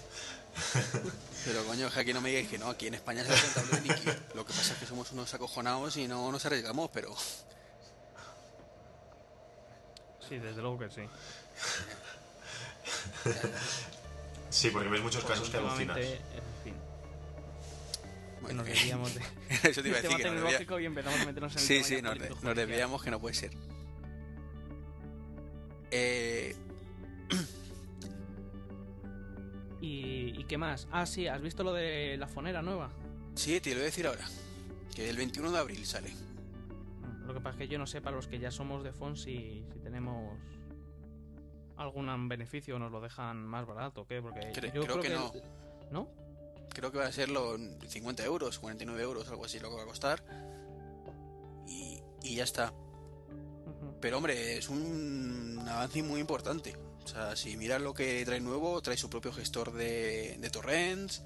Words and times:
Pero 1.45 1.63
coño, 1.65 1.89
que 1.89 1.99
aquí 1.99 2.13
no 2.13 2.21
me 2.21 2.29
digáis 2.29 2.47
que 2.49 2.57
no, 2.57 2.69
aquí 2.69 2.87
en 2.87 2.95
España 2.95 3.23
sale 3.23 3.39
rentable 3.39 3.79
delinquir. 3.81 4.19
Lo 4.35 4.45
que 4.45 4.53
pasa 4.53 4.73
es 4.73 4.79
que 4.79 4.85
somos 4.85 5.11
unos 5.11 5.33
acojonados 5.33 5.97
y 5.97 6.07
no 6.07 6.31
nos 6.31 6.45
arriesgamos, 6.45 6.89
pero 6.93 7.15
Sí, 10.27 10.37
desde 10.39 10.61
luego 10.61 10.77
que 10.79 10.89
sí. 10.89 11.01
Sí, 14.49 14.69
porque 14.71 14.89
ves 14.89 15.01
muchos 15.01 15.23
casos 15.23 15.49
que 15.49 15.57
alucinas. 15.57 15.97
Bueno, 18.41 18.57
nos 18.63 18.67
desviamos 18.67 19.13
de, 19.15 19.21
eso 19.69 19.81
te 19.81 19.89
iba 19.89 19.97
a 19.97 20.01
decir 20.01 20.17
que 20.17 20.23
nos 20.23 20.33
desvia- 20.33 20.33
tecnológico 20.33 20.79
y 20.79 20.85
empezamos 20.85 21.19
a 21.21 21.25
meternos 21.25 21.51
en 21.53 21.59
el 21.59 21.65
Sí, 21.65 21.83
sí, 21.83 22.01
nos, 22.01 22.15
político, 22.17 22.39
nos 22.43 22.55
desviamos 22.55 23.03
que 23.03 23.11
no 23.11 23.19
puede 23.19 23.35
ser. 23.35 23.51
Eh, 25.91 26.55
¿Y, 29.79 30.33
¿Y 30.39 30.43
qué 30.45 30.57
más? 30.57 30.87
Ah, 30.91 31.05
sí, 31.05 31.27
¿has 31.27 31.41
visto 31.41 31.63
lo 31.63 31.73
de 31.73 32.17
la 32.17 32.27
fonera 32.27 32.61
nueva? 32.61 32.89
sí, 33.35 33.59
te 33.61 33.69
lo 33.69 33.75
voy 33.75 33.83
a 33.83 33.85
decir 33.85 34.07
ahora. 34.07 34.25
Que 34.95 35.09
el 35.09 35.15
21 35.17 35.51
de 35.51 35.59
abril 35.59 35.85
sale. 35.85 36.11
Lo 37.27 37.33
que 37.33 37.39
pasa 37.39 37.51
es 37.51 37.57
que 37.57 37.67
yo 37.67 37.77
no 37.77 37.85
sé 37.85 38.01
para 38.01 38.15
los 38.15 38.27
que 38.27 38.39
ya 38.39 38.49
somos 38.49 38.83
de 38.83 38.91
Fon 38.93 39.15
si, 39.15 39.63
si 39.71 39.79
tenemos 39.79 40.35
algún 41.75 42.27
beneficio 42.27 42.77
o 42.77 42.79
nos 42.79 42.91
lo 42.91 42.99
dejan 42.99 43.45
más 43.45 43.67
barato 43.67 44.01
o 44.01 44.07
qué, 44.07 44.21
porque 44.21 44.39
Cre- 44.53 44.73
yo 44.73 44.81
creo 44.81 44.99
que 44.99 45.09
no. 45.09 45.31
¿No? 45.91 46.09
Creo 46.77 46.91
que 46.91 46.99
va 46.99 47.07
a 47.07 47.11
ser 47.11 47.29
los 47.29 47.59
50 47.87 48.23
euros, 48.23 48.59
49 48.59 49.01
euros, 49.01 49.27
algo 49.29 49.45
así 49.45 49.59
lo 49.59 49.71
que 49.71 49.77
va 49.77 49.81
a 49.81 49.87
costar. 49.87 50.23
Y, 51.67 51.99
y 52.21 52.35
ya 52.35 52.43
está. 52.43 52.71
Pero 53.99 54.17
hombre, 54.17 54.57
es 54.57 54.69
un 54.69 55.59
avance 55.67 56.03
muy 56.03 56.19
importante. 56.21 56.77
O 57.03 57.07
sea, 57.07 57.35
si 57.35 57.57
miras 57.57 57.81
lo 57.81 57.95
que 57.95 58.23
trae 58.25 58.39
nuevo, 58.39 58.79
trae 58.83 58.95
su 58.95 59.09
propio 59.09 59.33
gestor 59.33 59.73
de, 59.73 60.37
de 60.39 60.49
torrents. 60.51 61.23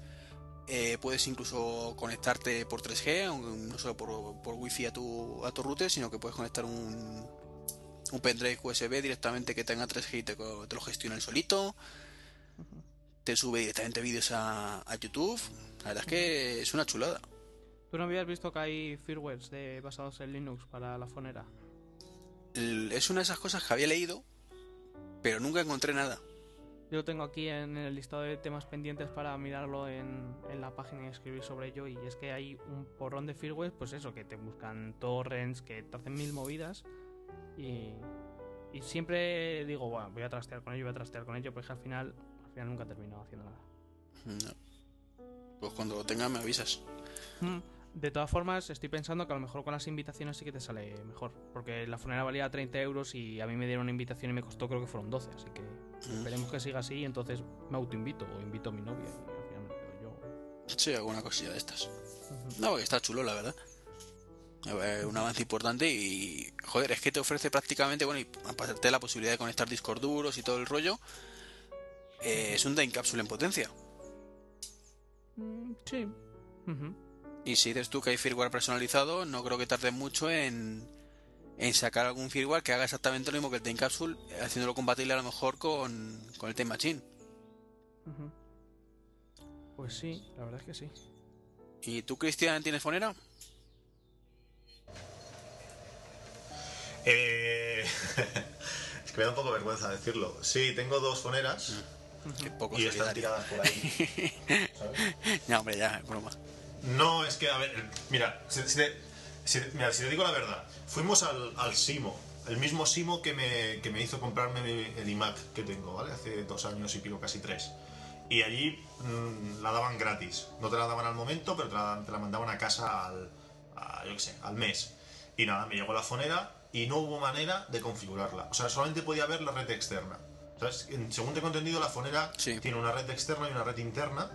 eh, 0.68 0.96
puedes 1.00 1.26
incluso 1.26 1.94
conectarte 1.96 2.64
por 2.66 2.80
3G, 2.82 3.26
aunque 3.26 3.48
no 3.72 3.78
solo 3.78 3.96
por, 3.96 4.40
por 4.42 4.54
wifi 4.54 4.86
a 4.86 4.92
tu, 4.92 5.44
a 5.44 5.52
tu 5.52 5.62
router, 5.62 5.90
sino 5.90 6.10
que 6.10 6.18
puedes 6.18 6.36
conectar 6.36 6.64
un, 6.64 7.26
un 8.12 8.20
pendrive 8.20 8.58
USB 8.62 9.02
directamente 9.02 9.54
que 9.54 9.64
tenga 9.64 9.86
3G 9.86 10.18
y 10.18 10.22
te 10.22 10.36
lo 10.74 10.80
gestiona 10.80 11.16
el 11.16 11.22
solito. 11.22 11.74
Te 13.24 13.36
sube 13.36 13.60
directamente 13.60 14.00
vídeos 14.00 14.30
a, 14.32 14.80
a 14.82 14.96
YouTube. 14.96 15.40
La 15.82 15.88
verdad 15.88 16.04
es 16.04 16.06
que 16.08 16.60
es 16.62 16.74
una 16.74 16.84
chulada. 16.86 17.20
¿Tú 17.90 17.98
no 17.98 18.04
habías 18.04 18.26
visto 18.26 18.52
que 18.52 18.58
hay 18.58 18.96
firmwares 18.96 19.50
de, 19.50 19.80
basados 19.80 20.20
en 20.20 20.32
Linux 20.32 20.64
para 20.66 20.96
la 20.98 21.06
fonera? 21.06 21.44
El- 22.54 22.90
Es 22.92 23.10
una 23.10 23.20
de 23.20 23.24
esas 23.24 23.38
cosas 23.38 23.62
que 23.66 23.74
había 23.74 23.86
leído, 23.86 24.24
pero 25.22 25.40
nunca 25.40 25.60
encontré 25.60 25.94
nada. 25.94 26.18
Yo 26.90 26.98
lo 26.98 27.04
tengo 27.04 27.22
aquí 27.22 27.48
en 27.48 27.76
el 27.78 27.94
listado 27.94 28.22
de 28.22 28.36
temas 28.36 28.66
pendientes 28.66 29.08
para 29.08 29.36
mirarlo 29.38 29.88
en, 29.88 30.34
en 30.50 30.60
la 30.60 30.74
página 30.74 31.04
y 31.04 31.08
escribir 31.08 31.42
sobre 31.42 31.68
ello. 31.68 31.86
Y 31.86 31.96
es 32.06 32.16
que 32.16 32.32
hay 32.32 32.56
un 32.66 32.86
porrón 32.98 33.24
de 33.26 33.34
firmware, 33.34 33.72
pues 33.72 33.92
eso, 33.94 34.12
que 34.12 34.24
te 34.24 34.36
buscan 34.36 34.94
torrents, 34.98 35.62
que 35.62 35.82
te 35.82 35.96
hacen 35.96 36.12
mil 36.14 36.32
movidas. 36.34 36.84
Y, 37.56 37.92
y 38.74 38.82
siempre 38.82 39.64
digo, 39.64 39.88
bueno, 39.88 40.10
voy 40.12 40.22
a 40.22 40.28
trastear 40.28 40.62
con 40.62 40.74
ello, 40.74 40.84
voy 40.84 40.90
a 40.90 40.94
trastear 40.94 41.24
con 41.24 41.34
ello, 41.36 41.54
porque 41.54 41.72
al 41.72 41.78
final, 41.78 42.14
al 42.52 42.54
final 42.54 42.68
nunca 42.68 42.82
he 42.84 42.86
terminado 42.86 43.22
haciendo 43.22 43.44
nada. 43.46 43.58
No. 44.26 44.54
Pues 45.60 45.72
cuando 45.72 45.94
lo 45.96 46.04
tengas 46.04 46.30
me 46.30 46.38
avisas. 46.38 46.80
Mm, 47.40 47.58
De 47.94 48.10
todas 48.10 48.30
formas, 48.30 48.68
estoy 48.70 48.88
pensando 48.88 49.26
que 49.26 49.32
a 49.32 49.36
lo 49.36 49.40
mejor 49.40 49.64
con 49.64 49.72
las 49.72 49.86
invitaciones 49.86 50.36
sí 50.36 50.44
que 50.44 50.52
te 50.52 50.60
sale 50.60 50.94
mejor. 51.04 51.32
Porque 51.52 51.86
la 51.86 51.98
fonera 51.98 52.24
valía 52.24 52.50
30 52.50 52.80
euros 52.80 53.14
y 53.14 53.40
a 53.40 53.46
mí 53.46 53.56
me 53.56 53.66
dieron 53.66 53.82
una 53.82 53.90
invitación 53.90 54.30
y 54.30 54.34
me 54.34 54.42
costó 54.42 54.68
creo 54.68 54.80
que 54.80 54.86
fueron 54.86 55.10
12. 55.10 55.30
Así 55.34 55.46
que 55.54 55.62
esperemos 56.10 56.50
que 56.50 56.60
siga 56.60 56.80
así 56.80 56.96
y 56.96 57.04
entonces 57.04 57.42
me 57.70 57.76
autoinvito 57.76 58.26
o 58.36 58.40
invito 58.40 58.70
a 58.70 58.72
mi 58.72 58.82
novia 58.82 59.04
y 59.08 59.08
al 59.08 59.44
final 59.48 59.62
me 59.62 59.68
quedo 59.68 60.02
yo. 60.02 60.74
Sí, 60.76 60.94
alguna 60.94 61.22
cosilla 61.22 61.50
de 61.52 61.58
estas. 61.58 61.88
No, 62.58 62.76
que 62.76 62.82
está 62.82 63.00
chulo, 63.00 63.22
la 63.22 63.34
verdad. 63.34 63.54
A 64.66 64.74
ver, 64.74 65.06
un 65.06 65.16
avance 65.16 65.42
importante 65.42 65.90
y. 65.90 66.52
Joder, 66.64 66.92
es 66.92 67.00
que 67.00 67.10
te 67.12 67.20
ofrece 67.20 67.50
prácticamente, 67.50 68.04
bueno, 68.04 68.20
y 68.20 68.28
aparte 68.48 68.90
la 68.90 69.00
posibilidad 69.00 69.32
de 69.32 69.38
conectar 69.38 69.68
discos 69.68 70.00
duros 70.00 70.38
y 70.38 70.42
todo 70.42 70.58
el 70.58 70.66
rollo. 70.66 70.98
Eh, 72.22 72.52
es 72.54 72.64
un 72.64 72.74
time 72.74 72.92
capsule 72.92 73.22
en 73.22 73.28
potencia. 73.28 73.70
Mm, 75.36 75.72
sí. 75.84 76.06
Y 77.44 77.56
si 77.56 77.70
dices 77.70 77.90
tú 77.90 78.00
que 78.00 78.10
hay 78.10 78.16
firmware 78.16 78.50
personalizado, 78.50 79.24
no 79.24 79.42
creo 79.42 79.58
que 79.58 79.66
tarde 79.66 79.90
mucho 79.90 80.30
en, 80.30 80.88
en 81.58 81.74
sacar 81.74 82.06
algún 82.06 82.30
firmware 82.30 82.62
que 82.62 82.72
haga 82.72 82.84
exactamente 82.84 83.32
lo 83.32 83.38
mismo 83.38 83.50
que 83.50 83.56
el 83.56 83.62
time 83.62 83.78
capsule, 83.78 84.16
haciéndolo 84.40 84.74
compatible 84.74 85.14
a 85.14 85.16
lo 85.16 85.24
mejor 85.24 85.58
con, 85.58 86.20
con 86.38 86.48
el 86.48 86.54
time 86.54 86.68
machine. 86.68 87.00
Pues 89.76 89.94
sí, 89.94 90.22
la 90.36 90.44
verdad 90.44 90.60
es 90.60 90.66
que 90.66 90.74
sí. 90.74 90.90
¿Y 91.82 92.02
tú, 92.02 92.16
Cristian, 92.16 92.62
tienes 92.62 92.82
fonera? 92.82 93.14
Eh, 97.04 97.84
es 99.04 99.10
que 99.10 99.18
me 99.18 99.24
da 99.24 99.30
un 99.30 99.34
poco 99.34 99.50
vergüenza 99.50 99.88
decirlo. 99.88 100.36
Sí, 100.42 100.72
tengo 100.76 101.00
dos 101.00 101.20
foneras 101.20 101.82
Qué 102.42 102.50
poco 102.50 102.78
y 102.78 102.84
solidario. 102.86 103.14
tiradas 103.14 103.44
por 103.46 103.60
ahí. 103.60 104.70
¿sabes? 104.78 105.46
Ya, 105.48 105.58
hombre, 105.60 105.76
ya, 105.76 105.98
es 105.98 106.06
broma. 106.06 106.30
No, 106.82 107.24
es 107.24 107.36
que, 107.36 107.48
a 107.50 107.58
ver, 107.58 107.88
mira, 108.10 108.42
si, 108.48 108.62
si 108.68 108.76
te, 108.76 109.00
si- 109.44 109.60
mira, 109.74 109.92
si 109.92 110.02
te 110.02 110.10
digo 110.10 110.24
la 110.24 110.30
verdad, 110.32 110.64
fuimos 110.86 111.22
al, 111.22 111.52
al 111.56 111.74
Simo, 111.76 112.18
el 112.48 112.56
mismo 112.58 112.86
Simo 112.86 113.22
que 113.22 113.34
me, 113.34 113.80
que 113.82 113.90
me 113.90 114.00
hizo 114.02 114.18
comprarme 114.20 114.60
el 114.98 115.08
iMac 115.08 115.36
que 115.54 115.62
tengo, 115.62 115.94
¿vale? 115.94 116.12
Hace 116.12 116.44
dos 116.44 116.64
años 116.64 116.94
y 116.94 116.98
pico, 116.98 117.20
casi 117.20 117.38
tres. 117.40 117.70
Y 118.28 118.42
allí 118.42 118.82
mm, 119.00 119.62
la 119.62 119.72
daban 119.72 119.98
gratis. 119.98 120.46
No 120.60 120.70
te 120.70 120.76
la 120.76 120.86
daban 120.86 121.06
al 121.06 121.14
momento, 121.14 121.56
pero 121.56 121.68
te 121.68 121.74
la, 121.74 122.02
te 122.04 122.10
la 122.12 122.18
mandaban 122.18 122.48
a 122.48 122.58
casa 122.58 123.06
al, 123.06 123.30
a, 123.76 124.04
yo 124.06 124.12
qué 124.14 124.20
sé, 124.20 124.34
al 124.42 124.54
mes. 124.54 124.94
Y 125.36 125.46
nada, 125.46 125.66
me 125.66 125.74
llegó 125.76 125.92
la 125.92 126.02
fonera 126.02 126.52
y 126.72 126.86
no 126.86 126.96
hubo 126.98 127.20
manera 127.20 127.66
de 127.68 127.80
configurarla. 127.80 128.48
O 128.50 128.54
sea, 128.54 128.68
solamente 128.68 129.02
podía 129.02 129.26
ver 129.26 129.42
la 129.42 129.52
red 129.52 129.70
externa. 129.70 130.18
¿Sabes? 130.62 130.86
En- 130.90 131.12
Según 131.12 131.34
tengo 131.34 131.48
entendido, 131.48 131.80
la 131.80 131.88
fonera 131.88 132.30
Sí. 132.38 132.60
tiene 132.60 132.78
una 132.78 132.92
red 132.92 133.08
externa 133.10 133.48
y 133.48 133.50
una 133.50 133.64
red 133.64 133.76
interna. 133.78 134.30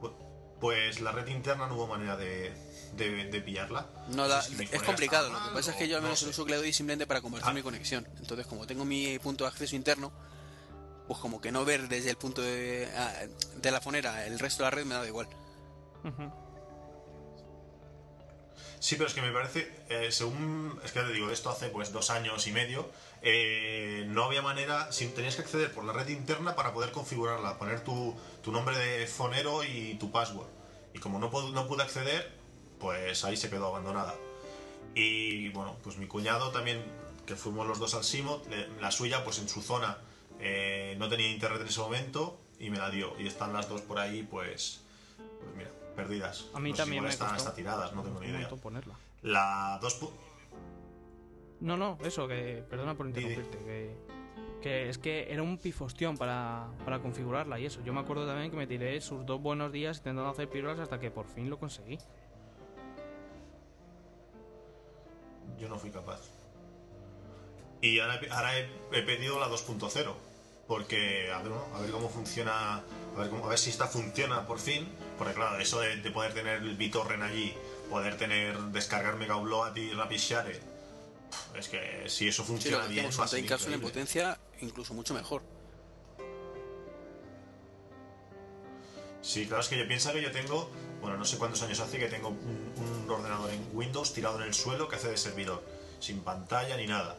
Pu- 0.00 0.14
Pues 0.60 1.00
la 1.00 1.10
red 1.12 1.26
interna 1.28 1.66
no 1.66 1.74
hubo 1.74 1.86
manera 1.86 2.16
de, 2.18 2.52
de, 2.96 3.24
de 3.30 3.40
pillarla. 3.40 3.86
No 4.08 4.28
si 4.42 4.54
mi 4.56 4.64
es 4.70 4.82
complicado, 4.82 5.30
lo 5.30 5.42
que 5.48 5.54
pasa 5.54 5.70
es 5.70 5.76
que 5.78 5.88
yo 5.88 5.96
al 5.96 6.02
no 6.02 6.08
menos 6.08 6.18
sé. 6.18 6.26
el 6.26 6.30
uso 6.32 6.44
que 6.44 6.50
le 6.50 6.56
doy 6.58 6.72
simplemente 6.74 7.06
para 7.06 7.22
convertir 7.22 7.50
Ah. 7.50 7.54
mi 7.54 7.62
conexión. 7.62 8.06
Entonces, 8.18 8.46
como 8.46 8.66
tengo 8.66 8.84
mi 8.84 9.18
punto 9.20 9.44
de 9.44 9.48
acceso 9.48 9.74
interno, 9.74 10.12
pues 11.08 11.18
como 11.18 11.40
que 11.40 11.50
no 11.50 11.64
ver 11.64 11.88
desde 11.88 12.10
el 12.10 12.16
punto 12.16 12.42
de, 12.42 12.88
ah, 12.94 13.12
de 13.56 13.70
la 13.70 13.80
fonera 13.80 14.26
el 14.26 14.38
resto 14.38 14.62
de 14.62 14.66
la 14.66 14.70
red 14.70 14.84
me 14.84 14.94
da 14.94 15.06
igual. 15.06 15.28
Ujú. 16.04 16.30
Sí, 18.80 18.96
pero 18.96 19.08
es 19.08 19.14
que 19.14 19.20
me 19.20 19.30
parece, 19.30 19.70
eh, 19.90 20.10
según, 20.10 20.80
es 20.82 20.92
que 20.92 21.00
te 21.00 21.12
digo, 21.12 21.30
esto 21.30 21.50
hace 21.50 21.68
pues 21.68 21.92
dos 21.92 22.08
años 22.08 22.46
y 22.46 22.52
medio, 22.52 22.90
eh, 23.20 24.06
no 24.08 24.24
había 24.24 24.40
manera, 24.40 24.90
si 24.90 25.06
tenías 25.08 25.36
que 25.36 25.42
acceder 25.42 25.70
por 25.70 25.84
la 25.84 25.92
red 25.92 26.08
interna 26.08 26.56
para 26.56 26.72
poder 26.72 26.90
configurarla, 26.90 27.58
poner 27.58 27.84
tu, 27.84 28.16
tu 28.42 28.50
nombre 28.50 28.78
de 28.78 29.06
fonero 29.06 29.62
y 29.64 29.96
tu 30.00 30.10
password. 30.10 30.48
Y 30.94 30.98
como 30.98 31.18
no, 31.18 31.30
no 31.52 31.68
pude 31.68 31.82
acceder, 31.82 32.32
pues 32.78 33.22
ahí 33.24 33.36
se 33.36 33.50
quedó 33.50 33.66
abandonada. 33.66 34.14
Y 34.94 35.50
bueno, 35.50 35.76
pues 35.84 35.98
mi 35.98 36.06
cuñado 36.06 36.50
también, 36.50 36.82
que 37.26 37.36
fuimos 37.36 37.66
los 37.66 37.78
dos 37.78 37.94
al 37.94 38.02
Simo, 38.02 38.40
la 38.80 38.90
suya, 38.90 39.22
pues 39.24 39.40
en 39.40 39.48
su 39.50 39.60
zona 39.60 39.98
eh, 40.40 40.96
no 40.98 41.10
tenía 41.10 41.30
internet 41.30 41.60
en 41.60 41.68
ese 41.68 41.80
momento 41.80 42.40
y 42.58 42.70
me 42.70 42.78
la 42.78 42.88
dio. 42.88 43.14
Y 43.20 43.26
están 43.26 43.52
las 43.52 43.68
dos 43.68 43.82
por 43.82 43.98
ahí, 43.98 44.22
pues, 44.22 44.80
pues 45.18 45.54
mira, 45.54 45.70
perdidas. 46.02 46.46
A 46.54 46.60
mí 46.60 46.70
No 46.70 46.76
sé 46.76 46.82
si 46.82 46.84
también 46.84 47.02
me 47.04 47.10
están 47.10 47.28
costó. 47.28 47.42
hasta 47.44 47.56
tiradas, 47.56 47.92
no 47.94 48.02
tengo 48.02 48.20
ni 48.20 48.26
idea. 48.28 48.48
ponerla. 48.48 48.94
La 49.22 49.78
2. 49.82 50.00
pu- 50.02 50.10
No, 51.60 51.76
no, 51.76 51.98
eso, 52.04 52.26
que 52.26 52.64
perdona 52.68 52.94
por 52.94 53.06
interrumpirte, 53.06 53.58
que, 53.58 53.94
que 54.62 54.88
es 54.88 54.98
que 54.98 55.32
era 55.32 55.42
un 55.42 55.58
pifostión 55.58 56.16
para, 56.16 56.68
para 56.84 57.00
configurarla 57.00 57.58
y 57.60 57.66
eso. 57.66 57.82
Yo 57.84 57.92
me 57.92 58.00
acuerdo 58.00 58.26
también 58.26 58.50
que 58.50 58.56
me 58.56 58.66
tiré 58.66 59.00
sus 59.00 59.24
dos 59.26 59.40
buenos 59.42 59.70
días 59.72 59.98
intentando 59.98 60.30
hacer 60.30 60.48
pirulas 60.48 60.78
hasta 60.78 60.98
que 60.98 61.10
por 61.10 61.26
fin 61.26 61.50
lo 61.50 61.58
conseguí. 61.58 61.98
Yo 65.58 65.68
no 65.68 65.78
fui 65.78 65.90
capaz. 65.90 66.20
Y 67.82 67.98
ahora, 67.98 68.16
he- 68.22 68.30
ahora 68.30 68.58
he, 68.58 68.68
he 68.92 69.02
pedido 69.02 69.38
la 69.38 69.48
2.0. 69.48 70.14
Porque, 70.70 71.32
a 71.32 71.38
ver, 71.38 71.48
¿no? 71.50 71.66
a 71.74 71.80
ver 71.80 71.90
cómo 71.90 72.08
funciona, 72.08 72.76
a 72.76 72.82
ver, 73.18 73.28
cómo- 73.28 73.44
a 73.44 73.48
ver 73.48 73.58
si 73.58 73.70
esta 73.70 73.88
funciona 73.88 74.46
por 74.46 74.60
fin. 74.60 74.88
Porque, 75.18 75.34
claro, 75.34 75.58
eso 75.58 75.80
de, 75.80 75.96
de 75.96 76.10
poder 76.12 76.32
tener 76.32 76.62
el 76.62 76.76
BitTorrent 76.76 77.24
allí, 77.24 77.52
poder 77.90 78.16
tener, 78.16 78.56
descargar 78.70 79.16
Mega 79.16 79.34
Upload 79.36 79.74
y 79.74 79.90
Rapid 79.90 80.16
Share, 80.18 80.60
es 81.58 81.68
que 81.68 82.04
si 82.08 82.28
eso 82.28 82.44
Sí, 82.44 82.48
funciona 82.52 82.84
que 82.84 82.92
bien, 82.92 83.06
en 83.06 83.10
cápsula 83.10 83.38
en 83.40 83.44
increíble. 83.46 83.78
potencia, 83.80 84.38
incluso 84.60 84.94
mucho 84.94 85.12
mejor. 85.12 85.42
Sí, 89.22 89.46
claro, 89.46 89.62
es 89.62 89.68
que 89.68 89.76
yo 89.76 89.88
pienso 89.88 90.12
que 90.12 90.22
yo 90.22 90.30
tengo, 90.30 90.70
bueno, 91.00 91.16
no 91.16 91.24
sé 91.24 91.36
cuántos 91.36 91.60
años 91.62 91.80
hace 91.80 91.98
que 91.98 92.06
tengo 92.06 92.28
un, 92.28 92.72
un 93.04 93.10
ordenador 93.10 93.50
en 93.50 93.66
Windows 93.72 94.14
tirado 94.14 94.36
en 94.40 94.44
el 94.46 94.54
suelo 94.54 94.88
que 94.88 94.94
hace 94.94 95.08
de 95.10 95.16
servidor, 95.16 95.64
sin 95.98 96.20
pantalla 96.20 96.76
ni 96.76 96.86
nada. 96.86 97.16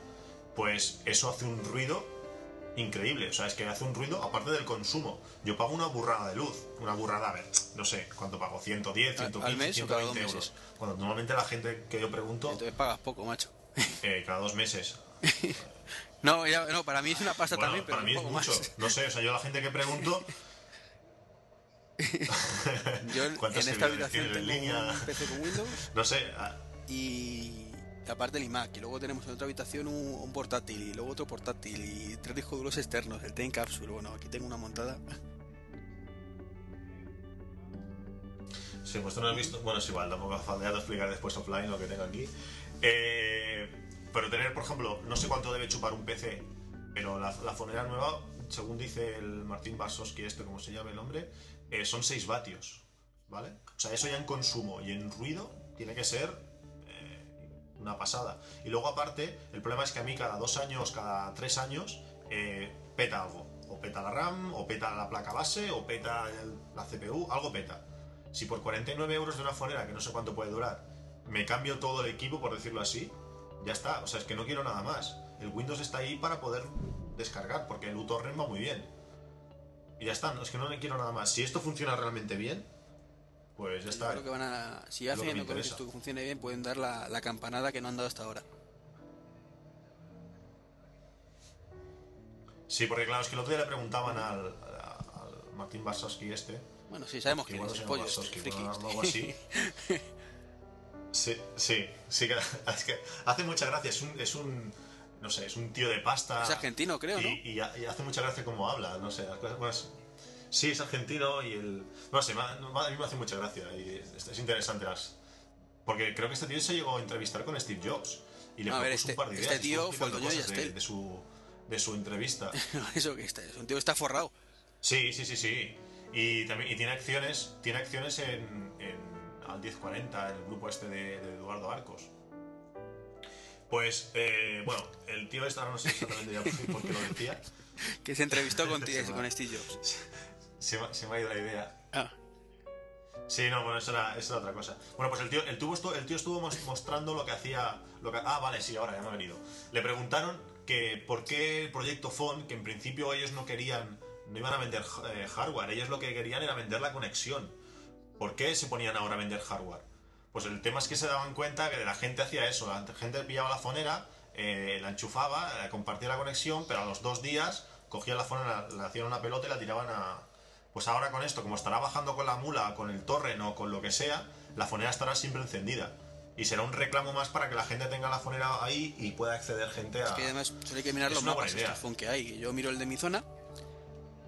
Pues 0.56 1.02
eso 1.04 1.30
hace 1.30 1.44
un 1.44 1.62
ruido 1.66 2.21
increíble, 2.76 3.30
o 3.30 3.34
sea, 3.34 3.48
es 3.48 3.54
que 3.54 3.68
hace 3.68 3.84
un 3.84 3.94
ruido 3.94 4.22
aparte 4.24 4.52
del 4.52 4.66
consumo. 4.66 5.20
Yo 5.44 5.58
pago 5.58 5.74
una 5.74 5.88
burrada 5.88 6.30
de 6.30 6.36
luz, 6.36 6.56
una 6.80 6.94
burrada, 6.94 7.30
a 7.30 7.34
ver, 7.34 7.46
no 7.76 7.84
sé 7.86 8.08
cuánto 8.16 8.40
pago, 8.40 8.60
110, 8.62 9.20
¿Al- 9.20 9.32
115, 9.32 9.48
al 9.48 9.58
mes 9.58 9.82
o 9.82 9.88
cada 9.88 10.02
dos 10.02 10.14
120 10.14 10.20
euros. 10.22 10.36
meses? 10.52 10.78
Cuando 10.78 10.98
normalmente 10.98 11.34
la 11.34 11.44
gente 11.44 11.86
que 11.90 12.00
yo 12.00 12.10
pregunto, 12.10 12.52
Entonces 12.52 12.74
pagas 12.76 13.00
poco, 13.00 13.26
macho. 13.26 13.50
eh, 14.04 14.24
cada 14.26 14.40
dos 14.40 14.56
meses. 14.56 14.96
No, 16.24 16.46
ya, 16.46 16.66
no, 16.66 16.84
para 16.84 17.02
mí 17.02 17.14
es 17.14 17.22
una 17.22 17.34
pasta 17.34 17.56
Bueno, 17.56 17.70
también, 17.70 17.86
pero 17.88 17.98
para 17.98 18.06
mí 18.06 18.16
es 18.16 18.22
mucho. 18.22 18.32
más. 18.52 18.72
No 18.78 18.92
sé, 18.92 19.08
o 19.08 19.10
sea, 19.10 19.24
yo 19.24 19.32
a 19.32 19.34
la 19.34 19.40
gente 19.40 19.60
que 19.60 19.72
pregunto, 19.72 20.24
Yo 23.16 23.26
en, 23.26 23.36
¿Cuántos 23.38 23.66
en 23.66 23.74
esta 23.74 23.86
habitación 23.86 24.32
tengo 24.32 24.46
línea? 24.46 24.92
un 24.92 25.00
PC 25.00 25.26
con 25.26 25.42
Windows 25.42 25.70
no 25.96 26.04
sé, 26.04 26.32
ah, 26.38 26.56
y 26.88 27.71
aparte 28.10 28.38
el 28.38 28.46
iMac. 28.46 28.78
Y 28.78 28.80
luego 28.80 29.00
tenemos 29.00 29.26
en 29.26 29.34
otra 29.34 29.46
habitación 29.46 29.88
un, 29.88 30.32
portátil 30.34 30.82
y 30.82 30.94
luego 30.94 31.12
otro 31.12 31.28
portátil 31.28 31.84
y 31.84 32.18
tres 32.18 32.36
discos 32.36 32.58
duros 32.58 32.78
externos, 32.78 33.24
el 33.24 33.34
Time 33.34 33.52
Capsule. 33.52 33.92
Bueno, 33.92 34.14
aquí 34.14 34.28
tengo 34.28 34.46
una 34.46 34.58
montada. 34.58 34.98
Sí, 38.84 39.00
pues 39.00 39.14
tú 39.14 39.22
no 39.22 39.28
has 39.28 39.36
visto. 39.36 39.62
Bueno, 39.62 39.80
es 39.80 39.90
igual, 39.90 40.10
tampoco 40.10 40.36
hace 40.36 40.46
falta 40.46 40.70
explicar 40.70 41.10
después 41.10 41.36
offline 41.38 41.70
lo 41.70 41.78
que 41.78 41.86
tengo 41.86 42.04
aquí. 42.04 42.28
Eh, 42.82 43.70
pero 44.12 44.30
tener, 44.30 44.54
por 44.54 44.64
ejemplo, 44.64 45.02
no 45.08 45.16
sé 45.16 45.28
cuánto 45.28 45.54
debe 45.54 45.68
chupar 45.68 45.94
un 45.94 46.04
PC, 46.04 46.44
pero 46.94 47.20
la, 47.20 47.36
la 47.44 47.54
fonera 47.54 47.84
nueva, 47.84 48.22
según 48.50 48.78
dice 48.78 49.16
el 49.16 49.46
Martín 49.46 49.78
Barsowski, 49.78 50.24
este, 50.24 50.44
como 50.44 50.60
se 50.60 50.74
llama 50.74 50.92
el 50.92 50.98
hombre, 50.98 51.32
eh, 51.70 51.86
son 51.86 52.04
6 52.04 52.28
vatios, 52.28 52.84
¿vale? 53.30 53.50
O 53.76 53.80
sea, 53.80 53.94
eso 53.94 54.08
ya 54.08 54.18
en 54.18 54.26
consumo 54.26 54.82
y 54.82 54.92
en 54.92 55.10
ruido 55.12 55.50
tiene 55.78 55.96
que 55.96 56.04
ser 56.04 56.51
una 57.82 57.98
pasada. 57.98 58.40
Y 58.64 58.70
luego, 58.70 58.88
aparte, 58.88 59.40
el 59.54 59.62
problema 59.62 59.84
es 59.84 59.92
que 59.92 60.00
a 60.00 60.04
mí 60.04 60.16
cada 60.16 60.38
dos 60.38 60.58
años, 60.58 60.92
cada 60.92 61.34
tres 61.34 61.58
años, 61.58 62.02
eh, 62.30 62.72
peta 62.96 63.24
algo. 63.24 63.48
O 63.70 63.80
peta 63.80 64.02
la 64.02 64.12
RAM, 64.12 64.54
o 64.54 64.68
peta 64.68 64.94
la 64.96 65.10
placa 65.10 65.34
base, 65.34 65.72
o 65.72 65.88
peta 65.88 66.26
la 66.76 66.86
CPU, 66.86 67.28
algo 67.32 67.52
peta. 67.52 67.86
Si 68.32 68.46
por 68.46 68.62
49 68.62 69.14
euros 69.14 69.36
de 69.38 69.44
una 69.44 69.54
fonera, 69.54 69.88
que 69.88 69.94
no 69.94 70.02
sé 70.02 70.12
cuánto 70.12 70.36
puede 70.36 70.52
durar, 70.52 70.86
me 71.28 71.46
cambio 71.46 71.80
todo 71.80 72.04
el 72.04 72.10
equipo, 72.10 72.42
por 72.42 72.54
decirlo 72.54 72.82
así, 72.82 73.12
ya 73.66 73.74
está. 73.74 74.02
O 74.04 74.08
sea, 74.08 74.20
es 74.20 74.26
que 74.26 74.36
no 74.36 74.46
quiero 74.46 74.64
nada 74.64 74.84
más. 74.84 75.18
El 75.40 75.50
Windows 75.50 75.80
está 75.80 76.00
ahí 76.00 76.18
para 76.18 76.40
poder 76.42 76.64
descargar, 77.18 77.68
porque 77.68 77.90
el 77.90 77.98
uTorrent 77.98 78.40
va 78.40 78.48
muy 78.48 78.60
bien. 78.60 78.86
Y 80.00 80.06
ya 80.06 80.12
está, 80.12 80.34
es 80.42 80.50
que 80.50 80.58
no 80.58 80.68
le 80.68 80.80
quiero 80.80 80.98
nada 80.98 81.12
más. 81.12 81.32
Si 81.32 81.44
esto 81.44 81.60
funciona 81.60 81.96
realmente 81.96 82.36
bien, 82.36 82.66
pues 83.62 83.78
ya 83.78 83.84
Yo 83.86 83.90
está. 83.92 84.10
creo 84.12 84.24
que 84.24 84.30
van 84.32 84.42
a, 84.42 84.84
si 84.90 85.08
hacen 85.08 85.38
lo 85.38 85.46
que 85.46 85.54
que 85.62 85.70
funcione 85.92 86.24
bien, 86.24 86.40
pueden 86.40 86.64
dar 86.64 86.78
la, 86.78 87.08
la 87.10 87.22
campanada 87.22 87.72
que 87.72 87.80
no 87.80 87.90
han 87.90 87.96
dado 87.96 88.08
hasta 88.08 88.24
ahora. 88.24 88.42
Sí, 92.68 92.88
porque 92.88 93.06
claro, 93.06 93.22
es 93.22 93.28
que 93.28 93.36
el 93.36 93.40
otro 93.42 93.52
día 93.54 93.60
le 93.62 93.68
preguntaban 93.68 94.18
al, 94.18 94.48
al 94.48 95.44
Martín 95.56 95.84
Barsowski 95.84 96.32
este, 96.32 96.60
Bueno, 96.90 97.06
sí, 97.08 97.22
sabemos 97.22 97.46
que 97.46 97.54
es 97.56 97.60
el 97.62 97.84
pollo, 97.84 98.06
este, 98.06 98.18
Barsowski, 98.22 98.40
friki. 98.40 98.58
bueno, 98.64 98.72
algo 98.90 99.02
así. 99.04 99.36
Sí, 101.12 101.38
sí, 101.56 101.86
sí 102.10 102.28
que, 102.28 102.34
es 102.76 102.84
que 102.84 103.00
hace 103.26 103.44
mucha 103.44 103.68
gracia, 103.68 103.90
es 103.92 104.02
un, 104.02 104.20
es 104.20 104.34
un, 104.34 104.74
no 105.22 105.30
sé, 105.30 105.46
es 105.46 105.56
un 105.56 105.72
tío 105.72 105.88
de 105.88 106.00
pasta. 106.00 106.42
Es 106.42 106.50
argentino, 106.50 106.98
creo, 106.98 107.20
y, 107.20 107.24
¿no? 107.24 107.30
y, 107.30 107.60
ha- 107.60 107.78
y 107.78 107.86
hace 107.86 108.02
mucha 108.02 108.22
gracia 108.22 108.44
cómo 108.44 108.68
habla, 108.68 108.98
no 108.98 109.12
sé, 109.12 109.28
las 109.28 109.38
cosas. 109.38 109.90
Sí, 110.52 110.70
es 110.72 110.80
argentino 110.82 111.42
y 111.42 111.54
el... 111.54 111.84
No 112.12 112.22
sé, 112.22 112.34
a 112.34 112.56
mí 112.60 112.98
me 113.00 113.06
hace 113.06 113.16
mucha 113.16 113.38
gracia 113.38 113.64
y 113.76 114.02
es, 114.16 114.28
es 114.28 114.38
interesante 114.38 114.86
las... 114.86 115.16
Porque 115.86 116.14
creo 116.14 116.28
que 116.28 116.36
este 116.36 116.46
tío 116.46 116.60
se 116.60 116.74
llegó 116.76 116.98
a 116.98 117.02
entrevistar 117.02 117.44
con 117.44 117.60
Steve 117.60 117.80
Jobs 117.84 118.20
y 118.58 118.64
le 118.64 118.72
A 118.72 118.78
ver, 118.80 118.92
este- 118.92 119.14
un 119.14 119.16
par 119.16 119.30
de 119.30 119.36
este 119.36 119.48
ideas. 119.48 119.60
y 119.66 119.68
tío 119.70 119.92
fue 119.92 120.08
el 120.08 120.12
dueño 120.14 120.30
de 120.30 120.36
Yastel. 120.36 120.74
de, 120.76 120.82
su, 120.82 121.20
de 121.70 121.80
su 121.80 121.96
entrevista. 121.96 122.52
Eso 122.96 123.16
que 123.16 123.24
está, 123.24 123.44
es 123.44 123.56
un 123.56 123.66
tío 123.66 123.76
que 123.76 123.80
está 123.80 123.96
forrado. 123.96 124.32
Sí, 124.82 125.12
sí, 125.14 125.26
sí, 125.26 125.36
sí. 125.38 125.76
Y 126.14 126.46
también 126.46 126.70
y 126.72 126.76
tiene 126.76 126.92
acciones, 126.92 127.56
tiene 127.64 127.80
acciones 127.80 128.20
en, 128.20 128.74
en 128.80 129.00
al 129.48 129.60
1040, 129.62 130.30
el 130.36 130.44
grupo 130.46 130.68
este 130.70 130.88
de, 130.90 131.20
de 131.22 131.36
Eduardo 131.36 131.72
Arcos. 131.72 132.04
Pues, 133.70 134.12
eh, 134.14 134.62
bueno, 134.66 134.84
el 135.08 135.30
tío 135.30 135.46
este, 135.46 135.60
ahora 135.62 135.72
no 135.72 135.78
sé 135.78 135.90
exactamente 135.90 136.34
ya 136.34 136.44
por 136.72 136.82
qué 136.82 136.92
lo 136.94 137.02
decía, 137.02 137.42
Que 138.04 138.16
se 138.16 138.24
entrevistó 138.24 138.64
con, 138.70 138.82
va. 138.82 139.16
con 139.16 139.32
Steve 139.32 139.58
Jobs. 139.58 139.98
Se 140.62 140.80
me, 140.80 140.94
se 140.94 141.08
me 141.08 141.18
ha 141.18 141.20
ido 141.20 141.30
la 141.30 141.38
idea. 141.40 141.82
Ah, 141.94 142.12
Sí, 143.28 143.50
no, 143.50 143.64
bueno, 143.64 143.78
eso 143.80 143.92
era, 143.92 144.18
eso 144.18 144.34
era 144.34 144.42
otra 144.42 144.54
cosa. 144.54 144.78
Bueno, 144.98 145.10
pues 145.10 145.22
el 145.22 145.30
tío, 145.30 145.42
el, 145.44 145.58
tuvo 145.58 145.74
esto- 145.74 145.96
el 145.96 146.06
tío 146.06 146.18
estuvo 146.18 146.42
mos- 146.42 146.64
mostrando 146.66 147.14
lo 147.14 147.26
que 147.26 147.32
hacía... 147.32 147.82
Lo 148.02 148.12
que, 148.12 148.20
ah, 148.24 148.40
vale, 148.40 148.62
sí, 148.62 148.76
ahora 148.76 148.94
ya 148.94 149.02
me 149.02 149.08
ha 149.08 149.12
venido. 149.12 149.38
Le 149.72 149.82
preguntaron 149.82 150.38
que 150.66 151.02
por 151.08 151.24
qué 151.24 151.64
el 151.64 151.72
proyecto 151.72 152.10
Phone, 152.10 152.46
que 152.48 152.56
en 152.56 152.64
principio 152.64 153.14
ellos 153.14 153.32
no 153.32 153.46
querían, 153.46 154.00
no 154.28 154.38
iban 154.38 154.54
a 154.54 154.58
vender 154.58 154.84
eh, 155.14 155.28
hardware, 155.34 155.70
ellos 155.70 155.88
lo 155.90 156.00
que 156.00 156.14
querían 156.14 156.44
era 156.44 156.56
vender 156.56 156.82
la 156.82 156.92
conexión. 156.92 157.50
¿Por 158.20 158.36
qué 158.36 158.54
se 158.56 158.68
ponían 158.68 158.98
ahora 158.98 159.14
a 159.16 159.18
vender 159.18 159.40
hardware? 159.40 159.82
Pues 160.34 160.46
el 160.46 160.62
tema 160.62 160.80
es 160.80 160.88
que 160.90 160.96
se 160.98 161.08
daban 161.08 161.34
cuenta 161.34 161.70
que 161.70 161.86
la 161.86 161.96
gente 161.96 162.22
hacía 162.24 162.48
eso, 162.50 162.68
la 162.68 162.86
gente 162.96 163.24
pillaba 163.24 163.50
la 163.50 163.58
fonera, 163.58 164.08
eh, 164.34 164.80
la 164.82 164.90
enchufaba, 164.90 165.66
eh, 165.66 165.70
compartía 165.70 166.10
la 166.10 166.18
conexión, 166.18 166.66
pero 166.68 166.82
a 166.82 166.86
los 166.86 167.02
dos 167.02 167.22
días 167.22 167.68
cogían 167.88 168.18
la 168.18 168.24
fonera, 168.26 168.68
le 168.70 168.84
hacían 168.84 169.06
una 169.06 169.22
pelota 169.22 169.48
y 169.48 169.50
la 169.50 169.60
tiraban 169.60 169.88
a... 169.90 170.20
Pues 170.74 170.88
ahora 170.88 171.12
con 171.12 171.24
esto, 171.24 171.44
como 171.44 171.56
estará 171.56 171.80
bajando 171.80 172.16
con 172.16 172.26
la 172.26 172.36
mula, 172.36 172.76
con 172.76 172.90
el 172.90 173.04
torren 173.04 173.42
o 173.42 173.56
con 173.56 173.72
lo 173.72 173.82
que 173.82 173.92
sea, 173.92 174.26
la 174.56 174.68
fonera 174.68 174.90
estará 174.90 175.16
siempre 175.16 175.42
encendida. 175.42 175.92
Y 176.38 176.46
será 176.46 176.62
un 176.62 176.72
reclamo 176.72 177.12
más 177.12 177.28
para 177.30 177.50
que 177.50 177.56
la 177.56 177.66
gente 177.66 177.86
tenga 177.88 178.10
la 178.10 178.20
fonera 178.20 178.64
ahí 178.64 178.96
y 178.98 179.12
pueda 179.12 179.34
acceder 179.34 179.70
gente 179.70 180.02
a... 180.02 180.06
es 180.06 180.12
que 180.12 180.24
además 180.24 180.54
solo 180.64 180.78
hay 180.78 180.84
que 180.84 180.94
mirar 180.94 181.12
Es 181.12 181.16
los 181.16 181.24
mapas 181.24 181.54
estos 181.54 181.98
que 181.98 182.08
hay. 182.08 182.40
Yo 182.40 182.54
miro 182.54 182.70
el 182.70 182.80
de 182.80 182.86
mi 182.86 182.96
zona 182.96 183.24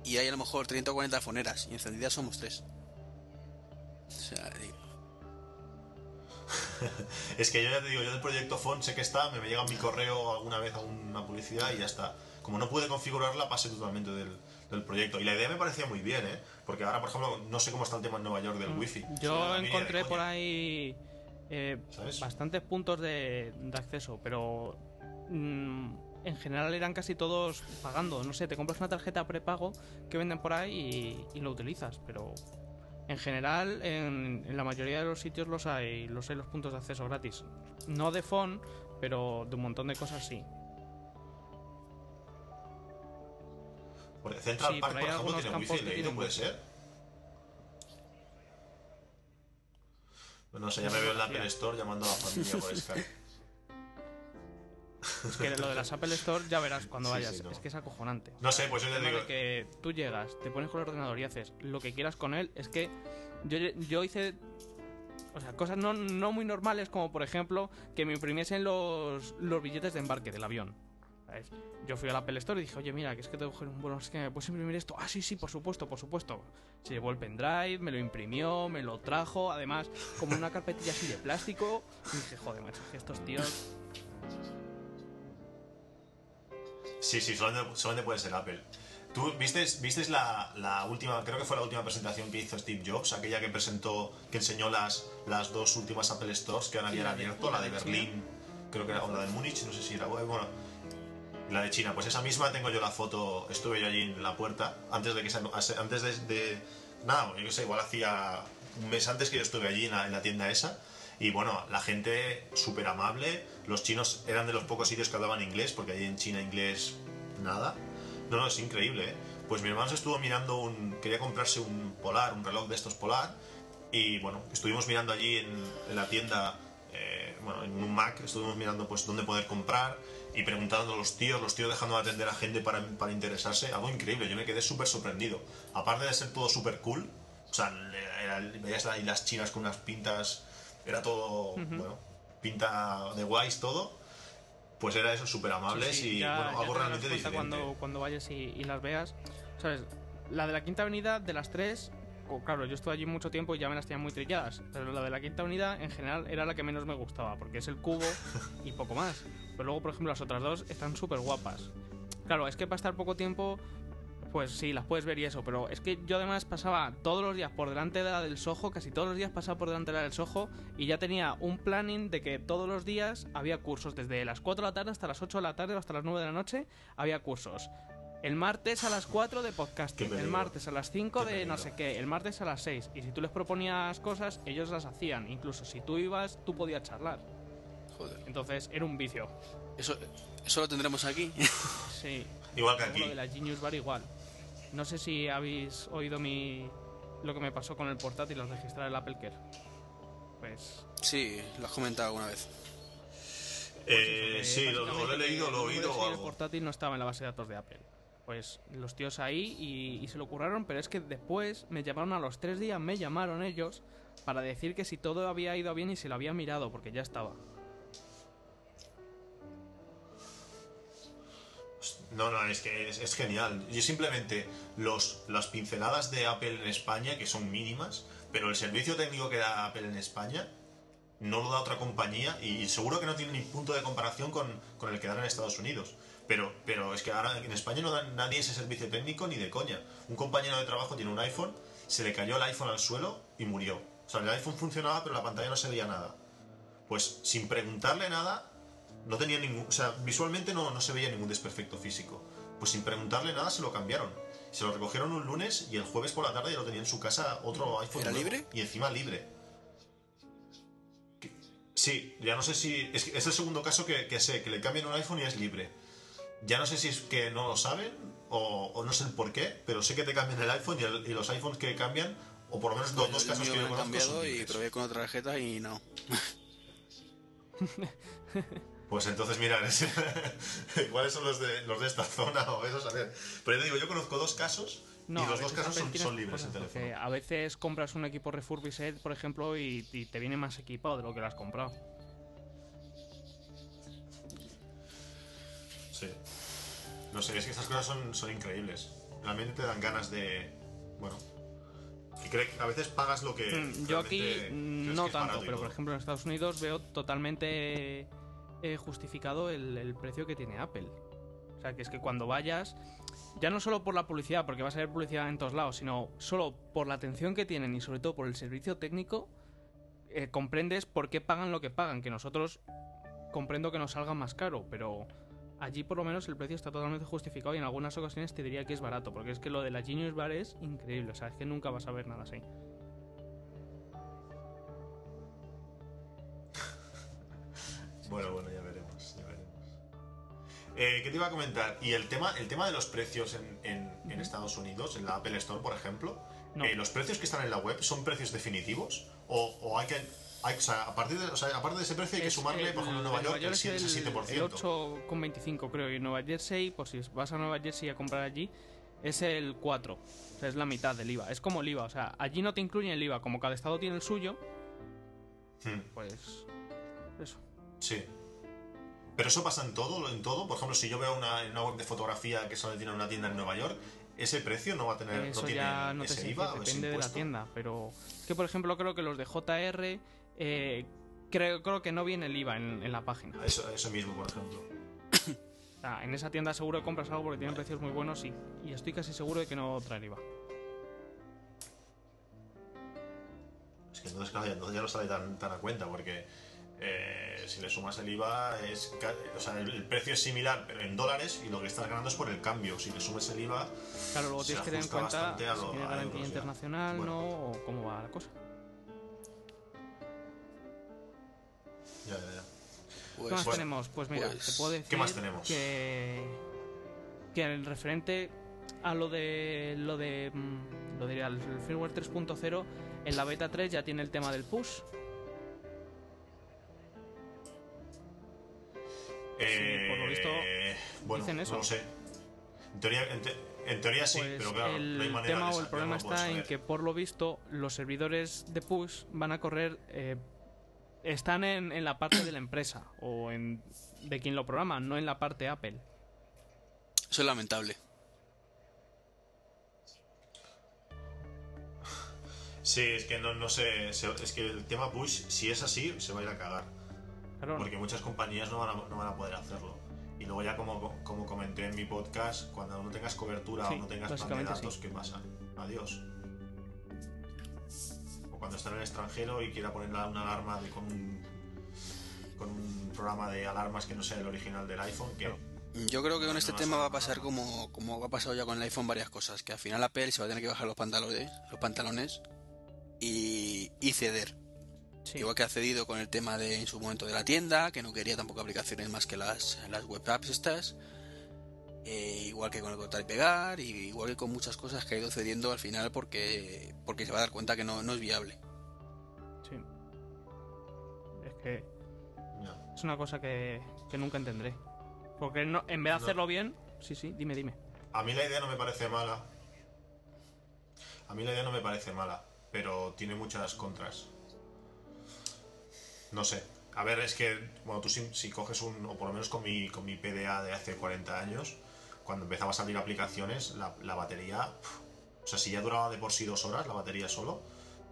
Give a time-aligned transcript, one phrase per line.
[0.03, 2.63] y hay a lo mejor 30 o 40 foneras y encendidas somos tres.
[4.07, 4.83] O sea, digo,
[7.37, 9.63] Es que yo ya te digo, yo del proyecto Phone sé que está, me llega
[9.65, 12.15] mi correo alguna vez a una publicidad y ya está.
[12.43, 14.37] Como no pude configurarla, pasé totalmente del,
[14.69, 15.19] del proyecto.
[15.19, 16.39] Y la idea me parecía muy bien, ¿eh?
[16.65, 18.99] Porque ahora, por ejemplo, no sé cómo está el tema en Nueva York del wifi.
[18.99, 19.15] Mm.
[19.21, 20.95] Yo no tenía encontré por ahí
[21.49, 21.77] eh,
[22.19, 24.77] bastantes puntos de, de acceso, pero
[25.29, 25.95] mm,
[26.25, 28.23] en general eran casi todos pagando.
[28.23, 29.73] No sé, te compras una tarjeta prepago
[30.09, 32.33] que venden por ahí y, y lo utilizas, pero
[33.07, 36.71] en general en, en la mayoría de los sitios los hay, los hay los puntos
[36.71, 37.43] de acceso gratis.
[37.87, 38.61] No de phone,
[39.01, 40.43] pero de un montón de cosas sí.
[44.23, 46.59] Porque Central Sí, Park, por ejemplo, tiene wifi leído, tienen ¿puede ser?
[50.51, 51.23] Pues no sé, ya me veo en la.
[51.25, 53.05] Apple Store llamando a la familia por Skype.
[55.27, 57.35] Es que lo de las Apple Store ya verás cuando Sí, vayas.
[57.37, 57.51] sí, no.
[57.51, 58.31] Es que es acojonante.
[58.39, 59.19] No sé, pues yo te digo.
[59.19, 62.33] de que tú llegas, te pones con el ordenador y haces lo que quieras con
[62.33, 62.89] él, es que
[63.45, 64.35] yo, yo hice.
[65.35, 69.61] O sea, cosas no, no muy normales, como por ejemplo que me imprimiesen los, los
[69.61, 70.75] billetes de embarque del avión.
[71.33, 71.47] ¿Sabes?
[71.87, 73.55] Yo fui a la Apple Store y dije, oye, mira, que es que tengo que
[73.57, 74.95] coger un vuelo, es que me puedes imprimir esto.
[74.99, 76.43] Ah, sí, sí, por supuesto, por supuesto.
[76.83, 79.89] Se llevó el pendrive, me lo imprimió, me lo trajo, además,
[80.19, 81.83] como una carpetilla así de plástico.
[82.13, 83.75] Y dije, joder, macho, que estos tíos.
[86.99, 88.61] Sí, sí, solamente, solamente puede ser Apple.
[89.13, 92.83] ¿Tú vistes, vistes la, la última, creo que fue la última presentación que hizo Steve
[92.85, 97.07] Jobs, aquella que presentó, que enseñó las, las dos últimas Apple Stores que habían de-
[97.09, 98.23] abierto, la de la de Berlín,
[98.71, 100.47] creo que era, o la de Múnich, no sé si era, bueno,
[101.51, 104.35] la de China, pues esa misma tengo yo la foto, estuve yo allí en la
[104.37, 105.29] puerta, antes de que
[105.77, 106.57] antes de, de-
[107.05, 108.41] nada, yo sé, igual hacía
[108.81, 110.79] un mes antes que yo estuve allí en la, en la tienda esa,
[111.19, 115.41] y bueno, la gente súper amable, los chinos eran de los pocos sitios que hablaban
[115.41, 116.95] inglés, porque allí en China inglés
[117.41, 117.75] nada.
[118.29, 119.13] No, no, es increíble, ¿eh?
[119.47, 120.97] Pues mi hermano estuvo mirando un...
[121.01, 123.35] quería comprarse un polar, un reloj de estos polar,
[123.91, 126.57] y bueno, estuvimos mirando allí en, en la tienda,
[126.93, 129.97] eh, bueno, en un Mac, estuvimos mirando pues dónde poder comprar
[130.35, 133.71] y preguntando a los tíos, los tíos dejando de atender a gente para, para interesarse,
[133.73, 135.41] algo increíble, yo me quedé súper sorprendido.
[135.73, 137.09] Aparte de ser todo súper cool,
[137.49, 137.71] o sea,
[138.61, 140.43] veías ahí las chinas con unas pintas,
[140.85, 141.99] era todo, bueno,
[142.41, 143.97] pinta de guays todo,
[144.79, 147.35] pues era eso, súper amables Sí, sí, y ya- bueno, ya algo realmente diferente.
[147.37, 149.13] Cuando, cuando vayas y, y las veas,
[149.61, 149.81] ¿sabes?
[150.31, 151.91] La de la Quinta Avenida, de las tres,
[152.43, 155.01] claro, yo estuve allí mucho tiempo y ya me las tenía muy trilladas, pero la
[155.01, 157.77] de la Quinta Avenida en general era la que menos me gustaba, porque es el
[157.77, 158.05] cubo
[158.63, 159.25] y poco más.
[159.51, 161.71] Pero luego, por ejemplo, las otras dos están súper guapas.
[162.25, 163.59] Claro, es que para estar poco tiempo,
[164.31, 167.35] pues sí, las puedes ver y eso, pero es que yo además pasaba todos los
[167.35, 169.97] días por delante de la del Soho, casi todos los días pasaba por delante de
[169.97, 173.93] la del Soho, y ya tenía un planning de que todos los días había cursos,
[173.93, 176.03] desde las 4 de la tarde hasta las 8 de la tarde o hasta las
[176.03, 176.65] 9 de la noche,
[176.95, 177.69] había cursos.
[178.23, 181.57] El martes a las 4 de podcasting, el martes a las 5 Qué de no
[181.57, 182.91] sé qué, el martes a las 6.
[182.95, 185.29] Y si tú les proponías cosas, ellos las hacían.
[185.29, 187.19] Incluso si tú ibas, tú podías charlar.
[187.97, 188.17] Joder.
[188.25, 189.27] Entonces era un vicio.
[189.77, 189.97] Eso,
[190.45, 191.31] eso lo tendremos aquí.
[192.03, 192.25] Sí.
[192.57, 193.09] Igual que Como lo aquí.
[193.09, 194.01] de la Genius Bar igual.
[194.73, 196.69] No sé si habéis oído mi
[197.23, 199.35] lo que me pasó con el portátil al registrar el Apple Care.
[200.41, 202.47] Pues Sí, lo has comentado alguna vez.
[203.87, 206.21] Eh, Eh, sí, lo, lo he leído, lo he el oído algo.
[206.23, 207.79] portátil no estaba en la base de datos de Apple.
[208.25, 209.57] Pues los tíos ahí
[210.01, 212.95] y, se lo curraron, pero es que después me llamaron a los tres días, me
[212.95, 213.81] llamaron ellos
[214.25, 217.01] para decir que si todo había ido bien y se lo había mirado, porque ya
[217.01, 217.33] estaba.
[222.11, 223.67] No, no, es que es, es genial.
[223.69, 224.47] Yo simplemente
[224.77, 229.37] los, las pinceladas de Apple en España, que son mínimas, pero el servicio técnico que
[229.37, 230.47] da Apple en España
[231.19, 234.47] no lo da otra compañía y seguro que no tiene ni punto de comparación con,
[234.77, 235.95] con el que dan en Estados Unidos.
[236.27, 239.49] Pero, pero es que ahora en España no da nadie ese servicio técnico ni de
[239.49, 239.81] coña.
[240.07, 241.53] Un compañero de trabajo tiene un iPhone,
[241.87, 243.81] se le cayó el iPhone al suelo y murió.
[244.05, 246.15] O sea, el iPhone funcionaba, pero la pantalla no se veía nada.
[246.87, 248.51] Pues sin preguntarle nada,
[249.05, 249.65] no tenía ningún.
[249.67, 252.23] O sea, visualmente no, no se veía ningún desperfecto físico.
[252.59, 254.09] Pues sin preguntarle nada se lo cambiaron.
[254.51, 256.85] Se lo recogieron un lunes y el jueves por la tarde ya lo tenía en
[256.85, 258.03] su casa otro iPhone.
[258.03, 258.29] ¿Era nuevo.
[258.29, 258.47] libre?
[258.53, 259.27] Y encima libre.
[261.75, 262.89] Sí, ya no sé si.
[262.93, 265.37] Es, es el segundo caso que, que sé, que le cambian un iPhone y es
[265.37, 265.71] libre.
[266.45, 267.91] Ya no sé si es que no lo saben
[268.29, 270.83] o, o no sé el por qué, pero sé que te cambian el iPhone y,
[270.83, 272.17] el- y los iPhones que cambian,
[272.49, 273.75] o por lo menos los dos casos que yo conozco.
[273.83, 275.79] son cambiado y probé con otra tarjeta y no.
[278.89, 279.87] Pues entonces, mira, es-
[280.91, 282.85] ¿cuáles son los de, los de esta zona o esos?
[282.85, 283.11] A ver.
[283.43, 286.43] Pero yo te digo, yo conozco dos casos y los dos casos son, son libres
[286.43, 286.85] en teléfono.
[286.99, 291.03] A veces compras un equipo refurbished, por ejemplo, y, y te viene más equipado de
[291.03, 291.73] lo que lo has comprado.
[295.91, 296.09] Sí.
[297.13, 298.91] No sé, es que estas cosas son, son increíbles.
[299.23, 300.51] Realmente te dan ganas de.
[300.99, 301.17] Bueno.
[302.21, 303.51] Que cree a veces pagas lo que.
[303.51, 308.07] Mm, Yo aquí no tanto, pero por ejemplo en Estados Unidos veo totalmente
[308.61, 310.87] eh, justificado el, el precio que tiene Apple.
[311.57, 312.75] O sea, que es que cuando vayas,
[313.41, 316.09] ya no solo por la publicidad, porque vas a ver publicidad en todos lados, sino
[316.17, 319.29] solo por la atención que tienen y sobre todo por el servicio técnico,
[320.09, 322.59] eh, comprendes por qué pagan lo que pagan, que nosotros
[323.31, 325.07] comprendo que nos salga más caro, pero
[325.63, 328.65] allí por lo menos el precio está totalmente justificado y en algunas ocasiones te diría
[328.65, 331.29] que es barato, porque es que lo de la Genius Bar es increíble, o sea,
[331.29, 332.37] es que nunca vas a ver nada así.
[338.09, 339.43] Bueno, bueno, ya veremos, ya veremos.
[340.75, 341.77] Eh, ¿Qué te iba a comentar?
[341.81, 345.15] Y el tema, el tema de los precios en, en- en Estados Unidos, en la
[345.15, 346.19] Apple Store, por ejemplo,
[346.55, 346.65] No.
[346.65, 349.07] eh, ¿los precios que están en la web son precios definitivos?
[349.27, 349.95] ¿O, o hay que...?
[350.43, 352.33] Hay- o sea, a partir de, o sea, aparte de ese precio hay que Es
[352.33, 354.29] sumarle, el- por ejemplo, en Nueva el York, el, es 7, el, 7%.
[354.29, 358.49] el 8,25 creo, y Nueva Jersey, por si vas a Nueva Jersey a comprar allí,
[359.01, 359.95] es el 4.
[359.95, 361.29] O sea, es la mitad del IVA.
[361.31, 363.21] Es como el IVA, o sea, allí no te incluyen el IVA.
[363.21, 364.37] Como cada estado tiene el suyo,
[365.65, 366.45] Hmm, pues...
[367.21, 367.37] Eso.
[367.79, 368.03] sí.
[369.15, 370.47] Pero eso pasa en todo, en todo.
[370.47, 373.27] Por ejemplo, si yo veo una, una web de fotografía que solo tiene una tienda
[373.29, 373.77] en Nueva York,
[374.17, 376.63] ese precio no va a tener, Eso no tiene ya no ese IVA decir, o
[376.63, 379.99] ese depende de la tienda, pero es que por ejemplo creo que los de JR
[380.37, 380.85] eh,
[381.29, 383.43] creo, creo que no viene el IVA en, en la página.
[383.45, 384.61] Eso, eso mismo, por ejemplo.
[386.01, 388.33] En esa tienda seguro que compras algo porque tienen precios muy buenos y,
[388.65, 390.15] y estoy casi seguro de que no trae IVA.
[393.91, 396.25] Es que entonces, claro, ya, entonces ya no sale tan, tan a cuenta, porque
[396.79, 398.93] eh, si le sumas el IVA, es,
[399.35, 402.07] o sea, el, el precio es similar, pero en dólares, y lo que estás ganando
[402.07, 402.79] es por el cambio.
[402.79, 403.67] Si le sumas el IVA,
[404.13, 407.21] Claro, luego tienes que tener en cuenta si tiene garantía internacional, Bueno.
[407.21, 407.27] ¿no?
[407.51, 408.29] O cómo va la cosa.
[412.07, 412.43] Ya, ya, ya.
[413.15, 413.89] ¿Qué más Pues, bueno, tenemos?
[413.89, 415.47] Pues mira, pues, te puedo decir ¿qué más tenemos?
[415.47, 416.23] que
[417.35, 418.29] que el referente
[418.83, 422.63] a lo de lo de mm, lo diría el firmware 3.0
[423.05, 424.79] en la beta 3 ya tiene el tema del push.
[429.39, 430.29] Eh, por lo visto,
[431.05, 431.51] bueno, dicen eso.
[431.53, 431.81] no lo sé.
[432.73, 433.35] En teoría, en, te-
[433.67, 436.29] en teoría sí, Pues pero claro, el no hay manera tema o el problema está
[436.29, 440.15] en que por lo visto los servidores de push van a correr eh,
[441.03, 443.63] están en, en la parte de la empresa o en
[444.03, 445.79] de quien lo programa, no en la parte Apple.
[447.09, 447.75] Eso es lamentable.
[452.61, 456.13] Sí, es que no, no sé, es que el tema push, si es así, se
[456.13, 456.63] va a ir a cagar.
[457.39, 459.77] Claro, Porque muchas compañías no van a, no van a poder hacerlo.
[460.17, 463.77] Y luego ya como, como comenté en mi podcast, cuando no tengas cobertura Sí, o
[463.79, 464.79] no tengas plan de datos, sí.
[464.79, 465.21] ¿qué pasa?
[465.57, 466.01] Adiós.
[468.43, 471.23] Cuando está en el extranjero y quiera poner una alarma de- con, un,
[472.37, 475.33] con un programa de alarmas que no sea el original del iPhone, que.
[475.87, 478.57] Yo creo que con este tema va a pasar como, como ha pasado ya con
[478.57, 480.75] el iPhone varias cosas, que al final Apple se va a tener que bajar los
[480.75, 482.21] pantalones, los pantalones
[482.99, 484.35] y, y ceder.
[485.05, 485.19] sí.
[485.19, 487.81] Igual que ha cedido con el tema de en su momento de la tienda, que
[487.81, 490.75] no quería tampoco aplicaciones más que las, las web apps estas.
[491.85, 494.95] Eh, igual que con el cortar y pegar, y igual que con muchas cosas que
[494.95, 497.93] ha ido cediendo al final porque, porque se va a dar cuenta que no, no
[497.93, 498.37] es viable.
[499.49, 499.55] Sí.
[501.25, 501.63] Es que
[502.75, 503.61] es una cosa que,
[503.91, 504.55] que nunca entenderé.
[505.19, 506.03] Porque no, en vez de No.
[506.05, 507.53] hacerlo bien, sí, sí, dime, dime.
[507.91, 509.23] A mí la idea no me parece mala.
[511.09, 514.07] A mí la idea no me parece mala, pero tiene muchas contras.
[516.11, 516.43] No sé.
[516.75, 519.43] A ver, es que, bueno, tú si, si coges un, o por lo menos con
[519.43, 521.55] mi, con mi PDA de hace 40 años,
[522.03, 524.79] cuando empezabas a abrir aplicaciones, la, la batería, pf,
[525.23, 527.41] o sea, si ya duraba de por sí dos horas la batería solo,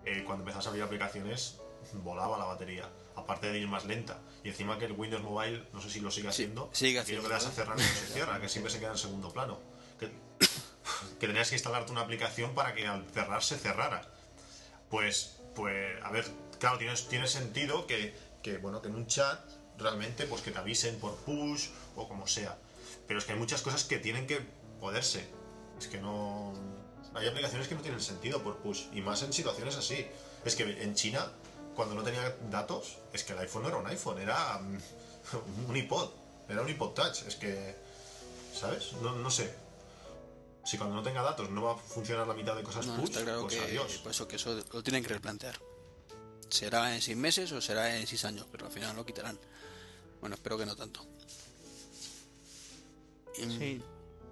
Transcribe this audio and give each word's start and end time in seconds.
eh, 0.06 0.24
cuando 0.26 0.44
empezabas 0.44 0.66
a 0.66 0.70
abrir 0.70 0.84
aplicaciones, 0.84 1.60
volaba 2.04 2.38
la 2.38 2.46
batería, 2.46 2.90
aparte 3.16 3.52
de 3.52 3.60
ir 3.60 3.68
más 3.68 3.86
lenta. 3.86 4.20
Y 4.44 4.50
encima 4.50 4.78
que 4.78 4.86
el 4.86 4.94
Windows 4.94 5.24
Mobile, 5.24 5.68
no 5.74 5.82
sé 5.82 5.90
si 5.90 6.00
lo 6.00 6.12
sigue 6.12 6.32
Sí, 6.32 6.44
haciendo, 6.44 6.70
sigue 6.74 7.00
aquello 7.00 7.22
que 7.22 7.28
haciendo, 7.28 7.30
le 7.30 7.36
das 7.36 7.46
a 7.46 7.52
cerrar 7.52 7.80
y 7.80 7.82
no 7.82 7.88
se 7.88 8.14
cierra, 8.14 8.42
que 8.42 8.50
siempre 8.50 8.72
se 8.72 8.80
queda 8.80 8.92
en 8.92 8.98
segundo 8.98 9.32
plano. 9.32 9.60
Que, 10.00 10.12
que 11.20 11.28
tenías 11.28 11.50
que 11.50 11.56
instalarte 11.56 11.92
una 11.92 12.02
aplicación 12.02 12.54
para 12.54 12.74
que 12.74 12.88
al 12.88 13.06
cerrar 13.12 13.44
se 13.44 13.58
cerrara. 13.58 14.02
Pues, 14.90 15.38
pues, 15.56 16.04
a 16.04 16.12
ver, 16.12 16.26
claro, 16.60 16.78
tiene, 16.78 16.96
tiene 17.10 17.28
sentido 17.28 17.88
que, 17.88 18.14
que, 18.42 18.58
bueno, 18.58 18.82
que 18.82 18.90
en 18.90 18.96
un 18.96 19.08
chat 19.08 19.40
realmente, 19.78 20.26
pues 20.26 20.42
que 20.42 20.52
te 20.52 20.60
avisen 20.60 21.00
por 21.00 21.16
push 21.18 21.70
o 21.96 22.08
como 22.08 22.28
sea. 22.28 22.58
Pero 23.08 23.20
es 23.20 23.26
que 23.26 23.34
hay 23.34 23.40
muchas 23.40 23.62
cosas 23.62 23.84
que 23.84 23.98
tienen 23.98 24.28
que 24.28 24.42
poderse. 24.80 25.28
Es 25.78 25.88
que 25.88 26.00
no... 26.00 26.54
Hay 27.14 27.28
aplicaciones 27.28 27.68
que 27.68 27.76
no 27.76 27.82
tienen 27.82 28.00
sentido 28.00 28.42
por 28.42 28.58
push, 28.58 28.86
y 28.94 29.02
más 29.02 29.22
en 29.24 29.34
situaciones 29.34 29.76
así. 29.76 30.08
Es 30.46 30.56
que 30.56 30.64
en 30.82 30.96
China, 30.96 31.32
cuando 31.76 31.94
no 31.96 32.04
tenía 32.04 32.36
datos, 32.50 32.98
es 33.14 33.24
que 33.24 33.34
el 33.34 33.40
iPhone 33.40 33.64
no 33.64 33.68
era 33.70 33.78
un 33.78 33.88
iPhone, 33.88 34.20
era 34.20 34.60
mm, 34.60 34.78
un 35.70 35.76
iPod, 35.76 36.10
era 36.48 36.62
un 36.62 36.70
iPod 36.70 36.94
Touch. 36.94 37.24
Es 37.28 37.36
que, 37.36 37.76
¿sabes? 38.54 38.94
No, 39.02 39.16
no 39.16 39.30
sé. 39.30 39.54
Si 40.64 40.78
cuando 40.78 40.96
no 40.96 41.04
tenga 41.04 41.22
datos 41.24 41.50
no 41.50 41.64
va 41.64 41.74
a 41.74 41.76
funcionar 41.76 42.28
la 42.28 42.36
mitad 42.36 42.56
de 42.56 42.64
cosas 42.64 42.86
No, 42.86 42.96
push, 42.96 43.10
está 43.10 43.24
claro 43.24 43.42
pues 43.42 43.56
que, 43.56 43.62
adiós. 43.62 44.00
pues 44.04 44.16
eso, 44.16 44.28
que 44.28 44.36
eso 44.36 44.58
lo 44.72 44.84
tienen 44.84 45.04
que 45.04 45.10
replantear. 45.10 45.60
Será 46.50 46.94
en 46.94 47.02
seis 47.02 47.18
meses 47.18 47.52
o 47.52 47.62
será 47.62 47.98
en 47.98 48.06
seis 48.06 48.26
años, 48.26 48.46
pero 48.52 48.68
al 48.68 48.72
final 48.72 48.96
lo 48.96 49.06
quitarán. 49.06 49.40
Bueno, 50.20 50.36
espero 50.36 50.58
que 50.58 50.66
no 50.66 50.76
tanto. 50.76 51.06
Sí, 53.34 53.82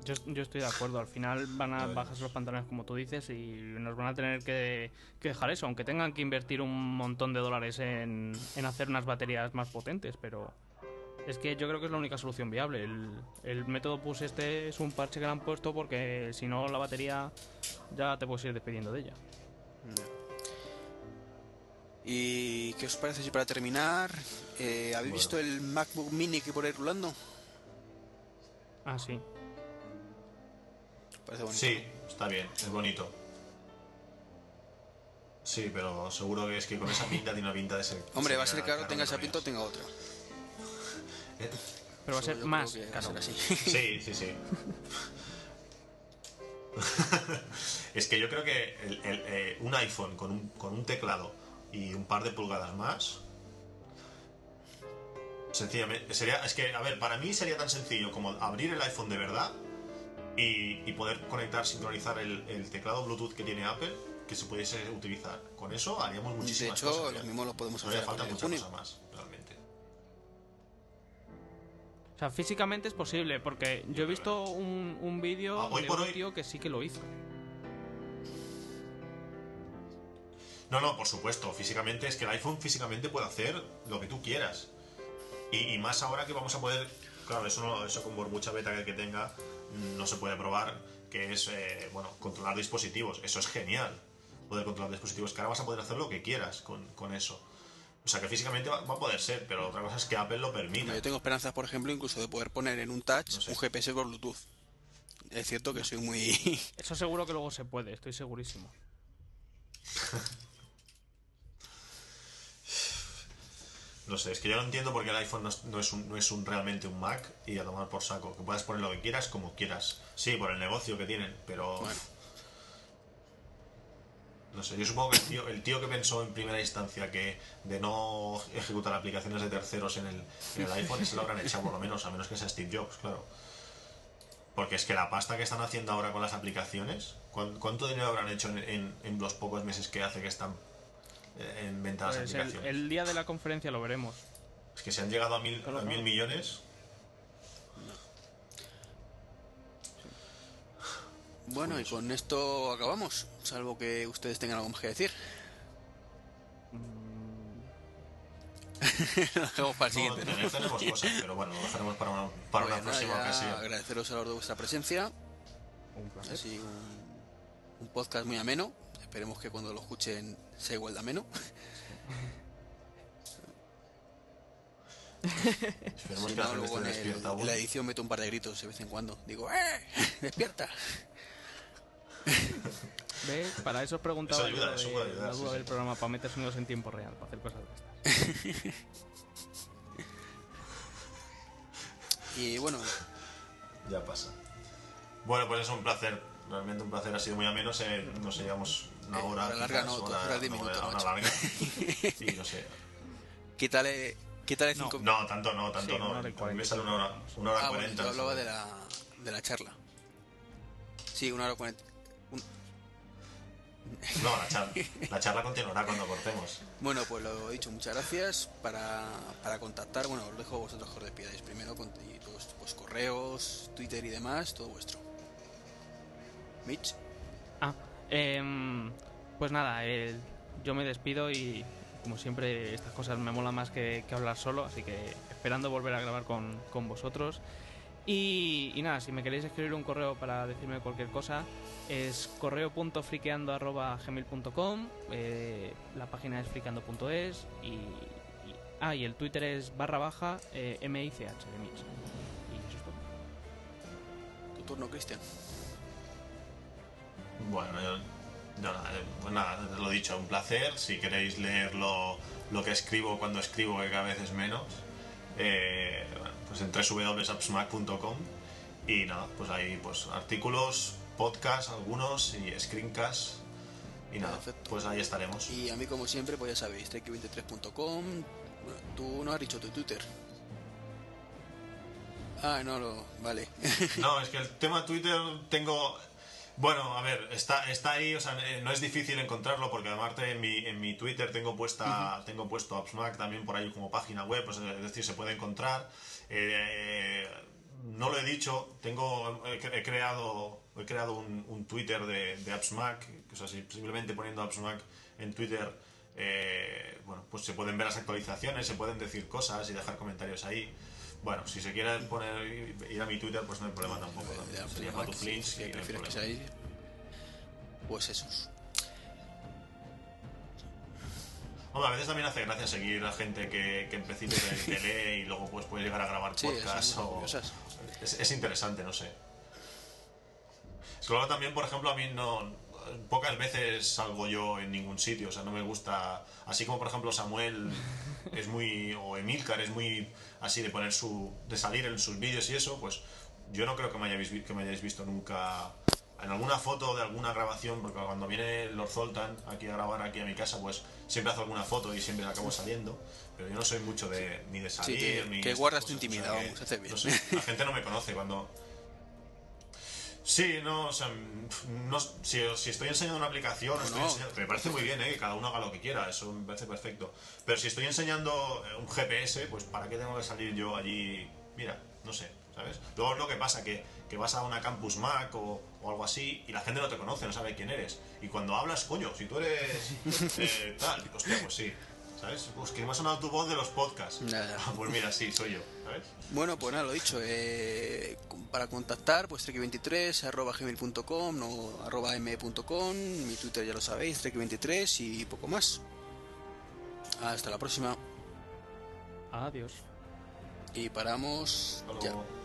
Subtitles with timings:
[0.05, 0.99] yo, yo estoy de acuerdo.
[0.99, 4.43] Al final van a bajarse los pantalones, como tú dices, y nos van a tener
[4.43, 8.89] que, que dejar eso, aunque tengan que invertir un montón de dólares en, en hacer
[8.89, 10.51] unas baterías más potentes, pero
[11.27, 12.83] es que yo creo que es la única solución viable.
[12.83, 13.09] El,
[13.43, 16.77] el método push este es un parche que le han puesto porque si no la
[16.77, 17.31] batería
[17.95, 19.13] ya te puedes ir despidiendo de ella.
[22.05, 24.09] ¿Y qué os parece si para terminar,
[24.59, 25.13] eh, ¿habéis Bueno.
[25.13, 27.13] visto el MacBook Mini que por ahí rulando?
[28.85, 29.19] Ah, sí.
[31.25, 31.59] Parece bonito.
[31.59, 33.09] Sí, está bien, es bonito.
[35.43, 38.03] Sí, pero seguro que es que con esa pinta tiene una pinta de ser.
[38.13, 39.81] Hombre, va a ser caro, tenga esa pinta o tenga otra.
[41.39, 41.49] ¿Eh?
[42.05, 43.13] Pero va a ser yo más caro.
[43.19, 43.33] así.
[43.33, 44.33] Sí, sí, sí.
[47.93, 51.33] es que yo creo que el- el, eh, un iPhone con un, con un teclado
[51.71, 53.19] y un par de pulgadas más.
[55.51, 56.43] Sencillamente, sería.
[56.45, 59.51] Es que, a ver, para mí sería tan sencillo como abrir el iPhone de verdad
[60.37, 63.93] y, y poder conectar, sincronizar el, el teclado Bluetooth que tiene Apple
[64.27, 65.41] que se pudiese utilizar.
[65.57, 67.03] Con eso haríamos De muchísimas hecho, cosas.
[67.13, 67.23] lo ya.
[67.23, 68.59] mismo lo podemos No hacer falta partir de mucha junio.
[68.59, 69.55] cosa más, realmente.
[72.15, 75.99] O sea, físicamente es posible, porque yo he visto un, un vídeo Ah, de un
[75.99, 76.99] hoy- tío que sí que lo hizo.
[80.69, 81.51] No, no, por supuesto.
[81.53, 84.69] Físicamente es que el iPhone físicamente puede hacer lo que tú quieras.
[85.51, 86.87] Y, y más ahora que vamos a poder.
[87.27, 89.33] Claro, eso, no, eso con por mucha beta que, tenga
[89.97, 90.81] no se puede probar,
[91.11, 93.19] que es, eh, bueno, controlar dispositivos.
[93.23, 93.99] Eso es genial.
[94.47, 97.39] Poder controlar dispositivos, que ahora vas a poder hacer lo que quieras con, con eso.
[98.03, 100.39] O sea que físicamente va, va a poder ser, pero otra cosa es que Apple
[100.39, 100.95] lo permita.
[100.95, 103.51] Yo tengo esperanzas, por ejemplo, incluso de poder poner en un touch No sé.
[103.51, 104.37] un GPS por Bluetooth.
[105.29, 106.59] Es cierto que soy muy...
[106.77, 108.71] Eso seguro que luego se puede, estoy segurísimo.
[114.09, 115.93] No sé, es que yo no entiendo por qué el iPhone no es, no es
[115.93, 118.35] un, no es un realmente un Mac y a tomar por saco.
[118.35, 120.01] Que puedas poner lo que quieras como quieras.
[120.15, 121.79] Sí, por el negocio que tienen, pero.
[121.79, 121.99] Bueno.
[124.55, 127.39] No sé, yo supongo que el tío, el tío que pensó en primera instancia que
[127.65, 130.15] de no ejecutar aplicaciones de terceros en el,
[130.55, 132.75] en el iPhone, se lo habrán echado por lo menos, a menos que sea Steve
[132.75, 133.23] Jobs, claro.
[134.55, 138.07] Porque es que la pasta que están haciendo ahora con las aplicaciones, ¿cuán- ¿cuánto dinero
[138.07, 140.55] habrán hecho en, en- en los pocos meses que hace que están
[141.59, 142.69] en venta las Pues el, aplicaciones?
[142.75, 144.15] el día de la conferencia lo veremos.
[144.75, 146.61] Es que se han llegado a mil, a mil millones.
[151.47, 155.11] Bueno, y con esto acabamos, salvo que ustedes tengan algo más que decir.
[159.35, 160.49] Lo dejamos para el siguiente, ¿no?
[160.49, 163.49] tenemos cosas, pero bueno, lo dejaremos para una, para una Pues nada, próxima ocasión.
[163.51, 165.11] Agradeceros a los de vuestra presencia.
[165.97, 166.33] Un placer.
[166.35, 168.71] Así un, un podcast muy ameno.
[169.09, 171.25] Esperemos que cuando lo escuchen sea igual de ameno.
[175.23, 178.67] Esperemos Si que no, luego en, el- la edición meto un par de gritos de
[178.67, 179.17] vez en cuando.
[179.25, 179.87] Digo, ¡eh!
[180.21, 180.69] ¡Despierta!
[183.27, 183.49] ¿Ves?
[183.63, 185.55] Para eso os preguntaba Eso ayuda, yo eso de ayudar, la duda sí.
[185.55, 187.59] del programa para meter sonidos en tiempo real, para hacer cosas
[188.03, 188.75] de estas.
[192.37, 192.77] Y bueno,
[193.89, 194.31] Ya pasa.
[195.25, 196.21] Bueno, pues es un placer.
[196.49, 197.13] Realmente un placer.
[197.13, 197.73] Ha sido muy ameno.
[197.73, 199.45] Se, nos llevamos una Eh, hora.
[199.47, 201.29] hora larga no, una- no, minutos, Una larga.
[202.19, 202.65] Y no sé.
[203.57, 204.99] quítale, quítale No, cinco...
[205.03, 206.09] No, tanto no, tanto Sí, no.
[206.09, 208.03] una hora me sale una hora, una hora Ah, bueno, cuarenta.
[208.03, 208.45] yo hablaba ¿sabes?
[208.45, 208.65] de la,
[209.25, 209.71] de la charla.
[211.13, 211.83] Sí, una hora cuarenta.
[212.31, 212.43] un-
[214.23, 214.71] No, la charla,
[215.09, 216.59] la charla continuará cuando cortemos.
[216.79, 218.49] Bueno, pues lo he dicho, muchas gracias.
[218.61, 219.07] Para,
[219.43, 222.73] para contactar, bueno, os dejo a vosotros que os despidáis primero con y todos pues,
[222.75, 224.99] correos, Twitter y demás, todo vuestro.
[226.65, 226.93] Mitch,
[227.61, 227.73] Ah,
[228.09, 228.91] em,
[229.37, 230.19] pues nada, el-
[230.63, 231.63] yo me despido y
[232.03, 234.95] como siempre estas cosas me mola más que, hablar solo, así que
[235.29, 237.39] esperando volver a grabar con, con vosotros.
[238.05, 241.43] Y, nada, si me queréis escribir un correo para decirme cualquier cosa,
[241.89, 247.93] es correo.friqueando.gmail.com, eh, la página es friqueando.es y, y-
[248.81, 251.83] ah, y el Twitter es barra baja eh, MICH de Mitch.
[252.51, 252.93] Y eso es todo.
[254.57, 255.19] tu turno, Cristian.
[257.49, 257.97] Bueno, yo,
[258.61, 260.77] yo nada, eh, pues nada, lo dicho, un placer.
[260.77, 262.17] Si queréis leer lo,
[262.51, 264.63] lo que escribo cuando escribo, que cada vez es menos,
[265.37, 266.05] eh,
[266.47, 268.15] pues en www.appsmac.com
[268.87, 273.37] y nada, pues ahí pues artículos, podcasts, algunos y screencasts
[274.11, 274.69] y nada, Perfecto.
[274.69, 275.49] pues ahí estaremos.
[275.51, 278.03] Y a mí, como siempre, pues ya sabéis, trek23.com.
[278.03, 279.99] Bueno, tú no has dicho tu Twitter.
[282.41, 283.47] Ah, no, lo, vale.
[283.97, 285.97] No, es que el tema Twitter tengo.
[286.59, 290.13] Bueno, a ver, está, está ahí, o sea, eh, no es difícil encontrarlo porque además
[290.19, 294.25] en mi, en mi Twitter tengo puesta, tengo puesto AppsMac también por ahí como página
[294.25, 295.89] web, pues, es decir, se puede encontrar.
[296.29, 297.25] Eh,
[297.85, 302.35] no lo he dicho, tengo, he, cre- he creado, he creado un, un Twitter de,
[302.35, 304.81] de AppsMac, o sea, si- simplemente poniendo AppsMac
[305.19, 305.73] en Twitter,
[306.17, 310.43] eh, bueno, pues se pueden ver las actualizaciones, se pueden decir cosas y dejar comentarios
[310.43, 310.73] ahí.
[311.23, 312.47] Bueno, si se quieren poner
[312.89, 314.33] ir a mi Twitter, pues no hay problema tampoco.
[314.53, 316.35] Ya, Se pues, llama Max, Patuflins si no hay prefieres que problema.
[316.35, 316.51] seáis,
[317.87, 318.49] pues esos.
[321.73, 324.79] Hombre, a veces también hace gracia seguir a gente que, que en principio te, te
[325.13, 327.23] lee y luego pues puede llegar a grabar Sí, podcasts o...
[328.01, 329.11] Es, es interesante, no sé.
[330.99, 332.57] Es que luego también, por ejemplo, a mí no...
[333.07, 336.25] Pocas veces salgo yo en ningún sitio, o sea, no me gusta...
[336.47, 337.69] Así como, por ejemplo, Samuel
[338.35, 338.93] es muy...
[338.99, 340.07] o Emilcar es muy
[340.41, 341.33] así de poner su...
[341.47, 343.01] de salir en sus vídeos y eso, pues
[343.51, 345.71] yo no creo que me hayáis, que me hayáis visto nunca
[346.21, 350.19] en alguna foto de alguna grabación, porque cuando viene Lord Zoltan aquí a grabar aquí
[350.19, 353.01] a mi casa, pues siempre hace alguna foto y siempre acabo saliendo.
[353.37, 356.35] Pero yo no soy mucho de ni de salir que- ni que guardas tu intimidad,
[356.51, 358.49] o sea no sé, la gente no me conoce cuando.
[360.29, 361.09] Sí, no, o sea,
[361.87, 365.09] no, si, si estoy enseñando una aplicación, No, estoy enseñando- me parece muy bien, ¿eh?
[365.13, 367.11] que cada uno haga lo que quiera, eso me parece perfecto.
[367.47, 371.27] Pero si estoy enseñando eh, un GPS, pues ¿para qué tengo que salir yo allí?
[371.57, 372.79] Mira, no sé, ¿sabes?
[372.95, 376.45] Luego lo que pasa, que, que vas a una Campus Mac o, o algo así
[376.47, 377.99] y la gente no te conoce, no sabe quién eres.
[378.21, 379.93] Y cuando hablas, coño, si tú eres
[380.37, 381.73] eh, tal, hostia, pues sí,
[382.21, 382.49] ¿sabes?
[382.55, 384.19] Pues que me ha sonado tu voz de los podcasts.
[384.27, 384.55] Ya.
[384.59, 385.59] Ah, pues mira, sí, soy yo,
[385.89, 386.03] ¿sabes?
[386.31, 387.19] Bueno, pues nada, lo dicho.
[387.21, 388.17] eh,
[388.51, 392.95] para contactar, pues trek23 arroba gmail.com o arroba m.com.
[392.95, 395.81] Mi Twitter ya lo sabéis, trek23 y poco más.
[397.21, 397.95] Hasta la próxima.
[399.31, 399.73] Adiós.
[400.73, 402.38] Y paramos Hasta ya.